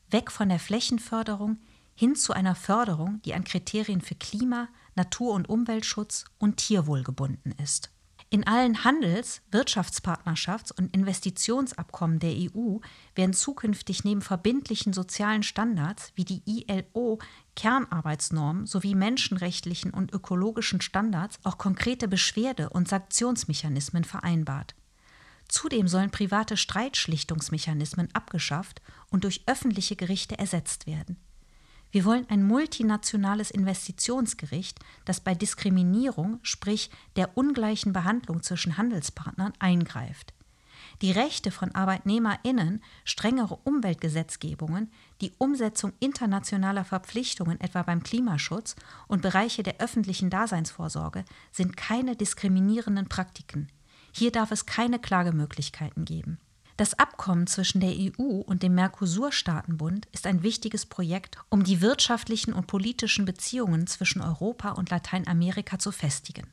[0.10, 1.58] Weg von der Flächenförderung
[1.96, 4.68] hin zu einer Förderung, die an Kriterien für Klima,
[4.98, 7.92] Natur- und Umweltschutz und Tierwohl gebunden ist.
[8.30, 12.80] In allen Handels-, Wirtschaftspartnerschafts- und Investitionsabkommen der EU
[13.16, 17.20] werden zukünftig neben verbindlichen sozialen Standards wie die ILO
[17.56, 24.76] Kernarbeitsnormen sowie menschenrechtlichen und ökologischen Standards auch konkrete Beschwerde- und Sanktionsmechanismen vereinbart.
[25.48, 31.16] Zudem sollen private Streitschlichtungsmechanismen abgeschafft und durch öffentliche Gerichte ersetzt werden.
[31.98, 40.32] Wir wollen ein multinationales Investitionsgericht, das bei Diskriminierung, sprich der ungleichen Behandlung zwischen Handelspartnern, eingreift.
[41.02, 48.76] Die Rechte von Arbeitnehmerinnen, strengere Umweltgesetzgebungen, die Umsetzung internationaler Verpflichtungen etwa beim Klimaschutz
[49.08, 53.72] und Bereiche der öffentlichen Daseinsvorsorge sind keine diskriminierenden Praktiken.
[54.12, 56.38] Hier darf es keine Klagemöglichkeiten geben.
[56.78, 62.54] Das Abkommen zwischen der EU und dem Mercosur-Staatenbund ist ein wichtiges Projekt, um die wirtschaftlichen
[62.54, 66.46] und politischen Beziehungen zwischen Europa und Lateinamerika zu festigen.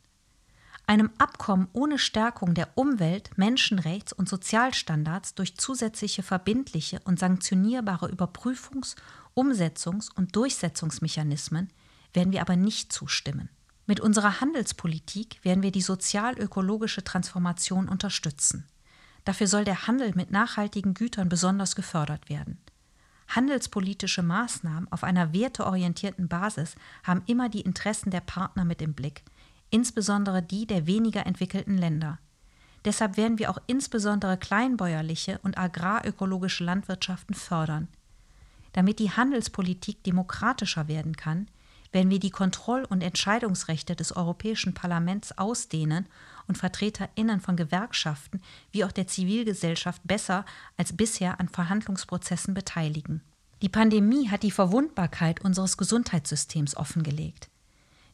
[0.86, 8.96] Einem Abkommen ohne Stärkung der Umwelt-, Menschenrechts- und Sozialstandards durch zusätzliche verbindliche und sanktionierbare Überprüfungs-,
[9.34, 11.70] Umsetzungs- und Durchsetzungsmechanismen
[12.14, 13.50] werden wir aber nicht zustimmen.
[13.86, 18.66] Mit unserer Handelspolitik werden wir die sozial-ökologische Transformation unterstützen.
[19.24, 22.58] Dafür soll der Handel mit nachhaltigen Gütern besonders gefördert werden.
[23.28, 29.22] Handelspolitische Maßnahmen auf einer werteorientierten Basis haben immer die Interessen der Partner mit im Blick,
[29.70, 32.18] insbesondere die der weniger entwickelten Länder.
[32.84, 37.88] Deshalb werden wir auch insbesondere kleinbäuerliche und agrarökologische Landwirtschaften fördern.
[38.72, 41.48] Damit die Handelspolitik demokratischer werden kann,
[41.92, 46.06] werden wir die Kontroll- und Entscheidungsrechte des Europäischen Parlaments ausdehnen
[46.47, 48.40] und Vertreterinnen von Gewerkschaften
[48.70, 50.44] wie auch der Zivilgesellschaft besser
[50.76, 53.23] als bisher an Verhandlungsprozessen beteiligen.
[53.62, 57.48] Die Pandemie hat die Verwundbarkeit unseres Gesundheitssystems offengelegt.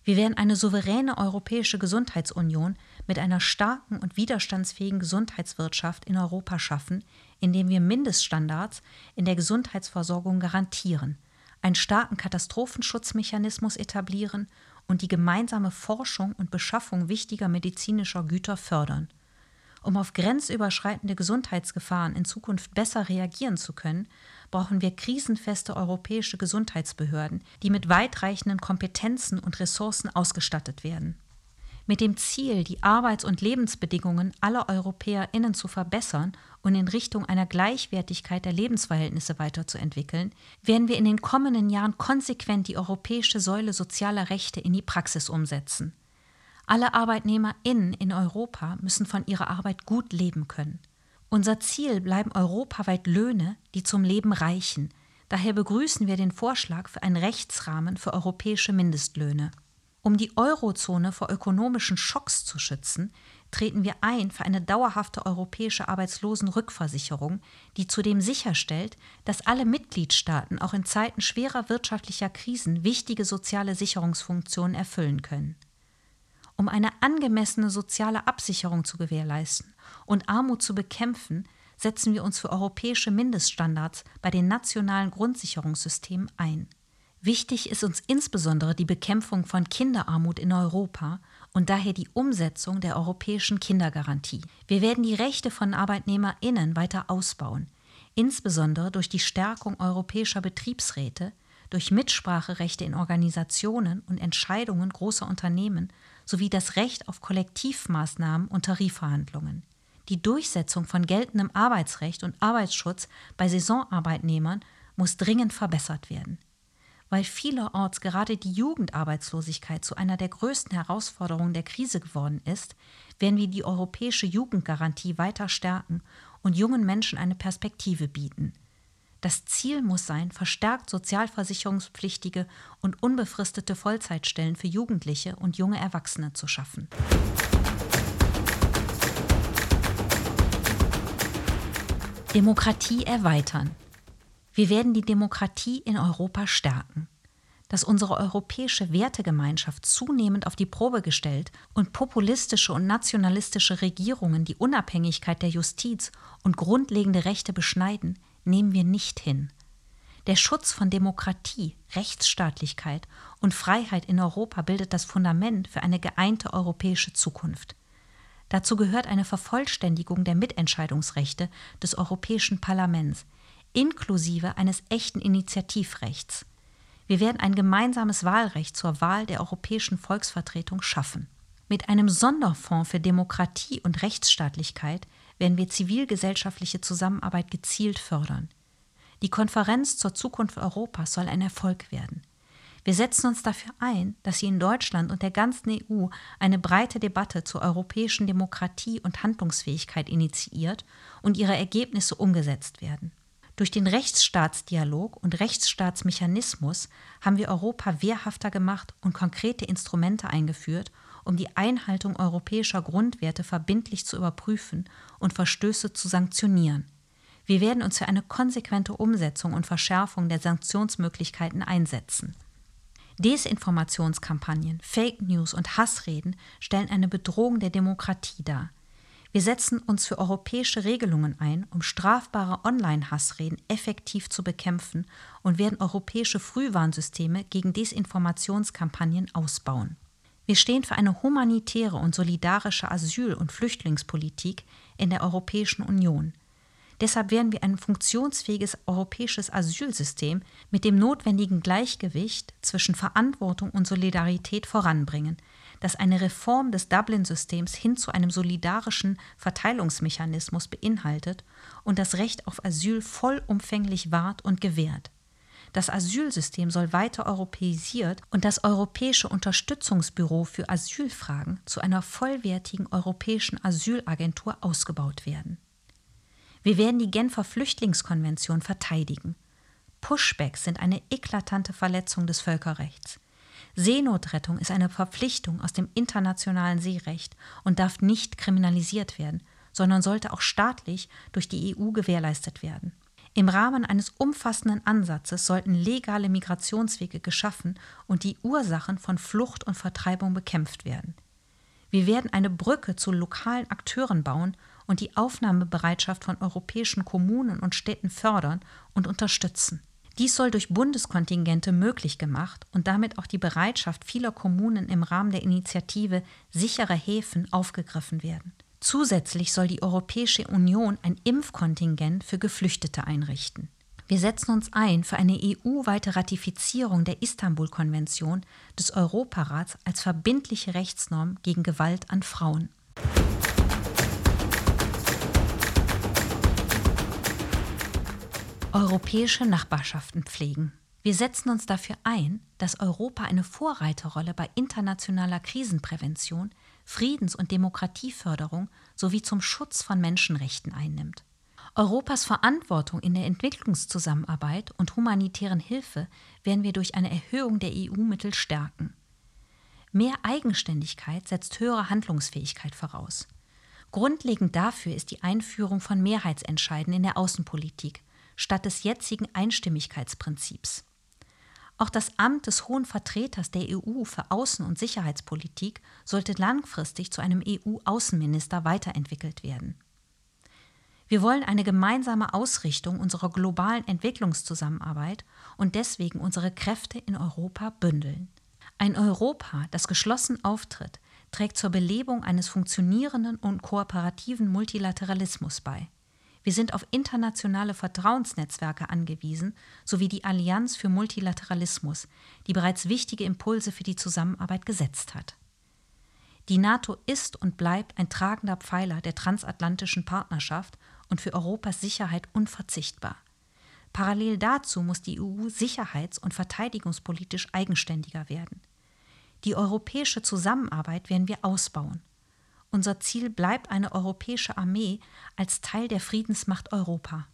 [0.04, 2.76] Wir werden eine souveräne europäische Gesundheitsunion
[3.06, 7.04] mit einer starken und widerstandsfähigen Gesundheitswirtschaft in Europa schaffen,
[7.40, 8.82] indem wir Mindeststandards
[9.14, 11.18] in der Gesundheitsversorgung garantieren–
[11.62, 14.48] einen starken Katastrophenschutzmechanismus etablieren
[14.90, 19.08] und die gemeinsame Forschung und Beschaffung wichtiger medizinischer Güter fördern.
[19.82, 24.08] Um auf grenzüberschreitende Gesundheitsgefahren in Zukunft besser reagieren zu können,
[24.50, 31.16] brauchen wir krisenfeste europäische Gesundheitsbehörden, die mit weitreichenden Kompetenzen und Ressourcen ausgestattet werden.
[31.86, 37.46] Mit dem Ziel, die Arbeits- und Lebensbedingungen aller EuropäerInnen zu verbessern und in Richtung einer
[37.46, 40.32] Gleichwertigkeit der Lebensverhältnisse weiterzuentwickeln,
[40.62, 45.28] werden wir in den kommenden Jahren konsequent die europäische Säule sozialer Rechte in die Praxis
[45.28, 45.94] umsetzen.
[46.66, 50.78] Alle ArbeitnehmerInnen in Europa müssen von ihrer Arbeit gut leben können.
[51.28, 54.90] Unser Ziel bleiben europaweit Löhne, die zum Leben reichen.
[55.28, 59.52] Daher begrüßen wir den Vorschlag für einen Rechtsrahmen für europäische Mindestlöhne.
[60.02, 63.12] Um die Eurozone vor ökonomischen Schocks zu schützen,
[63.50, 67.40] treten wir ein für eine dauerhafte europäische Arbeitslosenrückversicherung,
[67.76, 74.74] die zudem sicherstellt, dass alle Mitgliedstaaten auch in Zeiten schwerer wirtschaftlicher Krisen wichtige soziale Sicherungsfunktionen
[74.74, 75.56] erfüllen können.
[76.56, 79.72] Um eine angemessene soziale Absicherung zu gewährleisten
[80.04, 81.48] und Armut zu bekämpfen,
[81.78, 86.68] setzen wir uns für europäische Mindeststandards bei den nationalen Grundsicherungssystemen ein.
[87.22, 91.20] Wichtig ist uns insbesondere die Bekämpfung von Kinderarmut in Europa
[91.52, 94.42] und daher die Umsetzung der europäischen Kindergarantie.
[94.68, 97.66] Wir werden die Rechte von Arbeitnehmerinnen weiter ausbauen,
[98.14, 101.32] insbesondere durch die Stärkung europäischer Betriebsräte,
[101.70, 105.92] durch Mitspracherechte in Organisationen und Entscheidungen großer Unternehmen
[106.24, 109.62] sowie das Recht auf Kollektivmaßnahmen und Tarifverhandlungen.
[110.08, 114.60] Die Durchsetzung von geltendem Arbeitsrecht und Arbeitsschutz bei Saisonarbeitnehmern
[114.96, 116.38] muss dringend verbessert werden
[117.10, 122.76] weil vielerorts gerade die Jugendarbeitslosigkeit zu einer der größten Herausforderungen der Krise geworden ist,
[123.18, 126.02] werden wir die europäische Jugendgarantie weiter stärken
[126.42, 128.52] und jungen Menschen eine Perspektive bieten.
[129.20, 132.46] Das Ziel muss sein, verstärkt sozialversicherungspflichtige
[132.80, 136.88] und unbefristete Vollzeitstellen für Jugendliche und junge Erwachsene zu schaffen.
[142.32, 143.74] Demokratie erweitern.
[144.52, 147.08] Wir werden die Demokratie in Europa stärken.
[147.68, 154.56] Dass unsere europäische Wertegemeinschaft zunehmend auf die Probe gestellt und populistische und nationalistische Regierungen die
[154.56, 156.10] Unabhängigkeit der Justiz
[156.42, 159.52] und grundlegende Rechte beschneiden, nehmen wir nicht hin.
[160.26, 163.06] Der Schutz von Demokratie, Rechtsstaatlichkeit
[163.40, 167.76] und Freiheit in Europa bildet das Fundament für eine geeinte europäische Zukunft.
[168.48, 171.48] Dazu gehört eine Vervollständigung der Mitentscheidungsrechte
[171.80, 173.24] des Europäischen Parlaments,
[173.72, 176.46] inklusive eines echten Initiativrechts.
[177.06, 181.28] Wir werden ein gemeinsames Wahlrecht zur Wahl der europäischen Volksvertretung schaffen.
[181.68, 185.06] Mit einem Sonderfonds für Demokratie und Rechtsstaatlichkeit
[185.38, 188.48] werden wir zivilgesellschaftliche Zusammenarbeit gezielt fördern.
[189.22, 192.22] Die Konferenz zur Zukunft Europas soll ein Erfolg werden.
[192.84, 196.06] Wir setzen uns dafür ein, dass sie in Deutschland und der ganzen EU
[196.38, 200.84] eine breite Debatte zur europäischen Demokratie und Handlungsfähigkeit initiiert
[201.22, 203.12] und ihre Ergebnisse umgesetzt werden.
[203.60, 206.88] Durch den Rechtsstaatsdialog und Rechtsstaatsmechanismus
[207.20, 210.90] haben wir Europa wehrhafter gemacht und konkrete Instrumente eingeführt,
[211.24, 216.86] um die Einhaltung europäischer Grundwerte verbindlich zu überprüfen und Verstöße zu sanktionieren.
[217.44, 222.34] Wir werden uns für eine konsequente Umsetzung und Verschärfung der Sanktionsmöglichkeiten einsetzen.
[223.18, 228.70] Desinformationskampagnen, Fake News und Hassreden stellen eine Bedrohung der Demokratie dar.
[229.32, 235.06] Wir setzen uns für europäische Regelungen ein, um strafbare Online-Hassreden effektiv zu bekämpfen
[235.42, 239.96] und werden europäische Frühwarnsysteme gegen Desinformationskampagnen ausbauen.
[240.46, 244.64] Wir stehen für eine humanitäre und solidarische Asyl- und Flüchtlingspolitik
[244.96, 246.32] in der Europäischen Union.
[247.00, 250.42] Deshalb werden wir ein funktionsfähiges europäisches Asylsystem
[250.72, 255.36] mit dem notwendigen Gleichgewicht zwischen Verantwortung und Solidarität voranbringen,
[255.80, 261.44] das eine Reform des Dublin-Systems hin zu einem solidarischen Verteilungsmechanismus beinhaltet
[261.82, 265.10] und das Recht auf Asyl vollumfänglich wahrt und gewährt.
[265.72, 273.64] Das Asylsystem soll weiter europäisiert und das Europäische Unterstützungsbüro für Asylfragen zu einer vollwertigen europäischen
[273.64, 275.58] Asylagentur ausgebaut werden.
[276.62, 279.36] Wir werden die Genfer Flüchtlingskonvention verteidigen.
[280.00, 283.20] Pushbacks sind eine eklatante Verletzung des Völkerrechts.
[283.76, 289.42] Seenotrettung ist eine Verpflichtung aus dem internationalen Seerecht und darf nicht kriminalisiert werden,
[289.72, 292.92] sondern sollte auch staatlich durch die EU gewährleistet werden.
[293.32, 299.74] Im Rahmen eines umfassenden Ansatzes sollten legale Migrationswege geschaffen und die Ursachen von Flucht und
[299.74, 301.14] Vertreibung bekämpft werden.
[301.90, 307.74] Wir werden eine Brücke zu lokalen Akteuren bauen und die Aufnahmebereitschaft von europäischen Kommunen und
[307.76, 308.60] Städten fördern
[308.94, 309.80] und unterstützen.
[310.20, 315.30] Dies soll durch Bundeskontingente möglich gemacht und damit auch die Bereitschaft vieler Kommunen im Rahmen
[315.30, 318.52] der Initiative Sichere Häfen aufgegriffen werden.
[318.80, 323.70] Zusätzlich soll die Europäische Union ein Impfkontingent für Geflüchtete einrichten.
[324.08, 328.42] Wir setzen uns ein für eine EU-weite Ratifizierung der Istanbul-Konvention
[328.78, 332.68] des Europarats als verbindliche Rechtsnorm gegen Gewalt an Frauen.
[338.72, 340.72] Europäische Nachbarschaften pflegen.
[341.02, 346.50] Wir setzen uns dafür ein, dass Europa eine Vorreiterrolle bei internationaler Krisenprävention,
[346.84, 351.24] Friedens- und Demokratieförderung sowie zum Schutz von Menschenrechten einnimmt.
[351.74, 356.06] Europas Verantwortung in der Entwicklungszusammenarbeit und humanitären Hilfe
[356.44, 358.94] werden wir durch eine Erhöhung der EU-Mittel stärken.
[359.90, 363.26] Mehr Eigenständigkeit setzt höhere Handlungsfähigkeit voraus.
[363.90, 368.04] Grundlegend dafür ist die Einführung von Mehrheitsentscheiden in der Außenpolitik
[368.40, 370.84] statt des jetzigen Einstimmigkeitsprinzips.
[371.76, 377.20] Auch das Amt des Hohen Vertreters der EU für Außen- und Sicherheitspolitik sollte langfristig zu
[377.20, 379.76] einem EU-Außenminister weiterentwickelt werden.
[381.08, 385.24] Wir wollen eine gemeinsame Ausrichtung unserer globalen Entwicklungszusammenarbeit
[385.56, 388.28] und deswegen unsere Kräfte in Europa bündeln.
[388.78, 390.98] Ein Europa, das geschlossen auftritt,
[391.30, 395.88] trägt zur Belebung eines funktionierenden und kooperativen Multilateralismus bei.
[396.42, 399.54] Wir sind auf internationale Vertrauensnetzwerke angewiesen,
[399.84, 402.08] sowie die Allianz für Multilateralismus,
[402.46, 405.36] die bereits wichtige Impulse für die Zusammenarbeit gesetzt hat.
[406.48, 410.78] Die NATO ist und bleibt ein tragender Pfeiler der transatlantischen Partnerschaft
[411.08, 413.16] und für Europas Sicherheit unverzichtbar.
[413.92, 418.60] Parallel dazu muss die EU sicherheits- und verteidigungspolitisch eigenständiger werden.
[419.44, 422.02] Die europäische Zusammenarbeit werden wir ausbauen.
[422.72, 425.00] Unser Ziel bleibt eine europäische Armee
[425.36, 427.26] als Teil der Friedensmacht Europa.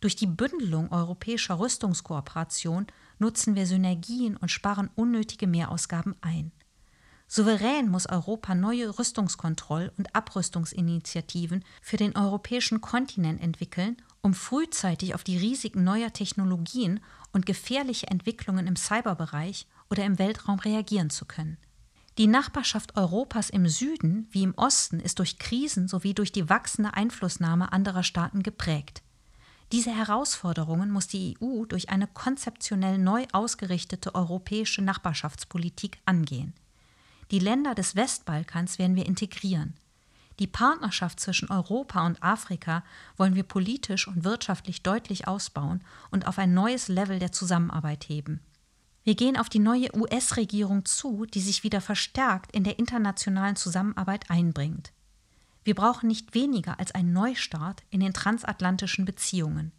[0.00, 2.86] Durch die Bündelung europäischer Rüstungskooperation
[3.18, 6.52] nutzen wir Synergien und sparen unnötige Mehrausgaben ein.
[7.28, 15.22] Souverän muss Europa neue Rüstungskontroll- und Abrüstungsinitiativen für den europäischen Kontinent entwickeln, um frühzeitig auf
[15.22, 16.98] die Risiken neuer Technologien
[17.32, 21.56] und gefährliche Entwicklungen im Cyberbereich oder im Weltraum reagieren zu können.
[22.20, 26.92] Die Nachbarschaft Europas im Süden wie im Osten ist durch Krisen sowie durch die wachsende
[26.92, 29.00] Einflussnahme anderer Staaten geprägt.
[29.72, 36.52] Diese Herausforderungen muss die EU durch eine konzeptionell neu ausgerichtete europäische Nachbarschaftspolitik angehen.
[37.30, 39.72] Die Länder des Westbalkans werden wir integrieren.
[40.40, 42.84] Die Partnerschaft zwischen Europa und Afrika
[43.16, 48.40] wollen wir politisch und wirtschaftlich deutlich ausbauen und auf ein neues Level der Zusammenarbeit heben.
[49.02, 54.30] Wir gehen auf die neue US-Regierung zu, die sich wieder verstärkt in der internationalen Zusammenarbeit
[54.30, 54.92] einbringt.
[55.64, 59.72] Wir brauchen nicht weniger als einen Neustart in den transatlantischen Beziehungen.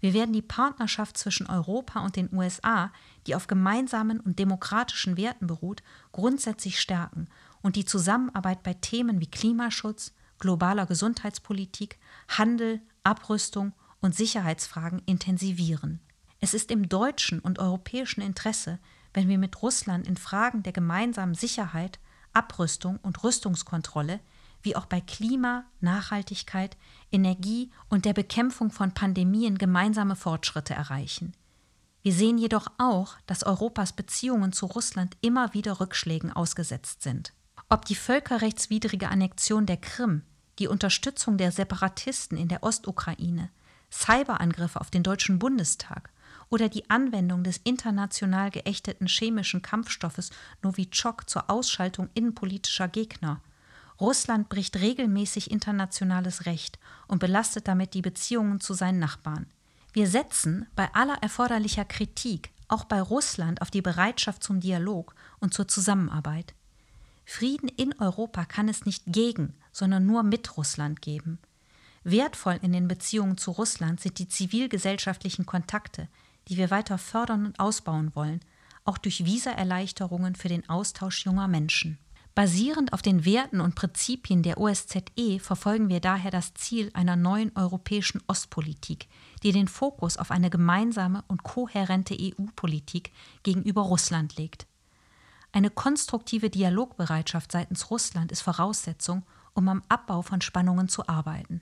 [0.00, 2.92] Wir werden die Partnerschaft zwischen Europa und den USA,
[3.26, 5.82] die auf gemeinsamen und demokratischen Werten beruht,
[6.12, 7.28] grundsätzlich stärken
[7.62, 11.98] und die Zusammenarbeit bei Themen wie Klimaschutz, globaler Gesundheitspolitik,
[12.28, 16.00] Handel, Abrüstung und Sicherheitsfragen intensivieren.
[16.40, 18.78] Es ist im deutschen und europäischen Interesse,
[19.12, 21.98] wenn wir mit Russland in Fragen der gemeinsamen Sicherheit,
[22.32, 24.20] Abrüstung und Rüstungskontrolle
[24.62, 26.76] wie auch bei Klima, Nachhaltigkeit,
[27.12, 31.32] Energie und der Bekämpfung von Pandemien gemeinsame Fortschritte erreichen.
[32.02, 37.32] Wir sehen jedoch auch, dass Europas Beziehungen zu Russland immer wieder Rückschlägen ausgesetzt sind.
[37.68, 40.22] Ob die völkerrechtswidrige Annexion der Krim,
[40.58, 43.50] die Unterstützung der Separatisten in der Ostukraine,
[43.92, 46.10] Cyberangriffe auf den Deutschen Bundestag
[46.50, 50.30] oder die Anwendung des international geächteten chemischen Kampfstoffes
[50.62, 53.40] Novichok zur Ausschaltung innenpolitischer Gegner
[54.00, 56.78] Russland bricht regelmäßig internationales Recht
[57.08, 59.46] und belastet damit die Beziehungen zu seinen Nachbarn.
[59.92, 65.54] Wir setzen bei aller erforderlicher Kritik auch bei Russland auf die Bereitschaft zum Dialog und
[65.54, 66.54] zur Zusammenarbeit.
[67.24, 71.38] Frieden in Europa kann es nicht gegen, sondern nur mit Russland geben.
[72.04, 76.08] Wertvoll in den Beziehungen zu Russland sind die zivilgesellschaftlichen Kontakte,
[76.48, 78.40] die wir weiter fördern und ausbauen wollen,
[78.84, 81.98] auch durch Visaerleichterungen für den Austausch junger Menschen.
[82.34, 87.50] Basierend auf den Werten und Prinzipien der OSZE verfolgen wir daher das Ziel einer neuen
[87.56, 89.08] europäischen Ostpolitik,
[89.42, 93.12] die den Fokus auf eine gemeinsame und kohärente EU-Politik
[93.42, 94.68] gegenüber Russland legt.
[95.50, 101.60] Eine konstruktive Dialogbereitschaft seitens Russland ist Voraussetzung, um am Abbau von Spannungen zu arbeiten.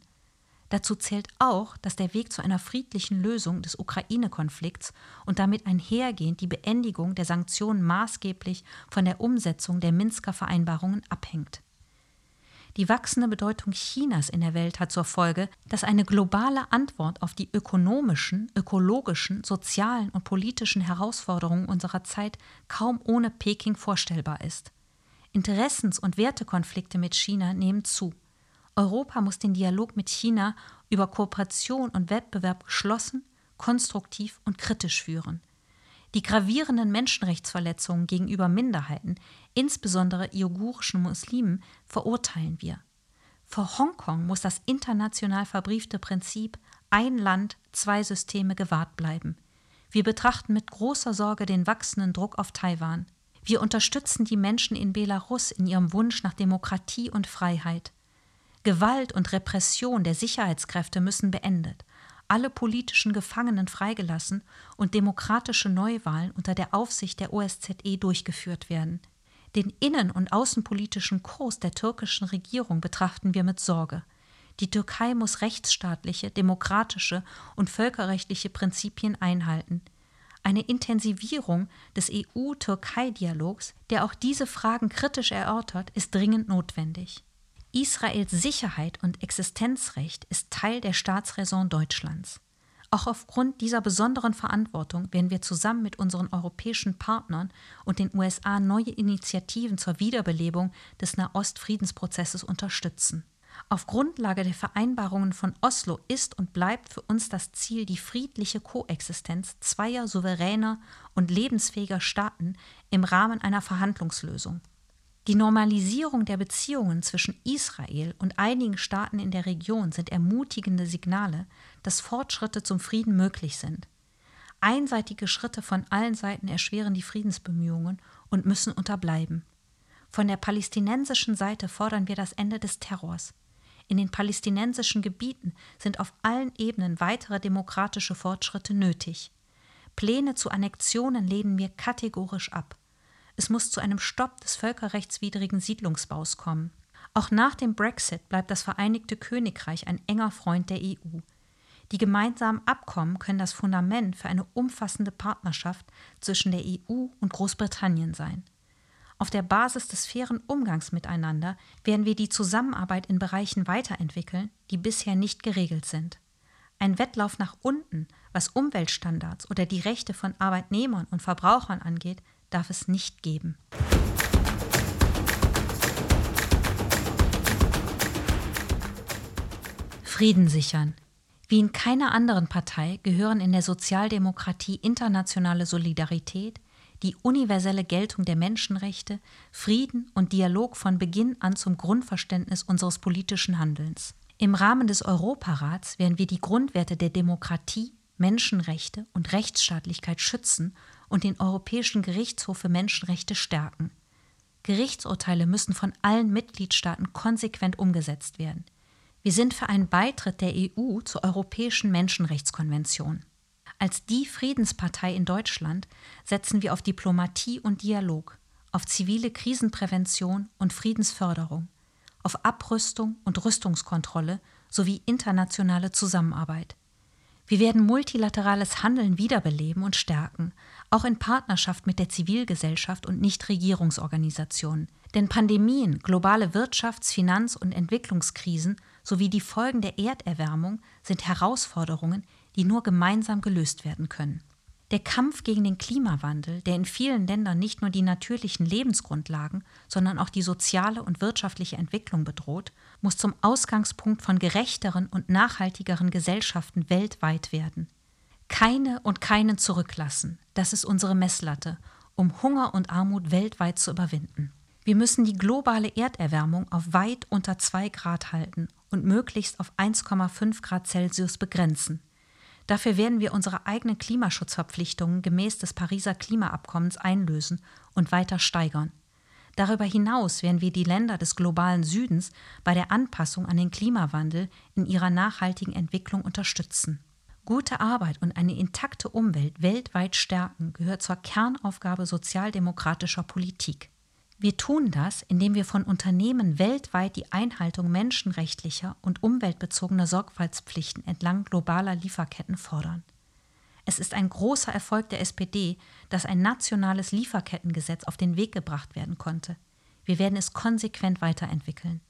[0.68, 4.92] Dazu zählt auch, dass der Weg zu einer friedlichen Lösung des Ukraine-Konflikts
[5.24, 11.62] und damit einhergehend die Beendigung der Sanktionen maßgeblich von der Umsetzung der Minsker Vereinbarungen abhängt.
[12.76, 17.32] Die wachsende Bedeutung Chinas in der Welt hat zur Folge, dass eine globale Antwort auf
[17.32, 22.36] die ökonomischen, ökologischen, sozialen und politischen Herausforderungen unserer Zeit
[22.68, 24.72] kaum ohne Peking vorstellbar ist.
[25.32, 28.12] Interessens- und Wertekonflikte mit China nehmen zu.
[28.76, 30.54] Europa muss den Dialog mit China
[30.90, 33.24] über Kooperation und Wettbewerb geschlossen,
[33.56, 35.40] konstruktiv und kritisch führen.
[36.14, 39.16] Die gravierenden Menschenrechtsverletzungen gegenüber Minderheiten,
[39.54, 42.80] insbesondere uigurischen Muslimen, verurteilen wir.
[43.44, 46.58] Vor Hongkong muss das international verbriefte Prinzip
[46.90, 49.36] ein Land, zwei Systeme gewahrt bleiben.
[49.90, 53.06] Wir betrachten mit großer Sorge den wachsenden Druck auf Taiwan.
[53.42, 57.92] Wir unterstützen die Menschen in Belarus in ihrem Wunsch nach Demokratie und Freiheit.
[58.66, 61.84] Gewalt und Repression der Sicherheitskräfte müssen beendet,
[62.26, 64.42] alle politischen Gefangenen freigelassen
[64.76, 68.98] und demokratische Neuwahlen unter der Aufsicht der OSZE durchgeführt werden.
[69.54, 74.02] Den innen- und außenpolitischen Kurs der türkischen Regierung betrachten wir mit Sorge.
[74.58, 77.22] Die Türkei muss rechtsstaatliche, demokratische
[77.54, 79.80] und völkerrechtliche Prinzipien einhalten.
[80.42, 87.22] Eine Intensivierung des EU-Türkei-Dialogs, der auch diese Fragen kritisch erörtert, ist dringend notwendig.
[87.76, 92.40] Israels Sicherheit und Existenzrecht ist Teil der Staatsräson Deutschlands.
[92.90, 97.52] Auch aufgrund dieser besonderen Verantwortung werden wir zusammen mit unseren europäischen Partnern
[97.84, 100.72] und den USA neue Initiativen zur Wiederbelebung
[101.02, 103.24] des Nahost-Friedensprozesses unterstützen.
[103.68, 108.60] Auf Grundlage der Vereinbarungen von Oslo ist und bleibt für uns das Ziel die friedliche
[108.60, 110.80] Koexistenz zweier souveräner
[111.14, 112.54] und lebensfähiger Staaten
[112.88, 114.62] im Rahmen einer Verhandlungslösung.
[115.26, 121.46] Die Normalisierung der Beziehungen zwischen Israel und einigen Staaten in der Region sind ermutigende Signale,
[121.82, 123.88] dass Fortschritte zum Frieden möglich sind.
[124.60, 129.44] Einseitige Schritte von allen Seiten erschweren die Friedensbemühungen und müssen unterbleiben.
[130.10, 133.34] Von der palästinensischen Seite fordern wir das Ende des Terrors.
[133.88, 139.32] In den palästinensischen Gebieten sind auf allen Ebenen weitere demokratische Fortschritte nötig.
[139.96, 142.76] Pläne zu Annexionen lehnen wir kategorisch ab.
[143.36, 146.70] Es muss zu einem Stopp des völkerrechtswidrigen Siedlungsbaus kommen.
[147.14, 151.20] Auch nach dem Brexit bleibt das Vereinigte Königreich ein enger Freund der EU.
[151.92, 155.86] Die gemeinsamen Abkommen können das Fundament für eine umfassende Partnerschaft
[156.20, 158.42] zwischen der EU und Großbritannien sein.
[159.18, 164.76] Auf der Basis des fairen Umgangs miteinander werden wir die Zusammenarbeit in Bereichen weiterentwickeln, die
[164.76, 166.18] bisher nicht geregelt sind.
[166.78, 172.70] Ein Wettlauf nach unten, was Umweltstandards oder die Rechte von Arbeitnehmern und Verbrauchern angeht, darf
[172.70, 173.56] es nicht geben.
[180.02, 180.94] Frieden sichern.
[181.48, 186.58] Wie in keiner anderen Partei gehören in der Sozialdemokratie internationale Solidarität,
[187.02, 189.20] die universelle Geltung der Menschenrechte,
[189.52, 194.14] Frieden und Dialog von Beginn an zum Grundverständnis unseres politischen Handelns.
[194.38, 200.74] Im Rahmen des Europarats werden wir die Grundwerte der Demokratie, Menschenrechte und Rechtsstaatlichkeit schützen
[201.08, 203.90] und den Europäischen Gerichtshof für Menschenrechte stärken.
[204.62, 208.64] Gerichtsurteile müssen von allen Mitgliedstaaten konsequent umgesetzt werden.
[209.22, 213.24] Wir sind für einen Beitritt der EU zur Europäischen Menschenrechtskonvention.
[213.78, 215.86] Als die Friedenspartei in Deutschland
[216.24, 218.38] setzen wir auf Diplomatie und Dialog,
[218.72, 221.68] auf zivile Krisenprävention und Friedensförderung,
[222.22, 226.76] auf Abrüstung und Rüstungskontrolle sowie internationale Zusammenarbeit.
[227.46, 230.52] Wir werden multilaterales Handeln wiederbeleben und stärken,
[230.90, 234.88] auch in Partnerschaft mit der Zivilgesellschaft und Nichtregierungsorganisationen.
[235.14, 242.24] Denn Pandemien, globale Wirtschafts-, Finanz- und Entwicklungskrisen sowie die Folgen der Erderwärmung sind Herausforderungen,
[242.56, 244.42] die nur gemeinsam gelöst werden können.
[244.92, 250.18] Der Kampf gegen den Klimawandel, der in vielen Ländern nicht nur die natürlichen Lebensgrundlagen, sondern
[250.18, 256.88] auch die soziale und wirtschaftliche Entwicklung bedroht, muss zum Ausgangspunkt von gerechteren und nachhaltigeren Gesellschaften
[256.88, 257.88] weltweit werden.
[258.48, 261.78] Keine und keinen zurücklassen, das ist unsere Messlatte,
[262.14, 264.52] um Hunger und Armut weltweit zu überwinden.
[264.84, 270.62] Wir müssen die globale Erderwärmung auf weit unter 2 Grad halten und möglichst auf 1,5
[270.62, 272.00] Grad Celsius begrenzen.
[272.68, 277.60] Dafür werden wir unsere eigenen Klimaschutzverpflichtungen gemäß des Pariser Klimaabkommens einlösen
[277.94, 278.92] und weiter steigern.
[279.56, 282.30] Darüber hinaus werden wir die Länder des globalen Südens
[282.62, 287.00] bei der Anpassung an den Klimawandel in ihrer nachhaltigen Entwicklung unterstützen.
[287.46, 293.88] Gute Arbeit und eine intakte Umwelt weltweit stärken gehört zur Kernaufgabe sozialdemokratischer Politik.
[294.36, 301.44] Wir tun das, indem wir von Unternehmen weltweit die Einhaltung menschenrechtlicher und umweltbezogener Sorgfaltspflichten entlang
[301.44, 303.04] globaler Lieferketten fordern.
[303.84, 308.96] Es ist ein großer Erfolg der SPD, dass ein nationales Lieferkettengesetz auf den Weg gebracht
[308.96, 309.56] werden konnte.
[310.04, 312.00] Wir werden es konsequent weiterentwickeln.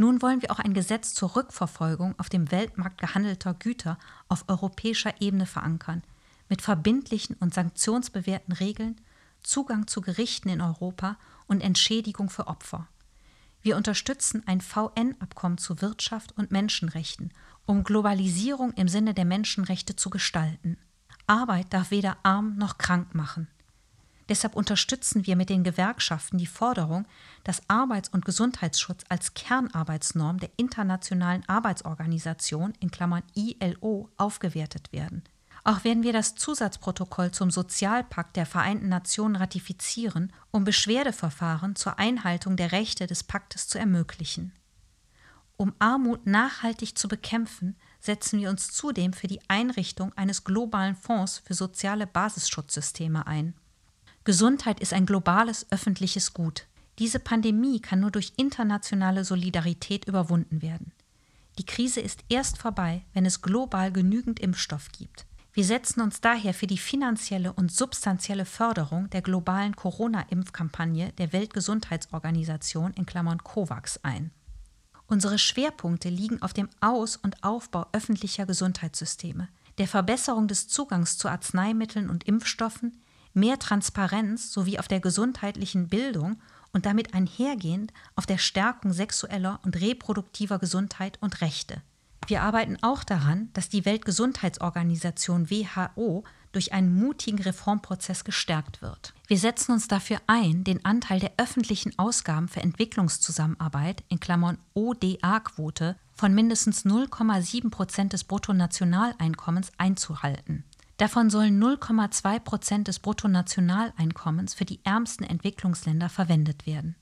[0.00, 5.20] Nun wollen wir auch ein Gesetz zur Rückverfolgung auf dem Weltmarkt gehandelter Güter auf europäischer
[5.20, 6.02] Ebene verankern,
[6.48, 9.00] mit verbindlichen und sanktionsbewährten Regeln,
[9.42, 11.16] Zugang zu Gerichten in Europa
[11.48, 12.86] und Entschädigung für Opfer.
[13.60, 17.32] Wir unterstützen ein VN-Abkommen zu Wirtschaft und Menschenrechten,
[17.66, 20.78] um Globalisierung im Sinne der Menschenrechte zu gestalten.
[21.26, 23.48] Arbeit darf weder arm noch krank machen.
[24.28, 27.06] Deshalb unterstützen wir mit den Gewerkschaften die Forderung,
[27.44, 35.22] dass Arbeits- und Gesundheitsschutz als Kernarbeitsnorm der Internationalen Arbeitsorganisation in Klammern ILO aufgewertet werden.
[35.64, 42.56] Auch werden wir das Zusatzprotokoll zum Sozialpakt der Vereinten Nationen ratifizieren, um Beschwerdeverfahren zur Einhaltung
[42.56, 44.52] der Rechte des Paktes zu ermöglichen.
[45.56, 51.42] Um Armut nachhaltig zu bekämpfen, setzen wir uns zudem für die Einrichtung eines globalen Fonds
[51.44, 53.54] für soziale Basisschutzsysteme ein.
[54.28, 56.66] Gesundheit ist ein globales öffentliches Gut.
[56.98, 60.92] Diese Pandemie kann nur durch internationale Solidarität überwunden werden.
[61.56, 65.24] Die Krise ist erst vorbei, wenn es global genügend Impfstoff gibt.
[65.54, 72.92] Wir setzen uns daher für die finanzielle und substanzielle Förderung der globalen Corona-Impfkampagne der Weltgesundheitsorganisation
[72.92, 74.30] in Klammern COVAX ein.
[75.06, 79.48] Unsere Schwerpunkte liegen auf dem Aus- und Aufbau öffentlicher Gesundheitssysteme,
[79.78, 83.00] der Verbesserung des Zugangs zu Arzneimitteln und Impfstoffen,
[83.38, 86.40] mehr Transparenz sowie auf der gesundheitlichen Bildung
[86.72, 91.82] und damit einhergehend auf der Stärkung sexueller und reproduktiver Gesundheit und Rechte.
[92.26, 99.14] Wir arbeiten auch daran, dass die Weltgesundheitsorganisation WHO durch einen mutigen Reformprozess gestärkt wird.
[99.26, 105.96] Wir setzen uns dafür ein, den Anteil der öffentlichen Ausgaben für Entwicklungszusammenarbeit in Klammern ODA-Quote
[106.14, 110.64] von mindestens 0,7 Prozent des Bruttonationaleinkommens einzuhalten.
[110.98, 116.96] Davon sollen 0,2 Prozent des Bruttonationaleinkommens für die ärmsten Entwicklungsländer verwendet werden.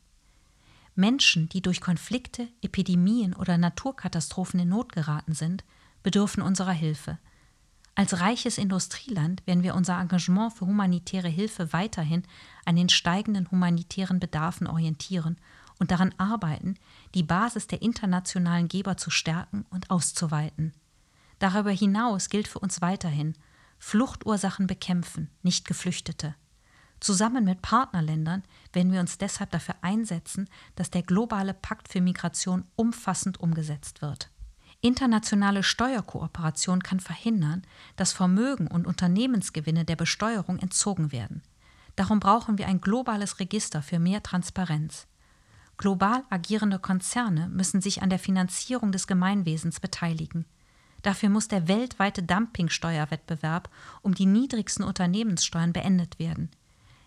[0.95, 5.65] Menschen, die durch Konflikte, Epidemien oder Naturkatastrophen in Not geraten sind,
[6.03, 7.19] bedürfen unserer Hilfe.
[7.95, 12.23] Als reiches Industrieland werden wir unser Engagement für humanitäre Hilfe weiterhin
[12.67, 15.39] an den steigenden humanitären Bedarfen orientieren
[15.79, 16.75] und daran arbeiten,
[17.15, 20.75] die Basis der internationalen Geber zu stärken und auszuweiten.
[21.39, 23.35] Darüber hinaus gilt für uns weiterhin
[23.79, 26.35] Fluchtursachen bekämpfen, nicht Geflüchtete.
[27.01, 32.65] Zusammen mit Partnerländern werden wir uns deshalb dafür einsetzen, dass der globale Pakt für Migration
[32.75, 34.31] umfassend umgesetzt wird.
[34.81, 37.63] Internationale Steuerkooperation kann verhindern,
[37.97, 41.43] dass Vermögen und Unternehmensgewinne der Besteuerung entzogen werden.
[41.97, 45.07] Darum brauchen wir ein globales Register für mehr Transparenz.
[45.79, 50.47] Global agierende Konzerne müssen sich an der Finanzierung des Gemeinwesens beteiligen.
[51.07, 53.71] Dafür muss der weltweite Dumpingsteuerwettbewerb
[54.03, 56.51] um die niedrigsten Unternehmenssteuern beendet werden.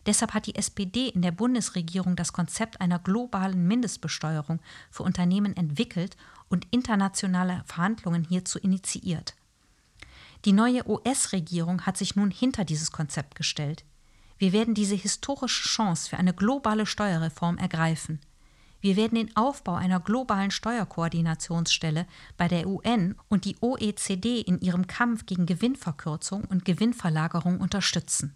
[0.06, 6.16] Deshalb hat die SPD in der Bundesregierung das Konzept einer globalen Mindestbesteuerung für Unternehmen entwickelt
[6.48, 9.36] und internationale Verhandlungen hierzu initiiert.
[10.45, 13.84] Die neue US-Regierung hat sich nun hinter dieses Konzept gestellt.
[14.38, 18.22] Wir werden diese historische Chance für eine globale Steuerreform ergreifen.
[18.82, 22.06] Wir werden den Aufbau einer globalen Steuerkoordinationsstelle
[22.38, 28.35] bei der UN und die OECD in ihrem Kampf gegen Gewinnverkürzung und Gewinnverlagerung unterstützen.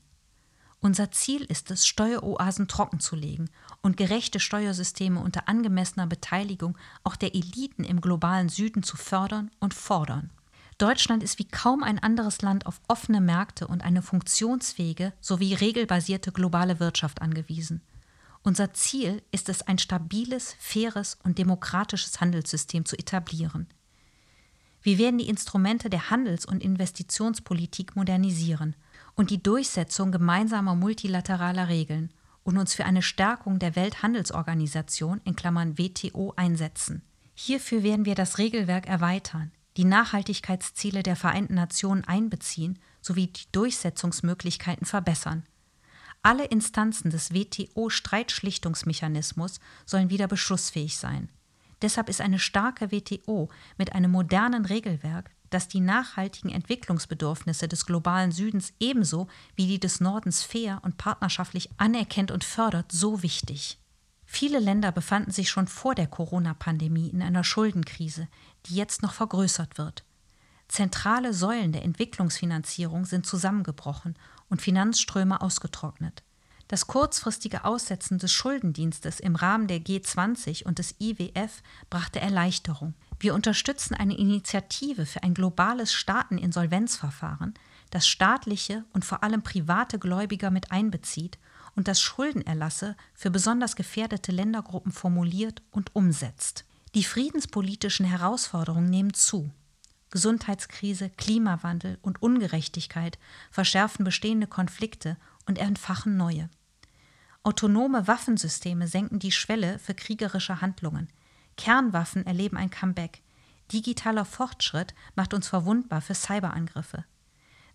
[0.81, 3.49] Unser Ziel ist es, Steueroasen trockenzulegen
[3.81, 9.73] und gerechte Steuersysteme unter angemessener Beteiligung auch der Eliten im globalen Süden zu fördern und
[9.73, 10.29] fordern.
[10.77, 16.33] Deutschland ist wie kaum ein anderes Land auf offene Märkte und eine funktionsfähige sowie regelbasierte
[16.33, 17.81] globale Wirtschaft angewiesen.
[18.43, 23.67] Unser Ziel ist es, ein stabiles, faires und demokratisches Handelssystem zu etablieren.
[24.81, 28.75] Wir werden die Instrumente der Handels- und Investitionspolitik modernisieren
[29.15, 32.11] und die Durchsetzung gemeinsamer multilateraler Regeln
[32.43, 37.01] und uns für eine Stärkung der Welthandelsorganisation in Klammern WTO einsetzen.
[37.35, 44.85] Hierfür werden wir das Regelwerk erweitern, die Nachhaltigkeitsziele der Vereinten Nationen einbeziehen sowie die Durchsetzungsmöglichkeiten
[44.85, 45.43] verbessern
[46.23, 51.29] alle Instanzen des WTO-Streitschlichtungsmechanismus sollen wieder beschlussfähig sein.
[51.81, 58.31] Deshalb ist eine starke WTO mit einem modernen Regelwerk, das die nachhaltigen Entwicklungsbedürfnisse des globalen
[58.31, 63.77] Südens ebenso wie die des Nordens fair und partnerschaftlich anerkennt und fördert, so wichtig.
[64.25, 68.27] Viele Länder befanden sich schon vor der Corona-Pandemie in einer Schuldenkrise,
[68.65, 70.03] die jetzt noch vergrößert wird.
[70.69, 74.15] Zentrale Säulen der Entwicklungsfinanzierung sind zusammengebrochen
[74.53, 76.21] und Finanzströme ausgetrocknet.
[76.67, 82.93] Das kurzfristige Aussetzen des Schuldendienstes im Rahmen der G20 und des IWF brachte Erleichterung.
[83.19, 87.55] Wir unterstützen eine Initiative für ein globales Staateninsolvenzverfahren,
[87.89, 91.39] das staatliche und vor allem private Gläubiger mit einbezieht
[91.75, 96.63] und das Schuldenerlasse für besonders gefährdete Ländergruppen formuliert und umsetzt.
[96.93, 99.49] Die friedenspolitischen Herausforderungen nehmen zu.
[100.13, 103.17] Gesundheitskrise, Klimawandel und Ungerechtigkeit
[103.49, 105.17] verschärfen bestehende Konflikte
[105.47, 106.51] und entfachen neue.
[107.41, 111.09] Autonome Waffensysteme senken die Schwelle für kriegerische Handlungen.
[111.57, 113.23] Kernwaffen erleben ein Comeback.
[113.71, 117.05] Digitaler Fortschritt macht uns verwundbar für Cyberangriffe.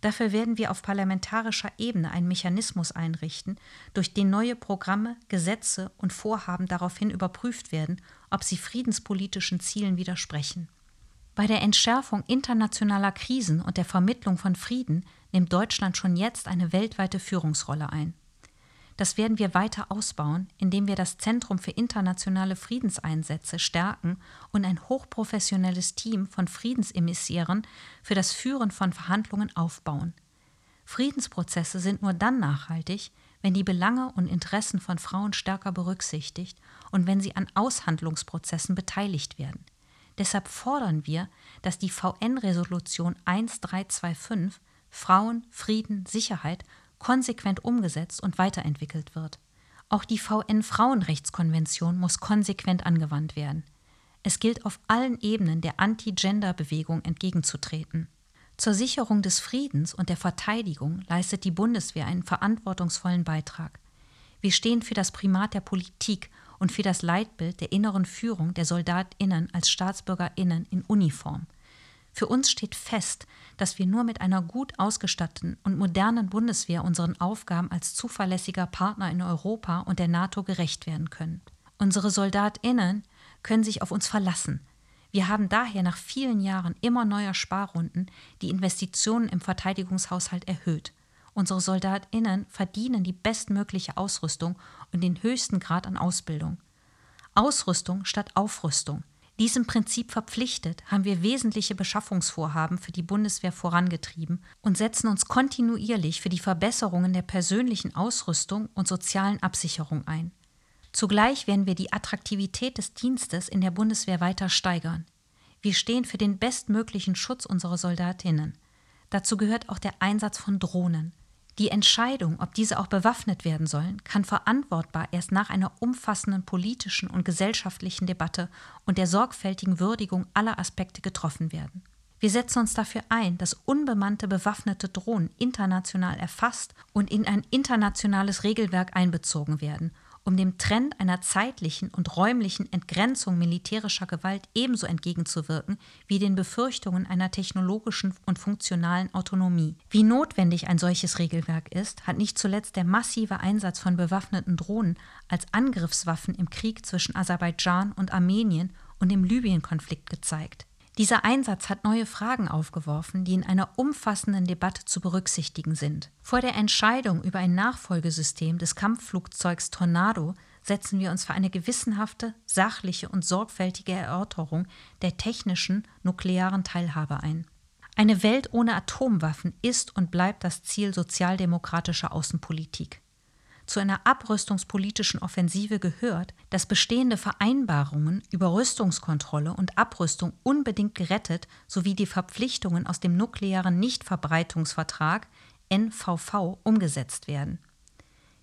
[0.00, 3.58] Dafür werden wir auf parlamentarischer Ebene einen Mechanismus einrichten,
[3.94, 8.00] durch den neue Programme, Gesetze und Vorhaben daraufhin überprüft werden,
[8.30, 10.68] ob sie friedenspolitischen Zielen widersprechen.
[11.38, 16.72] Bei der Entschärfung internationaler Krisen und der Vermittlung von Frieden nimmt Deutschland schon jetzt eine
[16.72, 18.12] weltweite Führungsrolle ein.
[18.96, 24.18] Das werden wir weiter ausbauen, indem wir das Zentrum für internationale Friedenseinsätze stärken
[24.50, 27.64] und ein hochprofessionelles Team von Friedensemissären
[28.02, 30.14] für das Führen von Verhandlungen aufbauen.
[30.86, 36.58] Friedensprozesse sind nur dann nachhaltig, wenn die Belange und Interessen von Frauen stärker berücksichtigt
[36.90, 39.64] und wenn sie an Aushandlungsprozessen beteiligt werden.
[40.18, 41.28] Deshalb fordern wir,
[41.62, 46.64] dass die VN-Resolution 1325 Frauen, Frieden, Sicherheit
[46.98, 49.38] konsequent umgesetzt und weiterentwickelt wird.
[49.88, 53.64] Auch die VN-Frauenrechtskonvention muss konsequent angewandt werden.
[54.22, 58.08] Es gilt auf allen Ebenen der Anti-Gender-Bewegung entgegenzutreten.
[58.56, 63.78] Zur Sicherung des Friedens und der Verteidigung leistet die Bundeswehr einen verantwortungsvollen Beitrag.
[64.40, 68.64] Wir stehen für das Primat der Politik und für das Leitbild der inneren Führung der
[68.64, 71.46] Soldatinnen als Staatsbürgerinnen in Uniform.
[72.12, 73.26] Für uns steht fest,
[73.58, 79.10] dass wir nur mit einer gut ausgestatteten und modernen Bundeswehr unseren Aufgaben als zuverlässiger Partner
[79.10, 81.42] in Europa und der NATO gerecht werden können.
[81.78, 83.04] Unsere Soldatinnen
[83.42, 84.60] können sich auf uns verlassen.
[85.10, 88.06] Wir haben daher nach vielen Jahren immer neuer Sparrunden
[88.42, 90.92] die Investitionen im Verteidigungshaushalt erhöht.
[91.38, 94.58] Unsere Soldatinnen verdienen die bestmögliche Ausrüstung
[94.92, 96.58] und den höchsten Grad an Ausbildung.
[97.36, 99.04] Ausrüstung statt Aufrüstung.
[99.38, 106.20] Diesem Prinzip verpflichtet, haben wir wesentliche Beschaffungsvorhaben für die Bundeswehr vorangetrieben und setzen uns kontinuierlich
[106.20, 110.32] für die Verbesserungen der persönlichen Ausrüstung und sozialen Absicherung ein.
[110.90, 115.06] Zugleich werden wir die Attraktivität des Dienstes in der Bundeswehr weiter steigern.
[115.62, 118.58] Wir stehen für den bestmöglichen Schutz unserer Soldatinnen.
[119.10, 121.14] Dazu gehört auch der Einsatz von Drohnen.
[121.58, 127.10] Die Entscheidung, ob diese auch bewaffnet werden sollen, kann verantwortbar erst nach einer umfassenden politischen
[127.10, 128.48] und gesellschaftlichen Debatte
[128.86, 131.82] und der sorgfältigen Würdigung aller Aspekte getroffen werden.
[132.20, 138.44] Wir setzen uns dafür ein, dass unbemannte bewaffnete Drohnen international erfasst und in ein internationales
[138.44, 139.92] Regelwerk einbezogen werden
[140.28, 147.06] um dem Trend einer zeitlichen und räumlichen Entgrenzung militärischer Gewalt ebenso entgegenzuwirken wie den Befürchtungen
[147.06, 149.74] einer technologischen und funktionalen Autonomie.
[149.88, 154.98] Wie notwendig ein solches Regelwerk ist, hat nicht zuletzt der massive Einsatz von bewaffneten Drohnen
[155.28, 160.67] als Angriffswaffen im Krieg zwischen Aserbaidschan und Armenien und im Libyen-Konflikt gezeigt.
[160.98, 166.10] Dieser Einsatz hat neue Fragen aufgeworfen, die in einer umfassenden Debatte zu berücksichtigen sind.
[166.22, 172.34] Vor der Entscheidung über ein Nachfolgesystem des Kampfflugzeugs Tornado setzen wir uns für eine gewissenhafte,
[172.46, 174.66] sachliche und sorgfältige Erörterung
[175.00, 177.46] der technischen nuklearen Teilhabe ein.
[177.94, 183.02] Eine Welt ohne Atomwaffen ist und bleibt das Ziel sozialdemokratischer Außenpolitik
[183.68, 191.94] zu einer abrüstungspolitischen Offensive gehört, dass bestehende Vereinbarungen über Rüstungskontrolle und Abrüstung unbedingt gerettet sowie
[191.94, 195.28] die Verpflichtungen aus dem nuklearen Nichtverbreitungsvertrag
[195.68, 197.58] NVV umgesetzt werden.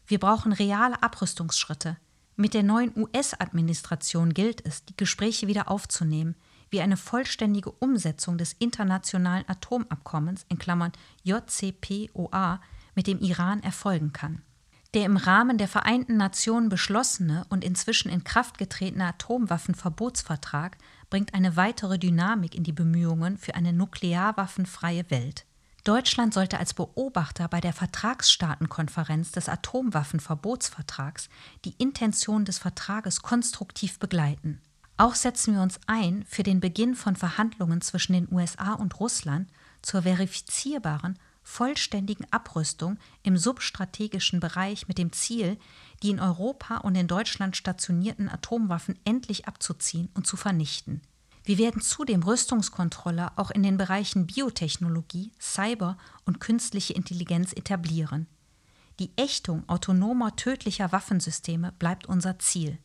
[0.06, 1.98] Wir brauchen reale Abrüstungsschritte.
[2.36, 6.36] Mit der neuen US-Administration gilt es, die Gespräche wieder aufzunehmen,
[6.70, 10.92] wie eine vollständige Umsetzung des internationalen Atomabkommens in Klammern
[11.24, 12.62] JCPOA
[12.94, 14.44] mit dem Iran erfolgen kann.
[14.96, 20.78] Der im Rahmen der Vereinten Nationen beschlossene und inzwischen in Kraft getretene Atomwaffenverbotsvertrag
[21.10, 25.46] bringt eine weitere Dynamik in die Bemühungen für eine nuklearwaffenfreie Welt.
[25.84, 31.28] Deutschland sollte als Beobachter bei der Vertragsstaatenkonferenz des Atomwaffenverbotsvertrags
[31.66, 34.62] die Intention des Vertrages konstruktiv begleiten.
[34.96, 39.50] Auch setzen wir uns ein für den Beginn von Verhandlungen zwischen den USA und Russland
[39.82, 45.58] zur verifizierbaren vollständigen Abrüstung im substrategischen Bereich mit dem Ziel,
[46.04, 51.02] die in Europa und in Deutschland stationierten Atomwaffen endlich abzuziehen und zu vernichten.
[51.44, 58.26] Wir werden zudem Rüstungskontrolle auch in den Bereichen Biotechnologie, Cyber und künstliche Intelligenz etablieren.
[59.00, 62.80] Die Ächtung autonomer tödlicher Waffensysteme bleibt unser Ziel.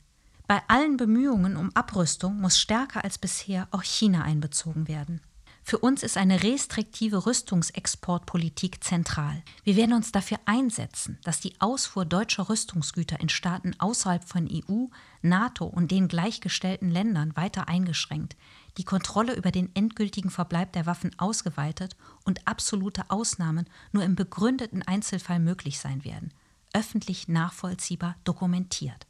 [0.47, 5.23] Bei allen Bemühungen um Abrüstung muss stärker als bisher auch China einbezogen werden.
[5.63, 9.43] Für uns ist eine restriktive Rüstungsexportpolitik zentral.
[9.63, 14.87] Wir werden uns dafür einsetzen, dass die Ausfuhr deutscher Rüstungsgüter in Staaten außerhalb von EU,
[15.23, 18.37] NATO und den gleichgestellten Ländern weiter eingeschränkt,
[18.79, 24.83] die Kontrolle über den endgültigen Verbleib der Waffen ausgeweitet und absolute Ausnahmen nur im begründeten
[24.83, 26.33] Einzelfall möglich sein werden,
[26.73, 29.07] öffentlich nachvollziehbar dokumentiert.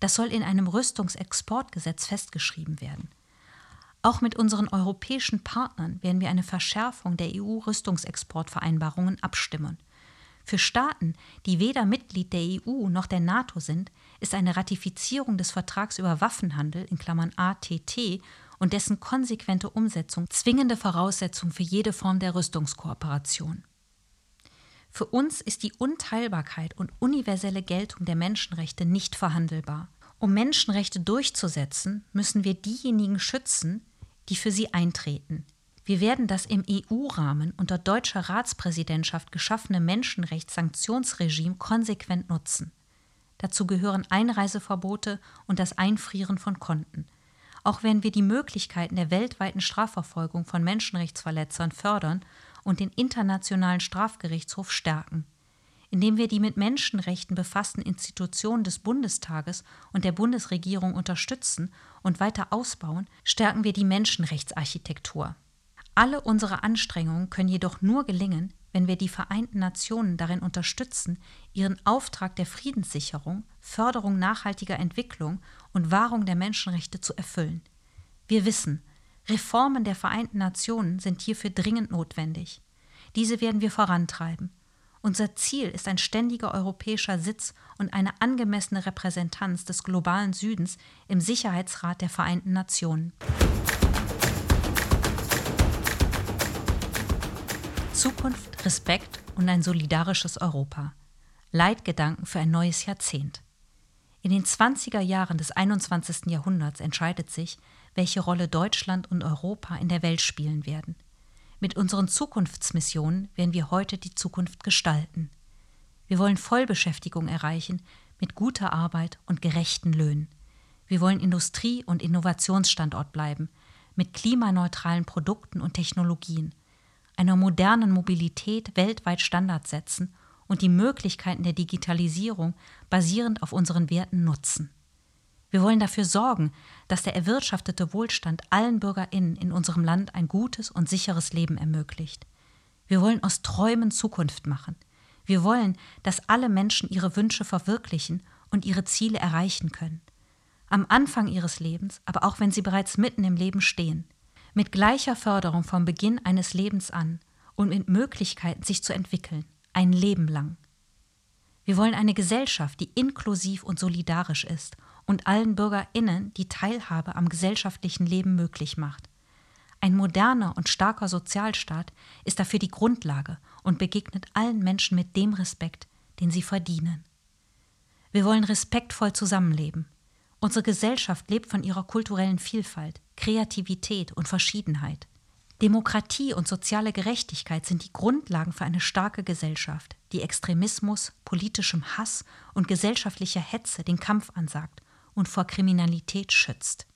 [0.00, 3.10] Das soll in einem Rüstungsexportgesetz festgeschrieben werden.
[4.02, 9.78] Auch mit unseren europäischen Partnern werden wir eine Verschärfung der EU-Rüstungsexportvereinbarungen abstimmen.
[10.44, 11.14] Für Staaten,
[11.44, 16.20] die weder Mitglied der EU noch der NATO sind, ist eine Ratifizierung des Vertrags über
[16.20, 18.20] Waffenhandel in Klammern ATT
[18.58, 23.64] und dessen konsequente Umsetzung zwingende Voraussetzung für jede Form der Rüstungskooperation.
[24.90, 29.88] Für uns ist die Unteilbarkeit und universelle Geltung der Menschenrechte nicht verhandelbar.
[30.18, 33.86] Um Menschenrechte durchzusetzen, müssen wir diejenigen schützen,
[34.30, 35.44] die für sie eintreten.
[35.84, 42.72] Wir werden das im EU-Rahmen unter deutscher Ratspräsidentschaft geschaffene Menschenrechtssanktionsregime konsequent nutzen.
[43.38, 47.06] Dazu gehören Einreiseverbote und das Einfrieren von Konten.
[47.64, 52.24] Auch werden wir die Möglichkeiten der weltweiten Strafverfolgung von Menschenrechtsverletzern fördern
[52.62, 55.26] und den Internationalen Strafgerichtshof stärken.
[55.90, 62.52] Indem wir die mit Menschenrechten befassten Institutionen des Bundestages und der Bundesregierung unterstützen und weiter
[62.52, 65.34] ausbauen, stärken wir die Menschenrechtsarchitektur.
[65.96, 71.18] Alle unsere Anstrengungen können jedoch nur gelingen, wenn wir die Vereinten Nationen darin unterstützen,
[71.52, 75.40] ihren Auftrag der Friedenssicherung, Förderung nachhaltiger Entwicklung
[75.72, 77.62] und Wahrung der Menschenrechte zu erfüllen.
[78.28, 78.82] Wir wissen,
[79.28, 82.62] Reformen der Vereinten Nationen sind hierfür dringend notwendig.
[83.16, 84.52] Diese werden wir vorantreiben.
[85.02, 90.76] Unser Ziel ist ein ständiger europäischer Sitz und eine angemessene Repräsentanz des globalen Südens
[91.08, 93.14] im Sicherheitsrat der Vereinten Nationen.
[97.94, 100.92] Zukunft, Respekt und ein solidarisches Europa.
[101.50, 103.42] Leitgedanken für ein neues Jahrzehnt.
[104.20, 106.26] In den 20er Jahren des 21.
[106.26, 107.56] Jahrhunderts entscheidet sich,
[107.94, 110.94] welche Rolle Deutschland und Europa in der Welt spielen werden.
[111.62, 115.28] Mit unseren Zukunftsmissionen werden wir heute die Zukunft gestalten.
[116.06, 117.82] Wir wollen Vollbeschäftigung erreichen
[118.18, 120.28] mit guter Arbeit und gerechten Löhnen.
[120.86, 123.50] Wir wollen Industrie- und Innovationsstandort bleiben,
[123.94, 126.54] mit klimaneutralen Produkten und Technologien,
[127.16, 130.14] einer modernen Mobilität weltweit Standards setzen
[130.46, 132.54] und die Möglichkeiten der Digitalisierung
[132.88, 134.70] basierend auf unseren Werten nutzen.
[135.50, 136.52] Wir wollen dafür sorgen,
[136.86, 142.26] dass der erwirtschaftete Wohlstand allen Bürgerinnen in unserem Land ein gutes und sicheres Leben ermöglicht.
[142.86, 144.76] Wir wollen aus Träumen Zukunft machen.
[145.24, 150.00] Wir wollen, dass alle Menschen ihre Wünsche verwirklichen und ihre Ziele erreichen können.
[150.68, 154.04] Am Anfang ihres Lebens, aber auch wenn sie bereits mitten im Leben stehen.
[154.54, 157.20] Mit gleicher Förderung vom Beginn eines Lebens an
[157.56, 159.44] und mit Möglichkeiten, sich zu entwickeln.
[159.72, 160.56] Ein Leben lang.
[161.64, 164.76] Wir wollen eine Gesellschaft, die inklusiv und solidarisch ist
[165.10, 169.10] und allen BürgerInnen die Teilhabe am gesellschaftlichen Leben möglich macht.
[169.80, 171.92] Ein moderner und starker Sozialstaat
[172.24, 175.88] ist dafür die Grundlage und begegnet allen Menschen mit dem Respekt,
[176.20, 177.02] den sie verdienen.
[178.12, 179.86] Wir wollen respektvoll zusammenleben.
[180.38, 185.08] Unsere Gesellschaft lebt von ihrer kulturellen Vielfalt, Kreativität und Verschiedenheit.
[185.60, 192.24] Demokratie und soziale Gerechtigkeit sind die Grundlagen für eine starke Gesellschaft, die Extremismus, politischem Hass
[192.54, 194.82] und gesellschaftlicher Hetze den Kampf ansagt
[195.14, 196.86] und vor Kriminalität schützt.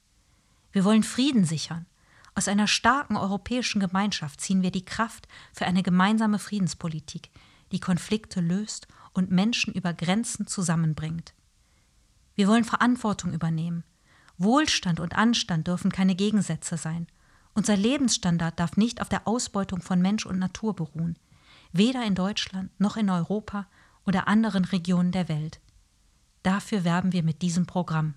[0.73, 1.86] Wir wollen Frieden sichern.
[2.34, 7.31] Aus einer starken europäischen Gemeinschaft ziehen wir die Kraft für eine gemeinsame Friedenspolitik,
[7.70, 11.34] die Konflikte löst und Menschen über Grenzen zusammenbringt.
[12.34, 13.84] Wir wollen Verantwortung übernehmen.
[14.36, 17.07] Wohlstand und Anstand dürfen keine Gegensätze sein.
[17.55, 21.17] Unser Lebensstandard darf nicht auf der Ausbeutung von Mensch und Natur beruhen,
[21.73, 23.68] weder in Deutschland noch in Europa
[24.05, 25.60] oder anderen Regionen der Welt.
[26.44, 28.12] Dafür werben wir mit diesem Programm.